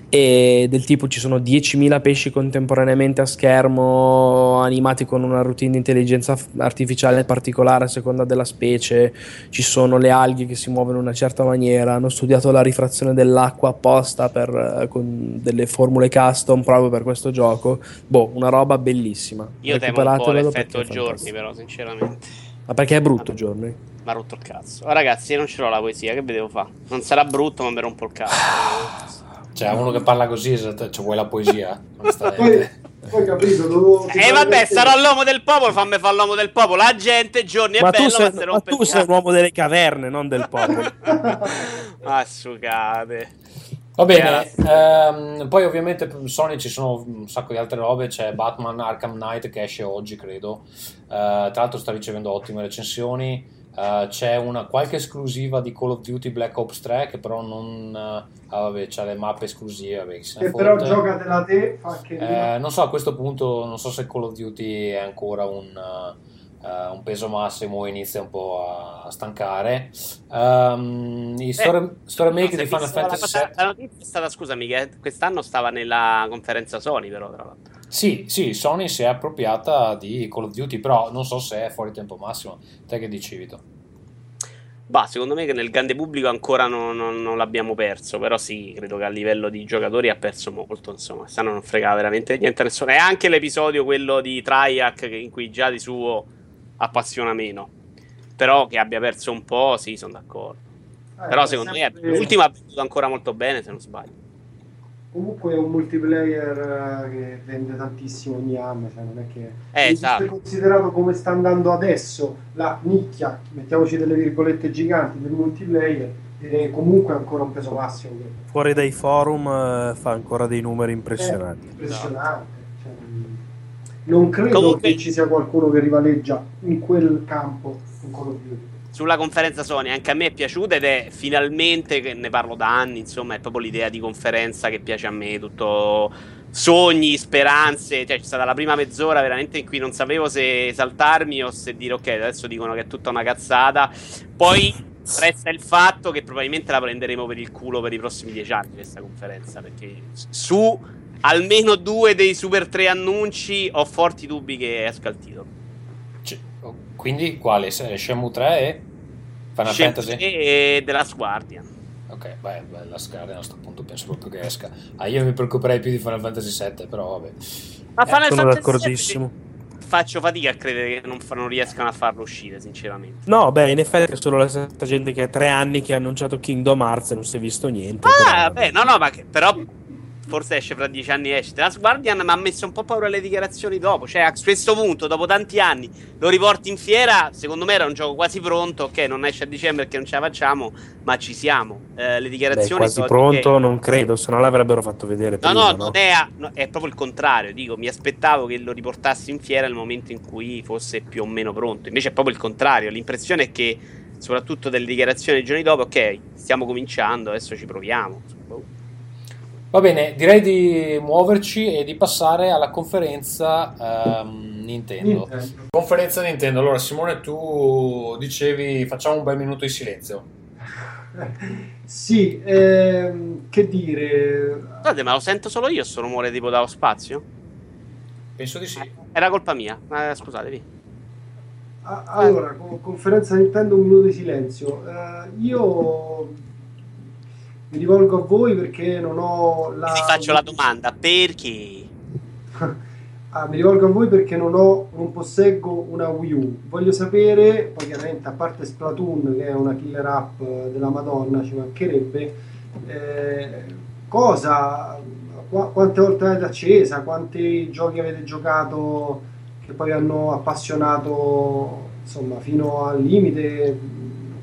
E 0.08 0.66
del 0.68 0.84
tipo 0.84 1.08
ci 1.08 1.20
sono 1.20 1.38
10.000 1.38 2.00
pesci 2.00 2.30
contemporaneamente 2.30 3.20
a 3.20 3.26
schermo, 3.26 4.60
animati 4.60 5.04
con 5.04 5.22
una 5.22 5.42
routine 5.42 5.72
di 5.72 5.76
intelligenza 5.78 6.36
artificiale 6.58 7.24
particolare 7.24 7.84
a 7.84 7.88
seconda 7.88 8.24
della 8.24 8.44
specie. 8.44 8.57
Ci 8.58 9.62
sono 9.62 9.96
le 9.96 10.10
alghe 10.10 10.46
che 10.46 10.54
si 10.54 10.70
muovono 10.70 10.96
in 10.98 11.04
una 11.04 11.12
certa 11.12 11.44
maniera. 11.44 11.94
Hanno 11.94 12.08
studiato 12.08 12.50
la 12.50 12.60
rifrazione 12.60 13.14
dell'acqua 13.14 13.70
apposta 13.70 14.28
per, 14.28 14.48
eh, 14.82 14.88
con 14.88 15.40
delle 15.40 15.66
formule 15.66 16.08
custom 16.08 16.62
proprio 16.62 16.90
per 16.90 17.02
questo 17.02 17.30
gioco. 17.30 17.78
Boh, 18.06 18.30
una 18.34 18.48
roba 18.48 18.78
bellissima. 18.78 19.48
Io 19.60 19.78
temo 19.78 20.00
un 20.00 20.16
po' 20.16 20.32
l'effetto 20.32 20.82
giorni, 20.84 21.32
però, 21.32 21.52
sinceramente. 21.54 22.18
Ma 22.66 22.74
perché 22.74 22.96
è 22.96 23.00
brutto 23.00 23.32
giorni? 23.32 23.66
Mi 23.66 23.74
ha 24.04 24.12
rotto 24.12 24.34
il 24.34 24.42
cazzo. 24.42 24.84
Oh, 24.84 24.92
ragazzi, 24.92 25.32
io 25.32 25.38
non 25.38 25.46
ce 25.46 25.62
l'ho 25.62 25.70
la 25.70 25.78
poesia, 25.80 26.12
che 26.12 26.22
vedevo 26.22 26.48
fa? 26.48 26.66
Non 26.88 27.00
sarà 27.00 27.24
brutto, 27.24 27.62
ma 27.62 27.70
mi 27.70 27.80
rompo 27.80 28.04
il 28.04 28.12
cazzo. 28.12 29.24
Cioè, 29.54 29.70
uno 29.70 29.90
che 29.90 30.02
parla 30.02 30.28
così, 30.28 30.56
cioè, 30.56 30.88
vuoi 30.98 31.16
la 31.16 31.24
poesia? 31.24 31.82
poi, 32.36 32.68
poi 33.08 33.24
capito, 33.24 33.66
dovevo... 33.66 34.06
E 34.08 34.28
eh, 34.28 34.32
vabbè, 34.32 34.66
sarò 34.66 35.00
l'uomo 35.00 35.24
del 35.24 35.42
popolo, 35.42 35.72
fammi 35.72 35.98
fare 35.98 36.14
l'uomo 36.14 36.34
del 36.34 36.50
popolo. 36.50 36.82
La 36.82 36.94
gente, 36.96 37.44
giorni 37.44 37.78
ma 37.80 37.88
è 37.88 37.90
bello, 37.90 38.10
sei, 38.10 38.32
ma, 38.32 38.44
ma 38.52 38.60
tu 38.60 38.82
sei 38.82 39.06
l'uomo 39.06 39.30
delle 39.30 39.52
caverne, 39.52 40.08
non 40.08 40.28
del 40.28 40.46
popolo. 40.48 40.90
Assugate. 42.04 43.36
Va 43.98 44.04
bene, 44.04 44.52
ehm, 44.64 45.48
poi 45.48 45.64
ovviamente 45.64 46.06
per 46.06 46.20
Sony 46.26 46.56
ci 46.56 46.68
sono 46.68 47.02
un 47.04 47.28
sacco 47.28 47.52
di 47.52 47.58
altre 47.58 47.80
robe, 47.80 48.06
c'è 48.06 48.32
Batman 48.32 48.78
Arkham 48.78 49.14
Knight 49.14 49.48
che 49.50 49.62
esce 49.62 49.82
oggi 49.82 50.14
credo, 50.14 50.62
uh, 51.06 51.08
tra 51.08 51.52
l'altro 51.52 51.80
sta 51.80 51.90
ricevendo 51.90 52.30
ottime 52.30 52.62
recensioni, 52.62 53.44
uh, 53.78 54.08
c'è 54.08 54.36
una 54.36 54.66
qualche 54.66 54.96
esclusiva 54.96 55.60
di 55.60 55.72
Call 55.72 55.90
of 55.90 56.00
Duty 56.00 56.30
Black 56.30 56.56
Ops 56.58 56.80
3 56.80 57.06
che 57.10 57.18
però 57.18 57.42
non... 57.42 57.92
Uh, 57.94 58.52
ah, 58.54 58.60
vabbè, 58.62 58.86
c'ha 58.88 59.04
le 59.04 59.14
mappe 59.14 59.44
esclusive, 59.44 59.98
vabbè, 59.98 60.18
che 60.20 60.50
però 60.50 60.76
giocatela 60.76 61.44
te, 61.44 61.78
che... 62.02 62.54
Eh, 62.54 62.58
non 62.58 62.70
so, 62.70 62.82
a 62.82 62.88
questo 62.88 63.14
punto 63.14 63.64
non 63.64 63.78
so 63.78 63.90
se 63.90 64.06
Call 64.06 64.24
of 64.24 64.34
Duty 64.34 64.88
è 64.88 64.98
ancora 64.98 65.44
un 65.44 66.16
Uh, 66.60 66.92
un 66.92 67.04
peso 67.04 67.28
massimo 67.28 67.86
inizia 67.86 68.20
un 68.20 68.30
po' 68.30 68.66
a, 68.66 69.02
a 69.04 69.10
stancare. 69.12 69.90
Um, 70.26 71.36
I 71.38 71.52
story, 71.52 71.88
story 72.04 72.32
make 72.32 72.56
di 72.56 72.66
Final 72.66 72.88
Fantasy 72.88 73.38
la, 73.38 73.46
cosa, 73.46 73.50
la 73.54 73.64
notizia 73.66 74.00
è 74.00 74.04
stata, 74.04 74.28
scusami, 74.28 74.66
che 74.66 74.90
quest'anno 74.98 75.40
stava 75.40 75.70
nella 75.70 76.26
conferenza 76.28 76.80
Sony, 76.80 77.10
però, 77.10 77.30
tra 77.30 77.44
l'altro. 77.44 77.77
Sì, 77.88 78.26
sì, 78.28 78.52
Sony 78.52 78.88
si 78.88 79.02
è 79.02 79.06
appropriata 79.06 79.94
di 79.94 80.28
Call 80.30 80.44
of 80.44 80.52
Duty, 80.52 80.78
però 80.78 81.10
non 81.10 81.24
so 81.24 81.38
se 81.38 81.66
è 81.66 81.70
fuori 81.70 81.90
tempo 81.90 82.16
massimo. 82.16 82.58
Te 82.86 82.98
che 82.98 83.08
dici, 83.08 83.36
Vito? 83.36 83.76
Bah, 84.86 85.06
secondo 85.06 85.34
me 85.34 85.44
che 85.44 85.52
nel 85.52 85.70
grande 85.70 85.94
pubblico 85.94 86.28
ancora 86.28 86.66
non, 86.66 86.96
non, 86.96 87.22
non, 87.22 87.36
l'abbiamo 87.36 87.74
perso, 87.74 88.18
però 88.18 88.38
sì, 88.38 88.72
credo 88.74 88.96
che 88.96 89.04
a 89.04 89.08
livello 89.08 89.50
di 89.50 89.64
giocatori 89.64 90.08
ha 90.08 90.16
perso 90.16 90.50
molto, 90.50 90.92
insomma, 90.92 91.20
quest'anno 91.20 91.50
non 91.50 91.62
fregava 91.62 91.96
veramente 91.96 92.38
niente 92.38 92.62
a 92.62 92.64
nessuno. 92.64 92.90
E 92.92 92.96
anche 92.96 93.28
l'episodio, 93.28 93.84
quello 93.84 94.20
di 94.20 94.40
Triac, 94.40 95.08
in 95.10 95.30
cui 95.30 95.50
già 95.50 95.70
di 95.70 95.78
suo 95.78 96.24
appassiona 96.76 97.32
meno. 97.32 97.68
Però 98.36 98.66
che 98.66 98.78
abbia 98.78 99.00
perso 99.00 99.32
un 99.32 99.44
po', 99.44 99.76
sì, 99.78 99.96
sono 99.96 100.12
d'accordo. 100.12 100.60
Eh, 101.20 101.28
Però 101.28 101.44
secondo 101.46 101.72
sempre... 101.72 102.00
me 102.00 102.16
l'ultima 102.16 102.44
ha 102.44 102.48
venuto 102.48 102.80
ancora 102.80 103.08
molto 103.08 103.34
bene, 103.34 103.62
se 103.62 103.70
non 103.70 103.80
sbaglio. 103.80 104.17
Comunque 105.10 105.54
è 105.54 105.56
un 105.56 105.70
multiplayer 105.70 107.06
eh, 107.06 107.10
che 107.10 107.40
vende 107.44 107.76
tantissimo 107.76 108.36
ogni 108.36 108.56
anno, 108.56 108.90
cioè 108.92 109.02
non 109.04 109.18
è 109.18 109.32
che 109.32 109.50
Eh, 109.72 109.90
esatto. 109.92 110.26
considerato 110.26 110.90
come 110.90 111.12
sta 111.14 111.30
andando 111.30 111.72
adesso 111.72 112.36
la 112.54 112.78
nicchia, 112.82 113.38
mettiamoci 113.52 113.96
delle 113.96 114.14
virgolette 114.14 114.70
giganti 114.70 115.18
del 115.20 115.32
multiplayer, 115.32 116.10
direi 116.38 116.70
comunque 116.70 117.14
è 117.14 117.16
ancora 117.16 117.42
un 117.44 117.52
peso 117.52 117.72
massimo 117.72 118.12
Fuori 118.44 118.72
dai 118.74 118.92
forum 118.92 119.46
eh, 119.46 119.94
fa 119.94 120.10
ancora 120.12 120.46
dei 120.46 120.60
numeri 120.60 120.92
impressionanti. 120.92 121.66
è 121.66 121.70
impressionante. 121.70 122.46
Cioè, 122.82 122.92
non 124.04 124.28
credo 124.30 124.54
Comunque- 124.60 124.90
che 124.90 124.96
ci 124.96 125.10
sia 125.12 125.26
qualcuno 125.26 125.70
che 125.70 125.80
rivaleggia 125.80 126.42
in 126.60 126.78
quel 126.80 127.24
campo 127.26 127.78
con 128.00 128.10
Call 128.12 128.28
of 128.28 128.36
Duty. 128.42 128.66
Sulla 128.98 129.16
conferenza 129.16 129.62
Sony 129.62 129.90
anche 129.90 130.10
a 130.10 130.14
me 130.14 130.26
è 130.26 130.32
piaciuta 130.32 130.74
ed 130.74 130.82
è 130.82 131.06
finalmente, 131.08 132.00
che 132.00 132.14
ne 132.14 132.30
parlo 132.30 132.56
da 132.56 132.80
anni, 132.80 132.98
insomma, 132.98 133.36
è 133.36 133.38
proprio 133.38 133.62
l'idea 133.62 133.88
di 133.88 134.00
conferenza 134.00 134.70
che 134.70 134.80
piace 134.80 135.06
a 135.06 135.12
me, 135.12 135.38
tutto 135.38 136.12
sogni, 136.50 137.16
speranze, 137.16 138.04
cioè 138.04 138.18
c'è 138.18 138.24
stata 138.24 138.44
la 138.44 138.54
prima 138.54 138.74
mezz'ora 138.74 139.20
veramente 139.20 139.56
in 139.56 139.66
cui 139.66 139.78
non 139.78 139.92
sapevo 139.92 140.28
se 140.28 140.66
esaltarmi 140.66 141.44
o 141.44 141.52
se 141.52 141.76
dire 141.76 141.92
ok, 141.92 142.08
adesso 142.08 142.48
dicono 142.48 142.74
che 142.74 142.80
è 142.80 142.86
tutta 142.88 143.10
una 143.10 143.22
cazzata, 143.22 143.88
poi 144.36 144.74
resta 145.20 145.48
il 145.50 145.60
fatto 145.60 146.10
che 146.10 146.24
probabilmente 146.24 146.72
la 146.72 146.80
prenderemo 146.80 147.24
per 147.24 147.38
il 147.38 147.52
culo 147.52 147.80
per 147.80 147.92
i 147.92 147.98
prossimi 147.98 148.32
dieci 148.32 148.52
anni 148.52 148.74
questa 148.74 149.00
conferenza, 149.00 149.60
perché 149.60 149.94
su 150.28 150.76
almeno 151.20 151.76
due 151.76 152.16
dei 152.16 152.34
super 152.34 152.66
tre 152.66 152.88
annunci 152.88 153.70
ho 153.72 153.84
forti 153.84 154.26
dubbi 154.26 154.56
che 154.56 154.86
esca 154.86 155.08
il 155.08 155.18
titolo. 155.18 155.57
Quindi 156.98 157.38
quale? 157.38 157.70
Shenmue 157.70 158.30
3 158.32 158.58
e 158.60 158.80
Final 159.54 159.72
Scelto 159.72 160.02
Fantasy? 160.02 160.24
e 160.24 160.82
The 160.84 160.92
Last 160.92 161.14
Guardian. 161.16 161.64
Ok, 162.08 162.34
beh, 162.40 162.62
beh, 162.68 162.84
la 162.86 162.98
Scarlet 162.98 163.30
a 163.30 163.34
questo 163.36 163.56
punto 163.56 163.84
penso 163.84 164.06
proprio 164.06 164.30
che 164.30 164.40
esca. 164.40 164.68
Ah, 164.96 165.06
io 165.06 165.24
mi 165.24 165.32
preoccuperei 165.32 165.78
più 165.78 165.92
di 165.92 165.98
Final 165.98 166.18
Fantasy 166.20 166.50
7, 166.50 166.86
però 166.86 167.18
vabbè. 167.18 167.32
Ma 167.94 168.04
Final 168.04 168.22
Sono 168.24 168.34
Fantasy 168.42 168.54
d'accordissimo. 168.54 169.30
VII 169.32 169.46
Faccio 169.86 170.20
fatica 170.20 170.50
a 170.50 170.54
credere 170.54 171.00
che 171.00 171.06
non, 171.06 171.18
non 171.34 171.48
riescano 171.48 171.88
a 171.88 171.92
farlo 171.92 172.22
uscire, 172.22 172.60
sinceramente. 172.60 173.28
No, 173.30 173.52
beh, 173.52 173.70
in 173.70 173.78
effetti 173.78 174.12
è 174.12 174.16
solo 174.16 174.36
la 174.38 174.48
stessa 174.48 174.84
gente 174.84 175.12
che 175.12 175.22
ha 175.22 175.28
tre 175.28 175.48
anni 175.48 175.80
che 175.80 175.94
ha 175.94 175.96
annunciato 175.96 176.40
Kingdom 176.40 176.80
Hearts 176.82 177.12
e 177.12 177.14
non 177.14 177.24
si 177.24 177.36
è 177.36 177.40
visto 177.40 177.68
niente. 177.68 178.06
Ah, 178.26 178.50
però- 178.50 178.52
beh, 178.52 178.70
no, 178.72 178.82
no, 178.82 178.98
ma 178.98 179.08
che- 179.10 179.24
però 179.30 179.54
forse 180.28 180.56
esce 180.56 180.74
fra 180.74 180.86
dieci 180.86 181.10
anni 181.10 181.32
esce. 181.32 181.52
The 181.54 181.62
Last 181.62 181.80
Guardian 181.80 182.18
mi 182.20 182.30
ha 182.30 182.36
messo 182.36 182.66
un 182.66 182.72
po' 182.72 182.84
paura 182.84 183.08
le 183.08 183.20
dichiarazioni 183.20 183.78
dopo. 183.78 184.06
Cioè, 184.06 184.20
a 184.22 184.32
questo 184.32 184.74
punto, 184.74 185.06
dopo 185.06 185.26
tanti 185.26 185.58
anni, 185.58 185.90
lo 186.18 186.28
riporti 186.28 186.68
in 186.68 186.76
fiera. 186.76 187.30
Secondo 187.32 187.64
me 187.64 187.72
era 187.72 187.86
un 187.86 187.94
gioco 187.94 188.14
quasi 188.14 188.40
pronto. 188.40 188.84
Ok, 188.84 188.98
non 189.08 189.24
esce 189.24 189.44
a 189.44 189.46
dicembre 189.46 189.84
perché 189.84 189.96
non 189.96 190.06
ce 190.06 190.16
la 190.16 190.20
facciamo, 190.22 190.72
ma 191.04 191.16
ci 191.16 191.34
siamo. 191.34 191.80
Eh, 191.96 192.20
le 192.20 192.22
Beh, 192.22 192.28
dichiarazioni 192.28 192.76
quasi 192.80 192.94
sono 192.94 193.06
pronto, 193.06 193.52
che- 193.54 193.58
non 193.58 193.78
credo, 193.78 194.14
se 194.16 194.30
no 194.30 194.38
l'avrebbero 194.38 194.82
fatto 194.82 195.06
vedere 195.06 195.38
No, 195.40 195.48
prima, 195.50 195.70
no, 195.72 195.76
non 195.76 195.90
è, 195.94 196.08
a- 196.10 196.30
no, 196.36 196.50
è 196.54 196.68
proprio 196.68 196.92
il 196.92 196.96
contrario. 196.96 197.52
Dico, 197.54 197.76
mi 197.76 197.88
aspettavo 197.88 198.46
che 198.46 198.58
lo 198.58 198.72
riportassi 198.72 199.30
in 199.30 199.40
fiera 199.40 199.66
nel 199.66 199.74
momento 199.74 200.12
in 200.12 200.20
cui 200.20 200.62
fosse 200.62 201.00
più 201.00 201.22
o 201.22 201.26
meno 201.26 201.52
pronto. 201.52 201.88
Invece 201.88 202.08
è 202.08 202.12
proprio 202.12 202.34
il 202.34 202.40
contrario. 202.40 202.90
L'impressione 202.90 203.44
è 203.44 203.52
che, 203.52 203.78
soprattutto 204.18 204.68
delle 204.68 204.84
dichiarazioni 204.86 205.38
dei 205.38 205.46
giorni 205.46 205.62
dopo, 205.62 205.82
ok, 205.82 206.18
stiamo 206.34 206.66
cominciando, 206.66 207.30
adesso 207.30 207.56
ci 207.56 207.64
proviamo. 207.64 208.22
Va 209.70 209.80
bene, 209.82 210.14
direi 210.16 210.40
di 210.40 210.98
muoverci 210.98 211.76
e 211.76 211.84
di 211.84 211.94
passare 211.94 212.50
alla 212.50 212.70
conferenza 212.70 213.74
ehm, 214.22 214.64
Nintendo. 214.64 215.28
Nintendo. 215.30 215.62
Conferenza 215.70 216.22
Nintendo. 216.22 216.60
Allora, 216.60 216.78
Simone, 216.78 217.20
tu 217.20 218.16
dicevi 218.18 218.86
facciamo 218.86 219.16
un 219.18 219.24
bel 219.24 219.36
minuto 219.36 219.64
di 219.64 219.68
silenzio. 219.70 220.24
Sì, 221.88 222.38
ehm, 222.44 223.48
che 223.48 223.66
dire, 223.66 224.60
Guardate, 224.60 225.02
ma 225.02 225.14
lo 225.14 225.20
sento 225.20 225.48
solo 225.48 225.68
io 225.70 225.82
sto 225.84 226.02
rumore 226.02 226.30
tipo 226.30 226.50
dallo 226.50 226.66
spazio? 226.66 227.22
Penso 228.36 228.58
di 228.58 228.66
sì. 228.66 228.78
Era 229.10 229.30
colpa 229.30 229.54
mia. 229.54 229.78
Eh, 229.90 230.14
scusatevi. 230.14 230.62
Allora, 231.80 232.52
con- 232.52 232.78
conferenza 232.82 233.36
Nintendo 233.36 233.74
un 233.76 233.80
minuto 233.80 234.02
di 234.02 234.12
silenzio. 234.12 234.82
Eh, 234.86 235.30
io 235.38 236.28
mi 237.70 237.78
rivolgo 237.78 238.22
a 238.22 238.26
voi 238.26 238.54
perché 238.54 238.98
non 238.98 239.18
ho 239.18 239.72
la. 239.76 239.92
Vi 239.92 240.00
faccio 240.06 240.32
la 240.32 240.42
domanda: 240.42 240.94
perché? 240.98 241.86
Ah, 243.30 243.46
mi 243.46 243.56
rivolgo 243.56 243.86
a 243.86 243.90
voi 243.90 244.08
perché 244.08 244.38
non 244.38 244.54
ho, 244.54 244.88
non 244.96 245.12
posseggo 245.12 245.86
una 245.90 246.08
Wii 246.08 246.32
U. 246.32 246.56
Voglio 246.66 246.92
sapere, 246.92 247.72
poi 247.76 247.86
chiaramente 247.86 248.26
a 248.26 248.30
parte 248.30 248.64
Splatoon 248.64 249.34
che 249.36 249.46
è 249.46 249.52
una 249.52 249.76
killer 249.76 250.06
app 250.06 250.40
della 250.40 250.88
Madonna, 250.88 251.44
ci 251.44 251.54
mancherebbe, 251.54 252.34
eh, 252.86 253.64
cosa, 254.08 254.98
qua- 255.50 255.68
quante 255.68 256.00
volte 256.00 256.24
l'avete 256.24 256.44
accesa, 256.46 257.02
quanti 257.02 257.70
giochi 257.70 258.00
avete 258.00 258.24
giocato 258.24 259.20
che 259.66 259.74
poi 259.74 259.92
hanno 259.92 260.32
appassionato 260.32 261.86
insomma 262.02 262.40
fino 262.40 262.86
al 262.86 263.02
limite, 263.02 263.78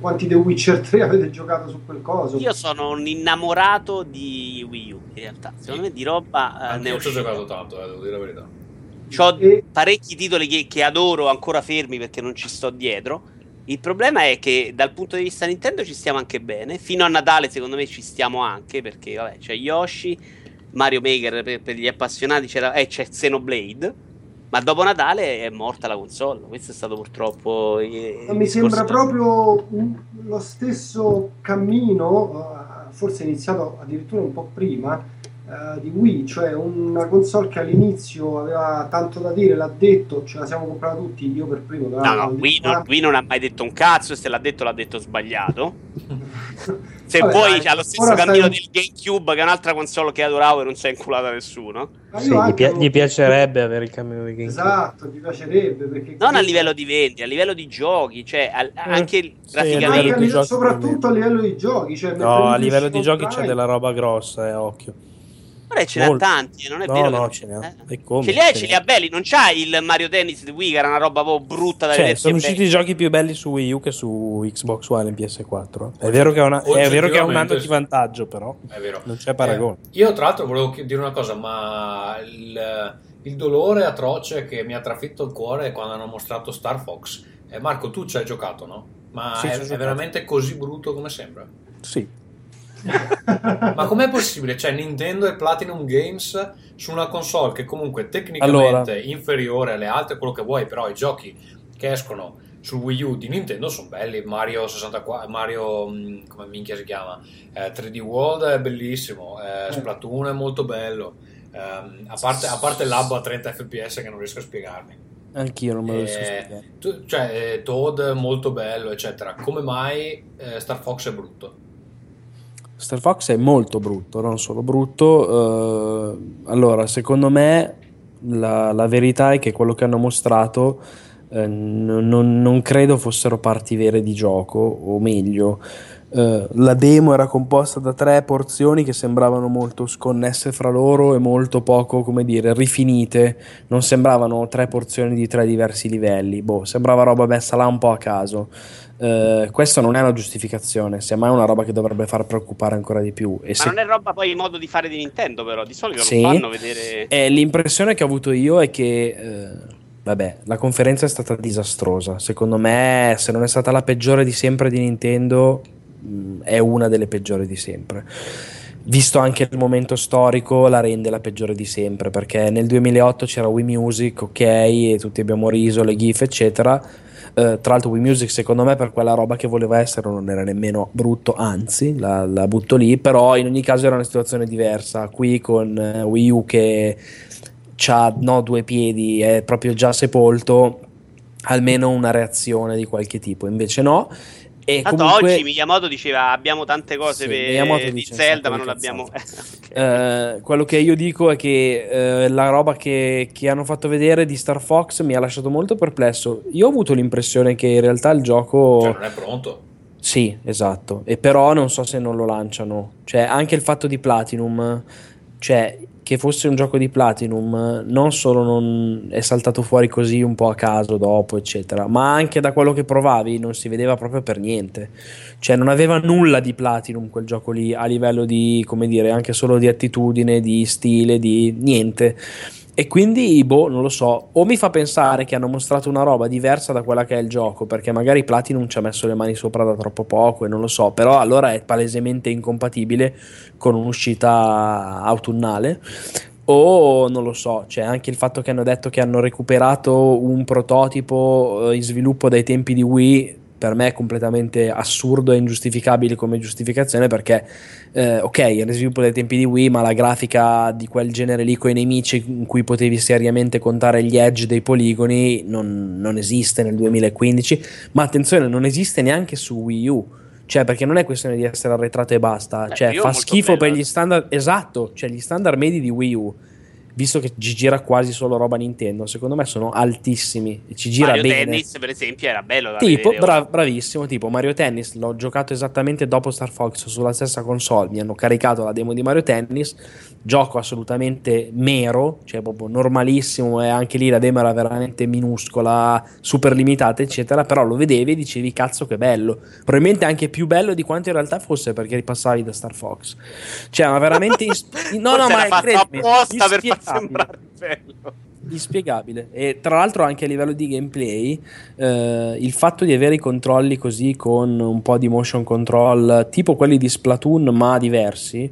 quanti 0.06 0.27
The 0.27 0.36
Witcher 0.36 0.82
3 0.82 1.02
avete 1.02 1.32
giocato 1.32 1.68
su 1.68 1.84
quel 1.84 2.03
coso? 2.03 2.38
Io 2.38 2.53
sono 2.53 2.91
un 2.91 3.07
innamorato 3.07 4.03
di 4.03 4.64
Wii 4.69 4.91
U. 4.91 5.02
In 5.15 5.22
realtà, 5.22 5.52
secondo 5.57 5.82
me 5.82 5.91
di 5.91 6.03
roba 6.03 6.61
eh, 6.61 6.65
Anche 6.73 6.84
ne 6.84 6.90
io 6.94 7.02
ci 7.02 7.07
ho 7.07 7.11
giocato 7.11 7.45
tanto, 7.45 7.82
eh, 7.82 7.88
devo 7.88 8.02
dire 8.02 8.11
la 8.11 8.18
verità. 8.19 8.48
Ho 9.18 9.38
E- 9.40 9.64
parecchi 9.72 10.15
titoli 10.15 10.45
che, 10.45 10.68
che 10.68 10.84
adoro 10.84 11.27
ancora 11.27 11.64
fermi 11.64 11.98
perché 11.98 12.22
non 12.22 12.36
ci 12.36 12.48
sto 12.48 12.69
dietro. 12.69 13.23
Il 13.65 13.80
problema 13.80 14.27
è 14.27 14.38
che 14.38 14.73
dal 14.76 14.91
punto 14.91 15.15
di 15.15 15.23
vista 15.23 15.48
Nintendo 15.48 15.84
ci 15.84 15.95
stiamo 15.95 16.19
anche 16.19 16.40
bene. 16.40 16.77
Fino 16.77 17.03
a 17.03 17.07
Natale, 17.07 17.49
secondo 17.49 17.76
me, 17.76 17.88
ci 17.88 18.03
stiamo 18.03 18.41
anche 18.41 18.84
perché 18.84 19.15
vabbè, 19.15 19.40
c'è 19.40 19.56
Yoshi, 19.56 20.15
Mario 20.73 21.02
Maker 21.02 21.41
per, 21.41 21.61
per 21.64 21.76
gli 21.76 21.88
appassionati, 21.88 22.45
c'era, 22.45 22.73
eh, 22.73 22.86
c'è 22.86 23.10
Xenoblade. 23.10 23.94
Ma 24.49 24.59
dopo 24.61 24.84
Natale 24.84 25.39
è 25.43 25.49
morta 25.49 25.88
la 25.88 25.95
console. 25.97 26.39
Questo 26.47 26.72
è 26.72 26.73
stato 26.73 26.95
purtroppo. 26.95 27.76
Ma 27.77 27.84
il 27.84 28.38
mi 28.38 28.47
sembra 28.47 28.84
del- 28.84 28.85
proprio 28.85 29.65
un- 29.69 29.95
lo 30.27 30.39
stesso 30.39 31.31
cammino, 31.41 32.31
eh, 32.89 32.93
forse 32.93 33.23
iniziato 33.23 33.77
addirittura 33.81 34.22
un 34.22 34.31
po' 34.31 34.49
prima, 34.53 35.03
eh, 35.47 35.80
di 35.81 35.89
Wii, 35.89 36.26
cioè 36.26 36.53
una 36.53 37.07
console 37.07 37.49
che 37.49 37.59
all'inizio 37.59 38.39
aveva 38.39 38.88
tanto 38.89 39.19
da 39.19 39.31
dire, 39.34 39.55
l'ha 39.55 39.72
detto, 39.76 40.23
ce 40.23 40.39
la 40.39 40.45
siamo 40.45 40.65
comprata 40.65 40.95
tutti, 40.95 41.30
io 41.31 41.45
per 41.47 41.61
primo. 41.61 41.88
No, 41.89 42.01
no, 42.13 42.26
Wii 42.39 42.59
non. 42.63 42.84
Wii 42.88 42.99
non 43.01 43.15
ha 43.15 43.22
mai 43.27 43.39
detto 43.39 43.63
un 43.63 43.73
cazzo. 43.73 44.13
E 44.13 44.15
se 44.15 44.30
l'ha 44.30 44.38
detto, 44.39 44.63
l'ha 44.63 44.72
detto 44.73 44.97
sbagliato. 44.99 45.73
Se 47.08 47.20
Vabbè, 47.20 47.32
poi 47.32 47.52
dai, 47.52 47.62
c'ha 47.62 47.76
lo 47.76 47.84
stesso 47.84 48.14
cammino 48.16 48.46
stai- 48.46 48.50
del 48.50 48.70
GameCube, 48.72 49.34
che 49.36 49.40
è 49.40 49.44
un'altra 49.44 49.74
console 49.74 50.12
che 50.12 50.24
adoravo 50.24 50.62
e 50.62 50.64
non 50.64 50.76
si 50.76 50.88
è 50.88 50.90
inculata 50.90 51.32
nessuno. 51.32 51.92
Sì, 52.18 52.30
gli, 52.30 52.34
lo- 52.34 52.78
gli 52.78 52.90
piacerebbe 52.90 53.62
avere 53.62 53.84
il 53.86 53.92
cammino 53.92 54.24
di 54.26 54.32
GameCube. 54.36 54.50
Esatto, 54.50 55.10
mi 55.12 55.20
piacerebbe 55.20 55.86
perché 55.86 56.16
Non 56.18 56.36
a 56.36 56.40
livello 56.40 56.74
di 56.74 56.86
vendi, 56.86 57.22
a 57.22 57.26
livello 57.28 57.54
di 57.54 57.68
giochi, 57.68 58.26
cioè 58.26 58.50
al- 58.54 58.72
anche 58.74 59.18
Eh, 59.18 59.36
sì, 59.46 59.58
Anche 59.58 59.70
graficamente. 59.78 60.14
a 60.14 60.18
livello 60.18 60.44
soprattutto 60.44 61.08
a 61.08 61.12
livello 61.12 61.42
di 61.42 61.58
giochi, 61.58 61.96
cioè 61.98 62.16
No, 62.16 62.48
a 62.48 62.56
livello 62.58 62.90
di 62.90 63.02
giochi 63.02 63.26
c'è 63.26 63.32
online- 63.34 63.48
della 63.48 63.66
roba 63.66 63.94
grossa, 63.94 64.48
eh, 64.48 64.54
occhio. 64.54 64.94
Ora 65.76 65.85
ce 65.85 65.99
n'ha 65.99 66.15
tanti, 66.18 66.65
eh, 66.65 66.69
non 66.69 66.81
è 66.81 66.85
No, 66.88 66.93
vero. 66.93 67.10
no, 67.10 67.30
ce 67.30 67.45
n'ha. 67.45 67.60
eh. 67.88 67.93
E 67.95 68.03
come? 68.03 68.23
Ce 68.23 68.31
li 68.31 68.39
hai, 68.39 68.53
Ce 68.56 68.65
li 68.65 68.73
ha 68.73 68.80
belli. 68.81 69.10
Non 69.10 69.22
c'ha 69.23 69.52
il 69.52 69.77
Mario 69.84 70.07
Tennis 70.10 70.43
di 70.43 70.52
Wii, 70.52 70.72
che 70.72 70.77
era 70.77 70.88
una 70.88 70.97
roba 70.97 71.22
proprio 71.23 71.45
brutta 71.45 71.85
da 71.88 71.91
Cioè, 71.93 72.02
vedere. 72.02 72.19
sono 72.19 72.35
usciti 72.38 72.68
giochi 72.69 72.95
più 72.95 73.10
belli 73.10 73.34
su 73.34 73.49
Wii 73.49 73.72
U 73.73 73.80
che 73.81 73.91
su 73.91 74.47
Xbox 74.52 74.88
One 74.89 75.10
e 75.10 75.14
PS4. 75.14 75.91
È 75.99 76.10
vero 76.10 76.31
che, 76.31 76.39
è 76.39 76.43
una- 76.43 76.64
è 76.64 76.89
vero 76.89 77.10
che 77.10 77.18
ha 77.19 77.23
un 77.23 77.35
anno 77.35 77.56
di 77.56 77.68
vantaggio, 77.68 78.26
però 78.27 78.56
È 78.69 78.80
vero. 78.80 79.02
non 79.03 79.18
c'è 79.18 79.34
paragone. 79.35 79.77
Eh, 79.84 79.88
io, 79.97 80.14
tra 80.14 80.26
l'altro, 80.26 80.45
volevo 80.45 80.73
dire 80.84 80.99
una 80.99 81.11
cosa, 81.11 81.34
ma 81.35 82.18
il, 82.26 82.97
il 83.23 83.35
dolore 83.35 83.84
atroce 83.85 84.45
che 84.45 84.64
mi 84.64 84.73
ha 84.73 84.80
trafitto 84.81 85.23
il 85.26 85.31
cuore 85.34 85.72
quando 85.72 85.93
hanno 85.93 86.06
mostrato 86.06 86.52
Star 86.52 86.81
Fox. 86.81 87.23
Eh, 87.49 87.60
Marco, 87.60 87.89
tu 87.89 88.06
ci 88.06 88.18
hai 88.18 88.26
giocato, 88.26 88.65
no? 88.65 88.88
Ma 89.11 89.35
Sì, 89.35 89.47
è, 89.47 89.57
è 89.60 89.77
veramente 89.77 90.26
così 90.26 90.56
brutto 90.56 90.93
come 90.93 91.10
sembra? 91.10 91.45
Sì. 91.81 92.07
Ma 92.86 93.86
com'è 93.86 94.10
possibile? 94.10 94.56
Cioè, 94.57 94.72
Nintendo 94.72 95.26
e 95.28 95.36
Platinum 95.36 95.86
Games 95.86 96.52
su 96.76 96.91
una 96.91 97.07
console 97.07 97.53
che 97.53 97.66
comunque 97.66 98.10
tecnicamente 98.10 98.68
Allora. 98.68 98.98
inferiore 98.99 99.74
alle 99.74 99.88
altre, 99.88 100.18
quello 100.18 100.34
che 100.34 100.44
vuoi, 100.44 100.66
però 100.66 100.88
i 100.90 100.94
giochi 100.94 101.36
che 101.78 101.91
escono 101.91 102.38
sul 102.62 102.80
Wii 102.82 103.02
U 103.03 103.16
di 103.18 103.28
Nintendo 103.30 103.70
sono 103.70 103.90
belli. 103.90 104.22
Mario 104.24 104.68
64, 104.68 105.30
Mario, 105.30 105.88
mh, 105.88 106.28
come 106.28 106.48
minchia 106.48 106.76
si 106.76 106.84
chiama? 106.84 107.20
Eh, 107.53 107.72
3D 107.72 107.99
World 107.99 108.44
è 108.44 108.60
bellissimo, 108.60 109.38
eh, 109.41 109.72
Splatoon 109.72 110.28
è 110.28 110.32
molto 110.32 110.64
bello. 110.64 111.16
Ehm, 111.52 112.06
a, 112.07 112.18
parte, 112.20 112.48
a 112.48 112.57
parte 112.57 112.86
l'hub 112.86 113.12
a 113.12 113.22
30 113.22 113.52
fps 113.53 113.95
che 114.02 114.10
non 114.10 114.18
riesco 114.18 114.40
a 114.40 114.41
spiegarmi. 114.41 114.98
Anch'io 115.34 115.74
non 115.74 115.84
me 115.86 115.91
lo 115.91 115.98
riesco 115.99 116.18
a 116.18 116.22
Eh, 116.22 116.26
spiegare. 116.26 116.72
tu- 116.80 117.06
cioè, 117.06 117.53
eh, 117.53 117.62
Toad 117.64 118.14
molto 118.16 118.52
bello, 118.52 118.90
eccetera. 118.91 119.36
Come 119.36 119.62
mai 119.62 120.24
eh, 120.38 120.60
Star 120.60 120.80
Fox 120.82 121.10
è 121.10 121.14
brutto? 121.14 121.64
Star 122.77 122.99
Fox 122.99 123.31
è 123.31 123.38
molto 123.38 123.80
brutto, 123.80 124.22
non 124.22 124.38
solo 124.38 124.61
brutto. 124.61 126.14
eh, 126.14 126.18
allora, 126.45 126.88
secondo 126.88 127.30
me 127.30 127.76
la, 128.27 128.72
la 128.73 128.88
verità 128.88 129.31
è 129.34 129.39
che 129.39 129.52
quello 129.52 129.73
che 129.73 129.85
hanno 129.85 129.97
mostrato 129.97 130.80
eh, 131.30 131.47
non, 131.47 132.41
non- 132.41 132.61
credo 132.61 132.97
fossero 132.97 133.38
parti 133.39 133.76
vere 133.76 134.02
di 134.02 134.14
gioco, 134.14 134.60
o 134.60 134.99
meglio, 134.99 135.60
Eh, 136.15 136.47
la 136.53 136.76
demo 136.76 137.14
era 137.14 137.27
composta 137.27 137.81
da 137.81 137.91
tre 137.91 138.22
porzioni 138.23 138.85
che 138.85 138.93
sembravano 138.93 139.49
molto 139.49 139.85
sconnesse 139.85 140.53
fra 140.53 140.69
loro 140.69 141.14
e 141.14 141.18
molto 141.18 141.61
poco, 141.61 142.03
come 142.03 142.23
dire, 142.23 142.53
rifinite. 142.53 143.35
Non 143.68 143.81
sembravano 143.81 144.47
tre 144.47 144.68
porzioni 144.68 145.14
di 145.14 145.27
tre 145.27 145.45
diversi 145.45 145.89
livelli. 145.89 146.41
Boh, 146.41 146.64
sembrava 146.64 147.03
roba 147.03 147.26
messa 147.26 147.57
là 147.57 147.68
un 147.68 147.80
po' 147.80 147.91
a 147.91 147.97
caso. 147.97 148.47
Eh, 148.97 149.49
questo 149.51 149.81
non 149.81 149.95
è 149.95 149.99
una 149.99 150.13
giustificazione, 150.13 151.01
semmai 151.01 151.30
è 151.30 151.34
una 151.34 151.43
roba 151.45 151.63
che 151.63 151.73
dovrebbe 151.73 152.07
far 152.07 152.26
preoccupare 152.26 152.76
ancora 152.76 153.01
di 153.01 153.11
più. 153.11 153.38
E 153.43 153.49
Ma 153.49 153.53
se- 153.55 153.65
non 153.69 153.80
è 153.80 153.85
roba 153.85 154.13
poi 154.13 154.30
il 154.30 154.35
modo 154.38 154.57
di 154.57 154.67
fare 154.67 154.88
di 154.88 154.97
Nintendo, 154.97 155.43
però 155.43 155.65
di 155.65 155.73
solito 155.73 156.01
Sì. 156.03 156.22
non 156.22 156.34
fanno 156.34 156.49
vedere. 156.49 157.07
Eh, 157.07 157.30
l'impressione 157.30 157.93
che 157.93 158.03
ho 158.03 158.07
avuto 158.07 158.31
io 158.31 158.61
è 158.61 158.69
che, 158.69 159.15
eh, 159.17 159.49
vabbè, 160.03 160.38
la 160.43 160.57
conferenza 160.57 161.05
è 161.05 161.09
stata 161.09 161.35
disastrosa. 161.35 162.19
Secondo 162.19 162.57
me, 162.57 163.15
se 163.17 163.31
non 163.34 163.43
è 163.43 163.47
stata 163.47 163.72
la 163.72 163.81
peggiore 163.84 164.23
di 164.23 164.31
sempre 164.31 164.69
di 164.69 164.80
Nintendo, 164.80 165.61
mh, 165.99 166.43
è 166.43 166.59
una 166.59 166.88
delle 166.88 167.07
peggiori 167.07 167.45
di 167.47 167.57
sempre. 167.57 168.05
Visto 168.88 169.17
anche 169.19 169.47
il 169.51 169.57
momento 169.57 169.95
storico, 169.95 170.67
la 170.67 170.80
rende 170.80 171.09
la 171.09 171.19
peggiore 171.19 171.53
di 171.55 171.65
sempre. 171.65 172.11
Perché 172.11 172.49
nel 172.49 172.67
2008 172.67 173.26
c'era 173.26 173.47
Wii 173.47 173.63
Music, 173.65 174.22
ok, 174.22 174.39
e 174.39 174.97
tutti 174.99 175.19
abbiamo 175.19 175.49
riso, 175.49 175.84
le 175.84 175.95
GIF, 175.97 176.22
eccetera. 176.22 176.81
Eh, 177.38 177.60
tra 177.60 177.74
l'altro, 177.74 177.90
Wii 177.90 178.02
Music, 178.02 178.32
secondo 178.32 178.64
me, 178.64 178.78
per 178.78 178.94
quella 178.94 179.14
roba 179.14 179.36
che 179.36 179.48
voleva 179.48 179.78
essere, 179.78 180.10
non 180.10 180.30
era 180.30 180.44
nemmeno 180.44 180.88
brutto, 180.94 181.34
anzi, 181.34 181.99
la, 181.99 182.26
la 182.26 182.48
butto 182.48 182.78
lì. 182.78 182.98
Però, 182.98 183.36
in 183.36 183.48
ogni 183.48 183.62
caso, 183.62 183.86
era 183.86 183.95
una 183.95 184.06
situazione 184.06 184.45
diversa. 184.45 185.10
Qui 185.10 185.40
con 185.40 185.78
eh, 185.78 186.02
Wii 186.02 186.30
U 186.32 186.45
che 186.45 186.98
ha 187.88 188.16
no, 188.18 188.41
due 188.41 188.64
piedi, 188.64 189.22
è 189.22 189.41
proprio 189.41 189.74
già 189.74 189.91
sepolto, 189.91 190.80
almeno 191.48 191.90
una 191.90 192.12
reazione 192.12 192.78
di 192.78 192.86
qualche 192.86 193.20
tipo. 193.20 193.48
Invece, 193.48 193.82
no. 193.82 194.10
E 194.68 194.82
Tanto 194.82 195.04
comunque, 195.04 195.34
oggi 195.34 195.44
Miyamoto 195.44 195.88
diceva 195.88 196.32
abbiamo 196.32 196.66
tante 196.66 196.98
cose 196.98 197.26
Sì, 197.26 197.30
per- 197.30 197.94
di 197.94 198.02
Zelda, 198.02 198.50
ma 198.50 198.58
non 198.58 198.66
di 198.66 198.72
abbiamo. 198.72 199.08
Eh, 199.76 200.40
quello 200.42 200.64
che 200.64 200.78
io 200.78 200.96
dico 200.96 201.32
è 201.32 201.36
che 201.36 202.24
eh, 202.24 202.30
la 202.30 202.48
roba 202.48 202.78
che, 202.78 203.30
che 203.34 203.50
hanno 203.50 203.66
fatto 203.66 203.90
vedere 203.90 204.26
di 204.26 204.38
Star 204.38 204.62
Fox 204.62 205.02
mi 205.02 205.16
ha 205.16 205.20
lasciato 205.20 205.50
molto 205.50 205.76
perplesso. 205.76 206.44
Io 206.54 206.66
ho 206.66 206.70
avuto 206.70 206.94
l'impressione 206.94 207.56
che 207.56 207.68
in 207.68 207.82
realtà 207.82 208.10
il 208.12 208.22
gioco. 208.22 208.80
Cioè, 208.82 208.94
non 208.94 209.04
è 209.04 209.12
pronto. 209.12 209.62
Sì, 210.00 210.38
esatto. 210.46 211.02
E 211.04 211.18
però 211.18 211.52
non 211.52 211.70
so 211.70 211.84
se 211.84 212.00
non 212.00 212.16
lo 212.16 212.24
lanciano. 212.24 212.92
Cioè, 213.04 213.22
anche 213.24 213.56
il 213.56 213.62
fatto 213.62 213.86
di 213.86 214.00
Platinum, 214.00 214.82
cioè, 215.40 215.78
che 216.06 216.19
fosse 216.19 216.48
un 216.48 216.53
gioco 216.53 216.77
di 216.77 216.88
Platinum, 216.88 217.84
non 217.88 218.11
solo 218.11 218.44
non 218.44 219.07
è 219.10 219.22
saltato 219.22 219.64
fuori 219.64 219.88
così 219.88 220.22
un 220.22 220.36
po' 220.36 220.49
a 220.49 220.53
caso 220.53 220.98
dopo, 220.98 221.36
eccetera, 221.36 221.88
ma 221.88 222.14
anche 222.14 222.40
da 222.40 222.52
quello 222.52 222.73
che 222.73 222.84
provavi 222.84 223.40
non 223.40 223.56
si 223.56 223.69
vedeva 223.69 223.95
proprio 223.95 224.22
per 224.22 224.38
niente. 224.38 224.91
Cioè, 225.40 225.56
non 225.56 225.68
aveva 225.68 225.98
nulla 225.98 226.41
di 226.41 226.53
Platinum 226.53 227.10
quel 227.10 227.26
gioco 227.26 227.49
lì, 227.49 227.73
a 227.73 227.86
livello 227.86 228.23
di, 228.26 228.64
come 228.68 228.86
dire, 228.86 229.10
anche 229.10 229.34
solo 229.34 229.57
di 229.57 229.68
attitudine, 229.68 230.41
di 230.41 230.64
stile, 230.65 231.18
di 231.18 231.56
niente. 231.57 232.15
E 232.77 232.88
quindi, 232.88 233.41
boh, 233.45 233.69
non 233.69 233.81
lo 233.81 233.88
so. 233.88 234.30
O 234.34 234.43
mi 234.43 234.57
fa 234.57 234.69
pensare 234.69 235.23
che 235.23 235.34
hanno 235.34 235.47
mostrato 235.47 235.88
una 235.88 236.03
roba 236.03 236.27
diversa 236.27 236.73
da 236.73 236.84
quella 236.84 237.06
che 237.06 237.15
è 237.15 237.22
il 237.22 237.30
gioco, 237.30 237.65
perché 237.65 237.93
magari 237.93 238.26
Platinum 238.26 238.68
ci 238.68 238.77
ha 238.77 238.81
messo 238.81 239.07
le 239.07 239.14
mani 239.14 239.34
sopra 239.34 239.64
da 239.64 239.76
troppo 239.76 240.03
poco 240.03 240.43
e 240.43 240.49
non 240.49 240.60
lo 240.60 240.68
so, 240.68 240.91
però 240.91 241.19
allora 241.19 241.53
è 241.53 241.64
palesemente 241.64 242.30
incompatibile 242.30 243.15
con 243.57 243.76
un'uscita 243.76 245.02
autunnale. 245.03 245.80
O 246.47 247.07
non 247.07 247.23
lo 247.23 247.31
so, 247.31 247.64
c'è 247.68 247.81
anche 247.81 248.10
il 248.10 248.18
fatto 248.18 248.41
che 248.41 248.52
hanno 248.52 248.64
detto 248.64 248.89
che 248.89 248.99
hanno 248.99 249.22
recuperato 249.22 250.22
un 250.22 250.43
prototipo 250.43 251.69
eh, 251.72 251.76
in 251.76 251.81
sviluppo 251.81 252.27
dai 252.27 252.43
tempi 252.43 252.73
di 252.73 252.84
Wii. 252.84 253.43
Per 253.66 253.76
me 253.76 253.88
è 253.88 253.94
completamente 253.94 254.70
assurdo 254.70 255.32
e 255.32 255.38
ingiustificabile 255.38 256.16
come 256.16 256.38
giustificazione 256.38 257.08
perché, 257.08 257.44
eh, 257.94 258.20
ok, 258.20 258.38
in 258.38 258.72
sviluppo 258.72 259.02
dai 259.02 259.12
tempi 259.12 259.38
di 259.38 259.46
Wii, 259.46 259.70
ma 259.70 259.82
la 259.82 259.94
grafica 259.94 260.72
di 260.72 260.88
quel 260.88 261.12
genere 261.12 261.44
lì 261.44 261.56
con 261.56 261.72
i 261.72 261.74
nemici 261.74 262.24
in 262.28 262.46
cui 262.46 262.64
potevi 262.64 262.98
seriamente 262.98 263.58
contare 263.58 264.04
gli 264.04 264.18
edge 264.18 264.46
dei 264.46 264.62
poligoni 264.62 265.44
non, 265.48 266.00
non 266.00 266.18
esiste 266.18 266.62
nel 266.62 266.76
2015. 266.76 267.64
Ma 267.94 268.04
attenzione, 268.04 268.48
non 268.48 268.66
esiste 268.66 269.02
neanche 269.02 269.36
su 269.36 269.56
Wii 269.56 269.88
U. 269.88 270.08
Cioè, 270.46 270.64
perché 270.64 270.86
non 270.86 270.98
è 270.98 271.06
questione 271.06 271.36
di 271.36 271.44
essere 271.44 271.74
arretrato 271.74 272.14
e 272.14 272.20
basta. 272.20 272.68
Beh, 272.68 272.76
cioè, 272.76 272.94
io 272.94 273.02
fa 273.02 273.14
schifo 273.14 273.56
bella. 273.56 273.72
per 273.72 273.80
gli 273.80 273.84
standard. 273.84 274.28
Esatto, 274.30 274.92
cioè 274.94 275.10
gli 275.10 275.20
standard 275.20 275.58
medi 275.58 275.80
di 275.80 275.90
Wii 275.90 276.14
U. 276.14 276.36
Visto 276.97 277.19
che 277.19 277.34
ci 277.38 277.53
gira 277.55 277.81
quasi 277.81 278.13
solo 278.13 278.38
roba 278.38 278.55
Nintendo, 278.55 279.05
secondo 279.05 279.35
me 279.35 279.43
sono 279.43 279.69
altissimi. 279.69 280.63
Ci 280.76 280.89
gira 280.89 281.07
Mario 281.07 281.23
bene. 281.23 281.35
Tennis, 281.43 281.77
per 281.77 281.89
esempio, 281.89 282.30
era 282.30 282.41
bello 282.41 282.72
da 282.72 282.77
Tipo, 282.77 283.09
vedere. 283.09 283.26
bra- 283.26 283.43
bravissimo, 283.43 284.05
tipo 284.05 284.30
Mario 284.30 284.53
Tennis, 284.53 284.95
l'ho 284.95 285.13
giocato 285.17 285.51
esattamente 285.51 286.07
dopo 286.07 286.31
Star 286.31 286.49
Fox 286.49 286.85
sulla 286.88 287.11
stessa 287.11 287.41
console, 287.43 287.89
mi 287.89 287.99
hanno 287.99 288.15
caricato 288.15 288.63
la 288.63 288.72
demo 288.72 288.93
di 288.93 289.01
Mario 289.01 289.23
Tennis, 289.23 289.76
gioco 290.22 290.57
assolutamente 290.57 291.49
mero, 291.53 292.19
cioè 292.23 292.41
proprio 292.41 292.67
normalissimo 292.67 293.61
e 293.61 293.67
anche 293.67 293.97
lì 293.97 294.07
la 294.09 294.17
demo 294.19 294.39
era 294.39 294.53
veramente 294.53 295.05
minuscola, 295.05 296.01
super 296.22 296.53
limitata 296.55 297.01
eccetera, 297.03 297.43
però 297.43 297.63
lo 297.65 297.76
vedevi 297.76 298.13
e 298.13 298.15
dicevi 298.15 298.53
cazzo 298.53 298.88
che 298.88 298.97
bello, 298.97 299.39
probabilmente 299.65 300.05
anche 300.05 300.30
più 300.30 300.47
bello 300.47 300.73
di 300.73 300.81
quanto 300.84 301.09
in 301.09 301.15
realtà 301.15 301.39
fosse 301.39 301.73
perché 301.73 301.95
ripassavi 301.95 302.41
da 302.43 302.53
Star 302.53 302.73
Fox. 302.73 303.17
Cioè, 303.69 303.88
ma 303.88 303.99
veramente... 303.99 304.45
ins- 304.45 304.65
no, 304.93 305.17
no, 305.17 305.26
era 305.27 305.35
ma 305.38 305.45
fatto 305.47 305.61
credimi, 305.61 305.97
apposta 305.99 306.47
per 306.47 306.61
far 306.61 306.80
sembrare 306.98 307.38
bello. 307.57 308.14
inspiegabile 308.49 309.30
e 309.32 309.60
tra 309.62 309.78
l'altro 309.78 310.03
anche 310.03 310.26
a 310.26 310.28
livello 310.28 310.53
di 310.53 310.68
gameplay 310.68 311.40
eh, 311.76 312.38
il 312.40 312.52
fatto 312.52 312.86
di 312.86 312.94
avere 312.94 313.16
i 313.16 313.20
controlli 313.20 313.78
così 313.78 314.16
con 314.16 314.60
un 314.60 314.82
po' 314.82 314.98
di 314.98 315.07
motion 315.07 315.44
control 315.44 316.28
tipo 316.30 316.56
quelli 316.56 316.78
di 316.78 316.88
Splatoon 316.88 317.45
ma 317.56 317.78
diversi 317.78 318.52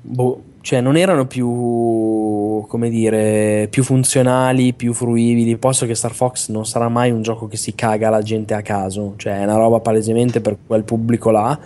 boh, 0.00 0.42
cioè 0.60 0.80
non 0.80 0.96
erano 0.96 1.26
più 1.26 2.64
come 2.66 2.88
dire 2.88 3.68
più 3.70 3.82
funzionali 3.82 4.72
più 4.72 4.92
fruibili. 4.92 5.56
Posto 5.56 5.86
che 5.86 5.94
Star 5.94 6.12
Fox 6.12 6.48
non 6.48 6.64
sarà 6.66 6.88
mai 6.88 7.10
un 7.10 7.22
gioco 7.22 7.46
che 7.46 7.56
si 7.56 7.74
caga 7.74 8.08
la 8.10 8.22
gente 8.22 8.54
a 8.54 8.62
caso. 8.62 9.14
Cioè 9.16 9.40
è 9.40 9.44
una 9.44 9.56
roba 9.56 9.80
palesemente 9.80 10.40
per 10.40 10.56
quel 10.66 10.84
pubblico 10.84 11.30
là 11.30 11.58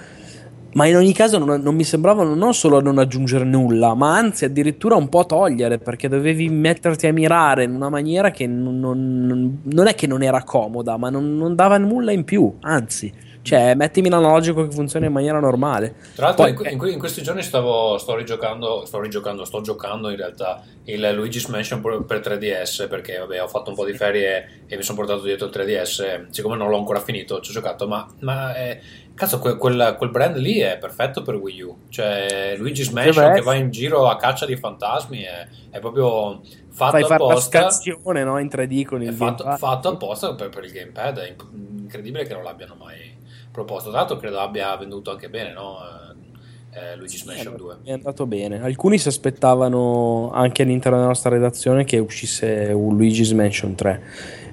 ma 0.75 0.87
in 0.87 0.97
ogni 0.97 1.13
caso 1.13 1.39
non, 1.39 1.61
non 1.61 1.75
mi 1.75 1.85
sembravano 1.85 2.35
non 2.35 2.55
solo 2.55 2.81
non 2.81 2.99
aggiungere 2.99 3.45
nulla, 3.45 3.95
ma 3.95 4.17
anzi 4.17 4.45
addirittura 4.45 4.97
un 4.97 5.09
po' 5.09 5.25
togliere, 5.27 5.79
perché 5.79 6.09
dovevi 6.09 6.49
metterti 6.49 7.07
a 7.07 7.13
mirare 7.13 7.65
in 7.65 7.75
una 7.75 7.89
maniera 7.89 8.31
che 8.31 8.47
non, 8.47 8.79
non- 8.79 9.61
non 9.63 9.87
è 9.87 9.95
che 9.95 10.07
non 10.07 10.23
era 10.23 10.43
comoda, 10.43 10.97
ma 10.97 11.11
non 11.11 11.55
dava 11.55 11.79
nulla 11.79 12.13
in 12.13 12.25
più, 12.25 12.53
anzi, 12.61 13.13
cioè 13.49 13.75
mettimi 13.75 14.09
l'analogico 14.09 14.67
che 14.67 14.73
funziona 14.73 15.07
in 15.07 15.13
maniera 15.13 15.41
normale. 15.41 15.95
Tra 16.15 16.27
l'altro, 16.27 16.45
Poi- 16.53 16.67
in, 16.67 16.73
in 16.73 16.79
que- 16.79 16.91
in 16.91 16.99
questi 16.99 17.23
giorni 17.23 17.43
stavo, 17.43 17.99
sto 17.99 18.15
rigiocando, 18.15 18.85
sto 18.85 19.01
rigiocando, 19.01 19.45
sto 19.45 19.61
giocando 19.61 20.11
in 20.11 20.17
realtà 20.17 20.63
il 20.85 21.11
Luigi's 21.15 21.47
Mansion 21.47 21.81
per, 21.81 22.03
per 22.05 22.21
3DS 22.21 22.89
perché 22.89 23.19
vabbè, 23.19 23.43
ho 23.43 23.49
fatto 23.49 23.71
un 23.71 23.77
po' 23.77 23.85
di 23.85 23.93
ferie 23.95 24.63
e 24.67 24.77
mi 24.77 24.83
sono 24.83 24.99
portato 24.99 25.23
dietro 25.23 25.47
il 25.47 25.53
3DS. 25.55 26.27
Siccome 26.31 26.57
non 26.57 26.69
l'ho 26.71 26.79
ancora 26.79 27.01
finito, 27.01 27.41
ci 27.41 27.51
ho 27.51 27.55
giocato, 27.55 27.87
ma, 27.89 28.07
ma 28.21 28.55
eh, 28.57 28.81
cazzo, 29.15 29.39
que- 29.39 29.57
quel, 29.57 29.95
quel 29.99 30.11
brand 30.11 30.37
lì 30.37 30.59
è 30.59 30.79
perfetto 30.79 31.23
per 31.23 31.35
Wii 31.37 31.61
U. 31.63 31.77
Cioè, 31.89 32.55
Luigi's 32.59 32.89
Mansion 32.91 33.33
che 33.35 33.43
va 33.43 33.55
in 33.55 33.71
giro 33.71 34.09
a 34.09 34.17
caccia 34.17 34.47
di 34.47 34.57
fantasmi 34.57 35.23
è, 35.23 35.47
è 35.71 35.79
proprio 35.81 36.41
fatto 36.71 36.93
Fai 36.99 37.03
apposta. 37.03 37.59
scansione 37.71 38.23
no, 38.23 38.39
in 38.39 38.47
3D 38.47 38.85
con 38.85 39.03
il 39.03 39.13
fatto, 39.13 39.45
fatto 39.57 39.89
apposta 39.89 40.35
per, 40.35 40.49
per 40.49 40.63
il 40.65 40.71
gamepad, 40.71 41.19
è 41.19 41.29
inc- 41.29 41.47
incredibile 41.81 42.25
che 42.25 42.35
non 42.35 42.45
l'abbiano 42.45 42.77
mai 42.79 43.17
proposto. 43.59 43.91
Tra 43.91 43.99
l'altro 43.99 44.17
credo 44.19 44.39
abbia 44.39 44.77
venduto 44.77 45.11
anche 45.11 45.29
bene, 45.29 45.53
no? 45.53 45.79
Eh, 46.73 46.79
eh, 46.79 46.97
Luigi's 46.97 47.25
Mansion 47.25 47.57
2. 47.57 47.77
È 47.83 47.93
andato 47.93 48.27
bene. 48.27 48.63
Alcuni 48.63 48.99
si 48.99 49.09
aspettavano 49.09 50.31
anche 50.33 50.63
all'interno 50.63 50.97
della 50.97 51.09
nostra 51.09 51.31
redazione 51.31 51.85
che 51.85 51.99
uscisse 51.99 52.71
un 52.73 52.97
Luigi's 52.97 53.33
Mansion 53.33 53.75
3 53.75 54.03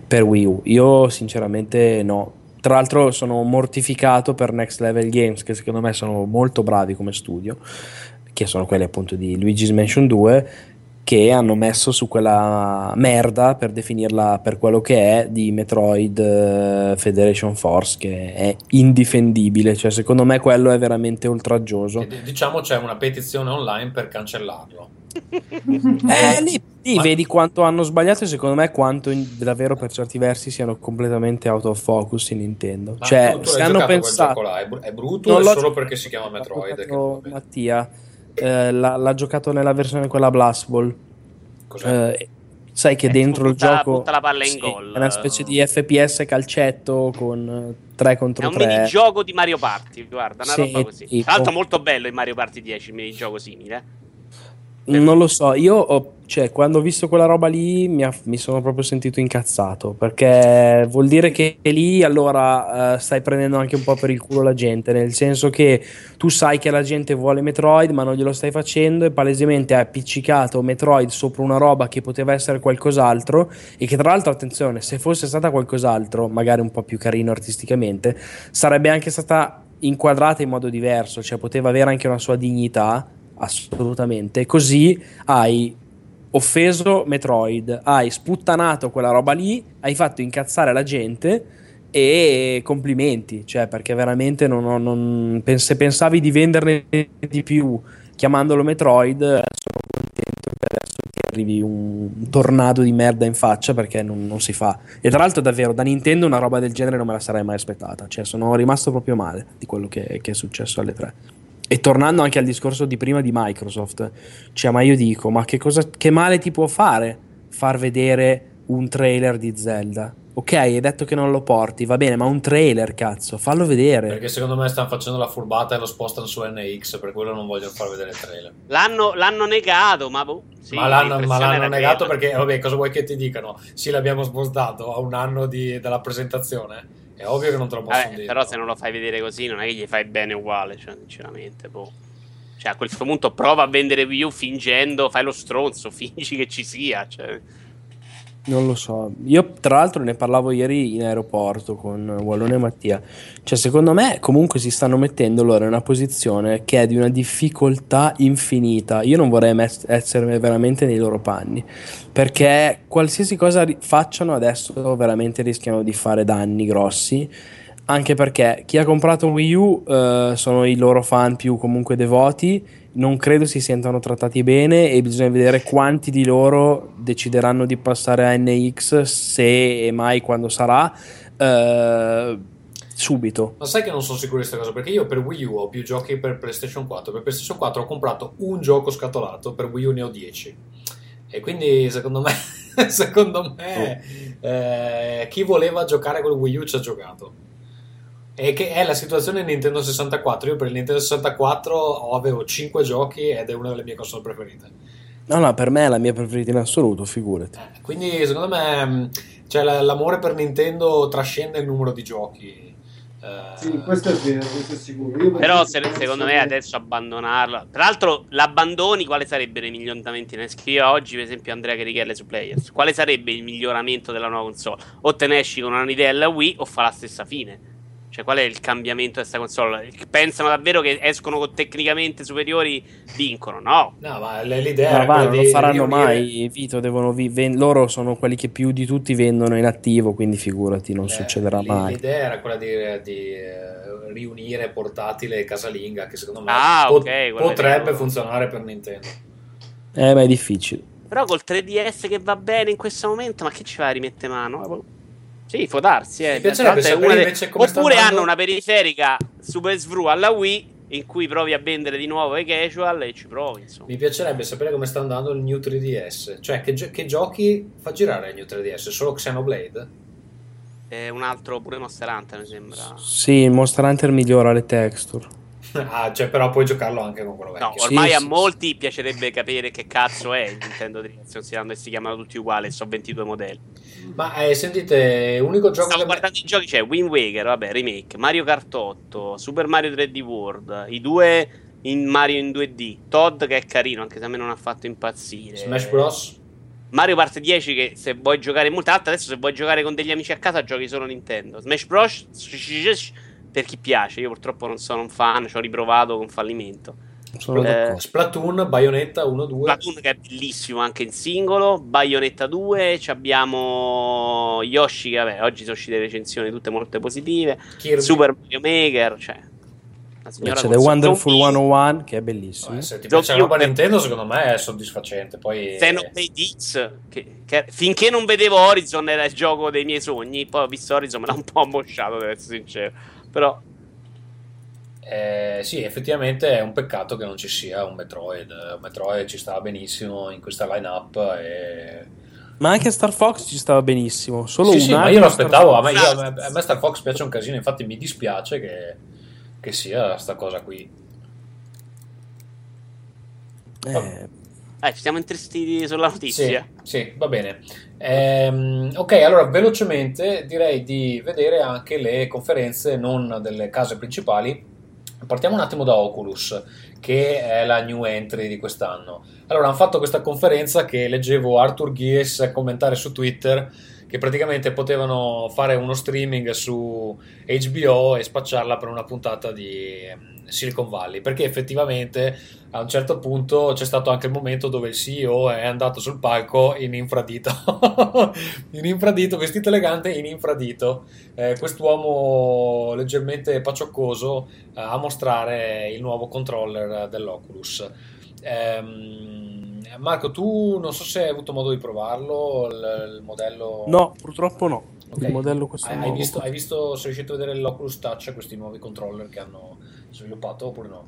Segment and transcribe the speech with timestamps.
[0.07, 0.61] per Wii U.
[0.65, 2.43] Io sinceramente no.
[2.61, 7.13] Tra l'altro sono mortificato per Next Level Games che secondo me sono molto bravi come
[7.13, 7.57] studio,
[8.33, 10.49] che sono quelli appunto di Luigi's Mansion 2
[11.05, 16.95] che hanno messo su quella merda per definirla per quello che è di Metroid eh,
[16.97, 22.01] Federation Force che è indifendibile, cioè secondo me quello è veramente oltraggioso.
[22.01, 24.89] E diciamo c'è una petizione online per cancellarlo.
[25.65, 29.91] Eh, lì, lì Ma- vedi quanto hanno sbagliato e secondo me quanto in- davvero per
[29.91, 32.97] certi versi siano completamente out of focus in Nintendo.
[32.99, 34.41] Ma cioè, tu, tu se hanno pensato...
[34.41, 36.85] là, è, br- è brutto Non o è solo perché si chiama Metroid?
[37.29, 37.89] Mattia
[38.35, 40.93] eh, l'ha, l'ha giocato nella versione quella Blast Ball.
[41.83, 42.29] Eh,
[42.71, 44.93] sai che Eh, dentro il butta- gioco butta la palla in sì, gol.
[44.93, 48.65] è una specie di FPS calcetto con 3 È contro un 3.
[48.67, 51.05] minigioco di Mario Party, guarda, una Sì, roba così.
[51.05, 51.23] tipo.
[51.23, 53.83] Tra l'altro molto bello in Mario Party 10, il minigioco simile.
[54.87, 58.37] Non lo so, io ho- cioè, quando ho visto quella roba lì mi, ha- mi
[58.37, 63.83] sono proprio sentito incazzato perché vuol dire che lì allora eh, stai prendendo anche un
[63.83, 65.81] po' per il culo la gente, nel senso che
[66.17, 69.81] tu sai che la gente vuole Metroid ma non glielo stai facendo e palesemente hai
[69.81, 74.99] appiccicato Metroid sopra una roba che poteva essere qualcos'altro e che tra l'altro attenzione, se
[74.99, 78.15] fosse stata qualcos'altro, magari un po' più carino artisticamente,
[78.51, 83.07] sarebbe anche stata inquadrata in modo diverso, cioè poteva avere anche una sua dignità
[83.37, 84.45] assolutamente.
[84.45, 85.75] Così hai
[86.31, 91.45] offeso Metroid, hai sputtanato quella roba lì, hai fatto incazzare la gente
[91.89, 96.85] e complimenti, cioè perché veramente non, non- pen- se pensavi di venderne
[97.19, 97.79] di più
[98.15, 104.03] chiamandolo Metroid, sono contento che adesso ti arrivi un tornado di merda in faccia perché
[104.03, 104.77] non, non si fa.
[104.99, 107.55] E tra l'altro davvero da Nintendo una roba del genere non me la sarei mai
[107.55, 111.13] aspettata, cioè sono rimasto proprio male di quello che, che è successo alle tre.
[111.67, 114.11] E tornando anche al discorso di prima di Microsoft,
[114.53, 117.17] cioè, ma io dico, ma che, cosa, che male ti può fare
[117.49, 120.13] far vedere un trailer di Zelda?
[120.37, 124.09] Ok, hai detto che non lo porti, va bene, ma un trailer, cazzo, fallo vedere.
[124.09, 127.47] Perché secondo me stanno facendo la furbata e lo spostano su NX, per quello non
[127.47, 128.53] vogliono far vedere il trailer.
[128.67, 132.19] L'hanno, l'hanno negato, ma boh, sì, ma l'hanno, ma l'hanno negato quella.
[132.19, 133.57] perché, vabbè, cosa vuoi che ti dicano?
[133.73, 137.03] Sì, l'abbiamo spostato a un anno di- dalla presentazione.
[137.15, 138.25] È ovvio che non te lo possono Vabbè, dire.
[138.27, 140.95] però se non lo fai vedere così non è che gli fai bene uguale, cioè,
[140.95, 141.91] sinceramente, boh.
[142.57, 146.47] Cioè, a quel punto prova a vendere Wii U fingendo, fai lo stronzo, fingi che
[146.47, 147.39] ci sia, cioè.
[148.47, 149.11] Non lo so.
[149.23, 153.01] Io, tra l'altro, ne parlavo ieri in aeroporto con Wallone e Mattia.
[153.41, 157.09] Cioè, secondo me, comunque si stanno mettendo loro in una posizione che è di una
[157.09, 159.01] difficoltà infinita.
[159.01, 161.63] Io non vorrei mes- essere veramente nei loro panni.
[162.11, 167.27] Perché qualsiasi cosa ri- facciano adesso, veramente rischiano di fare danni grossi.
[167.85, 172.63] Anche perché chi ha comprato Wii U eh, sono i loro fan più comunque devoti
[172.95, 178.25] non credo si sentano trattati bene e bisogna vedere quanti di loro decideranno di passare
[178.25, 180.93] a NX se e mai quando sarà
[181.37, 182.39] eh,
[182.93, 183.55] subito.
[183.57, 184.73] Ma sai che non sono sicuro di questa cosa?
[184.73, 187.11] Perché io per Wii U ho più giochi per PlayStation 4.
[187.11, 190.57] Per PlayStation 4 ho comprato un gioco scatolato, per Wii U ne ho 10.
[191.29, 192.31] E quindi secondo me,
[192.87, 197.43] secondo me eh, chi voleva giocare col Wii U ci ha giocato.
[198.37, 200.49] E che è la situazione Nintendo 64.
[200.49, 204.21] Io per il Nintendo 64 ho- avevo 5 giochi ed è una delle mie console
[204.23, 204.69] preferite.
[205.27, 207.57] No, no, per me è la mia preferita in assoluto, figurati.
[207.81, 209.09] Quindi secondo me mh,
[209.47, 212.73] cioè, la- l'amore per Nintendo trascende il numero di giochi.
[213.21, 215.23] Eh, Sì, questo è vero, questo è sicuro.
[215.23, 217.67] Io Però se- secondo me adesso abbandonarla.
[217.71, 220.35] Tra l'altro, l'abbandoni, quale sarebbero i miglioramenti?
[220.35, 222.71] Ne scriveva oggi, per esempio, Andrea Carichelle su Players.
[222.71, 224.81] Quale sarebbe il miglioramento della nuova console?
[225.01, 227.73] O te ne esci con un'idea alla Wii o fa la stessa fine.
[228.15, 229.89] Cioè, qual è il cambiamento di questa console?
[230.09, 232.81] Pensano davvero che escono con tecnicamente superiori,
[233.17, 233.59] vincono?
[233.59, 233.95] No.
[233.99, 237.27] No, ma l'idea Ma era va, non di lo faranno riunire- mai, Vito, devono vi-
[237.27, 241.09] ven- loro sono quelli che più di tutti vendono in attivo, quindi figurati, non Eh,
[241.09, 241.95] succederà l- mai.
[241.95, 242.67] L'idea era quella di,
[243.03, 248.47] di, eh, riunire portatile e casalinga, che secondo me Ah, pot- ok, quella potrebbe funzionare
[248.47, 249.07] per Nintendo.
[249.93, 250.81] Eh, ma è difficile.
[251.09, 254.31] Però col 3DS che va bene in questo momento, ma che ci va a rimettere
[254.31, 254.83] mano?
[255.55, 256.23] Sì, può darsi.
[256.23, 256.41] Eh.
[256.41, 261.53] De- invece come sta Oppure hanno una periferica Super Svru alla Wii in cui provi
[261.53, 263.87] a vendere di nuovo i casual e ci provi, insomma.
[263.87, 267.91] Mi piacerebbe sapere come sta andando il New 3DS, cioè che, gio- che giochi fa
[267.91, 270.03] girare il New 3DS, solo Xenoblade?
[270.87, 272.95] È un altro pure Monster Hunter, mi sembra.
[272.97, 275.27] Sì, il Monster Hunter migliora le texture.
[275.73, 277.67] ah, cioè però puoi giocarlo anche con quello vecchio.
[277.67, 281.73] No, ormai Sì, a sì, molti piacerebbe capire che cazzo è il Nintendo 3DS, considerando
[281.73, 283.59] che si chiamano tutti uguali, sono 22 modelli.
[284.13, 286.07] Ma eh, sentite, unico gioco Stavo che...
[286.07, 290.85] guardando i giochi, c'è Wind Waker, vabbè, remake, Mario Kart 8, Super Mario 3D World,
[290.89, 291.49] i due
[291.81, 294.85] in Mario in 2D, Todd che è carino, anche se a me non ha fatto
[294.85, 295.57] impazzire.
[295.57, 296.39] Smash Bros?
[296.89, 300.11] Mario Part 10 che se vuoi giocare molto alto, adesso se vuoi giocare con degli
[300.11, 301.59] amici a casa giochi solo Nintendo.
[301.59, 302.27] Smash Bros
[303.51, 306.95] per chi piace, io purtroppo non sono un fan, ci ho riprovato con fallimento.
[307.37, 307.95] Sono Eh.
[307.97, 309.63] Splatoon, Bayonetta 1-2.
[309.63, 315.63] Platoon che è bellissimo anche in singolo, Bayonetta 2, ci abbiamo Yoshi che vabbè, oggi
[315.63, 318.01] sono uscite recensioni tutte molto positive, Kirby.
[318.01, 319.39] Super Mario Maker, cioè
[320.23, 320.67] la C'è signora The.
[320.75, 322.77] Wonderful Zombie- 101 che è bellissimo.
[322.77, 325.37] Eh, se ti piace la roba Nintendo, secondo me è soddisfacente.
[325.37, 330.47] Poi Xenoblade X, che, che finché non vedevo Horizon era il gioco dei miei sogni,
[330.47, 332.91] poi ho visto Horizon me l'ha un po' ammosciato, devo essere sincero.
[333.31, 333.61] Però
[335.07, 338.49] Eh, sì, effettivamente è un peccato che non ci sia un Metroid.
[338.49, 342.05] Un Metroid ci stava benissimo in questa line-up e
[342.57, 344.47] Ma anche Star Fox ci stava benissimo.
[344.47, 345.75] Solo sì, un sì, ma io lo aspettavo.
[345.75, 347.55] A Fox- me, io- a me- a me Star Fox piace un casino.
[347.55, 348.95] Infatti, mi dispiace che,
[349.59, 350.89] che sia sta cosa qui.
[353.87, 354.27] Eh,
[354.81, 356.67] Eh, ci siamo intristiti sulla notizia.
[356.83, 357.59] Sì, sì, va bene.
[357.97, 364.73] Ehm, ok, allora velocemente direi di vedere anche le conferenze non delle case principali.
[365.25, 366.63] Partiamo un attimo da Oculus,
[366.99, 369.23] che è la new entry di quest'anno.
[369.47, 373.71] Allora, hanno fatto questa conferenza che leggevo Arthur Gies commentare su Twitter,
[374.07, 380.47] che praticamente potevano fare uno streaming su HBO e spacciarla per una puntata di ehm,
[380.47, 382.37] Silicon Valley, perché effettivamente
[382.71, 386.19] a un certo punto c'è stato anche il momento dove il CEO è andato sul
[386.19, 387.51] palco in infradito,
[388.71, 391.05] in infradito, vestito elegante in infradito,
[391.35, 397.89] Eh, quest'uomo leggermente pacioccoso eh, a mostrare il nuovo controller dell'Oculus.
[398.41, 403.83] Ehm, Marco, tu non so se hai avuto modo di provarlo, il, il modello...
[403.87, 404.83] No, purtroppo no.
[405.11, 405.21] Ok.
[405.21, 408.55] Il modello questo Hai, hai visto, hai visto, sei riuscito a vedere l'Oculus Touch, questi
[408.55, 409.77] nuovi controller che hanno
[410.09, 411.03] sviluppato oppure no?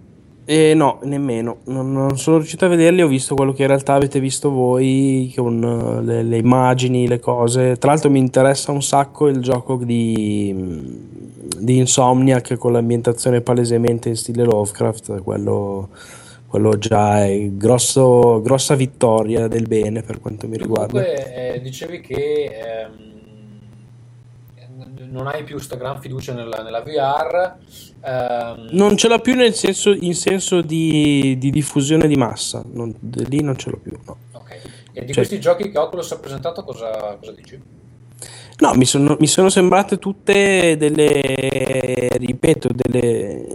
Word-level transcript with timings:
Eh, 0.50 0.74
no, 0.74 1.00
nemmeno. 1.04 1.58
Non, 1.66 1.92
non 1.92 2.18
sono 2.18 2.38
riuscito 2.38 2.64
a 2.64 2.70
vederli. 2.70 3.02
Ho 3.02 3.08
visto 3.08 3.36
quello 3.36 3.52
che 3.52 3.64
in 3.64 3.68
realtà 3.68 3.96
avete 3.96 4.22
visto 4.22 4.50
voi 4.50 5.34
con 5.36 5.62
eh, 5.62 6.02
le, 6.02 6.24
le 6.24 6.38
immagini, 6.38 7.06
le 7.06 7.20
cose. 7.20 7.76
Tra 7.76 7.92
l'altro, 7.92 8.10
mi 8.10 8.20
interessa 8.20 8.72
un 8.72 8.82
sacco 8.82 9.28
il 9.28 9.42
gioco 9.42 9.76
di, 9.76 10.56
di 11.60 11.76
Insomniac 11.76 12.56
con 12.56 12.72
l'ambientazione 12.72 13.42
palesemente 13.42 14.08
in 14.08 14.16
stile 14.16 14.46
Lovecraft. 14.46 15.22
Quello, 15.22 15.90
quello 16.48 16.78
già 16.78 17.26
è 17.26 17.50
grosso, 17.52 18.42
grossa 18.42 18.76
vittoria 18.76 19.48
del 19.48 19.68
bene 19.68 20.02
per 20.02 20.20
quanto 20.20 20.48
mi 20.48 20.58
riguarda. 20.58 20.92
Comunque 21.02 21.54
eh, 21.56 21.62
dicevi 21.62 22.00
che 22.02 22.44
ehm, 22.54 23.06
non 25.10 25.28
hai 25.28 25.44
più 25.44 25.58
sta 25.60 25.76
gran 25.76 26.00
fiducia 26.00 26.34
nella, 26.34 26.62
nella 26.64 26.82
VR. 26.82 27.56
ehm, 28.02 28.70
Non 28.72 28.96
ce 28.98 29.08
l'ho 29.08 29.20
più 29.20 29.36
nel 29.36 29.54
senso, 29.54 29.92
in 29.92 30.14
senso 30.16 30.62
di, 30.62 31.38
di 31.38 31.50
diffusione 31.50 32.08
di 32.08 32.16
massa. 32.16 32.64
Non- 32.72 32.96
lì 33.28 33.42
non 33.42 33.58
ce 33.58 33.70
l'ho 33.70 33.78
più. 33.78 33.92
No. 34.06 34.18
ok. 34.34 34.52
E 34.52 34.60
di 35.02 35.06
Cioè- 35.08 35.14
questi 35.14 35.40
giochi 35.40 35.70
che 35.70 35.78
Oculus 35.78 36.12
ha 36.12 36.20
presentato 36.20 36.64
cosa, 36.64 37.18
cosa 37.20 37.32
dici? 37.34 37.60
No, 38.60 38.74
mi 38.74 38.86
sono, 38.86 39.16
mi 39.20 39.28
sono 39.28 39.50
sembrate 39.50 40.00
tutte 40.00 40.76
delle, 40.78 42.10
ripeto, 42.18 42.70
delle, 42.74 43.46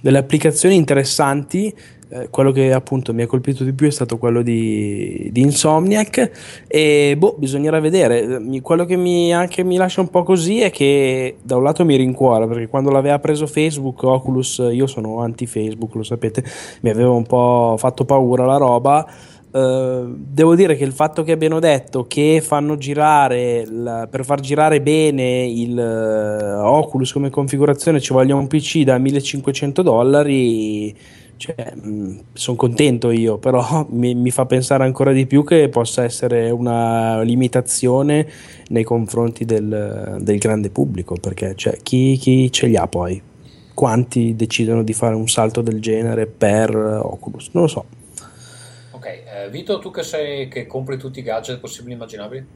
delle 0.00 0.18
applicazioni 0.18 0.74
interessanti. 0.76 1.74
Eh, 2.12 2.28
quello 2.28 2.50
che 2.50 2.72
appunto 2.72 3.14
mi 3.14 3.22
ha 3.22 3.26
colpito 3.28 3.62
di 3.62 3.72
più 3.72 3.86
è 3.86 3.90
stato 3.90 4.18
quello 4.18 4.42
di, 4.42 5.28
di 5.30 5.42
Insomniac 5.42 6.64
e 6.66 7.14
boh, 7.16 7.36
bisognerà 7.38 7.78
vedere. 7.78 8.40
Mi- 8.40 8.60
quello 8.60 8.84
che 8.84 8.96
mi, 8.96 9.32
anche 9.32 9.62
mi 9.62 9.76
lascia 9.76 10.00
un 10.00 10.08
po' 10.08 10.24
così 10.24 10.60
è 10.60 10.70
che 10.70 11.36
da 11.42 11.56
un 11.56 11.62
lato 11.62 11.84
mi 11.84 11.94
rincuora 11.94 12.48
perché 12.48 12.66
quando 12.66 12.90
l'aveva 12.90 13.20
preso 13.20 13.46
Facebook, 13.46 14.02
Oculus, 14.02 14.60
io 14.72 14.88
sono 14.88 15.20
anti-Facebook, 15.20 15.94
lo 15.94 16.02
sapete, 16.02 16.42
mi 16.80 16.90
aveva 16.90 17.10
un 17.10 17.26
po' 17.26 17.76
fatto 17.78 18.04
paura 18.04 18.44
la 18.44 18.56
roba. 18.56 19.06
Eh, 19.52 20.04
devo 20.16 20.54
dire 20.54 20.76
che 20.76 20.84
il 20.84 20.92
fatto 20.92 21.24
che 21.24 21.32
abbiano 21.32 21.58
detto 21.58 22.06
che 22.06 22.40
fanno 22.40 22.76
girare 22.76 23.66
la- 23.68 24.06
per 24.08 24.24
far 24.24 24.38
girare 24.38 24.80
bene 24.80 25.44
il 25.44 25.76
eh, 25.76 26.52
Oculus 26.54 27.12
come 27.12 27.30
configurazione 27.30 27.98
ci 27.98 28.12
vogliono 28.12 28.42
un 28.42 28.46
PC 28.46 28.82
da 28.82 28.96
1500 28.98 29.82
dollari 29.82 30.96
cioè, 31.36 31.72
sono 32.32 32.56
contento 32.56 33.10
io 33.10 33.38
però 33.38 33.86
mi, 33.90 34.14
mi 34.14 34.30
fa 34.30 34.46
pensare 34.46 34.84
ancora 34.84 35.10
di 35.10 35.26
più 35.26 35.42
che 35.42 35.68
possa 35.68 36.04
essere 36.04 36.50
una 36.50 37.20
limitazione 37.22 38.28
nei 38.68 38.84
confronti 38.84 39.44
del, 39.44 40.18
del 40.20 40.38
grande 40.38 40.70
pubblico 40.70 41.16
perché 41.20 41.54
cioè, 41.56 41.76
chi, 41.82 42.16
chi 42.18 42.52
ce 42.52 42.68
li 42.68 42.76
ha 42.76 42.86
poi? 42.86 43.20
Quanti 43.74 44.36
decidono 44.36 44.84
di 44.84 44.92
fare 44.92 45.16
un 45.16 45.26
salto 45.26 45.60
del 45.60 45.80
genere 45.80 46.26
per 46.26 46.76
Oculus? 46.76 47.48
Non 47.52 47.64
lo 47.64 47.68
so 47.68 47.84
Ok, 49.00 49.06
eh, 49.06 49.48
Vito, 49.48 49.78
tu 49.78 49.90
che 49.90 50.02
sei 50.02 50.46
che 50.48 50.66
compri 50.66 50.98
tutti 50.98 51.20
i 51.20 51.22
gadget 51.22 51.58
possibili 51.58 51.92
e 51.92 51.94
immaginabili? 51.96 52.46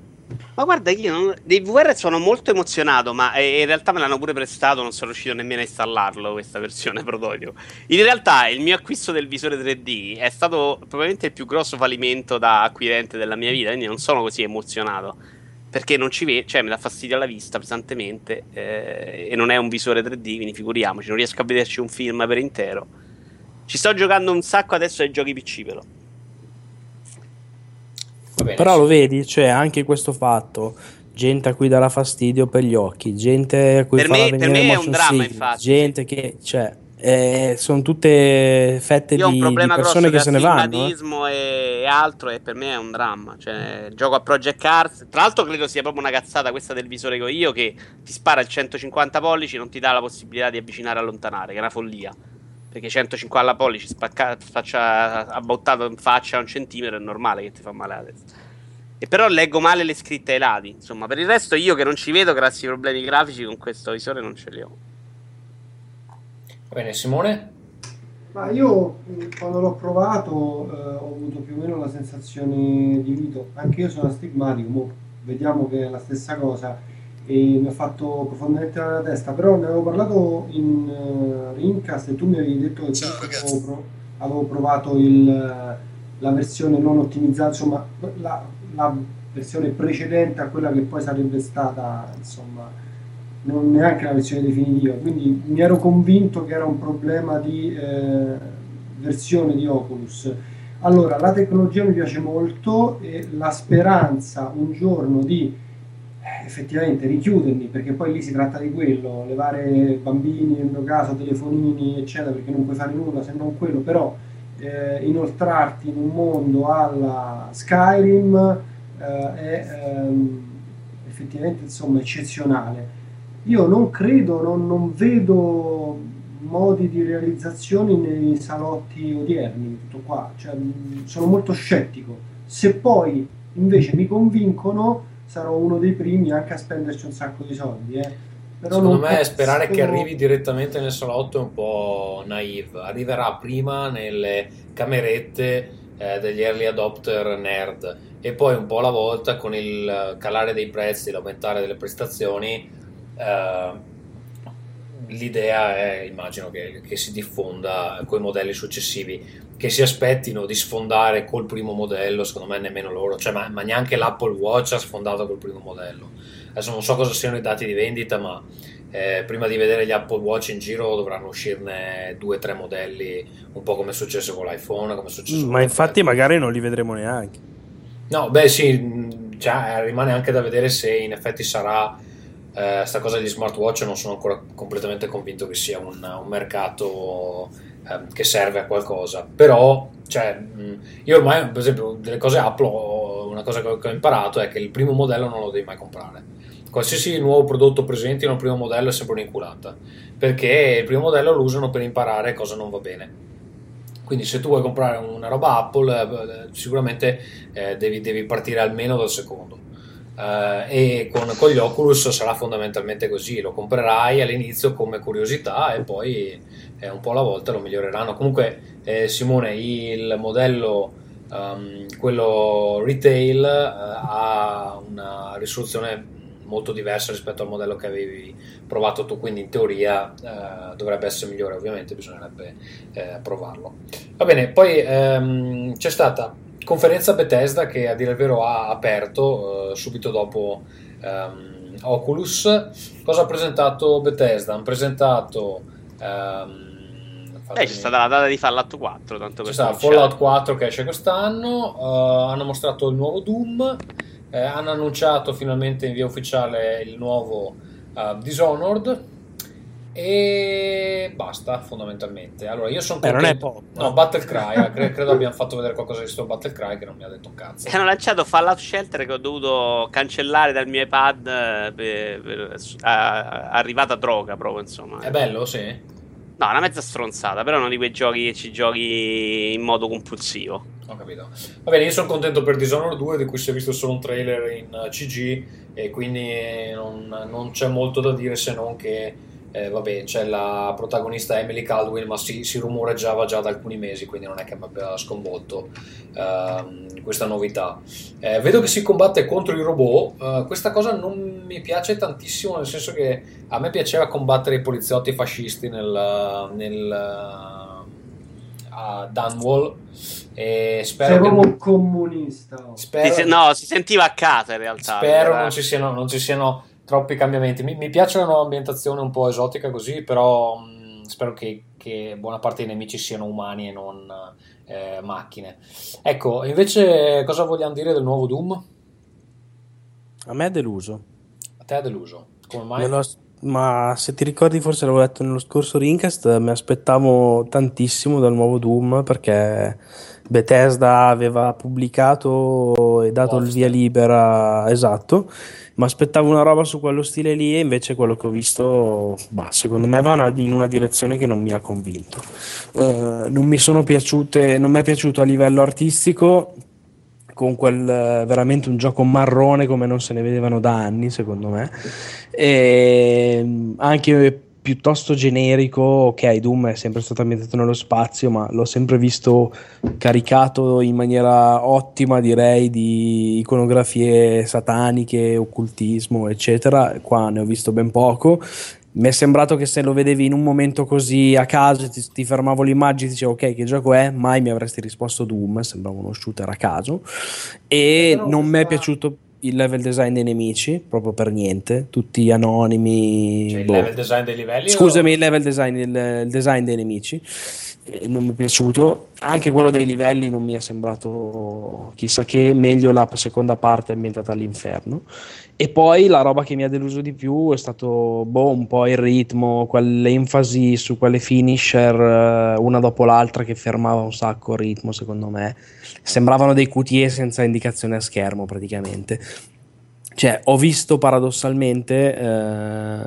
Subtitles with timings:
[0.56, 4.18] Ma guarda, io non- dei VR sono molto emozionato, ma eh, in realtà me l'hanno
[4.18, 7.54] pure prestato, non sono riuscito nemmeno a installarlo, questa versione prototipo.
[7.86, 12.36] In realtà il mio acquisto del visore 3D è stato probabilmente il più grosso fallimento
[12.36, 15.16] da acquirente della mia vita, quindi non sono così emozionato.
[15.70, 19.56] Perché non ci vedo, cioè mi dà fastidio alla vista pesantemente eh, e non è
[19.56, 22.86] un visore 3D, quindi figuriamoci, non riesco a vederci un film per intero.
[23.64, 25.80] Ci sto giocando un sacco adesso ai giochi PC però.
[28.42, 30.74] Però lo vedi, cioè anche questo fatto,
[31.12, 34.72] gente a cui darà fastidio per gli occhi, gente a cui Per me- per me
[34.72, 35.62] è un dramma, sickness, infatti.
[35.62, 40.60] gente che, cioè, eh, sono tutte fette Io di, di persone che se ne vanno.
[40.60, 40.64] eh.
[40.64, 43.36] astigmatismo e, e altro e per me è un dramma.
[43.38, 45.06] Cioè, gioco a Project Cars.
[45.10, 48.12] Tra l'altro credo sia proprio una cazzata questa del visore che ho io che ti
[48.12, 51.60] spara il 150 pollici non ti dà la possibilità di avvicinare e allontanare, che è
[51.60, 52.10] una follia.
[52.74, 57.62] Perché 150 pollici spacca, faccia abbottato in faccia a un centimetro è normale che ti
[57.62, 58.32] fa male la testa.
[58.98, 60.70] E però leggo male le scritte ai lati.
[60.70, 64.20] Insomma, per il resto io che non ci vedo grossi problemi grafici con questo visore
[64.20, 64.76] non ce li ho.
[66.08, 67.52] Va bene, Simone?
[68.32, 73.12] Ma io mh, quando l'ho provato eh, ho avuto più o meno la sensazione di
[73.12, 74.92] Vito, anche io sono astigmatico, mo
[75.22, 76.76] vediamo che è la stessa cosa
[77.26, 82.14] e mi ha fatto profondamente la testa, però ne avevo parlato in eh, Rincast e
[82.16, 83.84] tu mi avevi detto che comunque avevo, pro-
[84.18, 85.76] avevo provato il, eh,
[86.18, 87.84] la versione non ottimizzata, insomma
[88.20, 88.44] la,
[88.74, 88.94] la
[89.32, 92.68] versione precedente a quella che poi sarebbe stata, insomma,
[93.44, 98.36] non neanche la versione definitiva, quindi mi ero convinto che era un problema di eh,
[98.98, 100.30] versione di Oculus.
[100.80, 105.62] Allora, la tecnologia mi piace molto e la speranza un giorno di
[106.44, 111.98] effettivamente richiudermi, perché poi lì si tratta di quello, levare bambini, nel mio caso, telefonini,
[111.98, 114.14] eccetera, perché non puoi fare nulla se non quello, però
[114.58, 118.60] eh, inoltrarti in un mondo alla Skyrim
[118.98, 120.42] eh, è ehm,
[121.08, 123.02] effettivamente insomma eccezionale.
[123.44, 125.98] Io non credo, non, non vedo
[126.40, 130.54] modi di realizzazione nei salotti odierni, tutto qua, cioè,
[131.04, 132.16] sono molto scettico.
[132.46, 137.54] Se poi invece mi convincono, sarò uno dei primi anche a spenderci un sacco di
[137.54, 137.94] soldi.
[137.94, 138.32] Eh.
[138.60, 142.80] Però Secondo me penso- sperare che arrivi direttamente nel salotto è un po' naive.
[142.80, 149.36] Arriverà prima nelle camerette eh, degli early adopter nerd e poi un po' alla volta
[149.36, 152.70] con il calare dei prezzi, l'aumentare delle prestazioni.
[153.16, 153.92] eh,
[155.08, 159.42] l'idea è, immagino, che, che si diffonda con i modelli successivi.
[159.64, 163.62] Che si aspettino di sfondare col primo modello, secondo me nemmeno loro, cioè, ma, ma
[163.62, 166.10] neanche l'Apple Watch ha sfondato col primo modello.
[166.50, 168.42] Adesso non so cosa siano i dati di vendita, ma
[168.90, 173.26] eh, prima di vedere gli Apple Watch in giro dovranno uscirne due o tre modelli,
[173.54, 176.60] un po' come è successo con l'iPhone, come è successo Ma infatti magari non li
[176.60, 177.38] vedremo neanche.
[178.08, 181.96] No, beh sì, mh, cioè, rimane anche da vedere se in effetti sarà
[182.54, 187.72] eh, sta cosa degli smartwatch, non sono ancora completamente convinto che sia un, un mercato
[187.88, 192.66] ehm, che serve a qualcosa, però cioè, mh, io ormai per esempio delle cose Apple,
[193.28, 196.32] una cosa che ho, imparato è che il primo modello non lo devi mai comprare.
[196.70, 199.76] Qualsiasi nuovo prodotto presenti il primo modello è sempre un'inculata,
[200.18, 203.22] perché il primo modello lo usano per imparare cosa non va bene.
[204.04, 207.18] Quindi se tu vuoi comprare una roba Apple, eh, sicuramente
[207.52, 209.58] eh, devi, devi partire almeno dal secondo.
[210.16, 215.80] Eh, e con, con gli Oculus sarà fondamentalmente così, lo comprerai all'inizio come curiosità e
[215.80, 216.38] poi
[216.78, 218.14] eh, un po' alla volta lo miglioreranno.
[218.14, 220.92] Comunque eh, Simone, il modello,
[221.32, 226.12] ehm, quello retail, eh, ha una risoluzione
[226.44, 228.34] molto diversa rispetto al modello che avevi
[228.66, 232.54] provato tu, quindi in teoria eh, dovrebbe essere migliore, ovviamente bisognerebbe
[232.92, 233.74] eh, provarlo.
[234.16, 236.34] Va bene, poi ehm, c'è stata
[236.64, 240.62] conferenza Bethesda che a dire il vero ha aperto eh, subito dopo
[241.00, 243.02] ehm, Oculus.
[243.04, 244.54] Cosa ha presentato Bethesda?
[244.54, 245.62] Hanno presentato
[246.00, 246.63] ehm,
[247.52, 249.94] Eh, c'è stata la data di Fallout 4, tanto c'è per stato cominciare.
[249.94, 253.76] Fallout 4 che esce quest'anno, eh, hanno mostrato il nuovo Doom,
[254.30, 257.54] eh, hanno annunciato finalmente in via ufficiale il nuovo
[257.94, 259.04] eh, Dishonored
[259.96, 262.48] e basta fondamentalmente.
[262.48, 263.92] Allora io sono Beh, non è contento- poco, No.
[263.92, 267.08] Battlecry, eh, cre- credo abbiamo fatto vedere qualcosa di sto Battlecry che non mi ha
[267.08, 267.68] detto un cazzo.
[267.72, 271.22] Hanno lanciato Fallout Shelter che ho dovuto cancellare dal mio iPad
[271.74, 274.98] per, per- a- arrivata droga proprio insomma.
[275.00, 275.92] È bello, sì.
[276.36, 279.88] No, una mezza stronzata, però è uno di quei giochi che ci giochi in modo
[279.88, 280.64] compulsivo.
[280.86, 281.28] Ho capito.
[281.62, 284.00] Va bene, io sono contento per Dishonored 2 di cui si è visto solo un
[284.00, 285.44] trailer in eh, CG
[285.74, 289.14] e quindi non, non c'è molto da dire se non che
[289.56, 294.04] eh, vabbè, c'è la protagonista Emily Caldwell, ma si, si rumoreggiava già da alcuni mesi,
[294.04, 295.68] quindi non è che mi abbia sconvolto
[296.12, 297.80] ehm, questa novità.
[298.18, 302.56] Eh, vedo che si combatte contro i robot, eh, questa cosa non mi piace tantissimo,
[302.56, 306.92] nel senso che a me piaceva combattere i poliziotti fascisti nel, nel
[308.76, 309.76] a Dunwall
[310.34, 312.56] e spero Sei che proprio comunista.
[312.74, 314.96] spero, Si se- no, si sentiva a casa in realtà.
[314.96, 317.62] spero era- non, ci siano, non ci siano troppi cambiamenti.
[317.62, 322.16] Mi, mi piace la nuova ambientazione un po' esotica così, però mh, spero che, che
[322.18, 324.12] buona parte dei nemici siano umani e non
[324.64, 325.58] eh, macchine.
[326.02, 328.64] Ecco, invece cosa vogliamo dire del nuovo Doom?
[330.26, 331.02] A me è deluso.
[331.58, 332.28] A te è deluso.
[332.46, 332.88] Come mai?
[332.88, 333.02] Lo
[333.44, 338.58] ma se ti ricordi, forse l'avevo detto nello scorso Ringcast, mi aspettavo tantissimo dal nuovo
[338.58, 339.76] Doom perché
[340.28, 345.30] Bethesda aveva pubblicato e dato il via libera, esatto,
[345.74, 349.48] ma aspettavo una roba su quello stile lì e invece quello che ho visto, bah,
[349.50, 352.22] secondo me va in una direzione che non mi ha convinto.
[352.72, 356.54] Eh, non mi sono piaciute, non mi è piaciuto a livello artistico
[357.34, 361.48] con quel eh, veramente un gioco marrone come non se ne vedevano da anni, secondo
[361.48, 361.70] me.
[362.30, 368.64] E mm, anche piuttosto generico, ok, Doom è sempre stato ambientato nello spazio, ma l'ho
[368.64, 369.52] sempre visto
[369.98, 376.98] caricato in maniera ottima, direi, di iconografie sataniche, occultismo, eccetera.
[377.02, 378.40] Qua ne ho visto ben poco.
[378.92, 382.24] Mi è sembrato che se lo vedevi in un momento così a caso, ti, ti
[382.24, 384.10] fermavo l'immagine e dicevo ok, che gioco è?
[384.10, 387.02] Mai mi avresti risposto Doom, sembrava uno shooter a caso.
[387.68, 389.14] E non mi è piaciuto
[389.44, 393.48] il level design dei nemici, proprio per niente, tutti anonimi.
[393.50, 393.72] Cioè, il boh.
[393.72, 394.68] level design dei livelli?
[394.68, 397.20] Scusami, o- il level design, il, il design dei nemici
[397.84, 399.08] eh, non mi è piaciuto.
[399.20, 404.32] Anche quello dei livelli non mi è sembrato chissà che, meglio la seconda parte ambientata
[404.32, 405.02] all'inferno.
[405.56, 408.86] E poi la roba che mi ha deluso di più è stato boh, un po'
[408.88, 414.58] il ritmo, quell'enfasi su quelle finisher eh, una dopo l'altra che fermava un sacco il
[414.58, 415.54] ritmo, secondo me.
[416.04, 419.18] Sembravano dei QTE senza indicazione a schermo praticamente.
[420.14, 423.02] Cioè, ho visto paradossalmente eh,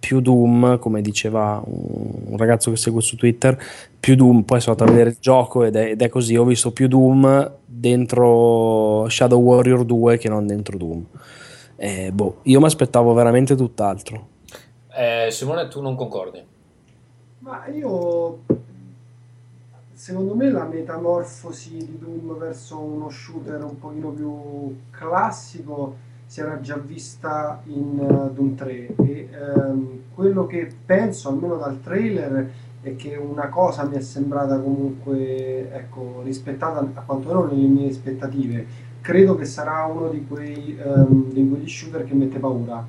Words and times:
più 0.00 0.20
Doom, 0.20 0.78
come 0.78 1.02
diceva 1.02 1.62
un 1.64 2.36
ragazzo 2.36 2.70
che 2.70 2.76
seguo 2.76 3.00
su 3.00 3.16
Twitter, 3.16 3.56
più 4.00 4.16
Doom, 4.16 4.42
poi 4.42 4.60
sono 4.60 4.72
andato 4.72 4.90
a 4.90 4.92
vedere 4.94 5.10
il 5.10 5.18
gioco 5.20 5.62
ed 5.62 5.76
è, 5.76 5.90
ed 5.90 6.02
è 6.02 6.08
così, 6.08 6.36
ho 6.36 6.44
visto 6.44 6.72
più 6.72 6.88
Doom 6.88 7.52
dentro 7.64 9.06
Shadow 9.08 9.40
Warrior 9.40 9.84
2 9.84 10.16
che 10.18 10.28
non 10.28 10.46
dentro 10.46 10.76
Doom. 10.76 11.04
Eh, 11.76 12.10
boh, 12.10 12.38
io 12.42 12.58
mi 12.58 12.66
aspettavo 12.66 13.12
veramente 13.12 13.54
tutt'altro. 13.54 14.28
Eh, 14.92 15.28
Simone, 15.30 15.68
tu 15.68 15.80
non 15.80 15.94
concordi? 15.94 16.42
Ma 17.38 17.66
io 17.68 18.40
secondo 20.10 20.34
me 20.34 20.50
la 20.50 20.64
metamorfosi 20.64 21.76
di 21.76 21.96
Doom 21.96 22.36
verso 22.36 22.80
uno 22.80 23.08
shooter 23.10 23.62
un 23.62 23.78
pochino 23.78 24.08
più 24.08 24.76
classico 24.90 26.08
si 26.26 26.40
era 26.40 26.60
già 26.60 26.76
vista 26.76 27.62
in 27.66 27.96
uh, 27.96 28.32
Doom 28.32 28.56
3 28.56 28.96
e 28.96 29.28
ehm, 29.30 30.00
quello 30.12 30.46
che 30.46 30.68
penso 30.84 31.28
almeno 31.28 31.56
dal 31.56 31.80
trailer 31.80 32.50
è 32.82 32.96
che 32.96 33.14
una 33.14 33.48
cosa 33.50 33.84
mi 33.84 33.94
è 33.94 34.00
sembrata 34.00 34.58
comunque 34.58 35.72
ecco, 35.72 36.22
rispettata 36.24 36.80
a 36.94 37.02
quanto 37.02 37.28
meno 37.28 37.44
nelle 37.44 37.68
mie 37.68 37.90
aspettative. 37.90 38.66
Credo 39.00 39.36
che 39.36 39.44
sarà 39.44 39.84
uno 39.84 40.08
di, 40.08 40.26
quei, 40.26 40.76
um, 40.82 41.30
di 41.30 41.48
quegli 41.48 41.68
shooter 41.68 42.04
che 42.04 42.14
mette 42.14 42.38
paura 42.40 42.84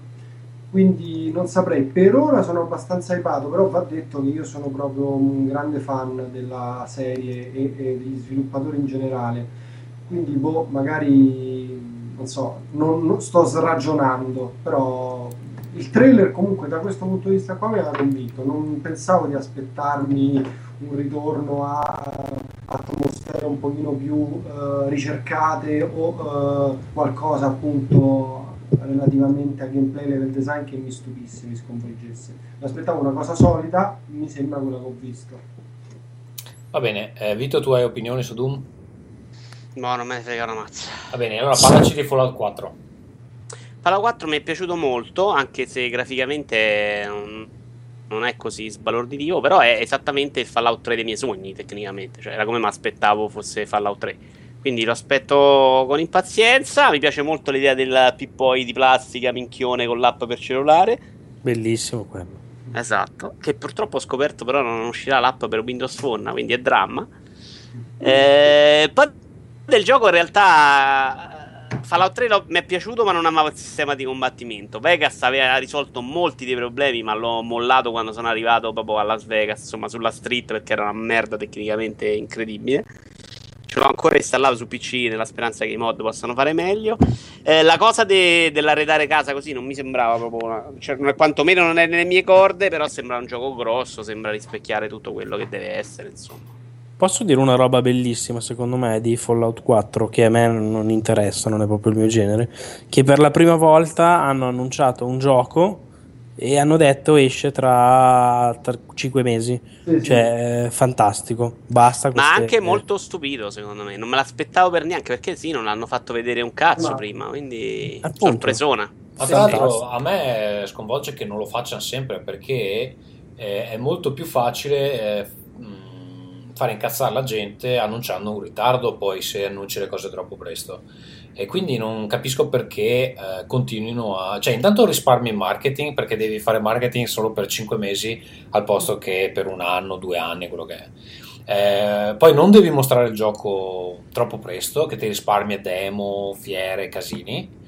quindi 0.72 1.30
non 1.34 1.48
saprei, 1.48 1.84
per 1.84 2.15
ora 2.15 2.41
sono 2.41 2.61
abbastanza 2.61 3.14
hypato, 3.14 3.49
però 3.49 3.68
va 3.68 3.81
detto 3.81 4.22
che 4.22 4.30
io 4.30 4.45
sono 4.45 4.68
proprio 4.68 5.10
un 5.11 5.45
grande 5.45 5.80
fan 5.80 6.30
della 6.31 6.85
serie 6.88 7.52
e, 7.53 7.76
e 7.77 7.98
degli 7.98 8.18
sviluppatori 8.18 8.77
in 8.77 8.85
generale, 8.85 9.45
quindi 10.07 10.31
boh, 10.31 10.65
magari 10.69 11.77
non 12.15 12.26
so, 12.26 12.60
non, 12.72 13.06
non 13.06 13.19
sto 13.19 13.43
sragionando, 13.43 14.53
però 14.64 15.27
il 15.73 15.89
trailer 15.89 16.31
comunque 16.31 16.69
da 16.69 16.77
questo 16.77 17.06
punto 17.06 17.27
di 17.27 17.35
vista 17.35 17.56
qua 17.56 17.68
mi 17.68 17.80
aveva 17.80 17.98
convinto, 17.98 18.45
non 18.45 18.80
pensavo 18.81 19.27
di 19.27 19.34
aspettarmi 19.34 20.45
un 20.80 20.95
ritorno 20.95 21.65
a 21.65 22.03
atmosfere 22.65 23.45
un 23.45 23.60
pochino 23.60 23.91
più 23.91 24.15
uh, 24.15 24.88
ricercate 24.88 25.81
o 25.81 26.07
uh, 26.07 26.77
qualcosa 26.93 27.48
appunto 27.48 28.50
relativamente 28.80 29.64
a 29.64 29.68
gameplay 29.68 30.07
level 30.07 30.31
design 30.31 30.64
che 30.64 30.77
mi 30.77 30.91
stupisse, 30.91 31.45
mi 31.48 31.56
sconvolgesse. 31.56 32.34
Mi 32.60 32.65
aspettavo 32.65 33.02
una 33.02 33.11
cosa 33.11 33.35
solida, 33.35 33.98
mi 34.07 34.30
sembra 34.30 34.60
quella 34.60 34.77
che 34.77 34.85
ho 34.85 34.95
visto. 34.98 35.39
Va 36.69 36.80
bene, 36.80 37.14
eh, 37.15 37.35
Vito, 37.35 37.60
tu 37.60 37.72
hai 37.72 37.84
opinioni 37.84 38.23
su 38.23 38.34
Doom? 38.34 38.64
No, 39.73 39.95
non 39.95 40.07
me 40.07 40.15
ne 40.15 40.22
frega 40.22 40.43
una 40.43 40.53
mazza. 40.53 40.89
Va 41.11 41.18
bene, 41.18 41.39
allora 41.39 41.56
parlaci 41.60 41.93
di 41.93 42.03
Fallout 42.03 42.35
4. 42.35 42.76
Fallout 43.80 44.02
4 44.02 44.27
mi 44.27 44.38
è 44.38 44.41
piaciuto 44.41 44.76
molto, 44.76 45.30
anche 45.30 45.65
se 45.65 45.89
graficamente 45.89 47.03
non, 47.07 47.48
non 48.07 48.26
è 48.26 48.38
così 48.38 48.69
sbalorditivo, 48.69 49.41
però 49.41 49.60
è 49.60 49.80
esattamente 49.81 50.39
il 50.39 50.45
Fallout 50.45 50.81
3 50.81 50.95
dei 50.95 51.03
miei 51.03 51.18
sogni, 51.18 51.53
tecnicamente. 51.53 52.22
Cioè, 52.22 52.34
era 52.34 52.45
come 52.45 52.60
mi 52.60 52.65
aspettavo 52.65 53.27
fosse 53.27 53.65
Fallout 53.65 53.98
3 53.99 54.18
quindi 54.61 54.83
lo 54.83 54.91
aspetto 54.91 55.85
con 55.88 55.99
impazienza. 55.99 56.91
Mi 56.91 56.99
piace 56.99 57.23
molto 57.23 57.51
l'idea 57.51 57.73
del 57.73 58.13
pippoi 58.15 58.63
di 58.63 58.73
plastica 58.73 59.31
minchione 59.31 59.88
con 59.88 59.99
l'app 59.99 60.23
per 60.25 60.39
cellulare. 60.39 60.99
Bellissimo 61.41 62.05
quello. 62.05 62.39
Esatto. 62.73 63.33
Che 63.41 63.55
purtroppo 63.55 63.97
ho 63.97 63.99
scoperto, 63.99 64.45
però 64.45 64.61
non 64.61 64.85
uscirà 64.85 65.19
l'app 65.19 65.45
per 65.45 65.59
Windows 65.61 65.95
Phone, 65.95 66.31
quindi 66.31 66.53
è 66.53 66.59
dramma. 66.59 67.05
Eh, 67.97 68.89
poi 68.93 69.09
del 69.65 69.83
gioco 69.83 70.05
in 70.05 70.11
realtà 70.11 71.67
Fallout 71.81 72.13
3 72.13 72.27
lo, 72.27 72.43
mi 72.47 72.59
è 72.59 72.63
piaciuto 72.63 73.03
ma 73.03 73.11
non 73.11 73.25
amavo 73.25 73.47
il 73.47 73.55
sistema 73.55 73.95
di 73.95 74.03
combattimento 74.03 74.79
Vegas 74.79 75.21
aveva 75.21 75.55
risolto 75.57 76.01
molti 76.01 76.43
dei 76.43 76.55
problemi 76.55 77.03
ma 77.03 77.13
l'ho 77.13 77.41
mollato 77.41 77.91
quando 77.91 78.11
sono 78.11 78.27
arrivato 78.27 78.73
proprio 78.73 78.97
a 78.97 79.03
Las 79.03 79.25
Vegas 79.25 79.59
insomma 79.61 79.88
sulla 79.88 80.11
street 80.11 80.51
perché 80.51 80.73
era 80.73 80.81
una 80.81 80.93
merda 80.93 81.38
tecnicamente 81.38 82.07
incredibile 82.07 82.83
ce 83.72 83.80
l'ho 83.80 83.85
ancora 83.85 84.18
installato 84.18 84.57
su 84.57 84.68
PC 84.68 85.07
nella 85.07 85.23
speranza 85.23 85.64
che 85.64 85.72
i 85.72 85.77
mod 85.77 85.95
possano 85.95 86.34
fare 86.34 86.52
meglio. 86.52 86.98
Eh, 87.41 87.64
la 87.64 87.77
cosa 87.77 88.03
de- 88.03 88.52
dell'arredare 88.52 89.07
casa 89.07 89.31
così 89.31 89.53
non 89.53 89.64
mi 89.64 89.73
sembrava 89.73 90.18
proprio. 90.18 90.45
Una... 90.45 90.65
Cioè, 90.77 90.98
quantomeno 91.15 91.64
non 91.64 91.77
è 91.77 91.85
nelle 91.85 92.03
mie 92.03 92.26
corde, 92.26 92.68
però 92.68 92.89
sembra 92.89 93.15
un 93.15 93.27
gioco 93.27 93.56
grosso, 93.56 94.03
sembra 94.03 94.30
rispecchiare 94.30 94.89
tutto 94.89 95.14
quello 95.14 95.38
che 95.38 95.48
deve 95.48 95.69
essere, 95.69 96.10
insomma. 96.10 96.41
Posso 96.98 97.23
dire 97.23 97.39
una 97.39 97.56
roba 97.56 97.81
bellissima, 97.81 98.41
secondo 98.41 98.76
me, 98.76 98.99
di 98.99 99.15
Fallout 99.15 99.64
4, 99.64 100.10
che 100.10 100.26
a 100.26 100.30
me 100.30 100.48
non 100.48 100.89
interessa, 100.89 101.49
non 101.49 101.61
è 101.61 101.65
proprio 101.65 101.93
il 101.93 101.98
mio 101.98 102.07
genere, 102.07 102.49
che 102.89 103.06
per 103.06 103.19
la 103.19 103.31
prima 103.31 103.56
volta 103.56 104.19
hanno 104.19 104.49
annunciato 104.49 105.06
un 105.06 105.18
gioco 105.18 105.90
e 106.35 106.57
hanno 106.57 106.77
detto 106.77 107.15
esce 107.15 107.51
tra, 107.51 108.57
tra 108.61 108.77
5 108.93 109.23
mesi. 109.23 109.59
Sì, 109.85 110.01
cioè, 110.01 110.67
sì. 110.69 110.75
fantastico. 110.75 111.57
Basta. 111.67 112.11
Queste... 112.11 112.29
Ma 112.29 112.35
anche 112.35 112.59
molto 112.59 112.97
stupido, 112.97 113.49
secondo 113.49 113.83
me. 113.83 113.97
Non 113.97 114.09
me 114.09 114.15
l'aspettavo 114.15 114.69
per 114.69 114.85
neanche 114.85 115.13
perché 115.13 115.35
sì, 115.35 115.51
non 115.51 115.63
l'hanno 115.63 115.85
fatto 115.85 116.13
vedere 116.13 116.41
un 116.41 116.53
cazzo 116.53 116.89
Ma... 116.89 116.95
prima. 116.95 117.25
Quindi, 117.27 117.99
Appunto. 118.01 118.25
sorpresona. 118.25 118.91
Ma 119.17 119.25
tra 119.25 119.37
l'altro, 119.37 119.89
a 119.89 119.99
me 119.99 120.63
sconvolge 120.65 121.13
che 121.13 121.25
non 121.25 121.37
lo 121.37 121.45
facciano 121.45 121.81
sempre 121.81 122.19
perché 122.21 122.95
eh, 123.35 123.69
è 123.69 123.77
molto 123.77 124.13
più 124.13 124.25
facile. 124.25 125.19
Eh, 125.19 125.39
fare 126.53 126.73
incazzare 126.73 127.13
la 127.13 127.23
gente 127.23 127.79
annunciando 127.79 128.31
un 128.31 128.39
ritardo 128.39 128.95
poi 128.95 129.23
se 129.23 129.47
annunci 129.47 129.79
le 129.79 129.87
cose 129.87 130.11
troppo 130.11 130.35
presto 130.35 130.83
e 131.33 131.45
quindi 131.45 131.77
non 131.77 132.07
capisco 132.07 132.49
perché 132.49 133.13
eh, 133.13 133.15
continuino 133.47 134.17
a... 134.17 134.39
cioè 134.39 134.53
intanto 134.53 134.85
risparmi 134.85 135.29
in 135.29 135.35
marketing 135.35 135.93
perché 135.93 136.17
devi 136.17 136.39
fare 136.39 136.59
marketing 136.59 137.07
solo 137.07 137.31
per 137.31 137.47
5 137.47 137.77
mesi 137.77 138.21
al 138.49 138.63
posto 138.63 138.97
che 138.97 139.31
per 139.33 139.47
un 139.47 139.61
anno, 139.61 139.97
due 139.97 140.17
anni, 140.17 140.47
quello 140.47 140.65
che 140.65 140.75
è. 140.75 140.89
Eh, 141.43 142.15
poi 142.15 142.33
non 142.33 142.51
devi 142.51 142.69
mostrare 142.69 143.07
il 143.07 143.13
gioco 143.13 144.03
troppo 144.11 144.37
presto, 144.37 144.85
che 144.85 144.95
ti 144.95 145.07
risparmia 145.07 145.59
demo, 145.59 146.35
fiere, 146.39 146.89
casini 146.89 147.59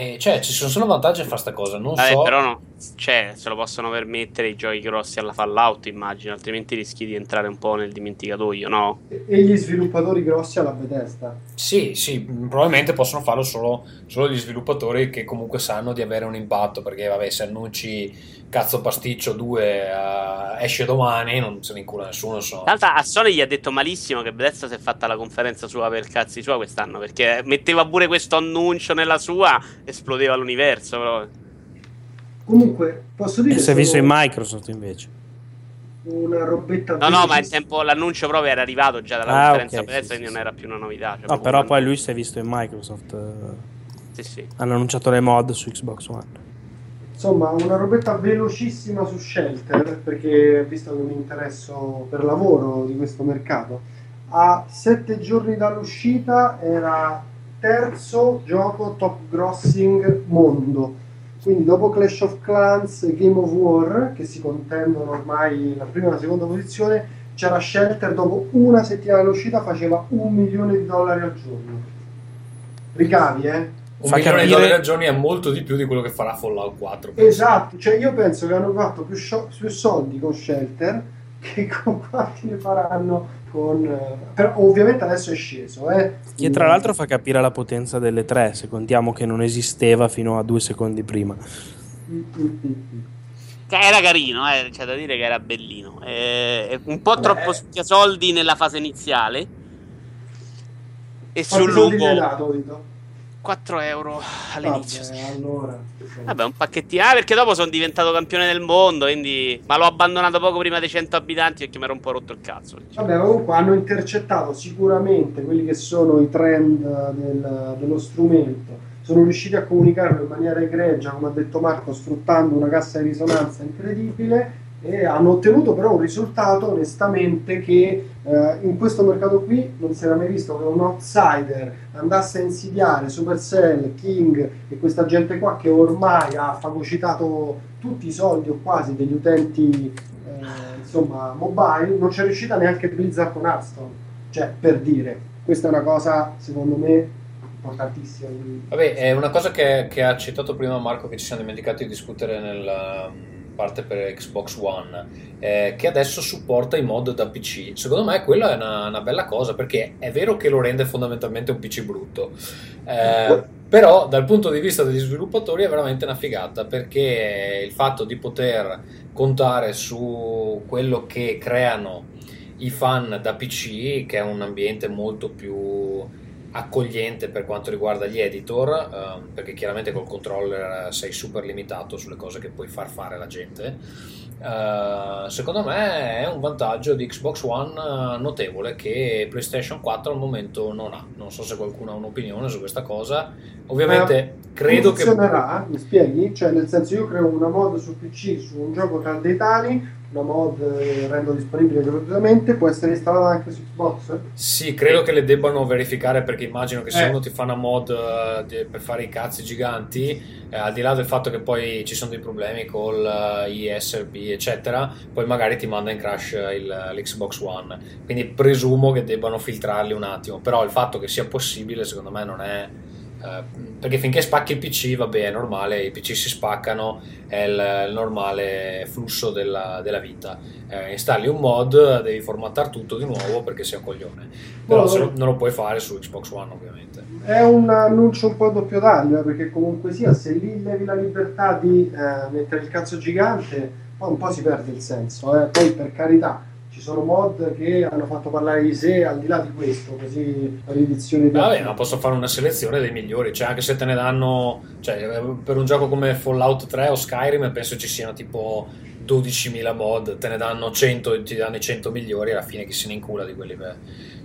e 0.00 0.18
cioè, 0.18 0.40
ci 0.40 0.52
sono 0.52 0.70
solo 0.70 0.86
vantaggi 0.86 1.20
a 1.20 1.24
fare 1.24 1.42
questa 1.42 1.52
cosa. 1.52 1.76
Non 1.76 1.92
Vabbè, 1.94 2.12
so. 2.12 2.22
Però 2.22 2.40
no, 2.40 2.60
cioè, 2.94 3.32
se 3.34 3.50
lo 3.50 3.54
possono 3.54 3.90
permettere 3.90 4.48
i 4.48 4.56
giochi 4.56 4.80
grossi 4.80 5.18
alla 5.18 5.34
Fallout, 5.34 5.84
immagino, 5.86 6.32
altrimenti 6.32 6.74
rischi 6.74 7.04
di 7.04 7.14
entrare 7.14 7.48
un 7.48 7.58
po' 7.58 7.74
nel 7.74 7.92
dimenticatoio, 7.92 8.68
no? 8.68 9.00
E 9.08 9.42
gli 9.42 9.54
sviluppatori 9.56 10.24
grossi 10.24 10.58
alla 10.58 10.70
Bethesda? 10.70 11.36
Sì, 11.54 11.94
sì, 11.94 12.20
probabilmente 12.22 12.94
possono 12.94 13.22
farlo 13.22 13.42
solo, 13.42 13.84
solo 14.06 14.30
gli 14.30 14.38
sviluppatori 14.38 15.10
che 15.10 15.24
comunque 15.24 15.58
sanno 15.58 15.92
di 15.92 16.00
avere 16.00 16.24
un 16.24 16.34
impatto, 16.34 16.80
perché 16.80 17.06
vabbè, 17.06 17.28
se 17.28 17.42
annunci 17.42 18.39
cazzo 18.50 18.80
pasticcio 18.80 19.32
2 19.32 19.62
uh, 19.62 20.60
eh, 20.60 20.64
esce 20.64 20.84
domani, 20.84 21.38
non 21.38 21.62
se 21.62 21.72
ne 21.72 21.80
incula 21.80 22.06
nessuno. 22.06 22.40
So. 22.40 22.62
Tra 22.64 22.72
l'altro 22.72 22.88
a 22.88 23.02
Sony 23.02 23.32
gli 23.32 23.40
ha 23.40 23.46
detto 23.46 23.70
malissimo 23.70 24.20
che 24.20 24.32
Bethesda 24.32 24.68
si 24.68 24.74
è 24.74 24.78
fatta 24.78 25.06
la 25.06 25.16
conferenza 25.16 25.68
sua 25.68 25.88
per 25.88 26.06
cazzi 26.08 26.42
sua 26.42 26.56
quest'anno, 26.56 26.98
perché 26.98 27.40
metteva 27.44 27.86
pure 27.86 28.08
questo 28.08 28.36
annuncio 28.36 28.92
nella 28.92 29.18
sua, 29.18 29.58
esplodeva 29.84 30.34
l'universo. 30.34 30.98
Però. 30.98 31.26
Comunque, 32.44 33.04
posso 33.14 33.40
dire... 33.40 33.54
E 33.54 33.58
si 33.58 33.70
è 33.70 33.74
visto 33.74 33.96
in 33.96 34.04
Microsoft 34.06 34.68
invece. 34.68 35.08
Una 36.02 36.44
robetta... 36.44 36.96
No, 36.96 37.08
no, 37.08 37.26
ma 37.26 37.38
il 37.38 37.48
tempo, 37.48 37.82
l'annuncio 37.82 38.26
proprio 38.26 38.50
era 38.50 38.62
arrivato 38.62 39.00
già 39.00 39.18
dalla 39.18 39.32
ah, 39.32 39.44
conferenza 39.44 39.80
okay, 39.80 39.86
Bethesda, 39.86 40.14
sì, 40.14 40.20
quindi 40.20 40.26
sì, 40.26 40.32
non 40.32 40.40
era 40.40 40.52
più 40.52 40.66
una 40.66 40.78
novità. 40.78 41.16
Cioè 41.20 41.28
no, 41.28 41.40
però 41.40 41.62
poi 41.62 41.82
lui 41.82 41.96
si 41.96 42.10
è 42.10 42.14
visto 42.14 42.40
in 42.40 42.46
Microsoft. 42.48 43.16
Sì, 44.12 44.22
sì. 44.24 44.46
Hanno 44.56 44.74
annunciato 44.74 45.10
le 45.10 45.20
mod 45.20 45.52
su 45.52 45.70
Xbox 45.70 46.08
One. 46.08 46.48
Insomma, 47.22 47.50
una 47.50 47.76
robetta 47.76 48.16
velocissima 48.16 49.04
su 49.04 49.18
Shelter, 49.18 49.98
perché 50.02 50.64
visto 50.66 50.96
che 50.96 51.02
mi 51.02 51.12
interesso 51.12 52.06
per 52.08 52.24
lavoro 52.24 52.86
di 52.86 52.96
questo 52.96 53.24
mercato, 53.24 53.80
a 54.30 54.64
sette 54.66 55.18
giorni 55.18 55.54
dall'uscita 55.58 56.58
era 56.62 57.22
terzo 57.58 58.40
gioco 58.46 58.94
top 58.96 59.18
grossing 59.28 60.22
mondo. 60.28 60.94
Quindi 61.42 61.64
dopo 61.64 61.90
Clash 61.90 62.22
of 62.22 62.40
Clans 62.40 63.02
e 63.02 63.14
Game 63.14 63.38
of 63.38 63.50
War, 63.50 64.12
che 64.14 64.24
si 64.24 64.40
contendono 64.40 65.10
ormai 65.10 65.76
la 65.76 65.84
prima 65.84 66.06
e 66.06 66.10
la 66.12 66.18
seconda 66.18 66.46
posizione, 66.46 67.06
c'era 67.34 67.60
Shelter 67.60 68.14
dopo 68.14 68.46
una 68.52 68.82
settimana 68.82 69.24
dall'uscita 69.24 69.60
faceva 69.60 70.06
un 70.08 70.34
milione 70.34 70.78
di 70.78 70.86
dollari 70.86 71.20
al 71.20 71.34
giorno. 71.34 71.82
Ricavi, 72.94 73.42
eh? 73.42 73.79
Un 74.00 74.08
fa 74.08 74.16
milione 74.16 74.36
capire... 74.38 74.44
di 74.44 74.50
dollari 74.50 74.72
al 74.72 74.80
giorno 74.80 75.04
è 75.04 75.12
molto 75.12 75.50
di 75.50 75.62
più 75.62 75.76
di 75.76 75.84
quello 75.84 76.00
che 76.00 76.10
farà 76.10 76.34
Fallout 76.34 76.78
4. 76.78 77.12
Penso. 77.12 77.28
Esatto, 77.28 77.78
cioè 77.78 77.96
io 77.96 78.14
penso 78.14 78.46
che 78.46 78.54
hanno 78.54 78.72
fatto 78.72 79.02
più, 79.02 79.14
sho- 79.14 79.48
più 79.56 79.68
soldi 79.68 80.18
con 80.18 80.32
Shelter 80.32 81.02
che 81.40 81.66
con 81.66 82.08
quanti 82.08 82.48
ne 82.48 82.56
faranno 82.56 83.38
con... 83.50 83.84
Eh, 83.84 84.16
però 84.34 84.54
ovviamente 84.56 85.04
adesso 85.04 85.32
è 85.32 85.34
sceso. 85.34 85.90
Eh. 85.90 86.14
Che 86.34 86.50
tra 86.50 86.66
l'altro 86.66 86.94
fa 86.94 87.04
capire 87.04 87.40
la 87.40 87.50
potenza 87.50 87.98
delle 87.98 88.24
tre, 88.24 88.54
se 88.54 88.68
contiamo 88.68 89.12
che 89.12 89.26
non 89.26 89.42
esisteva 89.42 90.08
fino 90.08 90.38
a 90.38 90.42
due 90.42 90.60
secondi 90.60 91.02
prima. 91.02 91.36
Che 93.66 93.78
era 93.78 94.00
carino, 94.00 94.50
eh, 94.50 94.70
c'è 94.70 94.86
da 94.86 94.94
dire 94.94 95.16
che 95.16 95.24
era 95.24 95.38
bellino. 95.38 96.00
Eh, 96.04 96.80
un 96.84 97.02
po' 97.02 97.16
Beh. 97.16 97.20
troppo 97.20 97.52
soldi 97.82 98.32
nella 98.32 98.54
fase 98.54 98.78
iniziale. 98.78 99.46
E 101.32 101.44
sul 101.44 101.70
lungo... 101.70 102.14
Dato, 102.14 102.52
4 103.40 103.80
euro 103.80 104.20
all'inizio. 104.54 105.02
Vabbè, 105.02 105.34
allora. 105.34 105.78
Vabbè, 106.24 106.44
un 106.44 106.52
pacchettino. 106.56 107.02
Ah, 107.02 107.12
perché 107.14 107.34
dopo 107.34 107.54
sono 107.54 107.70
diventato 107.70 108.12
campione 108.12 108.46
del 108.46 108.60
mondo, 108.60 109.06
quindi... 109.06 109.60
Ma 109.66 109.76
l'ho 109.78 109.84
abbandonato 109.84 110.38
poco 110.38 110.58
prima 110.58 110.78
dei 110.78 110.88
100 110.88 111.16
abitanti 111.16 111.64
perché 111.64 111.78
mi 111.78 111.84
ero 111.84 111.92
un 111.94 112.00
po' 112.00 112.12
rotto 112.12 112.32
il 112.32 112.40
cazzo. 112.42 112.76
Vabbè, 112.94 113.18
comunque 113.18 113.54
hanno 113.54 113.74
intercettato 113.74 114.52
sicuramente 114.52 115.42
quelli 115.42 115.64
che 115.64 115.74
sono 115.74 116.20
i 116.20 116.28
trend 116.28 117.10
del- 117.12 117.76
dello 117.78 117.98
strumento. 117.98 118.88
Sono 119.02 119.22
riusciti 119.22 119.56
a 119.56 119.64
comunicarlo 119.64 120.22
in 120.22 120.28
maniera 120.28 120.60
egregia, 120.60 121.10
come 121.10 121.28
ha 121.28 121.30
detto 121.30 121.58
Marco, 121.60 121.92
sfruttando 121.92 122.54
una 122.54 122.68
cassa 122.68 123.00
di 123.00 123.08
risonanza 123.08 123.62
incredibile 123.62 124.68
e 124.82 125.04
hanno 125.04 125.32
ottenuto 125.32 125.74
però 125.74 125.92
un 125.94 126.00
risultato 126.00 126.70
onestamente 126.72 127.60
che 127.60 128.09
eh, 128.30 128.58
in 128.62 128.78
questo 128.78 129.02
mercato 129.02 129.40
qui 129.40 129.74
non 129.78 129.92
si 129.92 130.04
era 130.04 130.14
mai 130.14 130.28
visto 130.28 130.56
che 130.56 130.62
un 130.62 130.78
outsider 130.78 131.74
andasse 131.94 132.38
a 132.38 132.42
insidiare 132.42 133.08
Supercell, 133.08 133.94
King 133.96 134.50
e 134.68 134.78
questa 134.78 135.04
gente 135.04 135.38
qua 135.38 135.56
che 135.56 135.68
ormai 135.68 136.36
ha 136.36 136.54
fagocitato 136.54 137.68
tutti 137.80 138.06
i 138.06 138.12
soldi 138.12 138.48
o 138.48 138.60
quasi 138.62 138.94
degli 138.94 139.12
utenti 139.12 139.92
eh, 139.92 140.78
insomma 140.78 141.34
mobile 141.36 141.96
non 141.98 142.10
c'è 142.10 142.22
riuscita 142.22 142.56
neanche 142.56 142.88
Blizzard 142.88 143.32
con 143.32 143.46
Hearthstone. 143.46 144.08
Cioè 144.30 144.52
per 144.60 144.78
dire 144.78 145.18
questa 145.44 145.66
è 145.66 145.70
una 145.70 145.82
cosa 145.82 146.34
secondo 146.36 146.76
me 146.76 147.08
importantissima. 147.56 148.28
Vabbè, 148.68 148.94
è 148.94 149.12
una 149.12 149.30
cosa 149.30 149.50
che, 149.50 149.88
che 149.90 150.04
ha 150.04 150.16
citato 150.16 150.54
prima 150.54 150.78
Marco 150.78 151.08
che 151.08 151.16
ci 151.16 151.24
siamo 151.24 151.40
dimenticati 151.40 151.82
di 151.82 151.90
discutere 151.90 152.38
nella 152.38 153.10
um, 153.12 153.39
parte 153.60 153.82
per 153.82 154.14
Xbox 154.14 154.56
One, 154.58 155.06
eh, 155.38 155.74
che 155.76 155.86
adesso 155.86 156.22
supporta 156.22 156.78
i 156.78 156.82
mod 156.82 157.12
da 157.12 157.28
PC. 157.28 157.72
Secondo 157.74 158.04
me 158.04 158.24
quella 158.24 158.52
è 158.52 158.54
una, 158.54 158.86
una 158.86 159.02
bella 159.02 159.26
cosa 159.26 159.54
perché 159.54 159.96
è 159.98 160.10
vero 160.10 160.38
che 160.38 160.48
lo 160.48 160.62
rende 160.62 160.86
fondamentalmente 160.86 161.50
un 161.50 161.58
PC 161.58 161.82
brutto, 161.82 162.30
eh, 162.84 163.42
però 163.68 164.08
dal 164.08 164.24
punto 164.24 164.48
di 164.48 164.60
vista 164.60 164.82
degli 164.82 164.98
sviluppatori 164.98 165.64
è 165.64 165.68
veramente 165.68 166.06
una 166.06 166.14
figata 166.14 166.64
perché 166.64 167.62
il 167.66 167.72
fatto 167.72 168.04
di 168.04 168.16
poter 168.16 168.80
contare 169.12 169.74
su 169.74 170.62
quello 170.66 171.04
che 171.04 171.36
creano 171.38 172.06
i 172.58 172.70
fan 172.70 173.18
da 173.20 173.34
PC, 173.34 174.06
che 174.06 174.16
è 174.16 174.22
un 174.22 174.40
ambiente 174.40 174.88
molto 174.88 175.28
più 175.28 176.06
accogliente 176.52 177.28
per 177.28 177.44
quanto 177.44 177.70
riguarda 177.70 178.06
gli 178.06 178.20
editor, 178.20 178.68
ehm, 178.92 179.28
perché 179.34 179.52
chiaramente 179.54 179.92
col 179.92 180.06
controller 180.06 180.92
sei 180.92 181.12
super 181.12 181.44
limitato 181.44 181.96
sulle 181.96 182.16
cose 182.16 182.40
che 182.40 182.48
puoi 182.48 182.68
far 182.68 182.88
fare 182.88 183.14
alla 183.14 183.26
gente. 183.26 183.78
Eh, 184.42 185.28
secondo 185.28 185.62
me 185.62 186.22
è 186.22 186.26
un 186.26 186.40
vantaggio 186.40 186.94
di 186.94 187.06
Xbox 187.06 187.42
One 187.42 187.72
eh, 187.72 188.18
notevole 188.18 188.74
che 188.74 189.26
PlayStation 189.28 189.80
4 189.80 190.12
al 190.12 190.18
momento 190.18 190.72
non 190.72 190.94
ha. 190.94 191.04
Non 191.16 191.30
so 191.30 191.42
se 191.42 191.56
qualcuno 191.56 191.92
ha 191.92 191.94
un'opinione 191.94 192.48
su 192.48 192.58
questa 192.58 192.82
cosa. 192.82 193.32
Ovviamente 193.66 194.34
Ma 194.36 194.48
credo 194.54 194.92
che 194.92 195.04
funzionerà, 195.04 195.66
mi 195.68 195.78
spieghi? 195.78 196.34
Cioè 196.34 196.52
nel 196.52 196.68
senso 196.68 196.94
io 196.94 197.06
creo 197.06 197.26
una 197.26 197.48
mod 197.48 197.76
su 197.76 197.98
PC 197.98 198.40
su 198.40 198.58
un 198.58 198.72
gioco 198.72 199.00
tra 199.00 199.14
dei 199.14 199.36
tali 199.36 199.98
una 200.12 200.22
mod 200.22 200.60
eh, 200.60 201.06
rendo 201.06 201.32
disponibile 201.32 201.82
gratuitamente 201.82 202.54
può 202.54 202.68
essere 202.68 202.92
installata 202.92 203.26
anche 203.28 203.52
su 203.52 203.62
Xbox 203.72 204.18
Sì, 204.32 204.74
credo 204.74 205.02
che 205.02 205.12
le 205.12 205.22
debbano 205.24 205.64
verificare 205.66 206.22
perché 206.22 206.44
immagino 206.44 206.82
che 206.82 206.90
se 206.90 207.04
Eh. 207.04 207.08
uno 207.10 207.20
ti 207.20 207.30
fa 207.30 207.44
una 207.44 207.54
mod 207.54 207.90
eh, 207.90 208.44
di- 208.44 208.64
per 208.68 208.80
fare 208.80 209.04
i 209.04 209.08
cazzi 209.08 209.44
giganti, 209.44 210.20
eh, 210.50 210.56
al 210.56 210.72
di 210.72 210.80
là 210.80 210.94
del 210.94 211.04
fatto 211.06 211.30
che 211.30 211.38
poi 211.38 211.84
ci 211.84 211.94
sono 211.94 212.10
dei 212.10 212.18
problemi 212.18 212.64
col 212.64 213.04
eh, 213.46 213.50
ISRP, 213.52 214.16
eccetera, 214.32 214.92
poi 215.12 215.26
magari 215.26 215.56
ti 215.56 215.68
manda 215.68 215.92
in 215.92 215.98
crash 215.98 216.32
il- 216.32 216.92
l'Xbox 216.96 217.40
One. 217.40 217.78
Quindi 218.04 218.24
presumo 218.24 218.90
che 218.90 219.04
debbano 219.04 219.38
filtrarli 219.38 219.92
un 219.92 220.02
attimo, 220.02 220.38
però 220.40 220.64
il 220.64 220.70
fatto 220.70 220.98
che 220.98 221.06
sia 221.06 221.24
possibile 221.26 221.84
secondo 221.84 222.10
me 222.10 222.24
non 222.24 222.40
è... 222.40 222.68
eh, 223.22 223.42
perché 223.78 223.98
finché 223.98 224.20
spacchi 224.22 224.52
il 224.52 224.58
PC, 224.58 224.96
vabbè, 224.96 225.24
è 225.24 225.30
normale, 225.30 225.82
i 225.82 225.90
PC 225.90 226.14
si 226.16 226.28
spaccano, 226.28 227.00
è 227.26 227.42
il, 227.44 227.86
il 227.88 227.92
normale 227.92 228.86
flusso 228.90 229.30
della, 229.30 229.80
della 229.82 229.98
vita. 229.98 230.38
Eh, 230.68 230.92
installi 230.92 231.28
un 231.28 231.38
mod, 231.38 232.02
devi 232.02 232.20
formattare 232.20 232.70
tutto 232.70 232.96
di 232.96 233.04
nuovo 233.04 233.42
perché 233.42 233.64
sei 233.64 233.78
un 233.78 233.84
coglione. 233.84 234.28
Però 234.66 234.84
no. 234.84 234.96
lo- 234.96 235.12
non 235.16 235.28
lo 235.28 235.36
puoi 235.36 235.50
fare 235.50 235.80
su 235.80 235.98
Xbox 235.98 236.30
One, 236.30 236.52
ovviamente. 236.52 237.02
è 237.24 237.40
un 237.42 237.68
annuncio 237.68 238.28
un 238.28 238.36
po' 238.36 238.46
a 238.46 238.50
doppio 238.52 238.80
taglio 238.80 239.20
eh, 239.20 239.22
perché 239.22 239.50
comunque 239.50 239.92
sia 239.92 240.12
se 240.14 240.32
lì 240.32 240.62
levi 240.62 240.84
la 240.84 240.94
libertà 240.94 241.58
di 241.60 241.90
eh, 241.92 242.30
mettere 242.30 242.62
il 242.62 242.68
cazzo 242.68 242.96
gigante 242.98 243.70
poi 243.98 244.10
un 244.10 244.16
po' 244.16 244.30
si 244.32 244.42
perde 244.42 244.72
il 244.72 244.80
senso 244.80 245.38
eh. 245.38 245.46
poi 245.46 245.72
per 245.72 245.92
carità 245.92 246.42
ci 246.80 246.86
sono 246.86 247.02
mod 247.02 247.54
che 247.56 247.84
hanno 247.84 248.06
fatto 248.06 248.30
parlare 248.30 248.62
di 248.62 248.74
sé 248.74 249.04
al 249.04 249.20
di 249.20 249.26
là 249.26 249.40
di 249.40 249.52
questo 249.52 249.96
così 249.96 250.62
la 250.64 250.72
riedizione 250.72 251.24
di 251.24 251.30
Vabbè, 251.30 251.62
ma 251.62 251.74
posso 251.74 251.98
fare 251.98 252.14
una 252.14 252.26
selezione 252.26 252.80
dei 252.80 252.90
migliori, 252.90 253.34
cioè 253.34 253.48
anche 253.48 253.60
se 253.60 253.76
te 253.76 253.84
ne 253.84 253.94
danno, 253.94 254.62
cioè 254.80 255.20
per 255.44 255.58
un 255.58 255.66
gioco 255.66 255.90
come 255.90 256.14
Fallout 256.14 256.66
3 256.66 256.88
o 256.88 256.94
Skyrim 256.94 257.52
penso 257.52 257.76
ci 257.76 257.86
siano 257.86 258.14
tipo 258.14 258.66
12.000 259.06 259.76
mod, 259.76 260.16
te 260.16 260.28
ne 260.28 260.38
danno 260.38 260.70
100 260.70 261.12
e 261.12 261.22
ti 261.22 261.34
danno 261.36 261.56
i 261.56 261.60
100 261.60 261.90
migliori, 261.90 262.32
alla 262.32 262.40
fine 262.40 262.64
chi 262.64 262.72
se 262.72 262.88
ne 262.88 262.94
incula 262.94 263.26
di 263.26 263.34
quelli, 263.34 263.56
beh, 263.56 263.74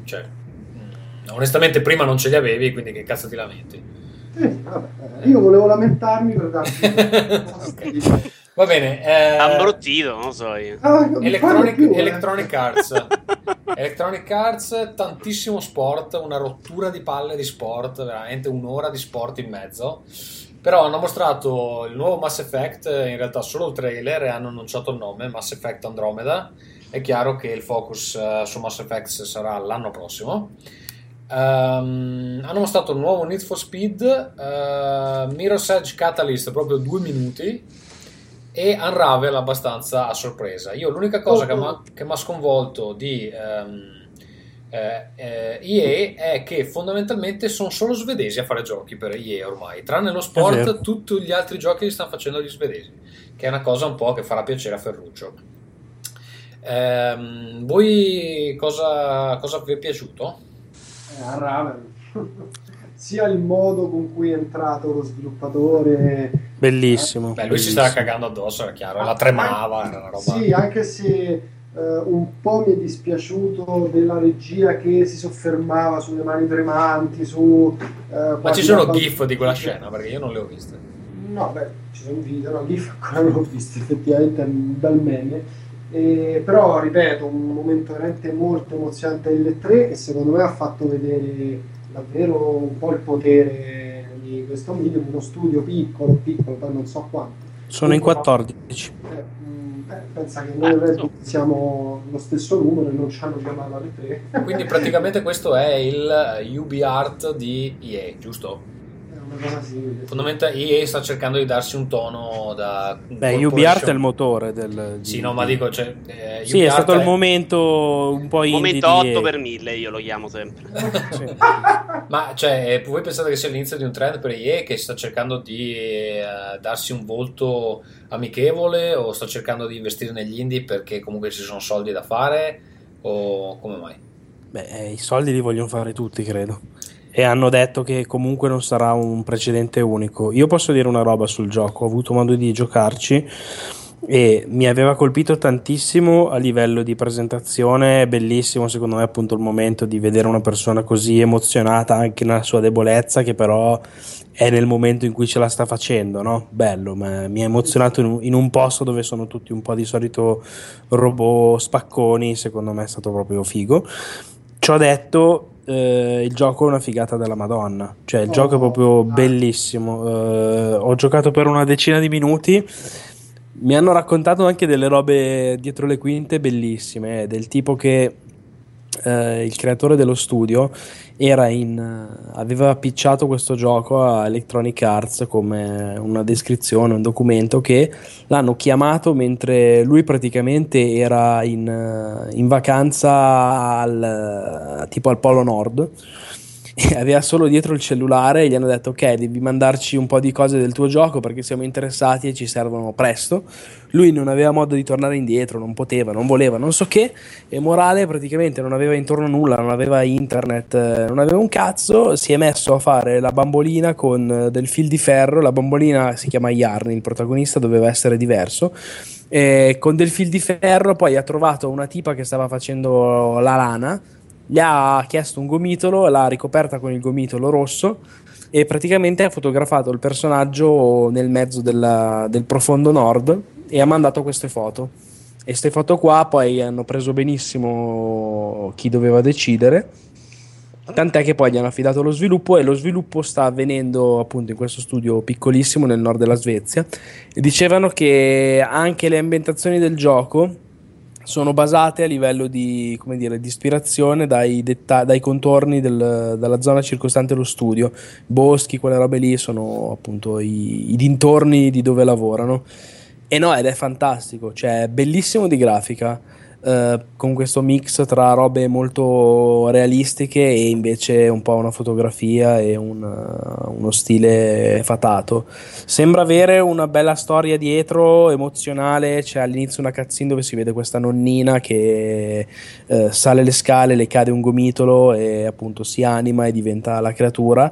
cioè, 0.05 0.23
mm, 0.23 1.33
onestamente 1.33 1.81
prima 1.81 2.05
non 2.05 2.17
ce 2.17 2.29
li 2.29 2.35
avevi, 2.35 2.71
quindi 2.71 2.93
che 2.93 3.03
cazzo 3.03 3.27
ti 3.27 3.35
lamenti? 3.35 3.83
Eh, 4.37 4.57
vabbè, 4.63 5.27
io 5.27 5.41
volevo 5.41 5.65
lamentarmi 5.65 6.33
per 6.33 6.49
darti 6.49 6.85
Ok. 7.67 8.43
Va 8.55 8.65
bene, 8.65 9.03
eh, 9.03 9.35
Ambrottito, 9.35 10.15
non 10.15 10.31
so 10.31 10.55
io. 10.55 10.77
Ah, 10.79 11.05
non 11.07 11.25
Electronic, 11.25 11.75
più, 11.75 11.91
eh. 11.91 11.99
Electronic 11.99 12.53
Arts. 12.53 13.05
Electronic 13.75 14.31
Arts 14.31 14.93
tantissimo 14.95 15.59
sport 15.59 16.13
una 16.23 16.37
rottura 16.37 16.89
di 16.89 17.01
palle 17.01 17.35
di 17.35 17.43
sport 17.43 18.05
veramente 18.05 18.47
un'ora 18.47 18.89
di 18.89 18.97
sport 18.97 19.39
in 19.39 19.49
mezzo. 19.49 20.03
Però 20.61 20.85
hanno 20.85 20.99
mostrato 20.99 21.85
il 21.89 21.97
nuovo 21.97 22.15
Mass 22.15 22.39
Effect 22.39 22.85
in 22.85 23.17
realtà 23.17 23.41
solo 23.41 23.67
il 23.67 23.73
trailer 23.73 24.23
e 24.23 24.29
hanno 24.29 24.47
annunciato 24.47 24.91
il 24.91 24.99
nome 24.99 25.27
Mass 25.27 25.51
Effect 25.51 25.83
Andromeda. 25.83 26.49
È 26.89 27.01
chiaro 27.01 27.35
che 27.35 27.49
il 27.49 27.61
focus 27.61 28.15
eh, 28.15 28.43
su 28.45 28.59
Mass 28.61 28.79
Effect 28.79 29.09
sarà 29.09 29.57
l'anno 29.57 29.91
prossimo. 29.91 30.51
Ehm, 31.29 32.41
hanno 32.41 32.59
mostrato 32.59 32.93
il 32.93 32.99
nuovo 32.99 33.25
Need 33.25 33.41
for 33.41 33.57
Speed 33.57 34.01
eh, 34.01 35.27
Mirror's 35.35 35.69
Edge 35.71 35.93
Catalyst 35.95 36.51
proprio 36.51 36.77
due 36.77 37.01
minuti 37.01 37.83
e 38.57 38.77
Unravel 38.79 39.35
abbastanza 39.35 40.07
a 40.07 40.13
sorpresa. 40.13 40.71
Io 40.73 40.89
l'unica 40.89 41.21
cosa 41.21 41.45
che 41.45 41.53
m'ha- 41.55 41.81
che 41.93 42.05
mi 42.05 42.11
ha 42.11 42.15
sconvolto 42.15 42.93
di 42.93 43.27
ehm, 43.29 44.07
eh, 44.69 45.07
eh, 45.15 45.59
EA 45.61 46.33
è 46.33 46.43
che 46.43 46.63
fondamentalmente 46.65 47.49
sono 47.49 47.69
solo 47.69 47.93
svedesi 47.93 48.39
a 48.39 48.45
fare 48.45 48.61
giochi 48.61 48.95
per 48.95 49.11
EA 49.13 49.47
ormai, 49.47 49.83
tranne 49.83 50.11
lo 50.11 50.21
sport, 50.21 50.81
tutti 50.81 51.21
gli 51.21 51.31
altri 51.33 51.57
giochi 51.59 51.83
li 51.83 51.91
stanno 51.91 52.09
facendo 52.09 52.41
gli 52.41 52.47
svedesi, 52.47 52.93
che 53.35 53.45
è 53.45 53.49
una 53.49 53.61
cosa 53.61 53.87
un 53.87 53.95
po' 53.95 54.13
che 54.13 54.23
farà 54.23 54.43
piacere 54.43 54.75
a 54.75 54.79
Ferruccio. 54.79 55.33
Ehm, 56.61 57.65
voi 57.65 58.55
cosa, 58.57 59.37
cosa 59.39 59.59
vi 59.59 59.73
è 59.73 59.77
piaciuto? 59.77 60.39
Eh, 61.19 61.23
a 61.23 61.37
Raven. 61.37 61.93
Sia 63.05 63.27
il 63.27 63.37
modo 63.37 63.87
con 63.87 64.15
cui 64.15 64.31
è 64.31 64.33
entrato 64.33 64.91
lo 64.91 65.03
sviluppatore 65.03 66.31
Bellissimo. 66.57 67.33
Beh, 67.33 67.45
lui 67.45 67.59
si 67.59 67.65
bellissimo. 67.65 67.71
stava 67.85 67.93
cagando 67.93 68.25
addosso, 68.25 68.63
era 68.63 68.71
chiaro, 68.71 69.03
la 69.03 69.13
tremava, 69.13 69.87
era 69.87 69.97
una 69.99 70.09
roba... 70.09 70.19
Sì, 70.21 70.51
anche 70.51 70.81
se 70.81 71.05
eh, 71.05 71.41
un 72.05 72.41
po' 72.41 72.63
mi 72.65 72.73
è 72.73 72.77
dispiaciuto 72.77 73.91
della 73.93 74.17
regia 74.17 74.77
che 74.77 75.05
si 75.05 75.17
soffermava 75.17 75.99
sulle 75.99 76.23
mani 76.23 76.47
tremanti, 76.47 77.25
su... 77.25 77.77
eh, 78.09 78.37
Ma 78.41 78.51
ci 78.51 78.63
sono 78.63 78.85
la- 78.85 78.91
gif 78.93 79.23
di 79.25 79.35
quella 79.35 79.53
scena, 79.53 79.89
perché 79.89 80.07
io 80.07 80.19
non 80.19 80.31
le 80.31 80.39
ho 80.39 80.45
viste. 80.45 80.75
No, 81.31 81.51
beh, 81.53 81.67
ci 81.91 82.01
sono 82.01 82.17
video, 82.21 82.51
no, 82.53 82.65
GIF 82.65 82.91
ancora 82.99 83.21
non 83.21 83.33
l'ho 83.33 83.47
visto, 83.47 83.77
effettivamente 83.77 84.41
è 84.41 84.45
un 84.45 84.79
bel 84.79 84.95
meme. 84.99 85.43
E, 85.91 86.41
però, 86.43 86.79
ripeto, 86.79 87.23
un 87.27 87.53
momento 87.53 87.91
veramente 87.93 88.31
molto 88.31 88.73
emozionante 88.73 89.29
delle 89.29 89.59
tre 89.59 89.91
e 89.91 89.95
secondo 89.95 90.31
me 90.31 90.41
ha 90.41 90.49
fatto 90.49 90.87
vedere 90.87 91.73
davvero 91.95 92.57
un 92.57 92.77
po' 92.77 92.91
il 92.91 92.99
potere 92.99 94.09
di 94.21 94.43
questo 94.45 94.73
medium, 94.73 95.05
uno 95.09 95.19
studio 95.21 95.61
piccolo, 95.61 96.19
piccolo, 96.23 96.57
poi 96.57 96.73
non 96.73 96.85
so 96.85 97.07
quanto. 97.09 97.43
Sono 97.67 97.93
in 97.93 97.99
Comunque, 98.01 98.23
14. 98.33 98.91
eh, 99.11 99.13
mh, 99.47 99.91
eh, 99.91 99.95
pensa 100.13 100.43
che 100.43 100.53
noi 100.57 100.71
Ah, 100.73 100.93
so. 100.93 101.09
siamo 101.21 102.01
lo 102.11 102.17
stesso 102.17 102.61
numero 102.61 102.89
e 102.89 102.93
non 102.93 103.09
ci 103.09 103.23
hanno 103.23 103.37
chiamato 103.37 103.75
alle 103.75 103.91
tre. 103.95 104.41
Quindi 104.43 104.65
praticamente 104.65 105.21
questo 105.21 105.55
è 105.55 105.73
il 105.75 106.57
UB 106.57 106.73
Art 106.83 107.35
di 107.35 107.75
EA, 107.79 108.13
giusto? 108.19 108.73
Fondamentalmente 110.05 110.51
EA 110.53 110.85
sta 110.85 111.01
cercando 111.01 111.37
di 111.37 111.45
darsi 111.45 111.75
un 111.75 111.87
tono 111.87 112.53
da... 112.55 112.97
Beh. 113.07 113.43
UbiArt 113.45 113.85
è 113.85 113.91
il 113.91 113.99
motore 113.99 114.53
del... 114.53 114.99
Sì, 115.01 115.19
no, 115.19 115.33
ma 115.33 115.45
dico, 115.45 115.69
cioè... 115.69 115.93
eh, 116.05 116.41
Sì, 116.45 116.61
è 116.61 116.69
stato 116.69 116.93
il 116.93 117.03
momento 117.03 118.13
un 118.13 118.27
po' 118.27 118.43
indie 118.43 118.79
Momento 118.79 119.01
di 119.01 119.09
8 119.09 119.17
EA. 119.17 119.21
per 119.21 119.37
1000, 119.39 119.75
io 119.75 119.89
lo 119.89 119.99
chiamo 119.99 120.27
sempre. 120.27 120.63
Sì. 121.11 121.25
Ma 122.07 122.33
cioè, 122.35 122.83
voi 122.85 123.01
pensate 123.01 123.29
che 123.29 123.35
sia 123.35 123.49
l'inizio 123.49 123.77
di 123.77 123.83
un 123.83 123.91
trend 123.91 124.19
per 124.19 124.31
EA 124.31 124.63
che 124.63 124.77
sta 124.77 124.95
cercando 124.95 125.37
di 125.37 125.73
eh, 125.75 126.23
darsi 126.61 126.91
un 126.91 127.05
volto 127.05 127.83
amichevole 128.09 128.93
o 128.95 129.11
sta 129.11 129.25
cercando 129.25 129.65
di 129.65 129.77
investire 129.77 130.11
negli 130.11 130.39
indie 130.39 130.63
perché 130.63 130.99
comunque 130.99 131.31
ci 131.31 131.41
sono 131.41 131.59
soldi 131.59 131.91
da 131.91 132.03
fare 132.03 132.61
o 133.01 133.59
come 133.59 133.77
mai? 133.77 133.95
Beh, 134.51 134.67
eh, 134.67 134.91
i 134.91 134.97
soldi 134.97 135.31
li 135.31 135.41
vogliono 135.41 135.67
fare 135.67 135.93
tutti, 135.93 136.23
credo. 136.23 136.61
E 137.17 137.23
hanno 137.23 137.47
detto 137.47 137.81
che 137.81 138.05
comunque 138.05 138.49
non 138.49 138.61
sarà 138.61 138.91
un 138.91 139.23
precedente 139.23 139.79
unico. 139.79 140.33
Io 140.33 140.47
posso 140.47 140.73
dire 140.73 140.89
una 140.89 141.01
roba 141.01 141.25
sul 141.27 141.49
gioco, 141.49 141.85
ho 141.85 141.87
avuto 141.87 142.13
modo 142.13 142.35
di 142.35 142.51
giocarci 142.51 143.25
e 144.05 144.43
mi 144.49 144.67
aveva 144.67 144.95
colpito 144.95 145.37
tantissimo 145.37 146.27
a 146.27 146.35
livello 146.35 146.83
di 146.83 146.93
presentazione, 146.95 148.01
è 148.01 148.07
bellissimo 148.07 148.67
secondo 148.67 148.97
me 148.97 149.03
appunto 149.03 149.33
il 149.33 149.39
momento 149.39 149.85
di 149.85 149.97
vedere 149.97 150.27
una 150.27 150.41
persona 150.41 150.83
così 150.83 151.21
emozionata 151.21 151.95
anche 151.95 152.25
nella 152.25 152.43
sua 152.43 152.59
debolezza 152.59 153.23
che 153.23 153.33
però 153.33 153.79
è 154.33 154.49
nel 154.49 154.65
momento 154.65 155.05
in 155.05 155.13
cui 155.13 155.25
ce 155.25 155.39
la 155.39 155.47
sta 155.47 155.65
facendo, 155.65 156.21
no? 156.21 156.47
Bello, 156.49 156.95
ma 156.95 157.29
mi 157.29 157.43
ha 157.43 157.45
emozionato 157.45 158.01
in 158.19 158.33
un, 158.33 158.49
posto 158.49 158.83
dove 158.83 159.03
sono 159.03 159.25
tutti 159.27 159.53
un 159.53 159.61
po' 159.61 159.73
di 159.73 159.85
solito 159.85 160.43
robot 160.89 161.61
spacconi, 161.61 162.35
secondo 162.35 162.73
me 162.73 162.83
è 162.83 162.87
stato 162.87 163.09
proprio 163.09 163.41
figo. 163.43 163.87
Ciò 164.59 164.77
detto, 164.77 165.51
eh, 165.65 166.23
il 166.23 166.33
gioco 166.33 166.65
è 166.65 166.67
una 166.67 166.79
figata 166.79 167.17
della 167.17 167.35
Madonna, 167.35 167.93
cioè 168.05 168.21
il 168.21 168.29
Oh, 168.29 168.33
gioco 168.33 168.55
è 168.55 168.59
proprio 168.59 169.03
bellissimo. 169.03 170.07
Eh, 170.07 170.73
ho 170.75 170.95
giocato 170.95 171.31
per 171.31 171.47
una 171.47 171.63
decina 171.63 171.99
di 171.99 172.09
minuti. 172.09 172.65
Mi 173.57 173.75
hanno 173.75 173.91
raccontato 173.91 174.45
anche 174.45 174.67
delle 174.67 174.87
robe 174.87 175.57
dietro 175.59 175.87
le 175.87 175.97
quinte 175.97 176.39
bellissime, 176.39 177.23
eh, 177.23 177.27
del 177.27 177.47
tipo 177.47 177.75
che 177.75 178.15
eh, 179.03 179.45
il 179.45 179.55
creatore 179.55 179.95
dello 179.95 180.15
studio 180.15 180.69
in, 181.17 182.07
aveva 182.33 182.75
pitchato 182.75 183.27
questo 183.27 183.55
gioco 183.55 184.03
a 184.03 184.25
Electronic 184.25 184.81
Arts 184.81 185.25
come 185.29 185.95
una 185.97 186.23
descrizione, 186.23 186.93
un 186.93 187.01
documento 187.01 187.61
che 187.61 187.91
l'hanno 188.27 188.55
chiamato 188.55 189.13
mentre 189.13 189.83
lui 189.83 190.03
praticamente 190.03 190.93
era 190.95 191.43
in, 191.43 191.67
eh, 191.67 192.35
in 192.35 192.47
vacanza 192.47 193.79
al, 193.79 194.87
tipo 194.89 195.09
al 195.09 195.19
Polo 195.19 195.43
Nord 195.43 195.89
aveva 196.97 197.21
solo 197.21 197.47
dietro 197.47 197.73
il 197.73 197.79
cellulare 197.79 198.43
e 198.43 198.49
gli 198.49 198.55
hanno 198.55 198.67
detto 198.67 198.89
ok 198.89 199.13
devi 199.13 199.39
mandarci 199.39 199.95
un 199.95 200.07
po' 200.07 200.19
di 200.19 200.33
cose 200.33 200.59
del 200.59 200.73
tuo 200.73 200.87
gioco 200.87 201.21
perché 201.21 201.41
siamo 201.41 201.63
interessati 201.63 202.27
e 202.27 202.33
ci 202.33 202.47
servono 202.47 202.91
presto. 202.91 203.43
Lui 203.91 204.11
non 204.11 204.27
aveva 204.27 204.51
modo 204.51 204.75
di 204.75 204.83
tornare 204.83 205.15
indietro 205.15 205.57
non 205.57 205.73
poteva, 205.73 206.11
non 206.11 206.27
voleva, 206.27 206.57
non 206.57 206.73
so 206.73 206.85
che 206.87 207.13
e 207.47 207.59
Morale 207.59 208.05
praticamente 208.07 208.61
non 208.61 208.73
aveva 208.73 208.93
intorno 208.93 209.25
nulla 209.27 209.55
non 209.55 209.69
aveva 209.69 210.03
internet, 210.03 210.73
eh, 210.73 211.05
non 211.07 211.19
aveva 211.19 211.37
un 211.37 211.47
cazzo. 211.47 212.17
Si 212.17 212.33
è 212.33 212.37
messo 212.37 212.73
a 212.73 212.79
fare 212.79 213.21
la 213.21 213.31
bambolina 213.31 213.93
con 213.93 214.29
eh, 214.29 214.51
del 214.51 214.67
fil 214.67 214.89
di 214.89 214.97
ferro. 214.97 215.39
La 215.39 215.53
bambolina 215.53 216.17
si 216.17 216.27
chiama 216.27 216.49
Yarn 216.49 216.91
il 216.91 217.01
protagonista 217.01 217.57
doveva 217.57 217.87
essere 217.87 218.17
diverso. 218.17 218.73
E 219.29 219.77
con 219.79 219.95
del 219.95 220.09
fil 220.09 220.27
di 220.27 220.39
ferro 220.39 220.95
poi 220.95 221.15
ha 221.15 221.23
trovato 221.23 221.69
una 221.69 221.87
tipa 221.87 222.13
che 222.13 222.25
stava 222.25 222.49
facendo 222.49 223.39
la 223.39 223.55
lana 223.55 224.01
gli 224.45 224.59
ha 224.61 225.03
chiesto 225.07 225.39
un 225.39 225.47
gomitolo, 225.47 226.07
l'ha 226.07 226.27
ricoperta 226.27 226.79
con 226.79 226.91
il 226.91 226.99
gomitolo 226.99 227.49
rosso 227.49 227.99
e 228.49 228.65
praticamente 228.65 229.23
ha 229.23 229.29
fotografato 229.29 229.91
il 229.91 229.99
personaggio 229.99 231.09
nel 231.09 231.29
mezzo 231.29 231.61
della- 231.61 232.27
del 232.29 232.43
profondo 232.43 232.91
nord 232.91 233.41
e 233.67 233.81
ha 233.81 233.85
mandato 233.85 234.23
queste 234.23 234.47
foto. 234.47 234.89
E 235.39 235.51
queste 235.51 235.71
foto 235.71 235.97
qua 235.97 236.25
poi 236.29 236.61
hanno 236.61 236.83
preso 236.83 237.13
benissimo 237.13 238.71
chi 238.75 238.89
doveva 238.89 239.21
decidere. 239.21 239.89
Tant'è 240.93 241.23
che 241.23 241.33
poi 241.33 241.51
gli 241.51 241.57
hanno 241.57 241.67
affidato 241.67 242.03
lo 242.03 242.11
sviluppo 242.11 242.57
e 242.57 242.63
lo 242.63 242.73
sviluppo 242.73 243.23
sta 243.23 243.45
avvenendo 243.45 244.19
appunto 244.19 244.51
in 244.51 244.57
questo 244.57 244.81
studio 244.81 245.21
piccolissimo 245.21 245.87
nel 245.87 245.99
nord 245.99 246.19
della 246.19 246.35
Svezia. 246.35 246.85
E 247.33 247.41
dicevano 247.41 247.89
che 247.89 248.63
anche 248.67 249.09
le 249.09 249.17
ambientazioni 249.17 249.79
del 249.79 249.95
gioco 249.95 250.63
sono 251.25 251.53
basate 251.53 252.03
a 252.03 252.07
livello 252.07 252.47
di, 252.47 252.97
dire, 253.17 253.39
di 253.39 253.47
ispirazione 253.47 254.27
dai, 254.27 254.63
detta- 254.63 255.03
dai 255.03 255.19
contorni 255.19 255.81
del- 255.81 256.37
della 256.39 256.61
zona 256.61 256.81
circostante 256.81 257.33
lo 257.33 257.43
studio. 257.43 257.91
Boschi, 258.25 258.77
quelle 258.77 258.97
robe 258.97 259.17
lì 259.17 259.35
sono 259.37 259.91
appunto 259.91 260.39
i, 260.39 260.91
i 260.93 260.95
dintorni 260.95 261.69
di 261.69 261.81
dove 261.81 262.03
lavorano. 262.03 262.63
E 263.27 263.39
no, 263.39 263.53
ed 263.55 263.65
è 263.65 263.73
fantastico, 263.73 264.53
cioè 264.53 264.83
è 264.83 264.87
bellissimo 264.87 265.47
di 265.47 265.57
grafica, 265.57 266.21
eh, 266.65 266.99
con 267.15 267.35
questo 267.35 267.61
mix 267.61 268.03
tra 268.07 268.33
robe 268.33 268.67
molto 268.67 269.69
realistiche 269.69 270.39
e 270.39 270.69
invece 270.69 271.27
un 271.27 271.43
po' 271.43 271.53
una 271.53 271.69
fotografia 271.69 272.59
e 272.59 272.75
un, 272.75 273.03
eh, 273.03 273.69
uno 273.77 273.91
stile 273.91 274.81
fatato. 274.83 275.45
Sembra 275.85 276.23
avere 276.23 276.59
una 276.59 276.87
bella 276.87 277.13
storia 277.13 277.55
dietro, 277.57 278.31
emozionale. 278.31 279.21
C'è 279.21 279.41
all'inizio 279.41 279.83
una 279.83 279.91
cutscene 279.91 280.29
dove 280.29 280.41
si 280.41 280.55
vede 280.55 280.71
questa 280.71 280.97
nonnina 280.97 281.59
che 281.59 282.47
eh, 282.87 283.11
sale 283.11 283.43
le 283.43 283.51
scale, 283.51 283.93
le 283.93 284.07
cade 284.07 284.31
un 284.31 284.41
gomitolo 284.41 285.13
e 285.13 285.45
appunto 285.45 285.83
si 285.83 286.03
anima 286.03 286.47
e 286.47 286.51
diventa 286.51 286.99
la 286.99 287.13
creatura. 287.13 287.71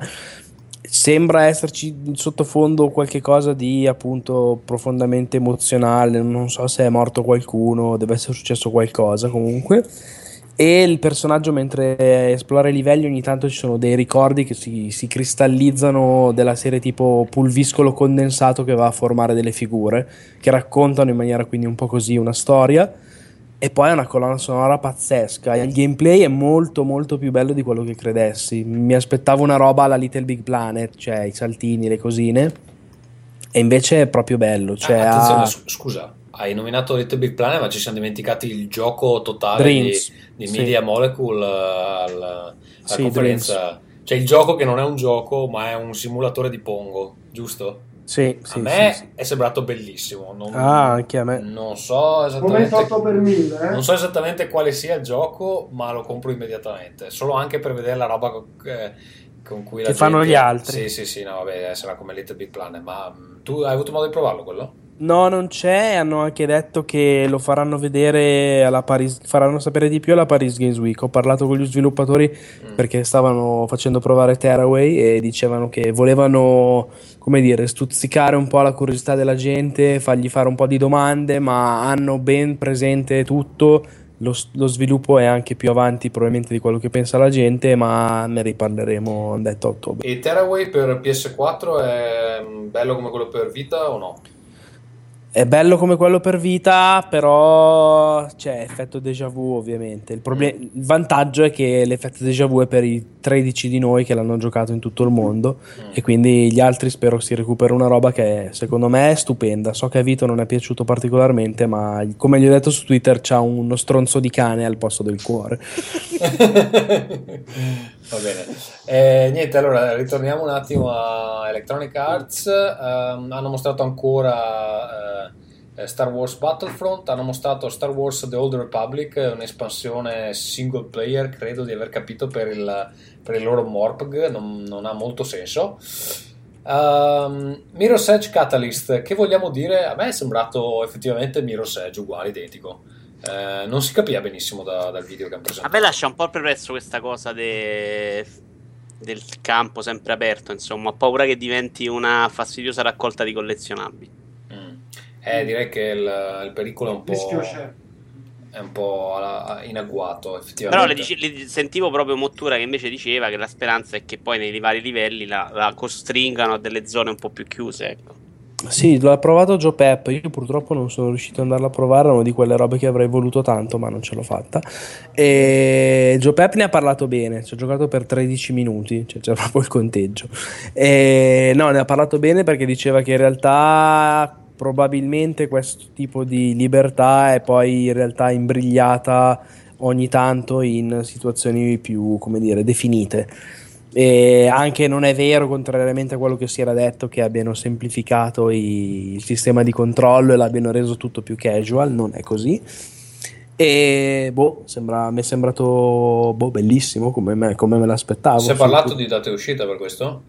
Sembra 0.86 1.46
esserci 1.46 1.96
in 2.04 2.16
sottofondo 2.16 2.90
qualche 2.90 3.22
cosa 3.22 3.54
di 3.54 3.88
appunto 3.88 4.60
profondamente 4.64 5.38
emozionale. 5.38 6.22
Non 6.22 6.50
so 6.50 6.68
se 6.68 6.84
è 6.84 6.90
morto 6.90 7.24
qualcuno, 7.24 7.96
deve 7.98 8.16
essere 8.16 8.34
successo 8.34 8.70
qualcosa 8.70 9.30
comunque. 9.30 9.84
E 10.56 10.84
il 10.84 11.00
personaggio, 11.00 11.52
mentre 11.52 12.32
esplora 12.32 12.70
i 12.70 12.74
livelli, 12.74 13.08
ogni 13.08 13.24
tanto 13.24 13.50
ci 13.50 13.58
sono 13.58 13.78
dei 13.78 13.96
ricordi 13.96 14.44
che 14.44 14.54
si, 14.54 14.92
si 14.92 15.08
cristallizzano 15.08 16.32
della 16.32 16.54
serie 16.54 16.80
tipo 16.80 17.26
pulviscolo 17.28 17.92
condensato 17.94 18.64
che 18.64 18.76
va 18.76 18.86
a 18.86 18.92
formare 18.92 19.34
delle 19.34 19.52
figure 19.52 20.08
che 20.40 20.52
raccontano 20.52 21.10
in 21.10 21.16
maniera 21.16 21.46
quindi 21.46 21.66
un 21.66 21.76
po' 21.76 21.88
così 21.88 22.18
una 22.18 22.34
storia. 22.34 22.92
E 23.64 23.70
poi 23.70 23.88
è 23.88 23.94
una 23.94 24.08
colonna 24.08 24.38
sonora 24.38 24.78
pazzesca. 24.78 25.56
Il 25.56 25.72
gameplay 25.72 26.20
è 26.20 26.28
molto, 26.28 26.84
molto 26.84 27.18
più 27.18 27.32
bello 27.32 27.54
di 27.54 27.62
quello 27.62 27.86
che 27.86 27.96
credessi. 27.96 28.66
Mi 28.66 28.94
aspettavo 28.94 29.42
una 29.42 29.56
roba 29.56 29.84
alla 29.84 29.96
Little 29.96 30.24
Big 30.24 30.42
Planet, 30.42 30.98
cioè 30.98 31.22
i 31.22 31.32
saltini, 31.32 31.88
le 31.88 31.98
cosine. 31.98 32.52
E 33.50 33.60
invece 33.62 34.02
è 34.02 34.08
proprio 34.08 34.38
bello. 34.38 34.76
Cioè 34.76 34.98
Ah, 34.98 35.08
attenzione, 35.12 35.44
ha- 35.44 35.70
scusa, 35.70 36.14
hai 36.32 36.54
nominato 36.54 36.94
Little 36.94 37.18
Big 37.18 37.36
Planet, 37.36 37.62
ma 37.62 37.70
ci 37.70 37.80
siamo 37.80 37.96
dimenticati 37.96 38.48
il 38.52 38.68
gioco 38.68 39.22
totale 39.22 39.64
Dreams, 39.64 40.10
di, 40.10 40.44
di 40.44 40.48
sì. 40.48 40.58
Media 40.58 40.82
Molecule 40.82 41.46
eh, 41.46 41.50
al- 41.50 42.22
alla 42.22 42.56
Sì, 42.84 43.02
conferenza. 43.02 43.80
Cioè 44.04 44.18
il 44.18 44.26
gioco 44.26 44.56
che 44.56 44.66
non 44.66 44.78
è 44.78 44.84
un 44.84 44.98
gioco, 44.98 45.48
ma 45.48 45.70
è 45.70 45.76
un 45.76 45.94
simulatore 45.94 46.50
di 46.50 46.60
Pongo, 46.60 47.16
giusto? 47.32 47.80
Sì, 48.06 48.38
a 48.42 48.46
sì, 48.46 48.60
me 48.60 48.92
sì, 48.94 49.00
sì. 49.00 49.12
è 49.16 49.24
sembrato 49.24 49.64
bellissimo. 49.64 50.34
Non, 50.34 50.54
Ah, 50.56 50.92
anche 50.92 51.18
a 51.18 51.24
me. 51.24 51.40
non 51.40 51.78
so 51.78 51.94
Come 51.96 52.28
esattamente. 52.28 52.76
8 52.76 53.02
per 53.02 53.14
1000, 53.14 53.60
eh? 53.62 53.70
Non 53.70 53.84
so 53.84 53.94
esattamente 53.94 54.50
quale 54.50 54.72
sia 54.72 54.96
il 54.96 55.02
gioco, 55.04 55.70
ma 55.72 55.92
lo 55.92 56.02
compro 56.02 56.32
immediatamente. 56.32 57.10
Solo 57.10 57.34
anche 57.34 57.60
per 57.60 57.74
vedere 57.74 57.96
la 57.96 58.06
roba 58.06 58.30
co- 58.30 58.52
eh, 58.66 58.94
con 59.42 59.64
cui 59.64 59.82
la 59.84 59.90
Che 59.90 59.94
fanno 59.96 60.18
gente- 60.18 60.30
gli 60.32 60.36
altri. 60.36 60.82
Sì, 60.82 60.90
sì, 60.90 61.06
sì, 61.06 61.24
no, 61.24 61.36
vabbè, 61.44 61.74
sarà 61.76 61.96
come 61.96 62.14
Little 62.14 62.36
Big 62.36 62.50
Planet. 62.50 62.82
Ma 62.82 63.10
mm, 63.10 63.42
tu 63.42 63.62
hai 63.62 63.74
avuto 63.74 63.92
modo 63.94 64.06
di 64.06 64.12
provarlo 64.12 64.44
quello? 64.44 64.78
No, 65.04 65.28
non 65.28 65.48
c'è. 65.48 65.96
Hanno 65.96 66.20
anche 66.22 66.46
detto 66.46 66.86
che 66.86 67.26
lo 67.28 67.38
faranno 67.38 67.78
vedere 67.78 68.64
alla 68.64 68.84
Paris, 68.84 69.20
faranno 69.24 69.60
sapere 69.60 69.90
di 69.90 70.00
più 70.00 70.14
alla 70.14 70.26
Paris 70.26 70.58
Games 70.58 70.78
Week. 70.78 71.02
Ho 71.02 71.10
parlato 71.10 71.46
con 71.46 71.58
gli 71.58 71.66
sviluppatori 71.66 72.32
Mm. 72.34 72.76
perché 72.76 73.04
stavano 73.04 73.66
facendo 73.68 74.00
provare 74.00 74.38
Tearaway 74.38 74.98
e 74.98 75.20
dicevano 75.20 75.68
che 75.70 75.92
volevano, 75.92 76.88
come 77.18 77.42
dire, 77.42 77.68
stuzzicare 77.68 78.36
un 78.38 78.48
po' 78.48 78.62
la 78.62 78.72
curiosità 78.72 79.16
della 79.16 79.36
gente, 79.36 80.00
fargli 80.00 80.30
fare 80.30 80.48
un 80.48 80.56
po' 80.56 80.68
di 80.68 80.78
domande, 80.78 81.40
ma 81.40 81.90
hanno 81.90 82.18
ben 82.18 82.58
presente 82.58 83.26
tutto. 83.26 83.86
Lo, 84.20 84.34
lo 84.54 84.68
sviluppo 84.68 85.18
è 85.20 85.26
anche 85.26 85.56
più 85.56 85.70
avanti 85.70 86.10
probabilmente 86.10 86.54
di 86.54 86.60
quello 86.60 86.78
che 86.78 86.90
pensa 86.90 87.18
la 87.18 87.30
gente, 87.30 87.76
ma 87.76 88.26
ne 88.28 88.42
riparleremo, 88.42 89.38
detto 89.42 89.68
a 89.68 89.72
ottobre. 89.72 90.08
E 90.08 90.20
Tearaway 90.20 90.70
per 90.70 91.02
PS4 91.04 91.84
è 91.84 92.42
mm, 92.42 92.70
bello 92.70 92.96
come 92.96 93.10
quello 93.10 93.28
per 93.28 93.52
Vita 93.52 93.92
o 93.92 93.98
no? 93.98 94.16
È 95.36 95.48
bello 95.48 95.78
come 95.78 95.96
quello 95.96 96.20
per 96.20 96.38
vita, 96.38 97.08
però 97.10 98.28
c'è 98.38 98.62
effetto 98.62 99.00
déjà 99.00 99.30
vu 99.30 99.56
ovviamente. 99.56 100.14
Il, 100.14 100.20
proble- 100.20 100.56
il 100.76 100.86
vantaggio 100.86 101.44
è 101.44 101.50
che 101.50 101.86
l'effetto 101.86 102.24
déjà 102.24 102.46
vu 102.46 102.62
è 102.62 102.68
per 102.68 102.84
i 102.84 103.04
13 103.20 103.68
di 103.68 103.80
noi 103.80 104.06
che 104.06 104.14
l'hanno 104.14 104.38
giocato 104.38 104.74
in 104.74 104.80
tutto 104.80 105.02
il 105.02 105.10
mondo 105.10 105.58
e 105.92 106.04
quindi 106.04 106.54
gli 106.54 106.60
altri 106.60 106.92
spero 106.92 107.20
si 107.20 107.34
recuperi 107.34 107.74
una 107.74 107.88
roba 107.88 108.12
che 108.12 108.50
secondo 108.52 108.90
me 108.90 109.10
è 109.10 109.16
stupenda. 109.16 109.74
So 109.74 109.90
che 109.90 109.98
a 109.98 110.04
Vito 110.04 110.28
non 110.28 110.40
è 110.40 110.46
piaciuto 110.46 110.84
particolarmente, 110.84 111.66
ma 111.66 112.06
come 112.16 112.40
gli 112.40 112.46
ho 112.46 112.52
detto 112.52 112.70
su 112.70 112.86
Twitter 112.86 113.20
c'ha 113.20 113.40
uno 113.40 113.76
stronzo 113.76 114.20
di 114.20 114.30
cane 114.30 114.68
al 114.68 114.78
posto 114.78 115.02
del 115.02 115.20
cuore. 115.20 115.60
Va 118.10 118.18
bene. 118.18 118.46
Eh, 118.86 119.30
niente, 119.32 119.58
allora 119.58 119.96
ritorniamo 119.96 120.44
un 120.44 120.50
attimo 120.50 120.92
a 120.92 121.48
Electronic 121.50 121.96
Arts. 121.96 122.48
Ehm, 122.48 123.32
hanno 123.32 123.50
mostrato 123.50 123.84
ancora 123.84 125.32
eh, 125.76 125.88
Star 125.88 126.10
Wars 126.10 126.36
Battlefront, 126.36 127.08
hanno 127.10 127.24
mostrato 127.24 127.70
Star 127.70 127.90
Wars 127.90 128.28
The 128.30 128.36
Old 128.36 128.56
Republic, 128.56 129.32
un'espansione 129.34 130.34
single 130.34 130.86
player, 130.86 131.30
credo 131.30 131.64
di 131.64 131.72
aver 131.72 131.90
capito 131.90 132.28
per 132.28 132.48
il, 132.48 132.92
per 133.24 133.36
il 133.36 133.44
loro 133.44 133.64
Morpg, 133.64 134.30
non, 134.30 134.64
non 134.68 134.86
ha 134.86 134.94
molto 134.94 135.24
senso. 135.24 135.80
Um, 136.66 137.62
Mirror's 137.72 138.08
Edge 138.08 138.30
Catalyst, 138.30 139.02
che 139.02 139.16
vogliamo 139.16 139.50
dire? 139.50 139.86
A 139.86 139.96
me 139.96 140.08
è 140.08 140.12
sembrato 140.12 140.84
effettivamente 140.84 141.42
Mirror's 141.42 141.78
Edge 141.78 142.00
uguale, 142.00 142.30
identico. 142.30 142.84
Eh, 143.26 143.66
non 143.68 143.82
si 143.82 143.94
capiva 143.94 144.20
benissimo 144.20 144.64
da- 144.64 144.90
dal 144.92 145.06
video 145.06 145.28
che 145.30 145.34
hanno 145.36 145.44
A 145.44 145.46
presentato. 145.46 145.74
me 145.74 145.80
lascia 145.82 146.08
un 146.08 146.16
po' 146.16 146.30
perplesso 146.30 146.72
questa 146.74 147.00
cosa 147.00 147.32
de... 147.32 148.26
del 149.00 149.22
campo 149.42 149.82
sempre 149.82 150.12
aperto, 150.14 150.52
insomma, 150.52 150.90
ho 150.90 150.94
paura 150.94 151.26
che 151.26 151.38
diventi 151.38 151.88
una 151.88 152.30
fastidiosa 152.32 152.82
raccolta 152.82 153.24
di 153.24 153.32
collezionabili. 153.32 154.12
Mm. 154.54 154.70
Eh, 155.22 155.46
direi 155.46 155.70
che 155.70 155.82
il, 155.82 156.44
il 156.48 156.52
pericolo 156.54 156.92
è 156.92 156.94
un 156.96 157.04
po', 157.06 157.42
è 158.52 158.60
un 158.60 158.72
po' 158.74 159.16
alla- 159.16 159.62
in 159.64 159.78
agguato, 159.78 160.32
Però 160.32 160.42
effettivamente. 160.42 160.88
le 160.88 160.94
dice- 160.94 161.16
le- 161.16 161.48
sentivo 161.48 161.90
proprio 161.92 162.18
Mottura 162.18 162.58
che 162.58 162.62
invece 162.64 162.90
diceva 162.90 163.30
che 163.30 163.38
la 163.38 163.48
speranza 163.48 163.96
è 163.96 164.04
che 164.04 164.18
poi 164.18 164.38
nei 164.38 164.60
vari 164.60 164.82
livelli 164.82 165.26
la, 165.26 165.50
la 165.54 165.74
costringano 165.74 166.56
a 166.56 166.60
delle 166.60 166.88
zone 166.88 167.10
un 167.10 167.16
po' 167.16 167.30
più 167.30 167.46
chiuse. 167.46 167.88
Ecco. 167.88 168.16
Sì, 168.68 169.00
l'ha 169.00 169.18
provato 169.18 169.58
Joe 169.58 169.74
Pep. 169.74 170.08
Io 170.08 170.30
purtroppo 170.30 170.74
non 170.74 170.90
sono 170.90 171.10
riuscito 171.10 171.42
ad 171.42 171.48
andarla 171.48 171.68
a 171.68 171.70
provare. 171.70 172.10
È 172.10 172.12
una 172.12 172.24
di 172.24 172.32
quelle 172.32 172.56
robe 172.56 172.78
che 172.78 172.88
avrei 172.88 173.08
voluto 173.08 173.42
tanto, 173.42 173.78
ma 173.78 173.90
non 173.90 174.02
ce 174.02 174.16
l'ho 174.16 174.24
fatta. 174.24 174.62
E 175.14 176.18
Joe 176.20 176.34
Pep 176.34 176.56
ne 176.56 176.64
ha 176.64 176.70
parlato 176.70 177.08
bene. 177.08 177.44
Ci 177.44 177.54
ho 177.54 177.58
giocato 177.58 177.88
per 177.88 178.06
13 178.06 178.54
minuti, 178.54 179.06
cioè 179.08 179.22
c'è 179.22 179.34
proprio 179.40 179.62
il 179.62 179.68
conteggio. 179.68 180.28
E 180.74 181.52
no, 181.56 181.70
ne 181.72 181.80
ha 181.80 181.86
parlato 181.86 182.20
bene 182.20 182.44
perché 182.44 182.66
diceva 182.66 183.02
che 183.02 183.12
in 183.12 183.18
realtà 183.18 184.38
probabilmente 184.56 185.48
questo 185.48 185.86
tipo 185.94 186.24
di 186.24 186.56
libertà 186.56 187.34
è 187.34 187.42
poi 187.42 187.88
in 187.88 187.94
realtà 187.94 188.32
imbrigliata 188.32 189.42
ogni 189.78 190.08
tanto 190.08 190.62
in 190.62 191.02
situazioni 191.04 191.78
più, 191.78 192.18
come 192.18 192.40
dire, 192.40 192.64
definite. 192.64 193.28
E 193.94 194.48
anche 194.48 194.88
non 194.88 195.04
è 195.04 195.14
vero, 195.14 195.48
contrariamente 195.48 196.16
a 196.16 196.18
quello 196.18 196.36
che 196.36 196.48
si 196.48 196.62
era 196.62 196.74
detto, 196.74 197.08
che 197.08 197.22
abbiano 197.22 197.54
semplificato 197.54 198.50
i- 198.50 199.14
il 199.14 199.24
sistema 199.24 199.62
di 199.62 199.72
controllo 199.72 200.34
e 200.34 200.36
l'abbiano 200.36 200.72
reso 200.72 200.98
tutto 200.98 201.22
più 201.22 201.36
casual, 201.36 201.92
non 201.92 202.12
è 202.14 202.22
così. 202.22 202.60
E 203.56 204.32
boh, 204.34 204.64
sembra, 204.66 205.12
mi 205.12 205.20
è 205.20 205.24
sembrato 205.24 206.34
boh, 206.36 206.50
bellissimo 206.50 207.12
come 207.12 207.36
me, 207.36 207.56
come 207.56 207.78
me 207.78 207.86
l'aspettavo. 207.86 208.40
Si 208.40 208.52
è 208.52 208.56
parlato 208.56 208.96
di 208.96 209.06
date 209.06 209.30
uscita 209.30 209.66
per 209.66 209.78
questo? 209.78 210.24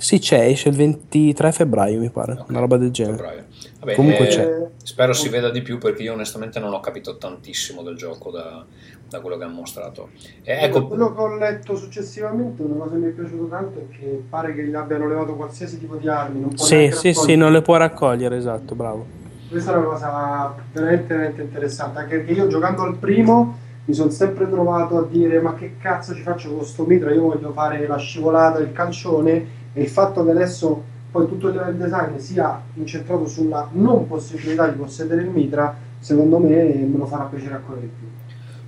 Sì, 0.00 0.20
c'è, 0.20 0.46
esce 0.46 0.68
il 0.68 0.76
23 0.76 1.50
febbraio, 1.50 1.98
mi 1.98 2.08
pare, 2.08 2.44
una 2.48 2.60
roba 2.60 2.76
del 2.76 2.92
genere. 2.92 3.16
Febbraio. 3.16 3.44
Vabbè, 3.80 3.94
Comunque 3.96 4.26
eh, 4.26 4.30
c'è. 4.30 4.66
Spero 4.80 5.12
si 5.12 5.28
veda 5.28 5.50
di 5.50 5.60
più 5.60 5.78
perché 5.78 6.04
io 6.04 6.12
onestamente 6.12 6.60
non 6.60 6.72
ho 6.72 6.78
capito 6.78 7.18
tantissimo 7.18 7.82
del 7.82 7.96
gioco 7.96 8.30
da, 8.30 8.64
da 9.08 9.20
quello 9.20 9.36
che 9.36 9.42
hanno 9.42 9.54
mostrato. 9.54 10.10
E 10.44 10.52
ecco, 10.62 10.86
Quello 10.86 11.12
che 11.12 11.20
ho 11.20 11.36
letto 11.36 11.74
successivamente, 11.74 12.62
una 12.62 12.84
cosa 12.84 12.94
che 12.94 13.00
mi 13.00 13.08
è 13.08 13.10
piaciuto 13.10 13.48
tanto 13.48 13.80
è 13.80 13.96
che 13.98 14.22
pare 14.30 14.54
che 14.54 14.68
gli 14.68 14.74
abbiano 14.74 15.08
levato 15.08 15.34
qualsiasi 15.34 15.80
tipo 15.80 15.96
di 15.96 16.08
armi. 16.08 16.42
Non 16.42 16.54
può 16.54 16.64
Sì, 16.64 16.92
sì, 16.92 17.12
sì, 17.12 17.34
non 17.34 17.50
le 17.50 17.62
può 17.62 17.76
raccogliere, 17.76 18.36
esatto, 18.36 18.76
bravo. 18.76 19.04
Questa 19.50 19.72
è 19.72 19.76
una 19.76 19.86
cosa 19.86 20.54
veramente, 20.72 21.06
veramente 21.08 21.42
interessante, 21.42 21.98
anche 21.98 22.18
perché 22.18 22.32
io 22.32 22.46
giocando 22.46 22.82
al 22.82 22.96
primo 22.96 23.66
mi 23.84 23.94
sono 23.94 24.10
sempre 24.10 24.48
trovato 24.48 24.98
a 24.98 25.06
dire 25.10 25.40
ma 25.40 25.54
che 25.54 25.76
cazzo 25.80 26.14
ci 26.14 26.20
faccio 26.20 26.54
con 26.54 26.64
sto 26.64 26.84
mitra, 26.84 27.10
io 27.10 27.22
voglio 27.22 27.52
fare 27.52 27.86
la 27.86 27.96
scivolata, 27.96 28.58
il 28.58 28.72
calcione 28.72 29.56
e 29.78 29.82
il 29.82 29.88
fatto 29.88 30.24
che 30.24 30.30
adesso 30.32 30.82
poi 31.10 31.26
tutto 31.26 31.48
il 31.48 31.54
level 31.54 31.76
design 31.76 32.16
sia 32.18 32.60
incentrato 32.74 33.26
sulla 33.26 33.68
non 33.72 34.06
possibilità 34.06 34.66
di 34.68 34.76
possedere 34.76 35.22
il 35.22 35.28
mitra, 35.28 35.74
secondo 36.00 36.38
me 36.38 36.64
me 36.64 36.98
lo 36.98 37.06
farà 37.06 37.24
piacere 37.24 37.54
ancora 37.54 37.80
di 37.80 37.86
più. 37.86 38.06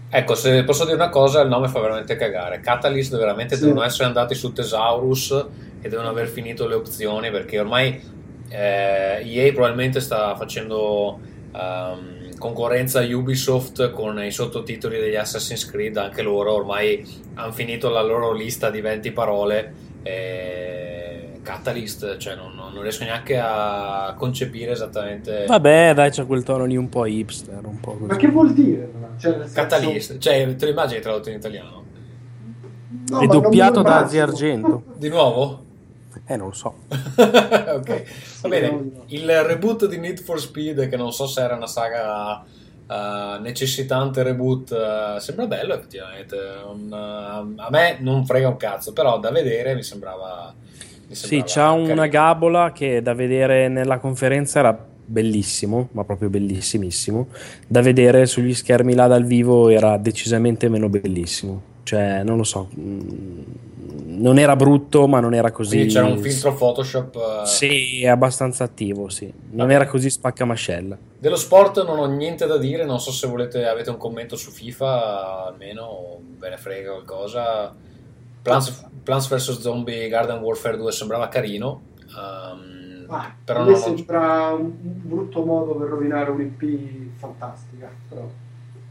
ecco, 0.09 0.35
se 0.35 0.65
posso 0.65 0.85
dire 0.85 0.97
una 0.97 1.09
cosa, 1.11 1.41
il 1.43 1.49
nome 1.49 1.69
fa 1.69 1.81
veramente 1.81 2.17
cagare. 2.17 2.61
Catalyst 2.61 3.17
veramente 3.17 3.57
Sì. 3.57 3.65
devono 3.65 3.85
essere 3.85 4.05
andati 4.07 4.35
su 4.35 4.53
Thesaurus 4.53 5.47
e 5.81 5.89
devono 5.89 6.09
aver 6.09 6.27
finito 6.29 6.67
le 6.67 6.75
opzioni 6.75 7.31
perché 7.31 7.59
ormai 7.61 8.01
eh, 8.49 9.23
EA 9.25 9.53
probabilmente 9.53 10.01
sta 10.01 10.35
facendo 10.35 11.21
ehm, 11.55 12.37
concorrenza 12.39 13.01
a 13.01 13.05
Ubisoft 13.05 13.91
con 13.91 14.21
i 14.23 14.31
sottotitoli 14.33 14.99
degli 14.99 15.15
Assassin's 15.15 15.65
Creed, 15.71 15.97
anche 15.99 16.23
loro 16.23 16.55
ormai 16.55 17.07
hanno 17.35 17.53
finito 17.53 17.89
la 17.91 18.03
loro 18.03 18.33
lista 18.33 18.71
di 18.71 18.81
20 18.81 19.13
parole. 19.13 19.75
E 20.03 21.39
Catalyst, 21.43 22.17
cioè 22.19 22.35
non, 22.35 22.55
non- 22.55 22.81
riesco 22.81 23.05
neanche 23.05 23.39
a 23.39 24.15
concepire 24.17 24.73
esattamente. 24.73 25.47
Vabbè, 25.47 25.95
dai, 25.95 26.11
c'è 26.11 26.27
quel 26.27 26.43
tono 26.43 26.65
lì 26.65 26.77
un 26.77 26.89
po' 26.89 27.07
hipster, 27.07 27.65
un 27.65 27.81
po' 27.81 27.97
Ma 28.01 28.17
che 28.17 28.29
vuol 28.29 28.53
dire? 28.53 28.91
Cioè, 29.19 29.33
senso- 29.33 29.55
Catalyst, 29.55 30.19
cioè 30.19 30.55
te 30.57 30.65
lo 30.65 30.71
immagini 30.71 31.01
tradotto 31.01 31.29
in 31.31 31.37
italiano? 31.37 31.85
No, 33.09 33.21
È 33.21 33.27
doppiato 33.27 33.83
da. 33.83 33.99
Azi 33.99 34.19
Argento. 34.19 34.85
Di 34.97 35.09
nuovo? 35.09 35.65
Eh, 36.27 36.37
non 36.37 36.49
lo 36.49 36.55
so. 36.55 36.75
ok, 36.89 38.05
va 38.43 38.49
bene. 38.49 38.91
Il 39.07 39.43
reboot 39.45 39.87
di 39.87 39.99
Need 39.99 40.21
for 40.21 40.41
Speed, 40.41 40.89
che 40.89 40.97
non 40.97 41.13
so 41.13 41.27
se 41.27 41.41
era 41.43 41.57
una 41.57 41.67
saga 41.67 42.45
eh, 42.91 43.39
necessitante 43.41 44.23
reboot, 44.25 44.73
eh, 44.73 45.21
sembra 45.21 45.47
bello 45.47 45.75
effettivamente. 45.75 46.37
Un, 46.37 46.91
eh, 46.93 47.63
a 47.63 47.69
me 47.71 47.99
non 48.01 48.27
frega 48.27 48.49
un 48.49 48.57
cazzo, 48.57 48.93
però 48.93 49.19
da 49.21 49.31
vedere 49.31 49.75
mi 49.75 49.83
sembrava. 49.85 50.53
mi 51.07 51.15
Sì, 51.15 51.43
c'ha 51.47 51.71
una 51.71 51.87
carino. 51.87 52.09
gabola 52.09 52.73
che 52.73 53.01
da 53.03 53.15
vedere 53.15 53.69
nella 53.69 53.99
conferenza 53.99 54.59
era 54.61 54.87
bellissimo, 55.05 55.89
ma 55.93 56.05
proprio 56.05 56.29
bellissimissimo. 56.31 57.29
Da 57.67 57.81
vedere 57.81 58.27
sugli 58.27 58.55
schermi 58.55 58.95
là 58.95 59.07
dal 59.07 59.25
vivo 59.25 59.69
era 59.69 59.97
decisamente 59.97 60.69
meno 60.69 60.89
bellissimo. 60.89 61.63
Cioè, 61.83 62.23
non 62.23 62.37
lo 62.37 62.45
so, 62.45 62.69
mm, 62.79 63.41
non 64.19 64.39
era 64.39 64.55
brutto, 64.57 65.07
ma 65.09 65.21
non 65.21 65.35
era 65.35 65.51
così. 65.51 65.77
Quindi 65.77 65.93
c'era 65.95 66.07
un 66.07 66.19
filtro 66.19 66.55
Photoshop. 66.55 67.17
eh, 67.17 67.47
Sì, 67.47 68.03
è 68.03 68.09
abbastanza 68.09 68.65
attivo, 68.65 69.09
sì. 69.09 69.33
Non 69.53 69.71
era 69.71 69.87
così 69.87 70.11
spaccamascella. 70.11 70.97
Dello 71.19 71.37
sport 71.37 71.85
non 71.85 71.99
ho 71.99 72.07
niente 72.07 72.47
da 72.47 72.57
dire, 72.59 72.85
non 72.85 72.99
so 73.01 73.11
se 73.13 73.27
volete, 73.27 73.67
avete 73.67 73.91
un 73.91 73.97
commento 73.99 74.37
su 74.37 74.51
FIFA, 74.51 75.47
almeno 75.47 75.83
o 75.83 76.21
ve 76.39 76.49
ne 76.51 76.57
frega 76.57 76.91
qualcosa. 76.93 77.75
Plants, 78.43 78.89
Plants 79.05 79.29
vs 79.29 79.61
Zombie 79.61 80.09
Garden 80.09 80.39
Warfare 80.41 80.79
2 80.79 80.93
sembrava 80.93 81.29
carino, 81.29 81.83
ehm, 82.17 83.05
Ah, 83.13 83.35
però 83.45 83.61
non 83.61 83.69
me 83.69 83.75
ho- 83.75 83.81
sembra 83.81 84.53
un 84.53 84.63
un 84.83 85.01
brutto 85.03 85.45
modo 85.45 85.75
per 85.75 85.89
rovinare 85.89 86.31
un'IP 86.31 87.19
fantastica. 87.19 87.91
Però. 88.09 88.29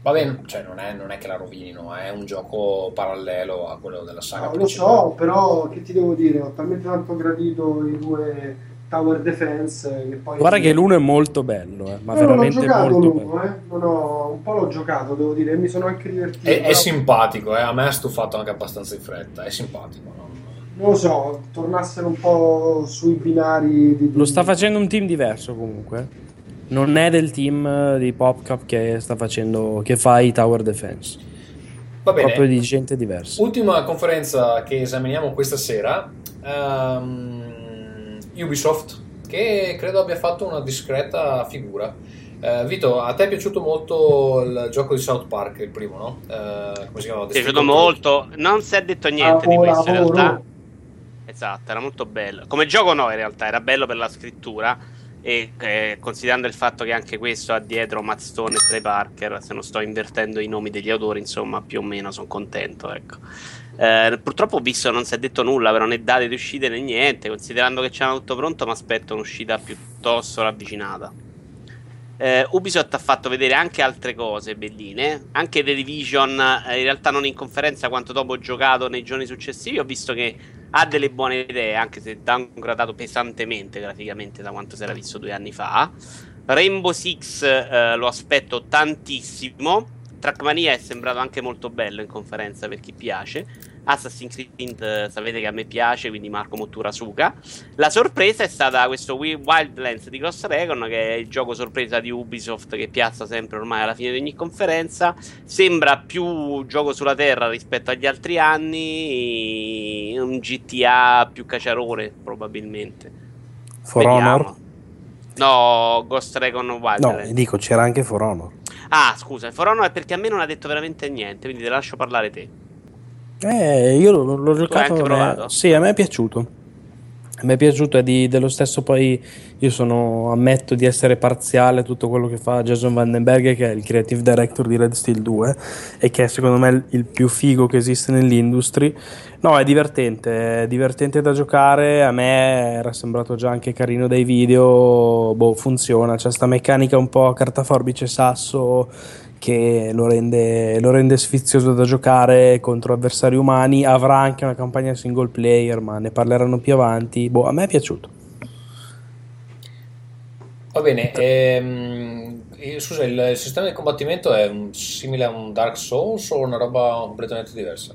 Va 0.02 0.12
bene, 0.12 0.40
cioè 0.46 0.62
non 0.62 0.78
è, 0.78 0.94
non 0.94 1.10
è 1.10 1.18
che 1.18 1.26
la 1.26 1.36
rovinino, 1.36 1.94
è 1.94 2.08
un 2.08 2.24
gioco 2.24 2.90
parallelo 2.94 3.68
a 3.68 3.78
quello 3.78 4.00
della 4.00 4.22
saga 4.22 4.46
No, 4.46 4.56
lo 4.56 4.66
so, 4.66 5.14
però 5.14 5.68
che 5.68 5.82
ti 5.82 5.92
devo 5.92 6.14
dire? 6.14 6.40
Ho 6.40 6.52
talmente 6.52 6.86
tanto 6.86 7.14
gradito 7.16 7.86
i 7.86 7.98
due 7.98 8.56
Tower 8.88 9.20
Defense 9.20 10.06
che 10.08 10.16
poi. 10.16 10.38
Guarda 10.38 10.58
che 10.58 10.72
l'uno 10.72 10.94
è 10.94 10.98
molto 10.98 11.42
bello, 11.42 11.86
eh, 11.88 11.98
ma 12.02 12.14
non 12.14 12.22
ho 12.22 12.26
veramente 12.26 12.60
giocato 12.60 12.88
molto 12.88 13.10
bello. 13.10 13.28
l'uno, 13.28 13.42
eh. 13.42 13.52
non 13.68 13.82
ho, 13.82 14.30
un 14.32 14.42
po' 14.42 14.52
l'ho 14.54 14.68
giocato, 14.68 15.14
devo 15.14 15.34
dire, 15.34 15.52
e 15.52 15.56
mi 15.56 15.68
sono 15.68 15.84
anche 15.84 16.10
divertito. 16.10 16.48
È, 16.48 16.56
è 16.56 16.60
però 16.62 16.74
simpatico, 16.74 17.56
eh, 17.56 17.60
a 17.60 17.72
me 17.74 17.86
ha 17.86 17.92
stufato 17.92 18.38
anche 18.38 18.50
abbastanza 18.50 18.94
in 18.94 19.02
fretta, 19.02 19.44
è 19.44 19.50
simpatico. 19.50 20.10
no? 20.16 20.28
non 20.80 20.90
lo 20.92 20.96
so, 20.96 21.42
tornassero 21.52 22.06
un 22.06 22.18
po' 22.18 22.84
sui 22.86 23.14
binari 23.14 23.96
di. 23.96 24.12
Lo 24.14 24.24
sta 24.24 24.42
facendo 24.42 24.78
un 24.78 24.88
team 24.88 25.06
diverso 25.06 25.54
comunque. 25.54 26.28
Non 26.70 26.96
è 26.96 27.10
del 27.10 27.30
team 27.30 27.66
eh, 27.66 27.98
di 27.98 28.12
PopCap 28.12 28.64
che 28.66 29.00
sta 29.00 29.16
facendo 29.16 29.82
che 29.84 29.96
fa 29.96 30.20
i 30.20 30.32
Tower 30.32 30.62
Defense. 30.62 31.18
Va 32.02 32.12
bene, 32.12 32.28
Proprio 32.28 32.48
di 32.48 32.60
gente 32.60 32.96
diversa. 32.96 33.42
ultima 33.42 33.82
conferenza 33.84 34.62
che 34.62 34.80
esaminiamo 34.80 35.32
questa 35.32 35.56
sera, 35.56 36.10
ehm, 36.42 38.18
Ubisoft, 38.36 38.98
che 39.28 39.76
credo 39.78 40.00
abbia 40.00 40.16
fatto 40.16 40.46
una 40.46 40.60
discreta 40.60 41.44
figura. 41.44 41.94
Eh, 42.42 42.64
Vito, 42.66 43.02
a 43.02 43.12
te 43.14 43.24
è 43.24 43.28
piaciuto 43.28 43.60
molto 43.60 44.42
il 44.46 44.68
gioco 44.70 44.94
di 44.94 45.00
South 45.00 45.26
Park, 45.26 45.58
il 45.58 45.68
primo, 45.68 45.98
no? 45.98 46.20
Eh, 46.26 46.86
come 46.86 47.00
si 47.00 47.06
chiama? 47.08 47.24
Mi 47.24 47.28
è 47.28 47.32
piaciuto 47.32 47.62
molto. 47.62 48.28
Non 48.36 48.62
si 48.62 48.76
è 48.76 48.82
detto 48.82 49.08
niente 49.08 49.46
di 49.46 49.54
Lavoro, 49.54 49.72
questo 49.72 49.88
in 49.90 49.94
realtà. 49.96 50.40
Esatto, 51.26 51.70
era 51.70 51.80
molto 51.80 52.06
bello. 52.06 52.44
Come 52.48 52.64
gioco 52.66 52.94
no, 52.94 53.10
in 53.10 53.16
realtà, 53.16 53.46
era 53.46 53.60
bello 53.60 53.84
per 53.86 53.96
la 53.96 54.08
scrittura. 54.08 54.78
E 55.22 55.52
eh, 55.58 55.98
considerando 56.00 56.46
il 56.46 56.54
fatto 56.54 56.84
che 56.84 56.92
anche 56.92 57.18
questo 57.18 57.52
ha 57.52 57.58
dietro 57.58 58.02
Matt 58.02 58.20
e 58.20 58.56
Trey 58.68 58.80
Parker, 58.80 59.42
se 59.42 59.52
non 59.52 59.62
sto 59.62 59.80
invertendo 59.80 60.40
i 60.40 60.46
nomi 60.46 60.70
degli 60.70 60.90
autori, 60.90 61.20
insomma, 61.20 61.60
più 61.60 61.80
o 61.80 61.82
meno 61.82 62.10
sono 62.10 62.26
contento. 62.26 62.92
Ecco. 62.92 63.16
Eh, 63.76 64.18
purtroppo 64.22 64.56
ho 64.56 64.60
visto 64.60 64.90
non 64.90 65.04
si 65.04 65.14
è 65.14 65.18
detto 65.18 65.42
nulla, 65.42 65.72
però 65.72 65.86
né 65.86 66.02
date 66.02 66.28
di 66.28 66.34
uscite 66.34 66.68
né 66.68 66.80
niente. 66.80 67.28
Considerando 67.28 67.80
che 67.82 67.90
c'era 67.90 68.12
tutto 68.12 68.36
pronto, 68.36 68.64
mi 68.64 68.72
aspetto 68.72 69.14
un'uscita 69.14 69.58
piuttosto 69.58 70.42
ravvicinata. 70.42 71.12
Eh, 72.22 72.46
Ubisoft 72.50 72.92
ha 72.92 72.98
fatto 72.98 73.30
vedere 73.30 73.54
anche 73.54 73.80
altre 73.80 74.14
cose 74.14 74.54
belline, 74.54 75.28
anche 75.32 75.64
The 75.64 75.74
Division, 75.74 76.38
eh, 76.68 76.76
in 76.76 76.82
realtà 76.82 77.10
non 77.10 77.24
in 77.24 77.32
conferenza 77.32 77.88
quanto 77.88 78.12
dopo 78.12 78.34
ho 78.34 78.38
giocato 78.38 78.90
nei 78.90 79.02
giorni 79.02 79.24
successivi, 79.24 79.78
ho 79.78 79.84
visto 79.84 80.12
che 80.12 80.36
ha 80.68 80.84
delle 80.84 81.08
buone 81.08 81.46
idee, 81.48 81.76
anche 81.76 82.02
se 82.02 82.22
downgradato 82.22 82.92
pesantemente 82.92 83.80
graficamente 83.80 84.42
da 84.42 84.50
quanto 84.50 84.76
si 84.76 84.82
era 84.82 84.92
visto 84.92 85.16
due 85.16 85.32
anni 85.32 85.50
fa. 85.50 85.90
Rainbow 86.44 86.92
Six 86.92 87.42
eh, 87.42 87.96
lo 87.96 88.06
aspetto 88.06 88.66
tantissimo. 88.68 89.88
Trackmania 90.18 90.72
è 90.72 90.78
sembrato 90.78 91.20
anche 91.20 91.40
molto 91.40 91.70
bello 91.70 92.02
in 92.02 92.06
conferenza 92.06 92.68
per 92.68 92.80
chi 92.80 92.92
piace. 92.92 93.46
Assassin's 93.84 94.34
Creed 94.34 94.80
eh, 94.82 95.08
sapete 95.10 95.40
che 95.40 95.46
a 95.46 95.50
me 95.50 95.64
piace, 95.64 96.08
quindi 96.08 96.28
Marco 96.28 96.56
Motturasuka. 96.56 97.34
La 97.76 97.90
sorpresa 97.90 98.44
è 98.44 98.48
stata 98.48 98.86
questo 98.86 99.16
Wi- 99.16 99.34
Wildlands 99.34 100.08
di 100.08 100.18
Ghost 100.18 100.44
Recon, 100.46 100.84
che 100.88 101.14
è 101.14 101.18
il 101.18 101.28
gioco 101.28 101.54
sorpresa 101.54 102.00
di 102.00 102.10
Ubisoft 102.10 102.76
che 102.76 102.88
piazza 102.88 103.26
sempre 103.26 103.58
ormai 103.58 103.82
alla 103.82 103.94
fine 103.94 104.12
di 104.12 104.18
ogni 104.18 104.34
conferenza. 104.34 105.14
Sembra 105.44 105.98
più 105.98 106.64
gioco 106.66 106.92
sulla 106.92 107.14
terra 107.14 107.48
rispetto 107.48 107.90
agli 107.90 108.06
altri 108.06 108.38
anni, 108.38 110.16
un 110.18 110.38
GTA 110.38 111.28
più 111.32 111.46
caciarone 111.46 112.12
probabilmente. 112.22 113.10
For 113.82 114.04
Vediamo. 114.04 114.30
Honor? 114.34 114.54
No, 115.36 116.04
Ghost 116.06 116.36
Recon 116.36 116.66
No, 116.66 116.74
Wildlands. 116.74 117.30
dico, 117.32 117.56
c'era 117.56 117.82
anche 117.82 118.02
For 118.04 118.20
Honor. 118.22 118.52
Ah, 118.90 119.14
scusa, 119.16 119.50
For 119.52 119.68
Honor 119.68 119.86
è 119.86 119.90
perché 119.90 120.14
a 120.14 120.16
me 120.16 120.28
non 120.28 120.40
ha 120.40 120.46
detto 120.46 120.68
veramente 120.68 121.08
niente, 121.08 121.46
quindi 121.46 121.62
te 121.62 121.68
lascio 121.70 121.96
parlare 121.96 122.30
te. 122.30 122.48
Eh, 123.42 123.96
io 123.96 124.10
l'ho, 124.12 124.36
l'ho 124.36 124.54
giocato. 124.54 124.92
anche 124.92 124.92
me- 124.94 125.02
provato? 125.02 125.48
sì, 125.48 125.72
a 125.72 125.80
me 125.80 125.90
è 125.90 125.94
piaciuto. 125.94 126.58
A 127.42 127.46
me 127.46 127.54
è 127.54 127.56
piaciuto, 127.56 127.96
è 127.96 128.02
di- 128.02 128.28
dello 128.28 128.48
stesso. 128.48 128.82
Poi 128.82 129.18
io 129.58 129.70
sono, 129.70 130.30
ammetto 130.30 130.74
di 130.74 130.84
essere 130.84 131.16
parziale 131.16 131.80
a 131.80 131.82
tutto 131.82 132.10
quello 132.10 132.26
che 132.26 132.36
fa 132.36 132.62
Jason 132.62 132.92
Vandenberg, 132.92 133.56
che 133.56 133.70
è 133.70 133.74
il 133.74 133.82
creative 133.82 134.20
director 134.20 134.66
di 134.66 134.76
Red 134.76 134.92
Steel 134.92 135.22
2 135.22 135.56
e 135.98 136.10
che 136.10 136.24
è 136.24 136.26
secondo 136.26 136.58
me 136.58 136.68
il, 136.68 136.84
il 136.90 137.04
più 137.06 137.28
figo 137.28 137.66
che 137.66 137.78
esiste 137.78 138.12
nell'industry. 138.12 138.94
No, 139.40 139.58
è 139.58 139.64
divertente, 139.64 140.64
è 140.64 140.66
divertente 140.66 141.22
da 141.22 141.32
giocare. 141.32 142.04
A 142.04 142.12
me 142.12 142.74
era 142.74 142.92
sembrato 142.92 143.36
già 143.36 143.48
anche 143.48 143.72
carino 143.72 144.06
dai 144.06 144.24
video. 144.24 145.32
Boh, 145.34 145.54
funziona. 145.54 146.16
C'è 146.16 146.30
sta 146.30 146.44
meccanica 146.44 146.98
un 146.98 147.08
po' 147.08 147.32
carta 147.32 147.64
forbice 147.64 148.06
sasso 148.06 148.88
che 149.40 149.90
lo 149.94 150.06
rende, 150.06 150.78
lo 150.80 150.90
rende 150.90 151.16
sfizioso 151.16 151.72
da 151.72 151.84
giocare 151.84 152.60
contro 152.60 152.92
avversari 152.92 153.36
umani. 153.36 153.86
Avrà 153.86 154.18
anche 154.18 154.44
una 154.44 154.54
campagna 154.54 154.94
single 154.94 155.28
player, 155.28 155.80
ma 155.80 155.98
ne 155.98 156.10
parleranno 156.10 156.58
più 156.58 156.74
avanti. 156.74 157.28
Boh, 157.30 157.46
a 157.46 157.52
me 157.52 157.64
è 157.64 157.66
piaciuto. 157.66 158.08
Va 160.72 160.82
bene, 160.82 161.10
ehm, 161.12 162.42
eh, 162.54 162.78
scusa, 162.78 163.02
il, 163.02 163.32
sistema 163.34 163.66
di 163.66 163.72
combattimento 163.72 164.32
è 164.32 164.52
simile 164.70 165.24
a 165.24 165.30
un 165.30 165.52
Dark 165.52 165.76
Souls 165.76 166.30
o 166.30 166.38
una 166.38 166.58
roba 166.58 166.98
completamente 167.06 167.50
diversa? 167.54 167.94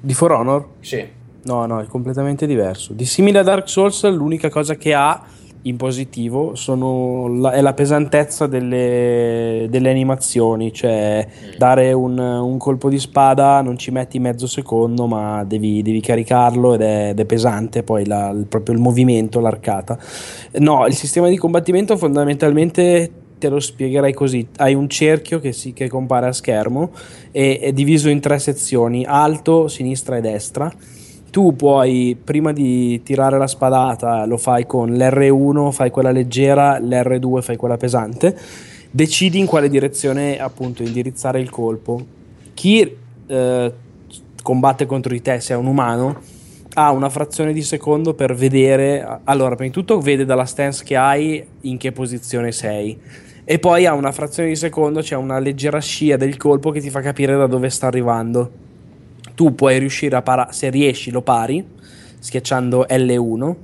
Di 0.00 0.14
For 0.14 0.30
Honor? 0.30 0.68
Sì. 0.80 1.04
No, 1.44 1.66
no, 1.66 1.80
è 1.80 1.86
completamente 1.86 2.46
diverso. 2.46 2.92
Di 2.92 3.06
simile 3.06 3.38
a 3.38 3.42
Dark 3.42 3.68
Souls, 3.68 4.08
l'unica 4.10 4.50
cosa 4.50 4.76
che 4.76 4.94
ha 4.94 5.20
in 5.66 5.76
positivo 5.76 6.54
sono 6.54 7.26
la- 7.28 7.52
è 7.52 7.60
la 7.60 7.72
pesantezza 7.72 8.46
delle, 8.46 9.66
delle 9.70 9.90
animazioni, 9.90 10.72
cioè 10.72 11.26
dare 11.56 11.92
un, 11.92 12.18
un 12.18 12.58
colpo 12.58 12.88
di 12.88 12.98
spada 12.98 13.62
non 13.62 13.78
ci 13.78 13.90
metti 13.90 14.18
mezzo 14.18 14.46
secondo, 14.46 15.06
ma 15.06 15.42
devi, 15.44 15.82
devi 15.82 16.00
caricarlo 16.00 16.74
ed 16.74 16.82
è, 16.82 17.08
ed 17.10 17.20
è 17.20 17.24
pesante 17.24 17.82
poi 17.82 18.04
la- 18.06 18.30
il- 18.30 18.46
proprio 18.46 18.74
il 18.74 18.80
movimento, 18.80 19.40
l'arcata. 19.40 19.98
No, 20.58 20.86
il 20.86 20.94
sistema 20.94 21.28
di 21.28 21.36
combattimento 21.36 21.96
fondamentalmente 21.96 23.10
te 23.38 23.48
lo 23.48 23.58
spiegherei 23.58 24.12
così: 24.12 24.46
hai 24.58 24.74
un 24.74 24.88
cerchio 24.88 25.40
che, 25.40 25.52
si, 25.52 25.72
che 25.72 25.88
compare 25.88 26.26
a 26.26 26.32
schermo 26.32 26.90
e 27.32 27.58
è 27.58 27.72
diviso 27.72 28.08
in 28.08 28.20
tre 28.20 28.38
sezioni: 28.38 29.04
alto, 29.06 29.68
sinistra 29.68 30.16
e 30.18 30.20
destra. 30.20 30.70
Tu 31.34 31.56
puoi, 31.56 32.16
prima 32.22 32.52
di 32.52 33.02
tirare 33.02 33.38
la 33.38 33.48
spadata, 33.48 34.24
lo 34.24 34.36
fai 34.36 34.66
con 34.66 34.92
l'R1, 34.92 35.72
fai 35.72 35.90
quella 35.90 36.12
leggera, 36.12 36.78
l'R2 36.78 37.42
fai 37.42 37.56
quella 37.56 37.76
pesante. 37.76 38.38
Decidi 38.88 39.40
in 39.40 39.46
quale 39.46 39.68
direzione 39.68 40.38
appunto 40.38 40.84
indirizzare 40.84 41.40
il 41.40 41.50
colpo. 41.50 42.00
Chi 42.54 42.88
eh, 43.26 43.72
combatte 44.44 44.86
contro 44.86 45.12
di 45.12 45.20
te, 45.22 45.40
se 45.40 45.54
è 45.54 45.56
un 45.56 45.66
umano, 45.66 46.20
ha 46.74 46.92
una 46.92 47.08
frazione 47.08 47.52
di 47.52 47.62
secondo 47.62 48.14
per 48.14 48.36
vedere. 48.36 49.04
Allora, 49.24 49.56
prima 49.56 49.72
di 49.72 49.74
tutto 49.74 49.98
vede 49.98 50.24
dalla 50.24 50.46
stance 50.46 50.84
che 50.84 50.94
hai 50.94 51.44
in 51.62 51.78
che 51.78 51.90
posizione 51.90 52.52
sei. 52.52 52.96
E 53.42 53.58
poi 53.58 53.86
ha 53.86 53.94
una 53.94 54.12
frazione 54.12 54.50
di 54.50 54.56
secondo, 54.56 55.00
c'è 55.00 55.16
una 55.16 55.40
leggera 55.40 55.80
scia 55.80 56.16
del 56.16 56.36
colpo 56.36 56.70
che 56.70 56.80
ti 56.80 56.90
fa 56.90 57.00
capire 57.00 57.36
da 57.36 57.48
dove 57.48 57.70
sta 57.70 57.88
arrivando. 57.88 58.62
Tu 59.34 59.54
puoi 59.54 59.78
riuscire 59.78 60.16
a 60.16 60.22
parare, 60.22 60.52
se 60.52 60.70
riesci 60.70 61.10
lo 61.10 61.22
pari, 61.22 61.64
schiacciando 62.18 62.86
L1 62.88 63.54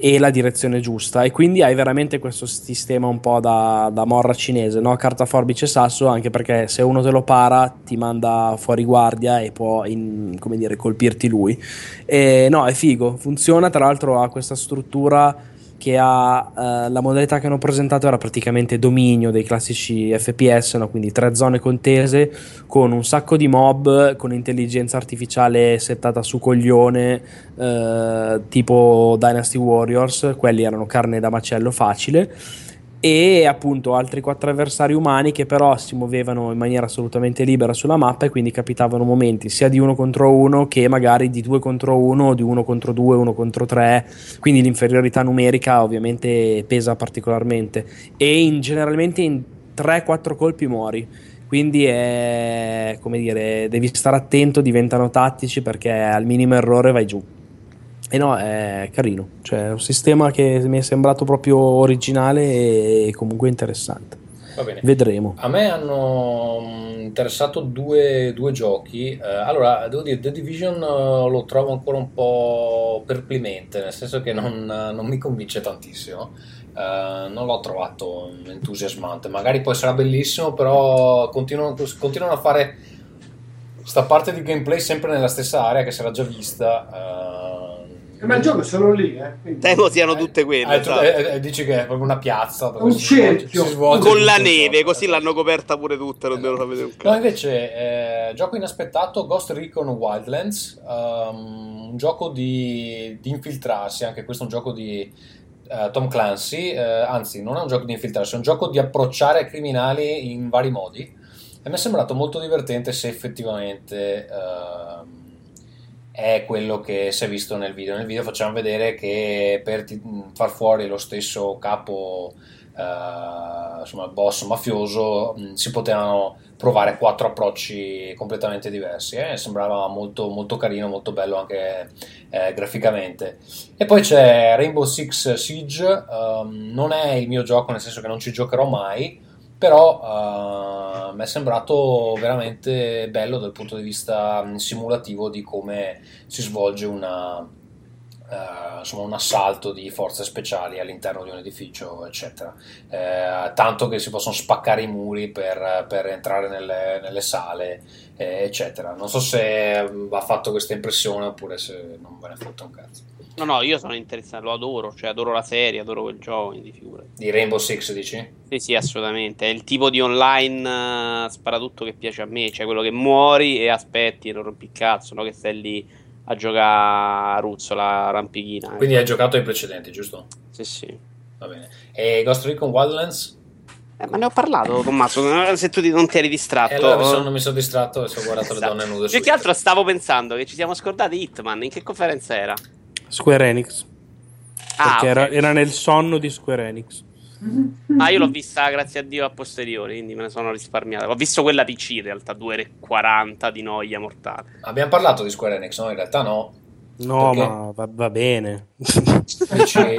e 0.00 0.18
la 0.20 0.30
direzione 0.30 0.78
giusta 0.78 1.24
e 1.24 1.32
quindi 1.32 1.60
hai 1.60 1.74
veramente 1.74 2.20
questo 2.20 2.46
sistema 2.46 3.08
un 3.08 3.18
po' 3.18 3.40
da, 3.40 3.90
da 3.92 4.04
morra 4.04 4.32
cinese, 4.32 4.78
no? 4.78 4.94
carta 4.94 5.26
forbice 5.26 5.66
sasso, 5.66 6.06
anche 6.06 6.30
perché 6.30 6.68
se 6.68 6.82
uno 6.82 7.02
te 7.02 7.10
lo 7.10 7.22
para 7.22 7.74
ti 7.84 7.96
manda 7.96 8.54
fuori 8.56 8.84
guardia 8.84 9.40
e 9.40 9.50
può 9.50 9.84
in- 9.84 10.36
come 10.38 10.56
dire, 10.56 10.76
colpirti 10.76 11.26
lui. 11.28 11.60
E, 12.06 12.46
no, 12.48 12.64
è 12.66 12.72
figo, 12.72 13.16
funziona, 13.16 13.70
tra 13.70 13.86
l'altro 13.86 14.22
ha 14.22 14.28
questa 14.28 14.54
struttura 14.54 15.47
che 15.78 15.96
ha 15.96 16.52
eh, 16.54 16.90
la 16.90 17.00
modalità 17.00 17.38
che 17.38 17.46
hanno 17.46 17.58
presentato 17.58 18.08
era 18.08 18.18
praticamente 18.18 18.78
dominio 18.78 19.30
dei 19.30 19.44
classici 19.44 20.12
FPS, 20.18 20.74
no? 20.74 20.88
quindi 20.88 21.12
tre 21.12 21.34
zone 21.34 21.60
contese 21.60 22.30
con 22.66 22.92
un 22.92 23.04
sacco 23.04 23.36
di 23.36 23.48
mob 23.48 24.16
con 24.16 24.32
intelligenza 24.32 24.96
artificiale 24.96 25.78
settata 25.78 26.22
su 26.22 26.38
coglione 26.40 27.22
eh, 27.56 28.40
tipo 28.48 29.16
Dynasty 29.18 29.56
Warriors, 29.56 30.34
quelli 30.36 30.64
erano 30.64 30.84
carne 30.84 31.20
da 31.20 31.30
macello 31.30 31.70
facile 31.70 32.34
e 33.00 33.46
appunto 33.46 33.94
altri 33.94 34.20
quattro 34.20 34.50
avversari 34.50 34.92
umani 34.92 35.30
che 35.30 35.46
però 35.46 35.76
si 35.76 35.94
muovevano 35.94 36.50
in 36.50 36.58
maniera 36.58 36.86
assolutamente 36.86 37.44
libera 37.44 37.72
sulla 37.72 37.96
mappa 37.96 38.26
e 38.26 38.30
quindi 38.30 38.50
capitavano 38.50 39.04
momenti 39.04 39.48
sia 39.48 39.68
di 39.68 39.78
uno 39.78 39.94
contro 39.94 40.32
uno 40.32 40.66
che 40.66 40.88
magari 40.88 41.30
di 41.30 41.40
due 41.40 41.60
contro 41.60 41.96
uno, 41.96 42.34
di 42.34 42.42
uno 42.42 42.64
contro 42.64 42.92
due, 42.92 43.16
uno 43.16 43.34
contro 43.34 43.66
tre, 43.66 44.06
quindi 44.40 44.62
l'inferiorità 44.62 45.22
numerica 45.22 45.82
ovviamente 45.82 46.64
pesa 46.66 46.96
particolarmente 46.96 47.86
e 48.16 48.42
in, 48.42 48.60
generalmente 48.60 49.22
in 49.22 49.42
3-4 49.76 50.34
colpi 50.34 50.66
muori. 50.66 51.06
Quindi 51.46 51.86
è 51.86 52.98
come 53.00 53.18
dire, 53.18 53.68
devi 53.70 53.88
stare 53.94 54.16
attento, 54.16 54.60
diventano 54.60 55.08
tattici 55.08 55.62
perché 55.62 55.90
al 55.90 56.26
minimo 56.26 56.54
errore 56.56 56.92
vai 56.92 57.06
giù. 57.06 57.22
E 58.10 58.16
no, 58.18 58.36
è 58.36 58.88
carino, 58.92 59.28
cioè 59.42 59.66
è 59.66 59.70
un 59.70 59.80
sistema 59.80 60.30
che 60.30 60.60
mi 60.66 60.78
è 60.78 60.80
sembrato 60.80 61.24
proprio 61.24 61.58
originale 61.58 63.06
e 63.06 63.12
comunque 63.14 63.48
interessante. 63.48 64.16
Va 64.56 64.64
bene. 64.64 64.80
Vedremo. 64.82 65.34
A 65.36 65.48
me 65.48 65.70
hanno 65.70 66.58
mm, 66.62 67.00
interessato 67.00 67.60
due, 67.60 68.32
due 68.34 68.50
giochi. 68.52 69.10
Eh, 69.10 69.20
allora, 69.22 69.86
devo 69.88 70.02
dire, 70.02 70.18
The 70.18 70.32
Division 70.32 70.74
eh, 70.82 71.30
lo 71.30 71.44
trovo 71.46 71.70
ancora 71.72 71.96
un 71.98 72.12
po' 72.12 73.02
perplimente, 73.06 73.80
nel 73.80 73.92
senso 73.92 74.20
che 74.20 74.32
non, 74.32 74.64
non 74.64 75.06
mi 75.06 75.18
convince 75.18 75.60
tantissimo. 75.60 76.30
Eh, 76.76 77.28
non 77.30 77.46
l'ho 77.46 77.60
trovato 77.60 78.32
entusiasmante. 78.46 79.28
Magari 79.28 79.60
poi 79.60 79.74
sarà 79.76 79.92
bellissimo, 79.92 80.54
però 80.54 81.28
continuano, 81.28 81.76
continuano 81.98 82.34
a 82.34 82.38
fare 82.38 82.76
sta 83.84 84.02
parte 84.02 84.34
di 84.34 84.42
gameplay 84.42 84.80
sempre 84.80 85.12
nella 85.12 85.28
stessa 85.28 85.64
area 85.66 85.84
che 85.84 85.90
si 85.92 86.00
era 86.00 86.10
già 86.10 86.24
vista. 86.24 86.88
eh, 86.92 87.36
Eh, 87.37 87.37
Ma 88.20 88.36
il 88.36 88.42
gioco 88.42 88.60
è 88.60 88.64
solo 88.64 88.92
lì, 88.92 89.16
eh. 89.16 89.32
quindi- 89.42 89.60
Temo 89.60 89.88
siano 89.88 90.14
tutte 90.16 90.44
quelle. 90.44 90.64
Tu- 90.80 90.90
esatto. 90.90 91.00
eh, 91.02 91.34
eh, 91.34 91.40
dici 91.40 91.64
che 91.64 91.74
è 91.82 91.84
proprio 91.86 92.04
una 92.04 92.18
piazza 92.18 92.72
Un 92.78 92.96
cerchio. 92.96 93.64
Con 93.98 94.24
la 94.24 94.36
neve, 94.36 94.82
così 94.84 95.06
l'hanno 95.06 95.34
coperta 95.34 95.76
pure 95.78 95.96
tutta, 95.96 96.28
non 96.28 96.40
devono 96.40 96.58
far 96.58 96.66
vedere 96.68 96.86
un 96.86 96.92
No, 97.02 97.14
invece, 97.14 98.30
eh, 98.30 98.34
gioco 98.34 98.56
inaspettato 98.56 99.26
Ghost 99.26 99.50
Recon 99.50 99.88
Wildlands, 99.88 100.80
um, 100.86 101.88
un 101.90 101.96
gioco 101.96 102.28
di, 102.30 103.18
di 103.20 103.30
infiltrarsi, 103.30 104.04
anche 104.04 104.24
questo 104.24 104.42
è 104.44 104.46
un 104.46 104.52
gioco 104.52 104.72
di 104.72 105.12
eh, 105.70 105.90
Tom 105.92 106.08
Clancy, 106.08 106.70
eh, 106.70 106.80
anzi 106.80 107.42
non 107.42 107.56
è 107.56 107.60
un 107.60 107.68
gioco 107.68 107.84
di 107.84 107.92
infiltrarsi, 107.92 108.34
è 108.34 108.36
un 108.36 108.42
gioco 108.42 108.68
di 108.68 108.78
approcciare 108.78 109.40
ai 109.40 109.46
criminali 109.46 110.32
in 110.32 110.48
vari 110.48 110.70
modi 110.70 111.00
e 111.62 111.68
mi 111.68 111.74
è 111.74 111.78
sembrato 111.78 112.14
molto 112.14 112.40
divertente 112.40 112.92
se 112.92 113.08
effettivamente 113.08 114.26
ehm, 114.26 115.17
è 116.18 116.44
quello 116.44 116.80
che 116.80 117.12
si 117.12 117.22
è 117.24 117.28
visto 117.28 117.56
nel 117.56 117.74
video. 117.74 117.96
Nel 117.96 118.04
video 118.04 118.24
facciamo 118.24 118.52
vedere 118.52 118.94
che 118.94 119.60
per 119.62 119.84
far 120.34 120.50
fuori 120.50 120.88
lo 120.88 120.98
stesso 120.98 121.58
capo, 121.58 122.34
eh, 122.76 123.78
insomma, 123.78 124.08
boss 124.08 124.42
mafioso, 124.42 125.34
mh, 125.36 125.52
si 125.52 125.70
potevano 125.70 126.38
provare 126.56 126.98
quattro 126.98 127.28
approcci 127.28 128.14
completamente 128.16 128.68
diversi. 128.68 129.14
eh. 129.14 129.36
Sembrava 129.36 129.86
molto, 129.86 130.28
molto 130.28 130.56
carino, 130.56 130.88
molto 130.88 131.12
bello 131.12 131.36
anche 131.36 131.88
eh, 132.30 132.52
graficamente. 132.52 133.38
E 133.76 133.84
poi 133.84 134.00
c'è 134.00 134.56
Rainbow 134.56 134.82
Six 134.82 135.34
Siege, 135.34 135.86
ehm, 135.86 136.72
non 136.72 136.90
è 136.90 137.12
il 137.12 137.28
mio 137.28 137.44
gioco, 137.44 137.70
nel 137.70 137.80
senso 137.80 138.00
che 138.00 138.08
non 138.08 138.18
ci 138.18 138.32
giocherò 138.32 138.66
mai, 138.66 139.20
però 139.58 141.10
eh, 141.10 141.14
mi 141.14 141.22
è 141.22 141.26
sembrato 141.26 142.16
veramente 142.18 143.08
bello 143.10 143.38
dal 143.38 143.52
punto 143.52 143.76
di 143.76 143.82
vista 143.82 144.42
mh, 144.44 144.56
simulativo 144.56 145.28
di 145.28 145.42
come 145.42 146.00
si 146.26 146.42
svolge 146.42 146.86
una, 146.86 147.40
eh, 148.30 148.78
insomma, 148.78 149.02
un 149.02 149.12
assalto 149.14 149.72
di 149.72 149.90
forze 149.90 150.22
speciali 150.22 150.78
all'interno 150.78 151.24
di 151.24 151.30
un 151.30 151.38
edificio, 151.38 152.06
eccetera. 152.06 152.54
Eh, 152.88 153.52
tanto 153.54 153.88
che 153.88 153.98
si 153.98 154.10
possono 154.10 154.34
spaccare 154.34 154.82
i 154.82 154.86
muri 154.86 155.28
per, 155.28 155.86
per 155.88 156.06
entrare 156.06 156.48
nelle, 156.48 157.00
nelle 157.02 157.20
sale, 157.20 157.82
eccetera. 158.16 158.94
Non 158.94 159.08
so 159.08 159.18
se 159.18 159.82
mm, 159.90 160.12
ha 160.12 160.20
fatto 160.20 160.52
questa 160.52 160.74
impressione 160.74 161.26
oppure 161.26 161.58
se 161.58 161.98
non 162.00 162.18
ve 162.20 162.28
ne 162.28 162.36
fotte 162.36 162.62
un 162.62 162.70
cazzo. 162.70 163.17
No, 163.38 163.44
no, 163.44 163.62
io 163.62 163.78
sono 163.78 163.94
interessato, 163.94 164.44
lo 164.44 164.52
adoro, 164.52 164.94
cioè 164.94 165.10
adoro 165.10 165.32
la 165.32 165.42
serie, 165.42 165.80
adoro 165.80 166.02
quel 166.02 166.18
gioco, 166.18 166.48
quindi 166.48 166.72
figurati. 166.72 167.08
Di 167.16 167.30
Rainbow 167.30 167.58
Six, 167.58 167.92
dici? 167.92 168.32
Sì, 168.48 168.58
sì, 168.58 168.74
assolutamente. 168.74 169.46
È 169.46 169.48
il 169.48 169.64
tipo 169.64 169.90
di 169.90 170.00
online 170.00 171.24
uh, 171.24 171.28
sparatutto 171.28 171.84
che 171.84 171.92
piace 171.92 172.22
a 172.22 172.26
me, 172.26 172.50
cioè 172.50 172.66
quello 172.66 172.82
che 172.82 172.90
muori 172.90 173.58
e 173.60 173.68
aspetti 173.68 174.28
e 174.28 174.32
non 174.32 174.42
rompi 174.42 174.70
cazzo, 174.72 175.14
no? 175.14 175.22
Che 175.22 175.32
stai 175.32 175.60
lì 175.60 175.88
a 176.24 176.34
giocare 176.34 177.36
a 177.36 177.40
ruzzola 177.40 178.10
rampichina. 178.10 178.70
Quindi 178.76 178.96
hai 178.96 179.04
giocato 179.04 179.36
ai 179.36 179.42
precedenti, 179.42 179.90
giusto? 179.90 180.26
Sì, 180.50 180.64
sì. 180.64 180.98
Va 181.38 181.46
bene. 181.46 181.68
E 181.92 182.22
Ghost 182.24 182.44
Recon 182.44 182.70
Wildlands? 182.70 183.36
Eh, 184.00 184.06
ma 184.06 184.16
ne 184.16 184.26
ho 184.26 184.30
parlato, 184.30 184.80
Tommaso. 184.82 185.56
Se 185.56 185.68
tu 185.70 185.80
non 185.90 186.06
ti 186.06 186.18
eri 186.18 186.28
distratto. 186.28 186.72
E 186.72 186.76
allora 186.76 186.96
mi 186.98 187.04
sono, 187.04 187.30
mi 187.30 187.40
sono 187.40 187.54
distratto 187.54 188.04
e 188.04 188.08
ho 188.08 188.22
guardato 188.22 188.52
Esatto. 188.52 188.54
le 188.54 188.60
donne 188.60 188.84
nude. 188.84 189.08
Più 189.08 189.20
che 189.20 189.30
altro 189.30 189.52
stavo 189.52 189.82
pensando 189.82 190.36
che 190.36 190.46
ci 190.46 190.54
siamo 190.54 190.74
scordati 190.74 191.20
Hitman. 191.20 191.64
In 191.64 191.70
che 191.70 191.82
conferenza 191.82 192.36
era? 192.36 192.54
Square 193.08 193.48
Enix. 193.48 193.84
Ah, 194.76 194.84
Perché 194.90 195.10
ok. 195.10 195.16
era, 195.16 195.28
era 195.28 195.52
nel 195.52 195.70
sonno 195.70 196.18
di 196.18 196.30
Square 196.30 196.68
Enix. 196.68 197.04
Ah, 197.98 198.10
io 198.10 198.18
l'ho 198.18 198.28
vista 198.28 198.68
grazie 198.70 199.00
a 199.00 199.02
Dio 199.04 199.24
a 199.24 199.30
posteriori, 199.30 199.94
quindi 199.94 200.14
me 200.14 200.22
ne 200.22 200.28
sono 200.28 200.50
risparmiato. 200.50 201.06
Ho 201.06 201.14
visto 201.14 201.42
quella 201.42 201.64
PC 201.64 201.90
in 201.90 202.02
realtà, 202.02 202.32
2 202.32 202.52
ore 202.52 202.62
e 202.62 202.70
40 202.80 203.50
di 203.50 203.62
noia 203.62 204.00
mortale. 204.00 204.58
Abbiamo 204.62 204.90
parlato 204.90 205.22
di 205.22 205.30
Square 205.30 205.56
Enix, 205.56 205.78
no? 205.80 205.88
In 205.90 205.96
realtà 205.96 206.22
no. 206.22 206.52
No, 206.98 207.30
Perché? 207.30 207.48
ma 207.48 207.72
va, 207.74 207.88
va 207.90 208.10
bene. 208.10 208.66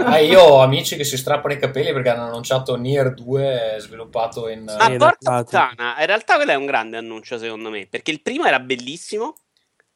Ah, 0.04 0.18
io 0.18 0.42
ho 0.42 0.62
amici 0.62 0.96
che 0.96 1.04
si 1.04 1.16
strappano 1.16 1.54
i 1.54 1.60
capelli 1.60 1.94
perché 1.94 2.10
hanno 2.10 2.26
annunciato 2.26 2.76
Nier 2.76 3.14
2 3.14 3.76
sviluppato 3.78 4.48
in... 4.50 4.64
Ma 4.64 4.86
Sì, 4.86 4.98
porca 4.98 5.44
puttana, 5.44 5.96
in 6.00 6.06
realtà 6.08 6.36
quello 6.36 6.52
è 6.52 6.56
un 6.56 6.66
grande 6.66 6.98
annuncio 6.98 7.38
secondo 7.38 7.70
me, 7.70 7.86
perché 7.88 8.12
il 8.12 8.22
primo 8.22 8.46
era 8.46 8.60
bellissimo, 8.60 9.36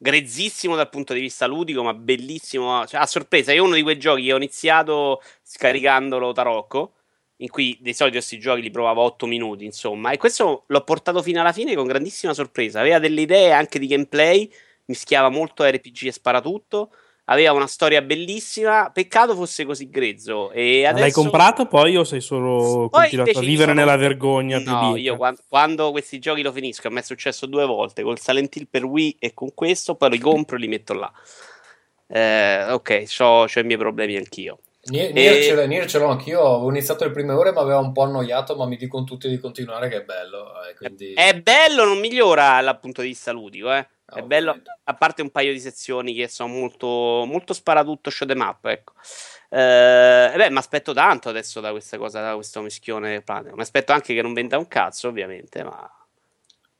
grezzissimo 0.04 0.76
dal 0.76 0.90
punto 0.90 1.14
di 1.14 1.20
vista 1.20 1.46
ludico, 1.46 1.82
ma 1.82 1.94
bellissimo, 1.94 2.86
cioè, 2.86 3.00
a 3.00 3.06
sorpresa, 3.06 3.52
è 3.52 3.58
uno 3.58 3.74
di 3.74 3.82
quei 3.82 3.98
giochi 3.98 4.24
che 4.24 4.34
ho 4.34 4.36
iniziato 4.36 5.22
scaricandolo 5.42 6.32
tarocco, 6.32 6.92
in 7.36 7.48
cui 7.48 7.78
di 7.80 7.94
solito 7.94 8.18
questi 8.18 8.38
giochi 8.38 8.60
li 8.60 8.70
provavo 8.70 9.00
a 9.00 9.04
8 9.04 9.24
minuti, 9.24 9.64
insomma, 9.64 10.10
e 10.10 10.18
questo 10.18 10.64
l'ho 10.66 10.84
portato 10.84 11.22
fino 11.22 11.40
alla 11.40 11.52
fine 11.52 11.74
con 11.74 11.86
grandissima 11.86 12.34
sorpresa, 12.34 12.80
aveva 12.80 12.98
delle 12.98 13.22
idee 13.22 13.52
anche 13.52 13.78
di 13.78 13.86
gameplay, 13.86 14.50
mischiava 14.86 15.30
molto 15.30 15.64
RPG 15.64 16.08
e 16.08 16.12
sparatutto, 16.12 16.90
aveva 17.26 17.52
una 17.52 17.66
storia 17.66 18.02
bellissima, 18.02 18.90
peccato 18.90 19.34
fosse 19.34 19.64
così 19.64 19.88
grezzo, 19.88 20.50
e 20.50 20.84
adesso... 20.84 21.02
L'hai 21.02 21.12
comprato 21.12 21.66
poi 21.66 21.96
o 21.96 22.04
sei 22.04 22.20
solo 22.20 22.88
Poi 22.90 23.00
continuato 23.02 23.38
a 23.38 23.42
vivere 23.42 23.68
sono- 23.68 23.80
nella 23.80 23.96
vergogna 23.96 24.58
No, 24.58 24.96
io 24.96 25.16
quando, 25.16 25.40
quando 25.48 25.90
questi 25.90 26.18
giochi 26.18 26.42
lo 26.42 26.52
finisco, 26.52 26.88
a 26.88 26.90
me 26.90 27.00
è 27.00 27.02
successo 27.02 27.46
due 27.46 27.64
volte, 27.64 28.02
col 28.02 28.18
Silent 28.18 28.54
Hill 28.56 28.66
per 28.68 28.84
Wii 28.84 29.16
e 29.18 29.32
con 29.32 29.54
questo, 29.54 29.94
poi 29.94 30.10
li 30.10 30.18
compro 30.18 30.56
e 30.56 30.60
li 30.60 30.68
metto 30.68 30.92
là. 30.92 31.12
Eh, 32.06 32.70
ok, 32.70 33.04
ho 33.18 33.46
i 33.46 33.62
miei 33.64 33.78
problemi 33.78 34.16
anch'io. 34.16 34.58
Nier, 34.90 35.16
E- 35.16 35.42
ce 35.42 35.54
l'ho- 35.54 35.66
Nier 35.66 35.86
ce 35.86 35.98
l'ho 35.98 36.08
anch'io, 36.08 36.40
avevo 36.56 36.68
iniziato 36.70 37.04
le 37.04 37.10
prime 37.10 37.32
ore 37.32 37.52
ma 37.52 37.60
aveva 37.60 37.78
un 37.78 37.92
po' 37.92 38.02
annoiato, 38.02 38.54
ma 38.56 38.66
mi 38.66 38.76
dicono 38.76 39.04
tutti 39.04 39.28
di 39.28 39.38
continuare 39.38 39.88
che 39.88 39.96
è 39.98 40.02
bello. 40.04 40.52
eh, 40.62 40.74
quindi... 40.74 41.14
È 41.14 41.34
bello, 41.40 41.84
non 41.84 41.98
migliora 41.98 42.60
dal 42.60 42.78
punto 42.80 43.00
di 43.00 43.08
vista 43.08 43.32
ludico, 43.32 43.72
eh. 43.72 43.88
È 44.06 44.18
Ah, 44.18 44.22
bello, 44.22 44.50
ovviamente. 44.50 44.80
a 44.84 44.94
parte 44.94 45.22
un 45.22 45.30
paio 45.30 45.52
di 45.52 45.58
sezioni 45.60 46.12
che 46.12 46.28
sono 46.28 46.52
molto, 46.52 46.86
molto 47.26 47.54
sparatutto 47.54 48.10
show 48.10 48.28
them 48.28 48.40
up, 48.40 48.64
ecco. 48.66 48.92
Eh, 49.48 50.32
beh, 50.36 50.50
mi 50.50 50.58
aspetto 50.58 50.92
tanto 50.92 51.30
adesso 51.30 51.60
da 51.60 51.70
questa 51.70 51.96
cosa, 51.96 52.20
da 52.20 52.34
questo 52.34 52.60
mischione. 52.60 53.22
Mi 53.26 53.62
aspetto 53.62 53.92
anche 53.92 54.12
che 54.14 54.20
non 54.20 54.34
venda 54.34 54.58
un 54.58 54.68
cazzo, 54.68 55.08
ovviamente, 55.08 55.64
ma... 55.64 55.90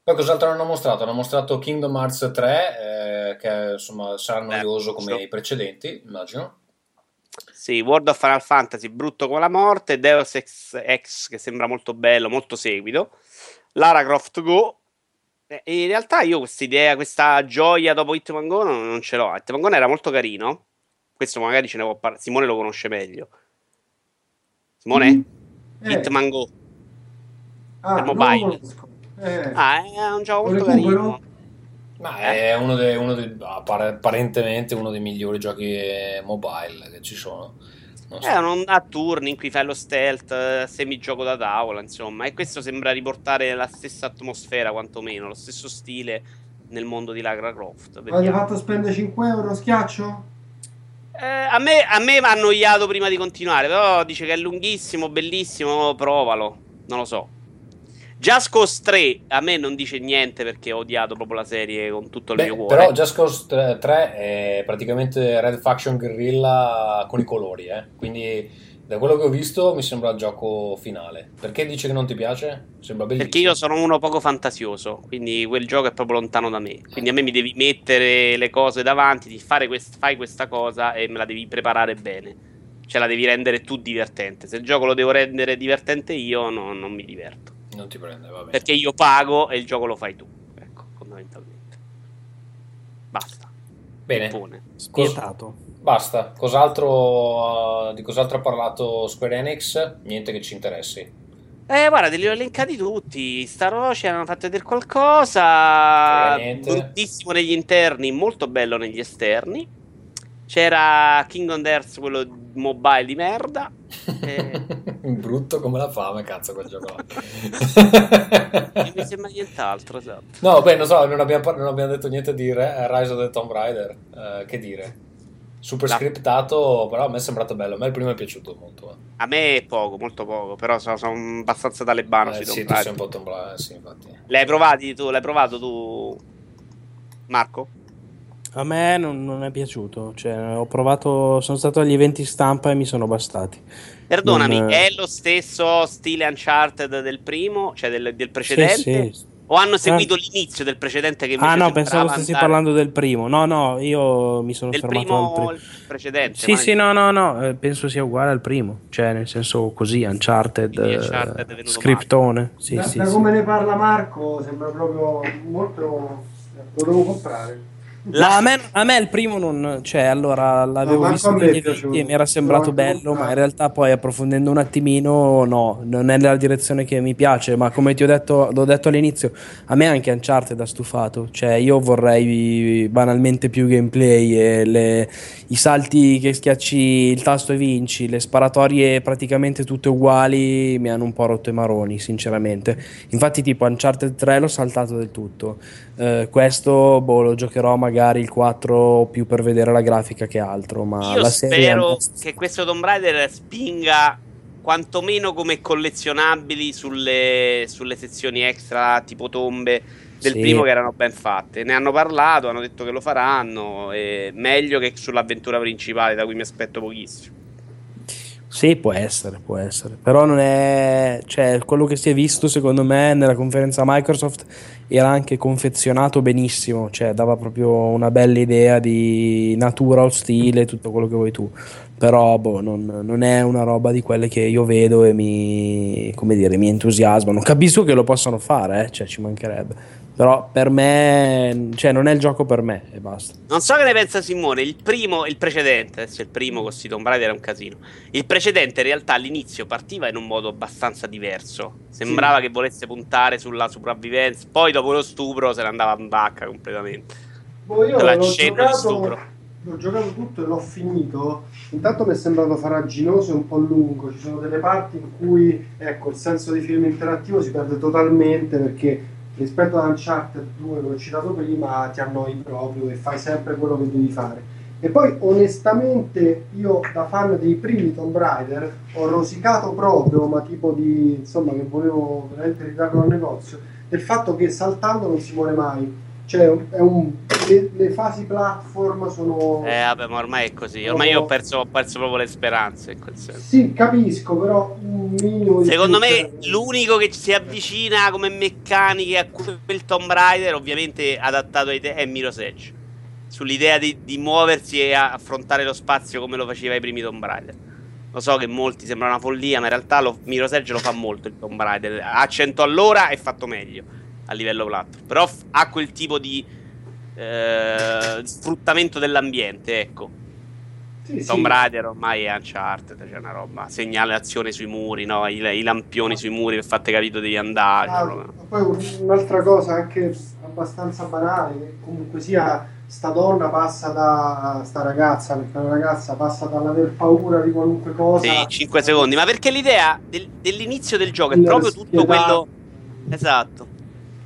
Poi 0.02 0.14
cos'altro 0.14 0.50
hanno 0.50 0.64
mostrato? 0.64 1.04
Hanno 1.04 1.14
mostrato 1.14 1.58
Kingdom 1.58 1.96
Hearts 1.96 2.30
3, 2.34 3.30
eh, 3.30 3.36
che 3.36 3.70
insomma 3.72 4.18
sarà 4.18 4.40
noioso 4.40 4.92
come 4.92 5.22
i 5.22 5.28
precedenti, 5.28 6.02
immagino. 6.04 6.58
Sì, 7.52 7.80
World 7.80 8.08
of 8.08 8.18
Final 8.18 8.42
Fantasy, 8.42 8.88
brutto 8.88 9.26
come 9.26 9.40
la 9.40 9.48
morte, 9.48 9.98
Deus 9.98 10.34
Ex, 10.34 10.74
Ex 10.84 11.28
che 11.28 11.38
sembra 11.38 11.66
molto 11.66 11.94
bello, 11.94 12.28
molto 12.28 12.56
seguito, 12.56 13.10
Lara 13.72 14.04
Croft 14.04 14.40
Go. 14.42 14.78
Eh, 15.46 15.62
e 15.64 15.82
in 15.82 15.88
realtà 15.88 16.20
io 16.22 16.38
questa 16.38 16.64
idea, 16.64 16.94
questa 16.94 17.44
gioia 17.44 17.94
dopo 17.94 18.14
Hitman 18.14 18.48
Go 18.48 18.62
non, 18.64 18.86
non 18.86 19.00
ce 19.00 19.16
l'ho. 19.16 19.34
Hitman 19.34 19.60
Go 19.60 19.70
era 19.70 19.88
molto 19.88 20.10
carino, 20.10 20.66
questo 21.14 21.40
magari 21.40 21.66
ce 21.68 21.78
ne 21.78 21.84
può 21.84 21.96
parlare, 21.96 22.22
Simone 22.22 22.46
lo 22.46 22.56
conosce 22.56 22.88
meglio. 22.88 23.28
Simone? 24.76 25.24
Eh, 25.82 25.92
Hitman 25.92 26.28
Go. 26.28 26.48
ah, 27.80 28.02
mobile. 28.02 28.60
Eh, 29.20 29.52
Ah, 29.54 29.82
è 29.82 30.12
un 30.12 30.22
gioco 30.22 30.50
molto 30.50 30.64
carino. 30.64 31.20
Ma 32.04 32.18
Eh? 32.18 32.50
è 32.50 32.54
uno 32.54 32.74
dei, 32.74 32.96
uno 32.96 33.14
dei- 33.14 33.34
appare- 33.40 33.88
apparentemente 33.88 34.74
uno 34.74 34.90
dei 34.90 35.00
migliori 35.00 35.38
giochi 35.38 35.72
eh, 35.74 36.22
mobile 36.22 36.90
che 36.92 37.00
ci 37.00 37.14
sono. 37.14 37.54
Non 38.10 38.20
so. 38.20 38.28
È 38.28 38.36
un 38.36 38.62
a 38.66 38.84
turni 38.86 39.30
in 39.30 39.36
cui 39.36 39.50
fai 39.50 39.64
lo 39.64 39.72
stealth, 39.72 40.30
eh, 40.30 40.66
semigioco 40.68 41.24
da 41.24 41.38
tavola, 41.38 41.80
insomma. 41.80 42.26
E 42.26 42.34
questo 42.34 42.60
sembra 42.60 42.92
riportare 42.92 43.54
la 43.54 43.66
stessa 43.66 44.04
atmosfera, 44.04 44.70
quantomeno, 44.70 45.28
lo 45.28 45.34
stesso 45.34 45.66
stile 45.66 46.22
nel 46.68 46.84
mondo 46.84 47.12
di 47.12 47.22
Lara 47.22 47.54
Croft. 47.54 47.96
Avete 47.96 48.30
fatto 48.30 48.56
spendere 48.56 48.92
5 48.92 49.26
euro 49.26 49.54
schiaccio? 49.54 50.24
Eh, 51.18 51.24
a 51.26 51.58
me, 51.58 51.80
a 51.88 51.98
me 52.00 52.20
mi 52.20 52.26
ha 52.26 52.32
annoiato 52.32 52.86
prima 52.86 53.08
di 53.08 53.16
continuare, 53.16 53.66
però 53.66 54.04
dice 54.04 54.26
che 54.26 54.34
è 54.34 54.36
lunghissimo, 54.36 55.08
bellissimo, 55.08 55.94
provalo. 55.94 56.58
Non 56.86 56.98
lo 56.98 57.04
so. 57.06 57.28
Just 58.24 58.48
Cause 58.48 58.80
3 58.82 59.20
a 59.28 59.42
me 59.42 59.58
non 59.58 59.74
dice 59.74 59.98
niente 59.98 60.44
perché 60.44 60.72
ho 60.72 60.78
odiato 60.78 61.14
proprio 61.14 61.36
la 61.36 61.44
serie 61.44 61.90
con 61.90 62.08
tutto 62.08 62.32
il 62.32 62.38
Beh, 62.38 62.44
mio 62.44 62.56
cuore. 62.56 62.74
però 62.74 62.90
Just 62.92 63.14
Cause 63.14 63.44
3 63.46 64.14
è 64.14 64.62
praticamente 64.64 65.42
Red 65.42 65.60
Faction 65.60 65.98
Guerrilla 65.98 67.04
con 67.06 67.20
i 67.20 67.24
colori, 67.24 67.66
eh. 67.66 67.84
quindi 67.94 68.48
da 68.86 68.96
quello 68.96 69.18
che 69.18 69.24
ho 69.24 69.28
visto 69.28 69.74
mi 69.74 69.82
sembra 69.82 70.08
il 70.08 70.16
gioco 70.16 70.74
finale. 70.76 71.32
Perché 71.38 71.66
dici 71.66 71.86
che 71.86 71.92
non 71.92 72.06
ti 72.06 72.14
piace? 72.14 72.68
Sembra 72.80 73.04
bellissimo. 73.04 73.30
Perché 73.30 73.46
io 73.46 73.54
sono 73.54 73.82
uno 73.82 73.98
poco 73.98 74.20
fantasioso, 74.20 75.02
quindi 75.06 75.44
quel 75.44 75.66
gioco 75.66 75.88
è 75.88 75.92
proprio 75.92 76.18
lontano 76.20 76.48
da 76.48 76.60
me. 76.60 76.80
Quindi 76.90 77.10
a 77.10 77.12
me 77.12 77.20
mi 77.20 77.30
devi 77.30 77.52
mettere 77.56 78.38
le 78.38 78.48
cose 78.48 78.82
davanti, 78.82 79.28
di 79.28 79.38
fare 79.38 79.66
quest- 79.66 79.98
fai 79.98 80.16
questa 80.16 80.48
cosa 80.48 80.94
e 80.94 81.08
me 81.08 81.18
la 81.18 81.26
devi 81.26 81.46
preparare 81.46 81.94
bene. 81.94 82.36
Cioè 82.86 83.00
la 83.02 83.06
devi 83.06 83.26
rendere 83.26 83.60
tu 83.60 83.76
divertente. 83.76 84.46
Se 84.46 84.56
il 84.56 84.64
gioco 84.64 84.86
lo 84.86 84.94
devo 84.94 85.10
rendere 85.10 85.58
divertente 85.58 86.14
io, 86.14 86.48
no- 86.48 86.72
non 86.72 86.90
mi 86.90 87.04
diverto. 87.04 87.53
Non 87.76 87.88
ti 87.88 87.98
prende, 87.98 88.28
va 88.28 88.38
bene. 88.38 88.50
Perché 88.50 88.72
io 88.72 88.92
pago 88.92 89.48
e 89.48 89.58
il 89.58 89.66
gioco 89.66 89.86
lo 89.86 89.96
fai 89.96 90.16
tu. 90.16 90.26
Ecco, 90.54 90.84
fondamentalmente. 90.96 91.76
Basta. 93.10 93.50
Bene, 94.04 94.28
Pone. 94.28 94.62
Spietato. 94.76 95.54
basta. 95.80 96.32
Cos'altro, 96.36 97.90
uh, 97.90 97.94
di 97.94 98.02
cos'altro 98.02 98.38
ha 98.38 98.40
parlato 98.40 99.06
Square 99.06 99.36
Enix? 99.36 99.96
Niente 100.02 100.32
che 100.32 100.42
ci 100.42 100.54
interessi. 100.54 101.22
Eh, 101.66 101.88
guarda, 101.88 102.10
te 102.10 102.16
li 102.16 102.26
ho 102.26 102.32
elencati 102.32 102.76
tutti. 102.76 103.46
Star 103.46 103.72
Ocean 103.72 104.14
hanno 104.14 104.26
fatto 104.26 104.40
vedere 104.42 104.62
qualcosa. 104.62 106.36
Eh. 106.36 106.56
Bruttissimo 106.56 107.32
negli 107.32 107.52
interni, 107.52 108.12
molto 108.12 108.46
bello 108.48 108.76
negli 108.76 108.98
esterni. 108.98 109.66
C'era 110.54 111.24
Kingdom 111.26 111.66
Hearts, 111.66 111.98
quello 111.98 112.24
mobile 112.54 113.04
di 113.04 113.16
merda. 113.16 113.72
Eh, 114.24 114.60
Brutto 115.02 115.60
come 115.60 115.78
la 115.78 115.90
fame, 115.90 116.22
cazzo, 116.22 116.52
quel 116.54 116.66
gioco 116.68 116.94
non 116.94 118.92
mi 118.94 119.04
sembra 119.04 119.28
nient'altro, 119.30 119.98
esatto. 119.98 120.24
No, 120.40 120.62
beh, 120.62 120.76
non 120.76 120.86
so, 120.86 121.04
non 121.06 121.18
abbiamo, 121.20 121.42
par- 121.42 121.56
non 121.56 121.66
abbiamo 121.66 121.90
detto 121.90 122.08
niente 122.08 122.34
di 122.34 122.52
Re- 122.52 122.86
Rise 122.88 123.12
of 123.12 123.18
the 123.20 123.30
Tomb 123.30 123.50
Raider. 123.50 123.96
Eh, 124.14 124.44
che 124.46 124.58
dire? 124.58 124.96
Super 125.58 125.88
La- 125.88 125.96
scriptato, 125.96 126.86
però 126.90 127.06
a 127.06 127.08
me 127.08 127.16
è 127.16 127.20
sembrato 127.20 127.54
bello. 127.54 127.74
A 127.74 127.78
me 127.78 127.86
il 127.86 127.92
primo 127.92 128.10
è 128.10 128.14
piaciuto 128.14 128.56
molto. 128.58 128.90
eh. 128.92 128.94
A 129.16 129.26
me 129.26 129.56
è 129.56 129.62
poco, 129.64 129.98
molto 129.98 130.24
poco. 130.24 130.54
Però 130.56 130.78
sono, 130.78 130.96
sono 130.96 131.40
abbastanza 131.40 131.84
talebano 131.84 132.30
Eh, 132.30 132.44
sì, 132.44 132.64
tu 132.64 132.74
sei 132.74 132.90
un 132.90 132.96
po' 132.96 133.08
Tomb 133.08 133.26
Raider, 133.26 133.60
sì, 133.60 133.74
infatti. 133.74 134.08
L'hai 134.26 134.46
provati 134.46 134.94
tu? 134.94 135.10
L'hai 135.10 135.20
provato 135.22 135.58
tu, 135.58 136.16
Marco? 137.26 137.68
A 138.56 138.64
me 138.64 138.96
non, 138.98 139.24
non 139.24 139.44
è 139.44 139.50
piaciuto. 139.50 140.12
Cioè, 140.14 140.56
ho 140.56 140.66
provato, 140.66 141.40
sono 141.40 141.58
stato 141.58 141.80
agli 141.80 141.92
eventi 141.92 142.24
stampa 142.24 142.70
e 142.70 142.74
mi 142.74 142.84
sono 142.84 143.06
bastati. 143.06 143.60
Perdonami, 144.06 144.58
Non- 144.58 144.70
è 144.72 144.88
lo 144.96 145.06
stesso 145.06 145.86
stile 145.86 146.26
Uncharted 146.26 147.00
del 147.00 147.20
primo, 147.20 147.72
cioè 147.74 147.90
del, 147.90 148.14
del 148.14 148.30
precedente? 148.30 149.12
Sì, 149.12 149.12
sì. 149.12 149.32
O 149.46 149.56
hanno 149.56 149.76
seguito 149.76 150.14
l'inizio 150.14 150.64
del 150.64 150.78
precedente 150.78 151.26
che 151.26 151.36
Ah 151.38 151.54
no, 151.54 151.70
pensavo 151.70 152.08
stessi 152.08 152.32
andare 152.32 152.46
parlando 152.46 152.72
del 152.72 152.88
primo. 152.88 153.28
No, 153.28 153.44
no, 153.44 153.78
io 153.78 154.40
mi 154.42 154.54
sono 154.54 154.70
del 154.70 154.80
fermato 154.80 155.04
primo 155.04 155.26
al 155.26 155.32
primo. 155.34 155.52
il 155.52 155.60
precedente. 155.86 156.38
Sì, 156.38 156.56
sì, 156.56 156.72
no, 156.72 156.92
no, 156.94 157.10
no, 157.10 157.46
eh, 157.46 157.54
penso 157.54 157.88
sia 157.88 158.02
uguale 158.02 158.30
al 158.30 158.40
primo. 158.40 158.80
Cioè, 158.88 159.12
nel 159.12 159.28
senso 159.28 159.70
così, 159.72 160.02
Uncharted, 160.04 160.78
eh, 160.78 160.96
Uncharted 160.96 161.46
venuto 161.46 161.70
scriptone. 161.70 162.52
Sì, 162.56 162.76
da, 162.76 162.82
sì, 162.84 162.98
da 162.98 163.04
sì. 163.04 163.12
come 163.12 163.32
ne 163.32 163.42
parla 163.42 163.74
Marco 163.74 164.42
sembra 164.42 164.70
proprio 164.70 165.20
molto... 165.46 165.84
lo 166.74 166.84
devo 166.84 167.04
comprare. 167.04 167.72
Ma 168.06 168.36
a 168.36 168.40
me, 168.42 168.58
a 168.72 168.84
me 168.84 168.98
il 168.98 169.08
primo 169.08 169.38
non. 169.38 169.78
Cioè, 169.82 170.02
allora 170.02 170.66
l'avevo 170.66 171.00
manco 171.00 171.12
visto 171.14 171.30
negli 171.32 171.56
eventi 171.56 171.98
e 172.00 172.04
mi 172.04 172.12
era 172.12 172.26
sembrato 172.26 172.70
bello, 172.70 173.14
ma 173.14 173.28
in 173.28 173.34
realtà 173.34 173.70
poi 173.70 173.92
approfondendo 173.92 174.50
un 174.50 174.58
attimino, 174.58 175.44
no, 175.44 175.80
non 175.84 176.10
è 176.10 176.18
nella 176.18 176.36
direzione 176.36 176.84
che 176.84 177.00
mi 177.00 177.14
piace. 177.14 177.56
Ma 177.56 177.70
come 177.70 177.94
ti 177.94 178.02
ho 178.02 178.06
detto, 178.06 178.50
l'ho 178.52 178.66
detto 178.66 178.88
all'inizio, 178.88 179.32
a 179.66 179.74
me 179.74 179.86
anche 179.86 180.10
Uncharted 180.10 180.60
ha 180.60 180.66
stufato. 180.66 181.28
Cioè, 181.30 181.54
io 181.54 181.80
vorrei 181.80 182.88
banalmente 182.90 183.48
più 183.48 183.66
gameplay 183.66 184.36
e 184.38 184.64
le- 184.66 185.08
i 185.48 185.56
salti 185.56 186.18
che 186.18 186.34
schiacci 186.34 186.76
il 186.76 187.22
tasto 187.22 187.54
e 187.54 187.56
vinci, 187.56 188.08
le 188.08 188.20
sparatorie 188.20 189.00
praticamente 189.00 189.64
tutte 189.64 189.88
uguali 189.88 190.78
mi 190.78 190.90
hanno 190.90 191.04
un 191.04 191.12
po' 191.14 191.24
rotto 191.24 191.48
i 191.48 191.54
maroni, 191.54 191.98
sinceramente. 191.98 192.76
Infatti, 193.10 193.40
tipo 193.42 193.64
Uncharted 193.64 194.14
3 194.14 194.40
l'ho 194.40 194.48
saltato 194.48 194.94
del 194.96 195.10
tutto. 195.10 195.56
Eh, 195.96 196.28
questo 196.30 197.00
boh, 197.00 197.22
lo 197.22 197.34
giocherò 197.34 197.76
magari 197.76 198.20
il 198.20 198.28
4 198.28 199.06
più 199.10 199.26
per 199.26 199.42
vedere 199.42 199.70
la 199.72 199.80
grafica 199.80 200.26
che 200.26 200.38
altro. 200.38 200.84
Ma 200.84 201.14
Io 201.14 201.20
la 201.20 201.30
serie 201.30 201.64
spero 201.64 201.96
che 202.20 202.34
questo 202.34 202.64
Tomb 202.64 202.84
Raider 202.84 203.30
spinga 203.30 204.18
quantomeno 204.60 205.34
come 205.34 205.60
collezionabili 205.60 206.72
sulle, 206.72 207.64
sulle 207.68 207.96
sezioni 207.96 208.42
extra 208.42 209.02
tipo 209.02 209.28
tombe 209.28 209.82
del 210.18 210.32
Sì. 210.32 210.40
primo 210.40 210.62
che 210.62 210.70
erano 210.70 210.92
ben 210.92 211.12
fatte. 211.12 211.64
Ne 211.64 211.74
hanno 211.74 211.92
parlato, 211.92 212.48
hanno 212.48 212.60
detto 212.60 212.82
che 212.84 212.90
lo 212.90 213.00
faranno. 213.00 213.88
Meglio 214.32 214.78
che 214.78 214.92
sull'avventura 214.94 215.58
principale, 215.60 216.14
da 216.14 216.24
cui 216.24 216.34
mi 216.34 216.40
aspetto 216.40 216.80
pochissimo. 216.80 217.36
Sì, 218.54 218.76
può 218.76 218.92
essere, 218.92 219.40
può 219.44 219.56
essere. 219.56 219.96
Però 220.00 220.24
non 220.24 220.38
è. 220.38 221.20
Cioè, 221.26 221.58
quello 221.66 221.86
che 221.86 221.96
si 221.96 222.10
è 222.10 222.14
visto, 222.14 222.46
secondo 222.46 222.84
me, 222.84 223.12
nella 223.12 223.34
conferenza 223.34 223.82
Microsoft 223.84 224.46
era 224.86 225.08
anche 225.08 225.36
confezionato 225.36 226.22
benissimo. 226.22 226.88
Cioè, 226.88 227.14
dava 227.14 227.36
proprio 227.36 227.68
una 227.72 228.12
bella 228.12 228.38
idea 228.38 228.78
di 228.78 229.56
natura 229.58 230.04
ostile, 230.04 230.66
tutto 230.66 230.92
quello 230.92 231.08
che 231.08 231.16
vuoi 231.16 231.32
tu. 231.32 231.50
Però, 231.98 232.38
boh, 232.38 232.60
non, 232.60 233.00
non 233.02 233.22
è 233.22 233.42
una 233.42 233.64
roba 233.64 233.90
di 233.90 234.02
quelle 234.02 234.28
che 234.28 234.42
io 234.42 234.64
vedo 234.64 235.02
e 235.02 235.12
mi. 235.12 236.12
come 236.14 236.36
dire, 236.36 236.56
mi 236.56 236.68
entusiasmano. 236.68 237.40
Capisco 237.40 237.82
che 237.82 237.92
lo 237.92 238.04
possano 238.04 238.38
fare, 238.38 238.84
eh, 238.84 238.90
cioè, 238.90 239.08
ci 239.08 239.20
mancherebbe. 239.20 239.74
Però 240.16 240.48
per 240.52 240.70
me, 240.70 241.70
cioè, 241.74 241.90
non 241.90 242.06
è 242.06 242.12
il 242.12 242.20
gioco 242.20 242.44
per 242.44 242.62
me 242.62 242.84
e 242.92 243.00
basta. 243.00 243.34
Non 243.48 243.60
so 243.60 243.74
che 243.74 243.82
ne 243.82 243.92
pensa 243.92 244.22
Simone. 244.22 244.62
Il 244.62 244.76
primo, 244.80 245.26
il 245.26 245.36
precedente, 245.36 246.02
adesso 246.02 246.22
il 246.22 246.28
primo 246.28 246.62
con 246.62 246.70
sti 246.70 246.88
Tomb 246.88 247.04
Raider 247.04 247.24
era 247.24 247.32
un 247.32 247.40
casino. 247.40 247.78
Il 248.12 248.24
precedente 248.24 248.80
in 248.82 248.86
realtà 248.86 249.14
all'inizio 249.14 249.66
partiva 249.66 250.08
in 250.08 250.14
un 250.14 250.26
modo 250.28 250.48
abbastanza 250.48 251.08
diverso. 251.08 251.78
Sembrava 251.90 252.38
che 252.38 252.48
volesse 252.48 252.86
puntare 252.86 253.38
sulla 253.38 253.66
sopravvivenza. 253.66 254.46
Poi 254.50 254.70
dopo 254.70 254.92
lo 254.92 255.02
stupro 255.02 255.52
se 255.52 255.62
ne 255.62 255.68
andava 255.68 256.00
in 256.00 256.08
vacca 256.08 256.46
completamente. 256.46 257.14
Boh, 257.64 257.84
io 257.84 257.98
La 258.00 258.14
l'ho 258.14 258.22
scena 258.22 258.50
di 258.50 258.56
giocato, 258.56 258.76
stupro. 258.76 259.18
l'ho 259.62 259.76
giocato 259.78 260.12
tutto 260.12 260.44
e 260.44 260.46
l'ho 260.46 260.58
finito. 260.58 261.44
Intanto 261.70 262.04
mi 262.04 262.12
è 262.12 262.14
sembrato 262.14 262.54
faraginoso 262.56 263.32
e 263.32 263.34
un 263.34 263.48
po' 263.48 263.56
lungo. 263.56 264.12
Ci 264.12 264.18
sono 264.20 264.38
delle 264.38 264.58
parti 264.58 264.96
in 264.96 265.08
cui 265.18 265.70
ecco, 265.76 266.10
il 266.10 266.16
senso 266.16 266.52
di 266.52 266.60
film 266.60 266.84
interattivo 266.84 267.42
si 267.42 267.50
perde 267.50 267.78
totalmente 267.78 268.58
perché 268.58 269.06
rispetto 269.36 269.78
ad 269.78 269.90
Uncharted 269.90 270.44
2 270.58 270.80
che 270.80 270.86
ho 270.86 270.96
citato 270.96 271.30
prima 271.30 271.88
ti 271.92 272.00
annoi 272.00 272.34
proprio 272.36 272.88
e 272.88 272.94
fai 272.94 273.18
sempre 273.18 273.56
quello 273.56 273.78
che 273.78 273.90
devi 273.90 274.10
fare. 274.10 274.52
E 274.80 274.90
poi 274.90 275.16
onestamente 275.20 276.46
io 276.54 276.80
da 276.92 277.06
fan 277.06 277.38
dei 277.38 277.54
primi 277.54 277.94
Tomb 277.94 278.16
Raider 278.16 278.70
ho 278.94 279.08
rosicato 279.08 279.72
proprio, 279.72 280.26
ma 280.26 280.42
tipo 280.42 280.72
di 280.72 281.16
insomma 281.20 281.52
che 281.52 281.64
volevo 281.66 282.28
veramente 282.30 282.64
ridarlo 282.64 283.02
al 283.02 283.08
negozio, 283.08 283.58
del 283.88 284.00
fatto 284.00 284.36
che 284.36 284.50
saltando 284.50 285.08
non 285.08 285.20
si 285.20 285.32
muore 285.34 285.52
mai. 285.52 286.02
Cioè, 286.26 286.40
è 286.70 286.80
un, 286.80 287.12
le, 287.48 287.70
le 287.74 287.90
fasi 287.90 288.24
platform 288.24 289.10
sono. 289.10 289.62
Eh, 289.66 289.82
vabbè, 289.82 290.06
ma 290.06 290.18
ormai 290.18 290.48
è 290.48 290.54
così. 290.54 290.86
Ormai 290.88 291.10
io 291.10 291.20
ho 291.20 291.26
perso, 291.26 291.58
ho 291.58 291.66
perso 291.66 291.98
proprio 291.98 292.18
le 292.18 292.26
speranze 292.26 292.92
in 292.92 293.00
quel 293.00 293.16
senso. 293.16 293.40
Sì, 293.40 293.74
capisco, 293.74 294.34
però 294.36 294.74
un 294.80 295.14
minimo 295.20 295.60
di. 295.60 295.68
Secondo 295.68 295.98
me 295.98 296.32
l'unico 296.44 296.96
che 296.96 297.10
ci 297.10 297.20
si 297.20 297.32
avvicina 297.32 298.10
come 298.10 298.30
meccaniche 298.30 299.18
a 299.18 299.26
quel 299.26 299.84
Tomb 299.84 300.10
Raider, 300.10 300.54
ovviamente 300.54 301.18
adattato 301.18 301.68
ai 301.68 301.80
te, 301.80 301.94
è 301.94 302.06
Mirror's 302.06 302.38
Edge. 302.38 302.72
Sull'idea 303.26 303.76
di, 303.76 303.98
di 304.02 304.16
muoversi 304.16 304.80
e 304.80 304.94
affrontare 304.94 305.64
lo 305.64 305.74
spazio 305.74 306.20
come 306.20 306.36
lo 306.36 306.46
faceva 306.46 306.74
i 306.74 306.80
primi 306.80 307.02
Tomb 307.02 307.22
Raider. 307.22 307.54
Lo 308.12 308.20
so 308.20 308.36
che 308.36 308.46
molti 308.46 308.86
sembra 308.86 309.08
una 309.08 309.18
follia, 309.18 309.58
ma 309.58 309.66
in 309.66 309.72
realtà 309.72 310.00
lo, 310.00 310.20
Mirror's 310.24 310.52
Edge 310.52 310.72
lo 310.72 310.78
fa 310.78 310.92
molto 310.92 311.28
il 311.28 311.36
Tomb 311.38 311.60
Raider. 311.60 312.00
A 312.02 312.26
100 312.26 312.62
all'ora 312.62 313.08
è 313.08 313.16
fatto 313.18 313.46
meglio 313.46 314.02
a 314.26 314.32
livello 314.34 314.64
platform. 314.66 315.06
Però 315.06 315.26
f- 315.26 315.44
ha 315.50 315.68
quel 315.68 315.92
tipo 315.92 316.18
di 316.18 316.44
eh, 317.14 318.20
sfruttamento 318.24 318.98
dell'ambiente, 318.98 319.80
ecco. 319.80 320.10
Sì, 321.04 321.20
sì. 321.20 321.26
Tomb 321.26 321.46
Raider 321.46 321.86
ormai 321.86 322.24
è 322.24 322.34
Uncharted, 322.34 323.10
c'è 323.10 323.18
una 323.18 323.30
roba, 323.32 323.68
segnalazione 323.68 324.52
sui 324.52 324.66
muri, 324.66 325.04
no? 325.04 325.26
I, 325.26 325.36
i 325.36 325.62
lampioni 325.62 326.16
sui 326.16 326.30
muri 326.30 326.56
per 326.56 326.64
fate 326.64 326.92
capito 326.92 327.20
devi 327.20 327.36
andare. 327.36 327.90
Ah, 327.90 327.98
cioè, 327.98 328.06
proprio- 328.06 328.44
poi 328.48 328.62
un- 328.62 328.96
un'altra 329.02 329.42
cosa 329.42 329.74
anche 329.74 330.16
abbastanza 330.42 331.04
banale, 331.04 331.58
che 331.58 331.72
comunque 331.84 332.20
sia 332.20 332.66
sta 332.86 333.10
donna 333.10 333.48
passa 333.48 333.90
da 333.90 334.62
sta 334.64 334.82
ragazza, 334.82 335.36
perché 335.36 335.58
una 335.58 335.68
ragazza 335.68 336.14
passa 336.14 336.46
dall'aver 336.46 336.90
paura 336.96 337.40
di 337.40 337.50
qualunque 337.52 337.92
cosa. 337.94 338.26
Sì, 338.26 338.46
5 338.48 338.82
secondi, 338.82 339.14
ma 339.14 339.24
perché 339.24 339.50
l'idea 339.50 340.00
del- 340.08 340.28
dell'inizio 340.40 340.96
del 340.96 341.12
gioco 341.12 341.34
è 341.34 341.38
proprio 341.38 341.70
tutto 341.70 342.04
quello... 342.06 342.46
Esatto. 343.10 343.73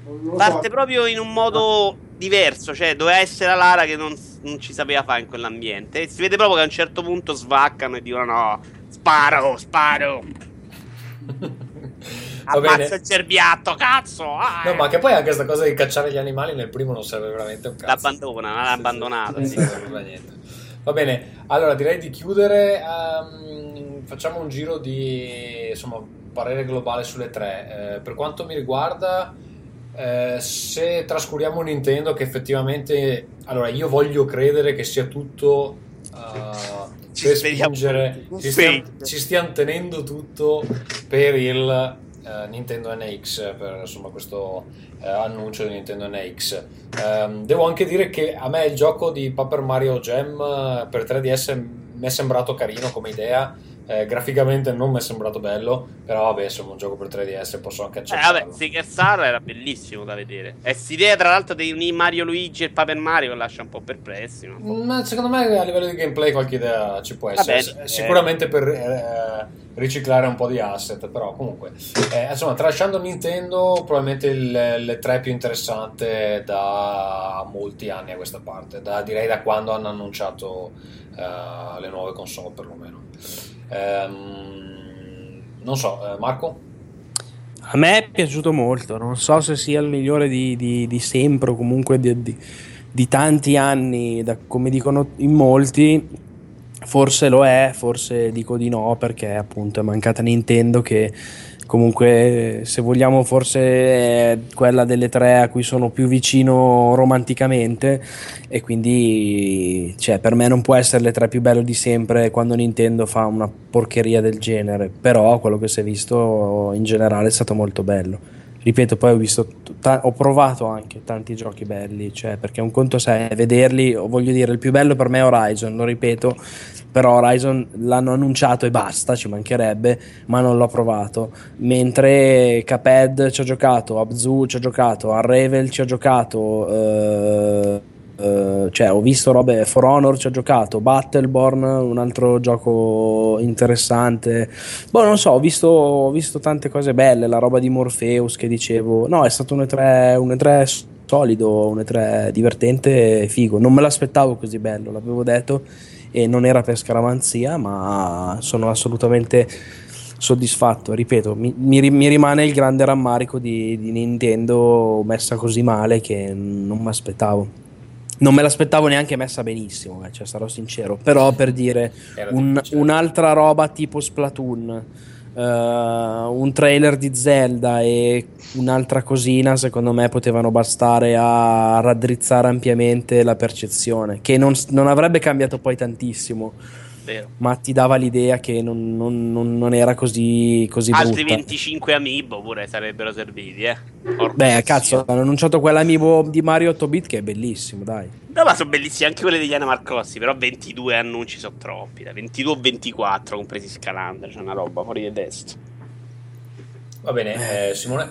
Lo 0.09 0.31
so. 0.31 0.37
Parte 0.37 0.71
proprio 0.71 1.07
in 1.07 1.19
un 1.19 1.33
modo 1.33 1.97
diverso, 2.17 2.75
cioè 2.75 2.97
doveva 2.97 3.19
essere 3.19 3.51
la 3.51 3.57
Lara 3.57 3.85
che 3.85 3.97
non, 3.97 4.15
non 4.43 4.59
ci 4.59 4.73
sapeva 4.73 5.03
fare 5.03 5.21
in 5.21 5.27
quell'ambiente. 5.27 6.03
E 6.03 6.09
si 6.09 6.21
vede 6.21 6.37
proprio 6.37 6.57
che 6.57 6.63
a 6.63 6.67
un 6.67 6.71
certo 6.71 7.03
punto 7.03 7.35
svaccano 7.35 7.97
e 7.97 8.03
dicono 8.03 8.25
no, 8.25 8.61
sparo, 8.89 9.57
sparo, 9.57 10.23
ammazza 12.45 12.95
il 12.97 13.03
cerbiatto, 13.03 13.75
cazzo! 13.75 14.35
ah, 14.35 14.63
No, 14.65 14.71
eh. 14.73 14.75
ma 14.75 14.89
che 14.89 14.99
poi 14.99 15.13
anche 15.13 15.25
questa 15.25 15.45
cosa 15.45 15.65
di 15.65 15.75
cacciare 15.75 16.11
gli 16.11 16.17
animali 16.17 16.55
nel 16.55 16.69
primo 16.69 16.93
non 16.93 17.05
serve 17.05 17.29
veramente 17.29 17.69
un 17.69 17.77
cazzo. 17.77 17.87
L'abbandona, 17.87 18.55
l'ha 18.55 18.73
abbandonata. 18.73 19.39
Non 19.39 19.47
sì. 19.47 19.59
a 19.59 19.99
niente. 20.01 20.37
Va 20.83 20.93
bene, 20.93 21.45
allora 21.49 21.75
direi 21.75 21.99
di 21.99 22.09
chiudere. 22.11 22.81
ehm, 22.81 24.05
facciamo 24.05 24.41
un 24.41 24.49
giro 24.49 24.79
di 24.79 25.69
insomma, 25.69 26.03
parere 26.33 26.65
globale 26.65 27.05
sulle 27.05 27.29
tre. 27.31 27.97
Eh, 27.97 28.01
per 28.01 28.15
quanto 28.15 28.47
mi 28.47 28.55
riguarda, 28.55 29.35
eh, 29.99 30.37
se 30.41 31.05
trascuriamo 31.05 31.61
Nintendo, 31.61 32.13
che 32.13 32.23
effettivamente 32.23 33.27
allora 33.47 33.69
io 33.69 33.89
voglio 33.89 34.25
credere 34.25 34.75
che 34.75 34.85
sia 34.85 35.07
tutto 35.07 35.77
eh, 36.15 37.13
Ci 37.13 37.27
per 37.27 37.37
spingere, 37.37 38.27
ci, 38.31 38.41
Sì. 38.43 38.51
stiamo, 38.53 38.83
ci 39.03 39.19
stiamo 39.19 39.53
tenendo 39.53 40.05
tutto 40.05 40.63
per 41.09 41.35
il 41.35 41.97
eh, 42.25 42.47
Nintendo 42.49 42.95
NX, 42.95 43.55
per 43.57 43.79
insomma 43.81 44.09
questo 44.11 44.67
eh, 45.03 45.09
annuncio 45.09 45.65
di 45.65 45.71
Nintendo 45.71 46.07
NX. 46.07 46.63
Ehm, 47.05 47.45
devo 47.45 47.67
anche 47.67 47.85
dire 47.85 48.09
che 48.09 48.37
a 48.37 48.49
me 48.49 48.67
il 48.67 48.77
gioco 48.77 49.11
di 49.11 49.33
Paper 49.33 49.63
Mario 49.63 49.99
Gem 49.99 50.41
eh, 50.41 50.87
per 50.89 51.03
3DS 51.03 51.57
mi 51.95 52.07
è 52.07 52.11
sembrato 52.11 52.55
carino 52.55 52.91
come 52.93 53.09
idea. 53.11 53.57
Eh, 53.91 54.05
graficamente 54.05 54.71
non 54.73 54.91
mi 54.91 54.99
è 54.99 55.01
sembrato 55.01 55.41
bello, 55.41 55.89
però 56.05 56.25
vabbè, 56.25 56.43
insomma, 56.45 56.73
un 56.73 56.77
gioco 56.77 56.97
per 56.97 57.09
3DS 57.09 57.59
posso 57.61 57.85
anche 57.85 58.01
Eh, 58.01 58.03
accettarlo. 58.03 58.39
vabbè, 58.41 58.53
Sticker 58.53 58.85
Star 58.85 59.21
era 59.25 59.41
bellissimo 59.41 60.05
da 60.05 60.15
vedere. 60.15 60.57
E 60.61 60.73
quest'idea, 60.73 61.17
tra 61.17 61.31
l'altro, 61.31 61.55
dei 61.55 61.73
Mario 61.93 62.25
Luigi 62.25 62.65
e 62.65 62.69
Paper 62.71 62.97
Mario 62.97 63.35
lascia 63.35 63.63
un 63.63 63.71
po' 63.71 63.81
perplessi. 63.81 64.47
ma- 64.47 64.59
Ma 64.85 65.05
secondo 65.07 65.31
me 65.31 65.59
a 65.59 65.65
livello 65.65 65.87
di 65.87 65.95
gameplay 65.97 66.33
qualche 66.33 66.57
idea 66.57 67.01
ci 67.01 67.17
può 67.17 67.31
essere. 67.31 67.63
bene, 67.63 67.87
S- 67.89 67.95
Sicuramente 67.95 68.47
per 68.49 68.69
eh, 68.69 69.47
riciclare 69.75 70.27
un 70.27 70.35
po' 70.35 70.49
di 70.49 70.61
asset, 70.61 71.09
però 71.09 71.33
comunque. 71.33 71.73
Eh, 72.13 72.29
insomma, 72.31 72.53
tralasciando 72.53 73.01
Nintendo, 73.01 73.85
probabilmente 73.87 74.27
il, 74.27 74.51
le 74.85 74.99
tre 74.99 75.21
più 75.21 75.33
interessante 75.33 76.43
da 76.45 77.47
molti 77.51 77.89
anni 77.89 78.13
a 78.13 78.17
questa 78.17 78.41
parte, 78.41 78.83
da, 78.83 79.01
direi 79.01 79.27
da 79.27 79.41
quando 79.41 79.73
hanno 79.73 79.89
annunciato 79.89 80.73
eh, 81.17 81.81
le 81.81 81.89
nuove 81.89 82.13
console 82.13 82.53
perlomeno. 82.55 83.07
Ehm, 83.71 85.43
non 85.63 85.77
so, 85.77 85.99
eh, 86.15 86.19
Marco? 86.19 86.59
A 87.71 87.77
me 87.77 87.99
è 87.99 88.09
piaciuto 88.11 88.53
molto, 88.53 88.97
non 88.97 89.17
so 89.17 89.41
se 89.41 89.55
sia 89.57 89.81
il 89.81 89.89
migliore 89.89 90.29
di, 90.29 90.57
di- 90.57 90.87
di 90.87 90.99
sempre 91.01 91.51
o 91.51 91.55
comunque 91.57 92.01
di, 92.01 92.23
di- 92.23 92.37
di 92.91 93.09
tanti 93.09 93.57
anni, 93.57 94.23
da- 94.23 94.39
come 94.47 94.71
dicono 94.71 95.09
in 95.17 95.33
molti, 95.33 96.09
forse 96.87 97.29
lo 97.29 97.45
è, 97.45 97.73
forse 97.75 98.31
dico 98.33 98.57
di 98.57 98.69
no 98.71 98.97
perché 98.97 99.35
appunto 99.35 99.81
è 99.81 99.83
mancata 99.83 100.23
Nintendo 100.23 100.81
che 100.81 101.13
comunque 101.69 102.63
se 102.65 102.81
vogliamo 102.81 103.23
forse 103.25 103.61
è 103.61 104.39
quella 104.55 104.87
delle 104.87 105.11
tre 105.11 105.37
a 105.39 105.51
cui 105.51 105.63
sono 105.63 105.91
più 105.91 106.09
vicino 106.09 106.95
romanticamente 106.95 108.03
e 108.49 108.63
quindi 108.63 109.95
cioè, 109.99 110.19
per 110.19 110.35
me 110.35 110.49
non 110.49 110.63
può 110.63 110.75
essere 110.77 111.03
le 111.03 111.13
tre 111.13 111.29
più 111.29 111.43
belle 111.43 111.63
di 111.63 111.75
sempre 111.75 112.31
quando 112.31 112.55
Nintendo 112.55 113.05
fa 113.05 113.27
una 113.27 113.51
porcheria 113.71 114.23
del 114.23 114.39
genere 114.39 114.91
però 114.99 115.39
quello 115.41 115.59
che 115.59 115.69
si 115.69 115.81
è 115.81 115.83
visto 115.85 116.73
in 116.73 116.85
generale 116.85 117.29
è 117.29 117.31
stato 117.31 117.53
molto 117.55 117.83
bello. 117.83 118.19
Ripeto 118.63 118.97
poi 118.97 119.13
ho 119.13 119.17
visto 119.17 119.47
ta- 119.81 120.01
ho 120.05 120.13
provato 120.13 120.67
anche 120.67 121.03
tanti 121.05 121.35
giochi 121.35 121.65
belli, 121.65 122.13
cioè, 122.13 122.37
perché 122.37 122.61
un 122.61 122.71
conto 122.71 122.99
se 122.99 123.31
vederli, 123.35 123.95
voglio 123.95 124.33
dire, 124.33 124.53
il 124.53 124.59
più 124.59 124.71
bello 124.71 124.97
per 124.97 125.09
me 125.09 125.19
è 125.19 125.25
Horizon, 125.25 125.77
lo 125.77 125.85
ripeto, 125.85 126.37
però 126.91 127.17
Horizon 127.17 127.67
l'hanno 127.79 128.13
annunciato 128.13 128.67
e 128.67 128.71
basta, 128.71 129.15
ci 129.15 129.29
mancherebbe, 129.29 129.99
ma 130.27 130.41
non 130.41 130.57
l'ho 130.57 130.69
provato. 130.69 131.31
Mentre 131.59 132.63
Caped 132.65 133.31
ci 133.31 133.41
ho 133.41 133.45
giocato, 133.45 134.01
Abzu 134.01 134.47
ci 134.47 134.57
ho 134.57 134.59
giocato, 134.59 135.11
Unravel 135.11 135.71
ci 135.71 135.81
ho 135.81 135.85
giocato, 135.85 136.69
eh, 136.69 137.81
eh, 138.21 138.69
cioè 138.73 138.91
ho 138.93 139.01
visto 139.01 139.31
robe, 139.31 139.65
For 139.65 139.85
Honor 139.85 140.19
ci 140.19 140.27
ho 140.27 140.31
giocato, 140.31 140.81
Battleborn, 140.81 141.63
un 141.63 141.99
altro 141.99 142.41
gioco 142.41 143.39
interessante. 143.39 144.51
Boh, 144.91 145.05
non 145.05 145.17
so, 145.17 145.31
ho 145.31 145.39
visto, 145.39 145.69
ho 145.69 146.11
visto 146.11 146.41
tante 146.41 146.69
cose 146.69 146.95
belle, 146.95 147.29
la 147.29 147.39
roba 147.39 147.61
di 147.61 147.69
Morpheus 147.69 148.37
che 148.37 148.49
dicevo. 148.49 149.07
No, 149.07 149.25
è 149.25 149.31
stato 149.31 149.55
un 149.55 149.61
E3, 149.61 150.17
un 150.17 150.31
E3 150.31 150.85
solido, 151.07 151.69
un 151.69 151.79
E3 151.79 152.31
divertente 152.31 153.23
e 153.23 153.29
figo. 153.29 153.61
Non 153.61 153.73
me 153.73 153.83
l'aspettavo 153.83 154.35
così 154.35 154.59
bello, 154.59 154.91
l'avevo 154.91 155.23
detto 155.23 155.63
e 156.11 156.27
non 156.27 156.45
era 156.45 156.63
per 156.63 156.77
scaramanzia, 156.77 157.57
ma 157.57 158.39
sono 158.41 158.69
assolutamente 158.69 159.47
soddisfatto. 160.19 160.93
Ripeto, 160.93 161.37
mi, 161.37 161.55
mi 161.57 161.89
mi 161.91 162.09
rimane 162.09 162.45
il 162.45 162.53
grande 162.53 162.85
rammarico 162.85 163.39
di, 163.39 163.79
di 163.79 163.93
Nintendo 163.93 165.03
messa 165.05 165.37
così 165.37 165.63
male 165.63 166.01
che 166.01 166.33
non 166.35 166.79
mi 166.79 166.89
aspettavo. 166.89 167.67
Non 168.19 168.35
me 168.35 168.43
l'aspettavo 168.43 168.89
neanche 168.89 169.17
messa 169.17 169.43
benissimo, 169.43 170.05
eh, 170.05 170.13
cioè, 170.13 170.27
sarò 170.27 170.49
sincero. 170.49 170.99
Però 171.03 171.33
per 171.33 171.53
dire 171.53 171.93
un- 172.31 172.61
un'altra 172.73 173.33
roba 173.33 173.69
tipo 173.69 174.01
Splatoon, 174.01 174.83
eh, 175.35 175.41
un 175.41 176.51
trailer 176.53 176.97
di 176.97 177.15
Zelda 177.15 177.81
e 177.81 178.27
un'altra 178.55 179.03
cosina, 179.03 179.57
secondo 179.57 179.93
me 179.93 180.09
potevano 180.09 180.51
bastare 180.51 181.17
a 181.17 181.81
raddrizzare 181.81 182.49
ampiamente 182.49 183.23
la 183.23 183.37
percezione, 183.37 184.19
che 184.21 184.37
non, 184.37 184.53
non 184.71 184.89
avrebbe 184.89 185.21
cambiato 185.21 185.59
poi 185.59 185.77
tantissimo, 185.77 186.53
Vero. 187.13 187.29
ma 187.39 187.55
ti 187.57 187.73
dava 187.73 187.97
l'idea 187.97 188.39
che 188.39 188.61
non, 188.63 188.97
non- 188.97 189.33
non- 189.33 189.57
non 189.59 189.73
era 189.75 189.95
così, 189.95 190.69
così 190.71 190.91
Altri 190.93 191.23
brutta. 191.25 191.35
25 191.37 191.95
amiibo 191.95 192.43
pure 192.43 192.67
sarebbero 192.67 193.13
serviti, 193.13 193.63
eh. 193.63 193.77
Porca 194.17 194.35
Beh, 194.35 194.63
cazzo, 194.63 195.05
hanno 195.07 195.21
annunciato 195.23 195.59
quell'amiibo 195.61 196.29
di 196.29 196.43
Mario 196.43 196.71
8-bit 196.73 197.07
che 197.07 197.19
è 197.19 197.23
bellissimo, 197.23 197.85
dai. 197.85 198.09
No, 198.35 198.45
ma 198.45 198.55
sono 198.55 198.69
bellissimi 198.71 199.09
anche 199.09 199.23
quelli 199.23 199.39
degli 199.39 199.55
Animal 199.55 199.83
Crossing, 199.83 200.19
però 200.21 200.37
22 200.37 200.97
annunci 200.97 201.39
sono 201.39 201.55
troppi, 201.59 202.03
dai. 202.05 202.13
22 202.15 202.53
o 202.53 202.61
24 202.61 203.37
compresi 203.37 203.69
Scalander, 203.69 204.31
c'è 204.31 204.41
una 204.41 204.53
roba 204.53 204.83
fuori 204.85 205.03
di 205.03 205.13
testa. 205.13 205.55
Va 207.03 207.13
bene, 207.13 207.71
eh, 207.71 207.75
Simone? 207.75 208.09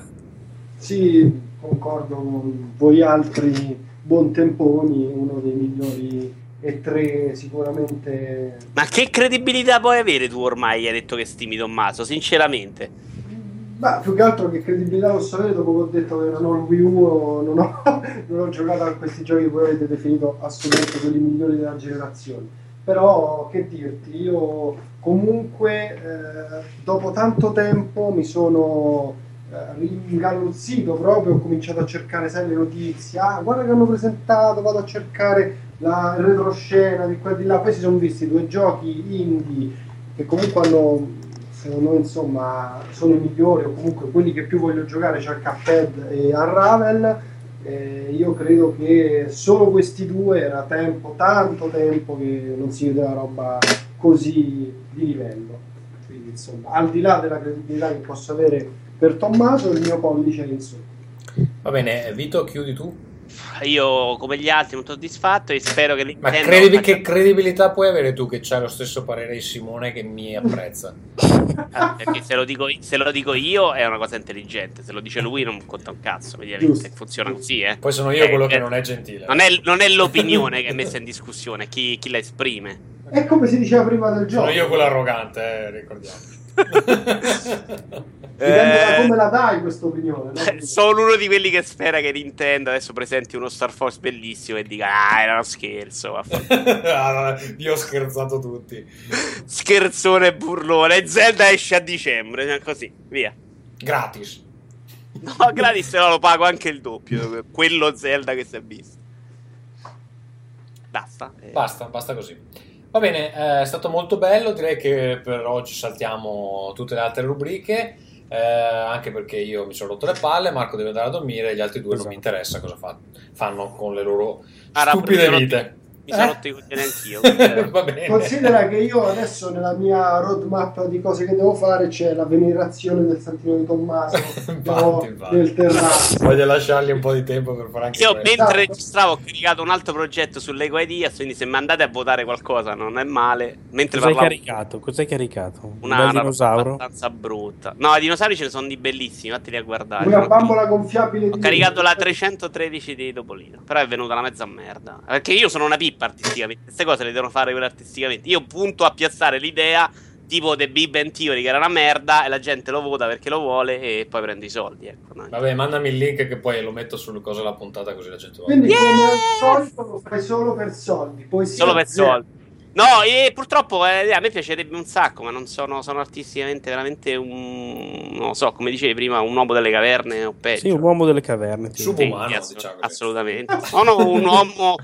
Sì, 0.77 1.31
concordo 1.59 2.15
con 2.15 2.73
voi 2.77 3.01
altri, 3.01 3.77
buon 4.01 4.31
temponi, 4.31 5.05
uno 5.05 5.39
dei 5.43 5.53
migliori 5.53 6.33
e 6.59 6.81
tre 6.81 7.35
sicuramente 7.35 8.57
Ma 8.73 8.85
che 8.85 9.09
credibilità 9.09 9.79
puoi 9.79 9.99
avere 9.99 10.27
tu 10.27 10.39
ormai, 10.39 10.87
hai 10.87 10.93
detto 10.93 11.15
che 11.15 11.25
stimi 11.25 11.55
Tommaso, 11.55 12.03
sinceramente? 12.03 13.05
Ma 13.77 13.99
più 13.99 14.15
che 14.15 14.23
altro 14.23 14.49
che 14.49 14.63
credibilità 14.63 15.11
posso 15.11 15.37
avere 15.37 15.53
dopo 15.53 15.71
che 15.71 15.81
ho 15.81 15.85
detto 15.85 16.19
che 16.19 16.29
non 16.31 16.45
ho 16.45 16.55
il 16.55 16.61
Wii 16.61 16.81
U, 16.81 17.41
non 17.43 17.59
ho, 17.59 17.81
non 18.25 18.39
ho 18.39 18.49
giocato 18.49 18.83
a 18.83 18.93
questi 18.93 19.23
giochi 19.23 19.43
che 19.43 19.49
voi 19.49 19.65
avete 19.65 19.87
definito 19.87 20.37
assolutamente 20.41 20.99
quelli 20.99 21.19
migliori 21.19 21.57
della 21.57 21.75
generazione. 21.75 22.47
Però 22.83 23.49
che 23.51 23.67
dirti, 23.67 24.19
io 24.21 24.75
comunque 24.99 25.93
eh, 25.93 26.63
dopo 26.83 27.11
tanto 27.11 27.51
tempo 27.51 28.11
mi 28.15 28.23
sono 28.23 29.13
eh, 29.51 29.73
ringalluzzito 29.77 30.93
proprio, 30.93 31.35
ho 31.35 31.39
cominciato 31.39 31.81
a 31.81 31.85
cercare 31.85 32.29
sai 32.29 32.47
le 32.47 32.55
notizie, 32.55 33.19
ah 33.19 33.41
guarda 33.43 33.63
che 33.63 33.71
hanno 33.71 33.85
presentato, 33.85 34.61
vado 34.61 34.79
a 34.79 34.85
cercare 34.85 35.66
la 35.79 36.15
retroscena 36.17 37.05
di 37.05 37.17
qua 37.19 37.31
e 37.31 37.37
di 37.37 37.43
là, 37.43 37.59
poi 37.59 37.73
si 37.73 37.81
sono 37.81 37.97
visti 37.97 38.27
due 38.27 38.47
giochi 38.47 39.21
indie 39.21 39.71
che 40.15 40.25
comunque 40.25 40.61
hanno 40.65 41.07
secondo 41.51 41.91
me 41.91 41.97
insomma 41.97 42.81
sono 42.91 43.15
i 43.15 43.19
migliori 43.19 43.65
o 43.65 43.73
comunque 43.73 44.09
quelli 44.11 44.31
che 44.31 44.43
più 44.43 44.59
voglio 44.59 44.85
giocare 44.85 45.19
cioè 45.19 45.39
Cuphead 45.39 46.07
e 46.09 46.27
Unravel. 46.27 47.19
Eh, 47.63 48.13
io 48.15 48.33
credo 48.33 48.75
che 48.77 49.25
solo 49.29 49.69
questi 49.69 50.05
due 50.05 50.41
era 50.41 50.63
tempo 50.63 51.15
tanto 51.17 51.67
tempo 51.69 52.17
che 52.17 52.53
non 52.55 52.71
si 52.71 52.87
vedeva 52.87 53.13
roba 53.13 53.57
così 53.97 54.71
di 54.91 55.05
livello. 55.05 55.65
Quindi 56.05 56.29
insomma 56.29 56.69
al 56.71 56.89
di 56.89 57.01
là 57.01 57.19
della 57.19 57.39
credibilità 57.39 57.89
che 57.89 57.95
posso 57.95 58.31
avere 58.31 58.65
per 58.97 59.15
Tommaso 59.15 59.71
il 59.71 59.81
mio 59.81 59.99
pollice 59.99 60.43
è 60.43 60.47
in 60.47 60.61
su. 60.61 60.75
Va 61.61 61.71
bene, 61.71 62.13
Vito, 62.15 62.43
chiudi 62.45 62.73
tu. 62.73 63.06
Io, 63.63 64.17
come 64.17 64.37
gli 64.37 64.49
altri, 64.49 64.75
molto 64.75 64.93
soddisfatto 64.93 65.51
e 65.53 65.59
spero 65.59 65.95
che 65.95 66.03
Ma 66.19 66.29
Nintendo 66.29 66.47
credibi- 66.49 66.75
faccia- 66.77 66.93
che 66.95 67.01
credibilità 67.01 67.71
puoi 67.71 67.87
avere 67.87 68.13
tu 68.13 68.27
che 68.27 68.39
c'hai 68.41 68.61
lo 68.61 68.67
stesso 68.67 69.03
parere 69.03 69.33
di 69.33 69.41
Simone 69.41 69.91
che 69.91 70.03
mi 70.03 70.35
apprezza? 70.35 70.93
Ah, 71.71 71.95
perché 71.97 72.21
se 72.23 72.35
lo, 72.35 72.43
dico, 72.45 72.67
se 72.79 72.97
lo 72.97 73.11
dico 73.11 73.33
io 73.33 73.73
è 73.73 73.85
una 73.85 73.97
cosa 73.97 74.15
intelligente, 74.15 74.83
se 74.83 74.91
lo 74.91 74.99
dice 74.99 75.21
lui 75.21 75.43
non 75.43 75.65
conta 75.65 75.91
un 75.91 75.99
cazzo, 75.99 76.37
mediamente 76.37 76.91
funziona 76.93 77.31
così, 77.31 77.61
eh. 77.61 77.77
Poi 77.77 77.91
sono 77.91 78.11
io 78.11 78.25
Eh, 78.25 78.29
quello 78.29 78.47
che 78.47 78.55
eh, 78.55 78.59
non 78.59 78.73
è 78.73 78.81
gentile. 78.81 79.25
Non 79.25 79.39
è, 79.39 79.47
non 79.63 79.81
è 79.81 79.89
l'opinione 79.89 80.61
che 80.61 80.67
è 80.69 80.73
messa 80.73 80.97
in 80.97 81.03
discussione, 81.03 81.65
è 81.65 81.67
chi, 81.67 81.97
chi 81.97 82.09
la 82.09 82.17
esprime. 82.19 82.79
è 83.09 83.25
come 83.25 83.47
si 83.47 83.57
diceva 83.57 83.83
prima 83.85 84.11
del 84.11 84.27
gioco 84.27 84.45
Sono 84.47 84.55
io 84.55 84.67
quello 84.67 84.83
arrogante, 84.83 85.39
eh, 85.41 85.71
ricordiamo. 85.71 86.17
Dipende 86.63 88.35
da 88.37 88.97
Eh, 88.97 89.01
come 89.01 89.15
la 89.15 89.29
dai 89.29 89.61
questa 89.61 89.85
opinione 89.87 90.31
no? 90.33 90.61
Sono 90.61 91.03
uno 91.03 91.15
di 91.15 91.25
quelli 91.25 91.49
che 91.49 91.63
spera 91.63 91.99
che 92.01 92.11
Nintendo 92.11 92.69
adesso 92.69 92.93
presenti 92.93 93.35
uno 93.35 93.49
Star 93.49 93.71
Force 93.71 93.99
bellissimo 93.99 94.57
e 94.59 94.63
dica 94.63 94.87
Ah, 94.87 95.21
era 95.21 95.33
uno 95.33 95.43
scherzo 95.43 96.11
vaffanculo." 96.11 96.81
Ah, 96.87 97.39
io 97.57 97.73
ho 97.73 97.75
scherzato 97.75 98.39
tutti. 98.39 98.85
Scherzone 99.45 100.35
burlone 100.35 100.97
E 100.97 101.07
Zelda 101.07 101.49
esce 101.49 101.75
a 101.75 101.79
dicembre 101.79 102.45
cioè 102.45 102.59
Così, 102.59 102.91
via 103.07 103.33
Gratis. 103.77 104.43
No, 105.19 105.51
gratis 105.51 105.93
no, 105.93 106.09
lo 106.09 106.19
pago 106.19 106.43
anche 106.43 106.69
il 106.69 106.79
doppio 106.79 107.43
Quello 107.51 107.95
Zelda 107.95 108.35
che 108.35 108.45
si 108.45 108.55
è 108.55 108.61
visto 108.61 108.97
Basta 110.91 111.33
eh. 111.39 111.49
Basta, 111.49 111.85
basta 111.85 112.13
così. 112.13 112.37
Va 112.91 112.99
bene, 112.99 113.33
eh, 113.33 113.61
è 113.61 113.65
stato 113.65 113.89
molto 113.89 114.17
bello. 114.17 114.53
Direi 114.53 114.77
che 114.77 115.19
per 115.23 115.45
oggi 115.45 115.73
saltiamo 115.73 116.71
tutte 116.73 116.95
le 116.95 117.01
altre 117.01 117.23
rubriche. 117.23 117.97
eh, 118.29 118.35
anche 118.35 119.09
perché 119.11 119.37
io 119.37 119.65
mi 119.65 119.73
sono 119.73 119.91
rotto 119.91 120.05
le 120.05 120.15
palle. 120.19 120.51
Marco 120.51 120.75
deve 120.75 120.89
andare 120.89 121.07
a 121.07 121.11
dormire. 121.11 121.55
Gli 121.55 121.61
altri 121.61 121.79
due 121.79 121.91
non 121.95 121.99
Esatto. 121.99 122.09
mi 122.09 122.15
interessa 122.15 122.59
cosa 122.59 122.75
fa- 122.75 122.97
fanno 123.33 123.71
con 123.73 123.93
le 123.93 124.03
loro 124.03 124.43
Ah, 124.73 124.87
stupide 124.87 125.29
vite. 125.29 125.75
Mi 126.07 126.13
sono 126.13 126.23
Eh? 126.23 126.27
rotto 126.27 126.47
i 126.47 126.51
coglioni 126.51 126.81
anch'io. 126.81 128.07
Considera 128.07 128.67
che 128.69 128.77
io 128.77 129.05
adesso 129.07 129.49
nella 129.49 129.73
mia 129.73 130.19
roadmap 130.19 130.85
di 130.87 131.01
cose 131.01 131.25
che 131.25 131.35
devo 131.35 131.53
fare 131.53 131.89
c'è 131.89 132.13
la 132.13 132.23
venerazione 132.23 133.05
del 133.05 133.19
Santino 133.19 133.57
di 133.57 133.65
Tommaso 133.65 134.15
Infatti, 134.47 135.07
infatti. 135.07 135.35
del 135.35 135.53
terrazzo. 135.53 136.17
Voglio 136.23 136.45
lasciargli 136.45 136.91
un 136.91 137.01
po' 137.01 137.11
di 137.11 137.23
tempo 137.23 137.53
per 137.55 137.67
fare 137.69 137.85
anche 137.87 138.01
Io 138.01 138.11
questo. 138.13 138.29
mentre 138.29 138.43
Esatto. 138.45 138.55
registravo 138.71 139.11
ho 139.11 139.19
caricato 139.23 139.61
un 139.61 139.69
altro 139.69 139.93
progetto 139.93 140.39
su 140.39 140.53
Lego 140.53 140.79
Ideas, 140.79 141.15
quindi 141.15 141.33
se 141.33 141.43
mandate 141.43 141.83
a 141.83 141.87
votare 141.89 142.23
qualcosa 142.23 142.73
non 142.73 142.97
è 142.97 143.03
male. 143.03 143.57
Mentre 143.71 143.99
Cos'hai 143.99 144.13
parlavo 144.15 144.33
caricato? 144.35 144.79
Cos'hai 144.79 145.05
caricato? 145.05 145.59
Un 145.63 145.77
una 145.81 145.97
roba 146.05 146.11
dinosauro? 146.19 146.73
abbastanza 146.75 147.09
brutta. 147.09 147.73
No, 147.77 147.93
i 147.95 147.99
dinosauri 147.99 148.37
ce 148.37 148.43
ne 148.45 148.49
sono 148.49 148.67
di 148.67 148.77
bellissimi, 148.77 149.31
vatteli 149.31 149.57
a 149.57 149.61
guardare. 149.61 150.07
Una 150.07 150.23
Ho- 150.23 150.27
bambola 150.27 150.65
gonfiabile 150.67 151.27
Ho 151.27 151.35
di 151.35 151.39
caricato 151.39 151.81
la 151.81 151.95
313 151.95 152.95
di 152.95 153.11
Topolino, 153.11 153.59
però 153.65 153.81
è 153.81 153.87
venuta 153.87 154.13
una 154.13 154.21
mezza 154.21 154.45
merda. 154.45 154.99
Perché 155.05 155.33
io 155.33 155.49
sono 155.49 155.65
una 155.65 155.75
pippa 155.75 155.96
artisticamente, 156.05 156.63
queste 156.63 156.83
cose 156.85 157.03
le 157.03 157.11
devono 157.11 157.29
fare 157.31 157.51
artisticamente. 157.53 158.29
Io 158.29 158.45
punto 158.45 158.85
a 158.85 158.91
piazzare 158.91 159.39
l'idea 159.39 159.89
tipo 160.27 160.55
The 160.57 160.69
Big 160.69 160.89
Bang 160.89 161.11
Theory 161.11 161.41
che 161.41 161.47
era 161.47 161.57
una 161.57 161.69
merda 161.69 162.25
e 162.25 162.29
la 162.29 162.39
gente 162.39 162.69
lo 162.69 162.81
vota 162.81 163.07
perché 163.07 163.29
lo 163.29 163.39
vuole 163.39 163.79
e 163.79 164.07
poi 164.09 164.21
prende 164.21 164.45
i 164.45 164.49
soldi, 164.49 164.87
ecco. 164.87 165.13
no? 165.13 165.27
Vabbè, 165.29 165.53
mandami 165.53 165.87
il 165.89 165.97
link 165.97 166.27
che 166.27 166.37
poi 166.37 166.61
lo 166.61 166.71
metto 166.71 166.97
sulle 166.97 167.21
cose 167.21 167.39
della 167.39 167.53
puntata 167.53 167.93
così 167.95 168.09
la 168.09 168.17
gente 168.17 168.39
lo 168.39 168.43
Quindi 168.45 168.67
Yeah! 168.67 168.79
come 168.79 169.03
al 169.05 169.17
solito 169.39 169.81
lo 169.83 169.99
fai 169.99 170.21
solo 170.21 170.53
per 170.53 170.71
soldi. 170.73 171.23
Poesia 171.23 171.63
Solo 171.63 171.73
per 171.73 171.87
zero. 171.87 172.07
soldi. 172.11 172.27
No, 172.73 173.01
e 173.01 173.31
purtroppo 173.33 173.85
eh, 173.87 174.11
a 174.11 174.19
me 174.19 174.29
piacerebbe 174.29 174.75
un 174.75 174.85
sacco, 174.85 175.23
ma 175.23 175.31
non 175.31 175.47
sono, 175.47 175.81
sono 175.81 175.99
artisticamente 175.99 176.69
veramente 176.69 177.15
un. 177.15 178.09
Non 178.11 178.35
so, 178.35 178.51
come 178.51 178.69
dicevi 178.69 178.93
prima, 178.93 179.19
un 179.21 179.35
uomo 179.35 179.53
delle 179.53 179.71
caverne 179.71 180.25
o 180.25 180.33
peggio. 180.39 180.59
Sì, 180.59 180.69
un 180.69 180.81
uomo 180.81 181.05
delle 181.05 181.21
caverne. 181.21 181.71
tipo. 181.71 181.89
Sub- 181.89 181.97
Sì, 181.97 182.53
diciamo 182.53 182.75
assolutamente. 182.81 183.61
Sono 183.61 183.97
un 184.07 184.23
uomo 184.27 184.75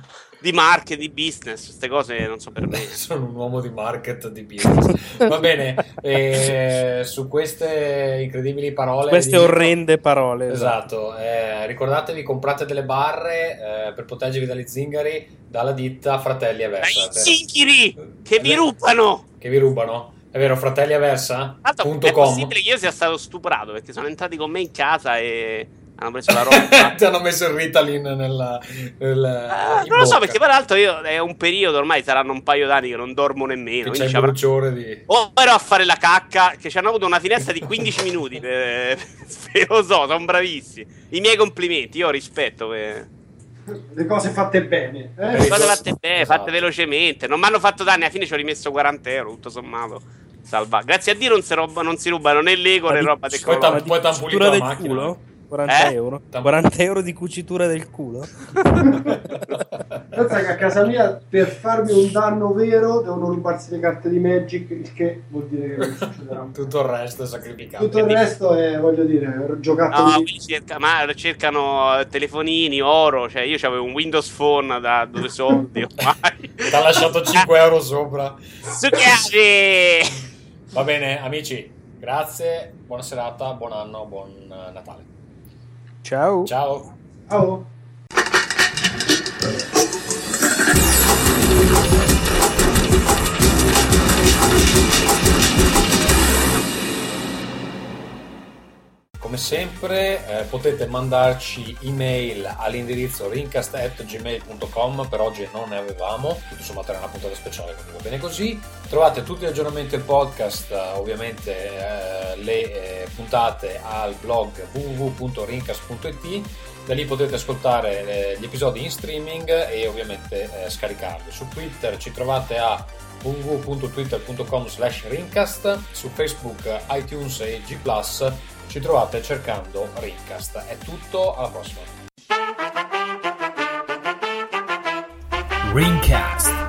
di 0.44 0.52
marketing, 0.52 1.00
di 1.00 1.10
business, 1.10 1.64
queste 1.66 1.88
cose 1.88 2.28
non 2.28 2.40
so 2.40 2.52
per 2.52 2.68
me. 2.68 2.78
Sono 2.92 3.26
un 3.28 3.34
uomo 3.36 3.62
di 3.62 3.70
market 3.70 4.28
di 4.30 4.44
business. 4.44 5.18
Va 5.18 5.40
bene, 5.40 5.76
e 6.04 7.02
su 7.06 7.30
queste 7.30 8.20
incredibili 8.22 8.74
parole. 8.74 9.08
Queste 9.10 9.38
di- 9.38 9.44
orrende 9.44 9.98
parole. 10.00 10.52
Esatto, 10.52 11.16
eh, 11.18 11.66
ricordatevi, 11.66 12.22
comprate 12.24 12.66
delle 12.66 12.84
barre 12.84 13.88
eh, 13.88 13.94
per 13.94 14.04
proteggervi 14.04 14.46
dagli 14.46 14.68
zingari 14.68 15.28
dalla 15.48 15.72
ditta 15.72 16.20
Fratelli 16.20 16.58
Dai 16.58 16.66
Aversa. 16.66 17.08
per- 17.08 17.18
zingari 17.22 17.96
che 18.22 18.40
vi 18.40 18.52
Eh, 18.52 18.56
rubano! 18.56 19.26
Che 19.40 19.50
vi 19.50 19.58
rubano? 19.58 20.12
È 20.30 20.40
vero, 20.40 20.58
fratelli 20.58 20.94
Tanto 20.94 21.04
è 21.04 21.08
Aversa.com 21.08 22.00
possibile 22.12 22.60
che 22.62 22.70
io 22.70 22.78
sia 22.78 22.92
stato 22.92 23.18
stuprato 23.18 23.72
perché 23.72 23.94
sono 23.94 24.08
entrati 24.08 24.36
con 24.36 24.50
me 24.50 24.62
in 24.62 24.72
casa 24.72 25.20
e 25.20 25.68
hanno 26.04 26.12
preso 26.12 26.32
la 26.34 26.44
roba. 26.44 26.92
Ti 26.96 27.06
hanno 27.06 27.20
messo 27.22 27.46
il 27.48 27.54
Ritalin 27.56 28.02
nella, 28.02 28.60
nella 29.00 29.78
Ah, 29.78 29.82
in 29.84 29.88
non 29.90 30.00
lo 30.00 30.06
so 30.06 30.20
perché 30.20 30.38
peraltro 30.40 30.76
io 30.78 31.00
è 31.02 31.18
un 31.20 31.36
periodo 31.38 31.78
ormai 31.78 32.04
saranno 32.04 32.32
un 32.32 32.44
paio 32.44 32.68
d'anni 32.68 32.90
che 32.90 32.96
non 32.96 33.14
dormo 33.14 33.46
nemmeno 33.46 33.92
Che 33.92 34.00
c'è 34.00 34.06
avrà- 34.08 34.22
bruciore 34.22 34.74
di... 34.74 35.04
o 35.08 35.32
ero 35.36 35.52
a 35.52 35.58
fare 35.58 35.86
la 35.86 35.96
cacca 35.96 36.54
che 36.60 36.70
ci 36.70 36.78
hanno 36.78 36.90
avuto 36.90 37.06
una 37.06 37.20
finestra 37.20 37.52
di 37.54 37.60
15 37.62 38.04
minuti 38.04 38.40
per... 38.40 38.98
lo 39.70 39.84
so 39.84 40.06
sono 40.08 40.26
bravissimi 40.26 40.86
i 41.10 41.20
miei 41.20 41.36
complimenti 41.36 41.98
io 42.00 42.08
ho 42.08 42.12
rispetto 42.12 42.68
per... 42.70 43.08
Le 43.94 44.06
cose 44.06 44.30
fatte 44.32 44.62
bene. 44.66 45.14
Eh? 45.18 45.34
i 45.44 45.48
cose 45.48 45.48
tuoi- 45.48 45.60
fatte 45.62 45.94
bene 46.00 46.22
esatto. 46.22 46.40
fatte 46.40 46.52
velocemente 46.52 47.28
non 47.28 47.40
mi 47.40 47.46
hanno 47.46 47.60
fatto 47.60 47.84
danni 47.84 48.02
alla 48.04 48.12
fine 48.12 48.26
ci 48.26 48.34
ho 48.34 48.38
rimesso 48.38 48.72
40 48.72 49.10
euro 49.10 49.30
tutto 49.32 49.50
sommato 49.50 50.02
salva 50.42 50.82
grazie 50.84 51.14
a 51.14 51.16
Dio 51.16 51.30
non 51.30 51.42
si, 51.42 51.54
roba- 51.54 51.82
non 51.82 51.96
si 51.98 52.10
rubano 52.10 52.42
né 52.42 52.56
Lego 52.58 52.90
né 52.92 53.02
roba 53.02 53.28
del 53.30 53.40
poi 53.42 53.58
t'han 53.60 53.82
cucitura 53.82 54.20
pulito 54.28 54.50
la 54.50 54.58
macchina. 54.58 54.88
culo? 54.88 55.20
40 55.54 55.90
Eh? 55.90 55.94
euro? 55.94 56.22
Tam- 56.32 56.42
40 56.42 56.78
euro 56.84 57.02
di 57.04 57.14
cucitura 57.14 57.68
del 57.68 57.92
culo? 57.92 58.26
Pensa 58.54 60.40
che 60.42 60.48
a 60.48 60.56
casa 60.56 60.84
mia 60.86 61.20
per 61.30 61.48
farmi 61.48 61.92
un 61.92 62.12
danno 62.12 62.54
vero 62.54 63.02
devono 63.02 63.28
rubarsi 63.30 63.70
le 63.72 63.80
carte 63.80 64.10
di 64.10 64.18
Magic, 64.18 64.70
il 64.72 64.92
che 64.94 65.22
vuol 65.30 65.46
dire 65.48 65.70
che 65.70 65.76
non 65.78 65.96
succederà. 65.96 66.48
Tutto 66.52 66.80
il 66.82 66.86
resto 66.88 67.24
è 67.24 67.26
sacrificato. 67.28 67.84
Tutto 67.84 68.00
il 68.00 68.06
resto 68.06 68.56
è, 68.56 68.80
voglio 68.80 69.04
dire, 69.04 69.28
No, 69.28 69.60
giocattoli. 69.60 70.12
quelli 70.24 70.40
cerca- 70.40 70.80
ma 70.80 71.06
cercano 71.14 72.00
eh, 72.00 72.08
telefonini, 72.08 72.82
oro. 72.82 73.30
Cioè, 73.30 73.44
io 73.44 73.58
avevo 73.62 73.84
un 73.84 73.92
Windows 73.94 74.30
Phone 74.30 74.80
da 74.80 75.06
due 75.10 75.30
soldi 75.30 75.84
ormai. 75.86 76.52
Ti 76.56 76.74
ha 76.76 76.80
lasciato 76.82 77.22
5 77.22 77.60
euro 77.60 77.80
sopra. 77.80 78.34
Su 78.62 78.90
chiave! 78.90 80.02
Va 80.72 80.84
bene, 80.84 81.22
amici, 81.24 81.70
grazie, 82.00 82.74
buona 82.88 83.04
serata, 83.04 83.54
buon 83.54 83.74
anno, 83.74 84.06
buon 84.06 84.30
eh, 84.52 84.72
Natale. 84.74 85.12
Ciao. 86.04 86.46
Ciao. 86.46 86.94
Ciao. 87.30 87.66
Come 99.34 99.46
sempre 99.46 100.28
eh, 100.28 100.44
potete 100.44 100.86
mandarci 100.86 101.76
email 101.82 102.54
all'indirizzo 102.56 103.28
rincast.gmail.com 103.32 105.08
per 105.10 105.22
oggi 105.22 105.50
non 105.52 105.70
ne 105.70 105.78
avevamo, 105.78 106.40
tutto 106.50 106.62
sommato 106.62 106.92
era 106.92 107.00
una 107.00 107.08
puntata 107.08 107.34
speciale, 107.34 107.74
quindi 107.74 107.94
va 107.94 108.00
bene 108.04 108.20
così. 108.20 108.62
Trovate 108.88 109.24
tutti 109.24 109.46
gli 109.46 109.48
aggiornamenti 109.48 109.96
del 109.96 110.02
podcast, 110.02 110.70
eh, 110.70 110.76
ovviamente 110.98 111.52
eh, 111.52 112.36
le 112.44 112.62
eh, 112.62 113.08
puntate 113.16 113.82
al 113.84 114.14
blog 114.22 114.68
www.rincast.it, 114.72 116.50
da 116.86 116.94
lì 116.94 117.06
potete 117.06 117.34
ascoltare 117.34 118.34
eh, 118.36 118.40
gli 118.40 118.44
episodi 118.44 118.84
in 118.84 118.92
streaming 118.92 119.50
e 119.50 119.88
ovviamente 119.88 120.44
eh, 120.44 120.70
scaricarli. 120.70 121.32
Su 121.32 121.48
Twitter 121.48 121.98
ci 121.98 122.12
trovate 122.12 122.60
a 122.60 122.86
www.twitter.com 123.24 124.68
slash 124.68 125.06
su 125.92 126.10
Facebook, 126.10 126.82
iTunes 126.92 127.40
e 127.40 127.62
G+, 127.66 127.78
ci 128.68 128.80
trovate 128.80 129.22
cercando 129.22 129.90
Rincast. 129.96 130.58
È 130.58 130.78
tutto, 130.78 131.36
alla 131.36 131.50
prossima. 131.50 131.82
Ringcast. 135.74 136.63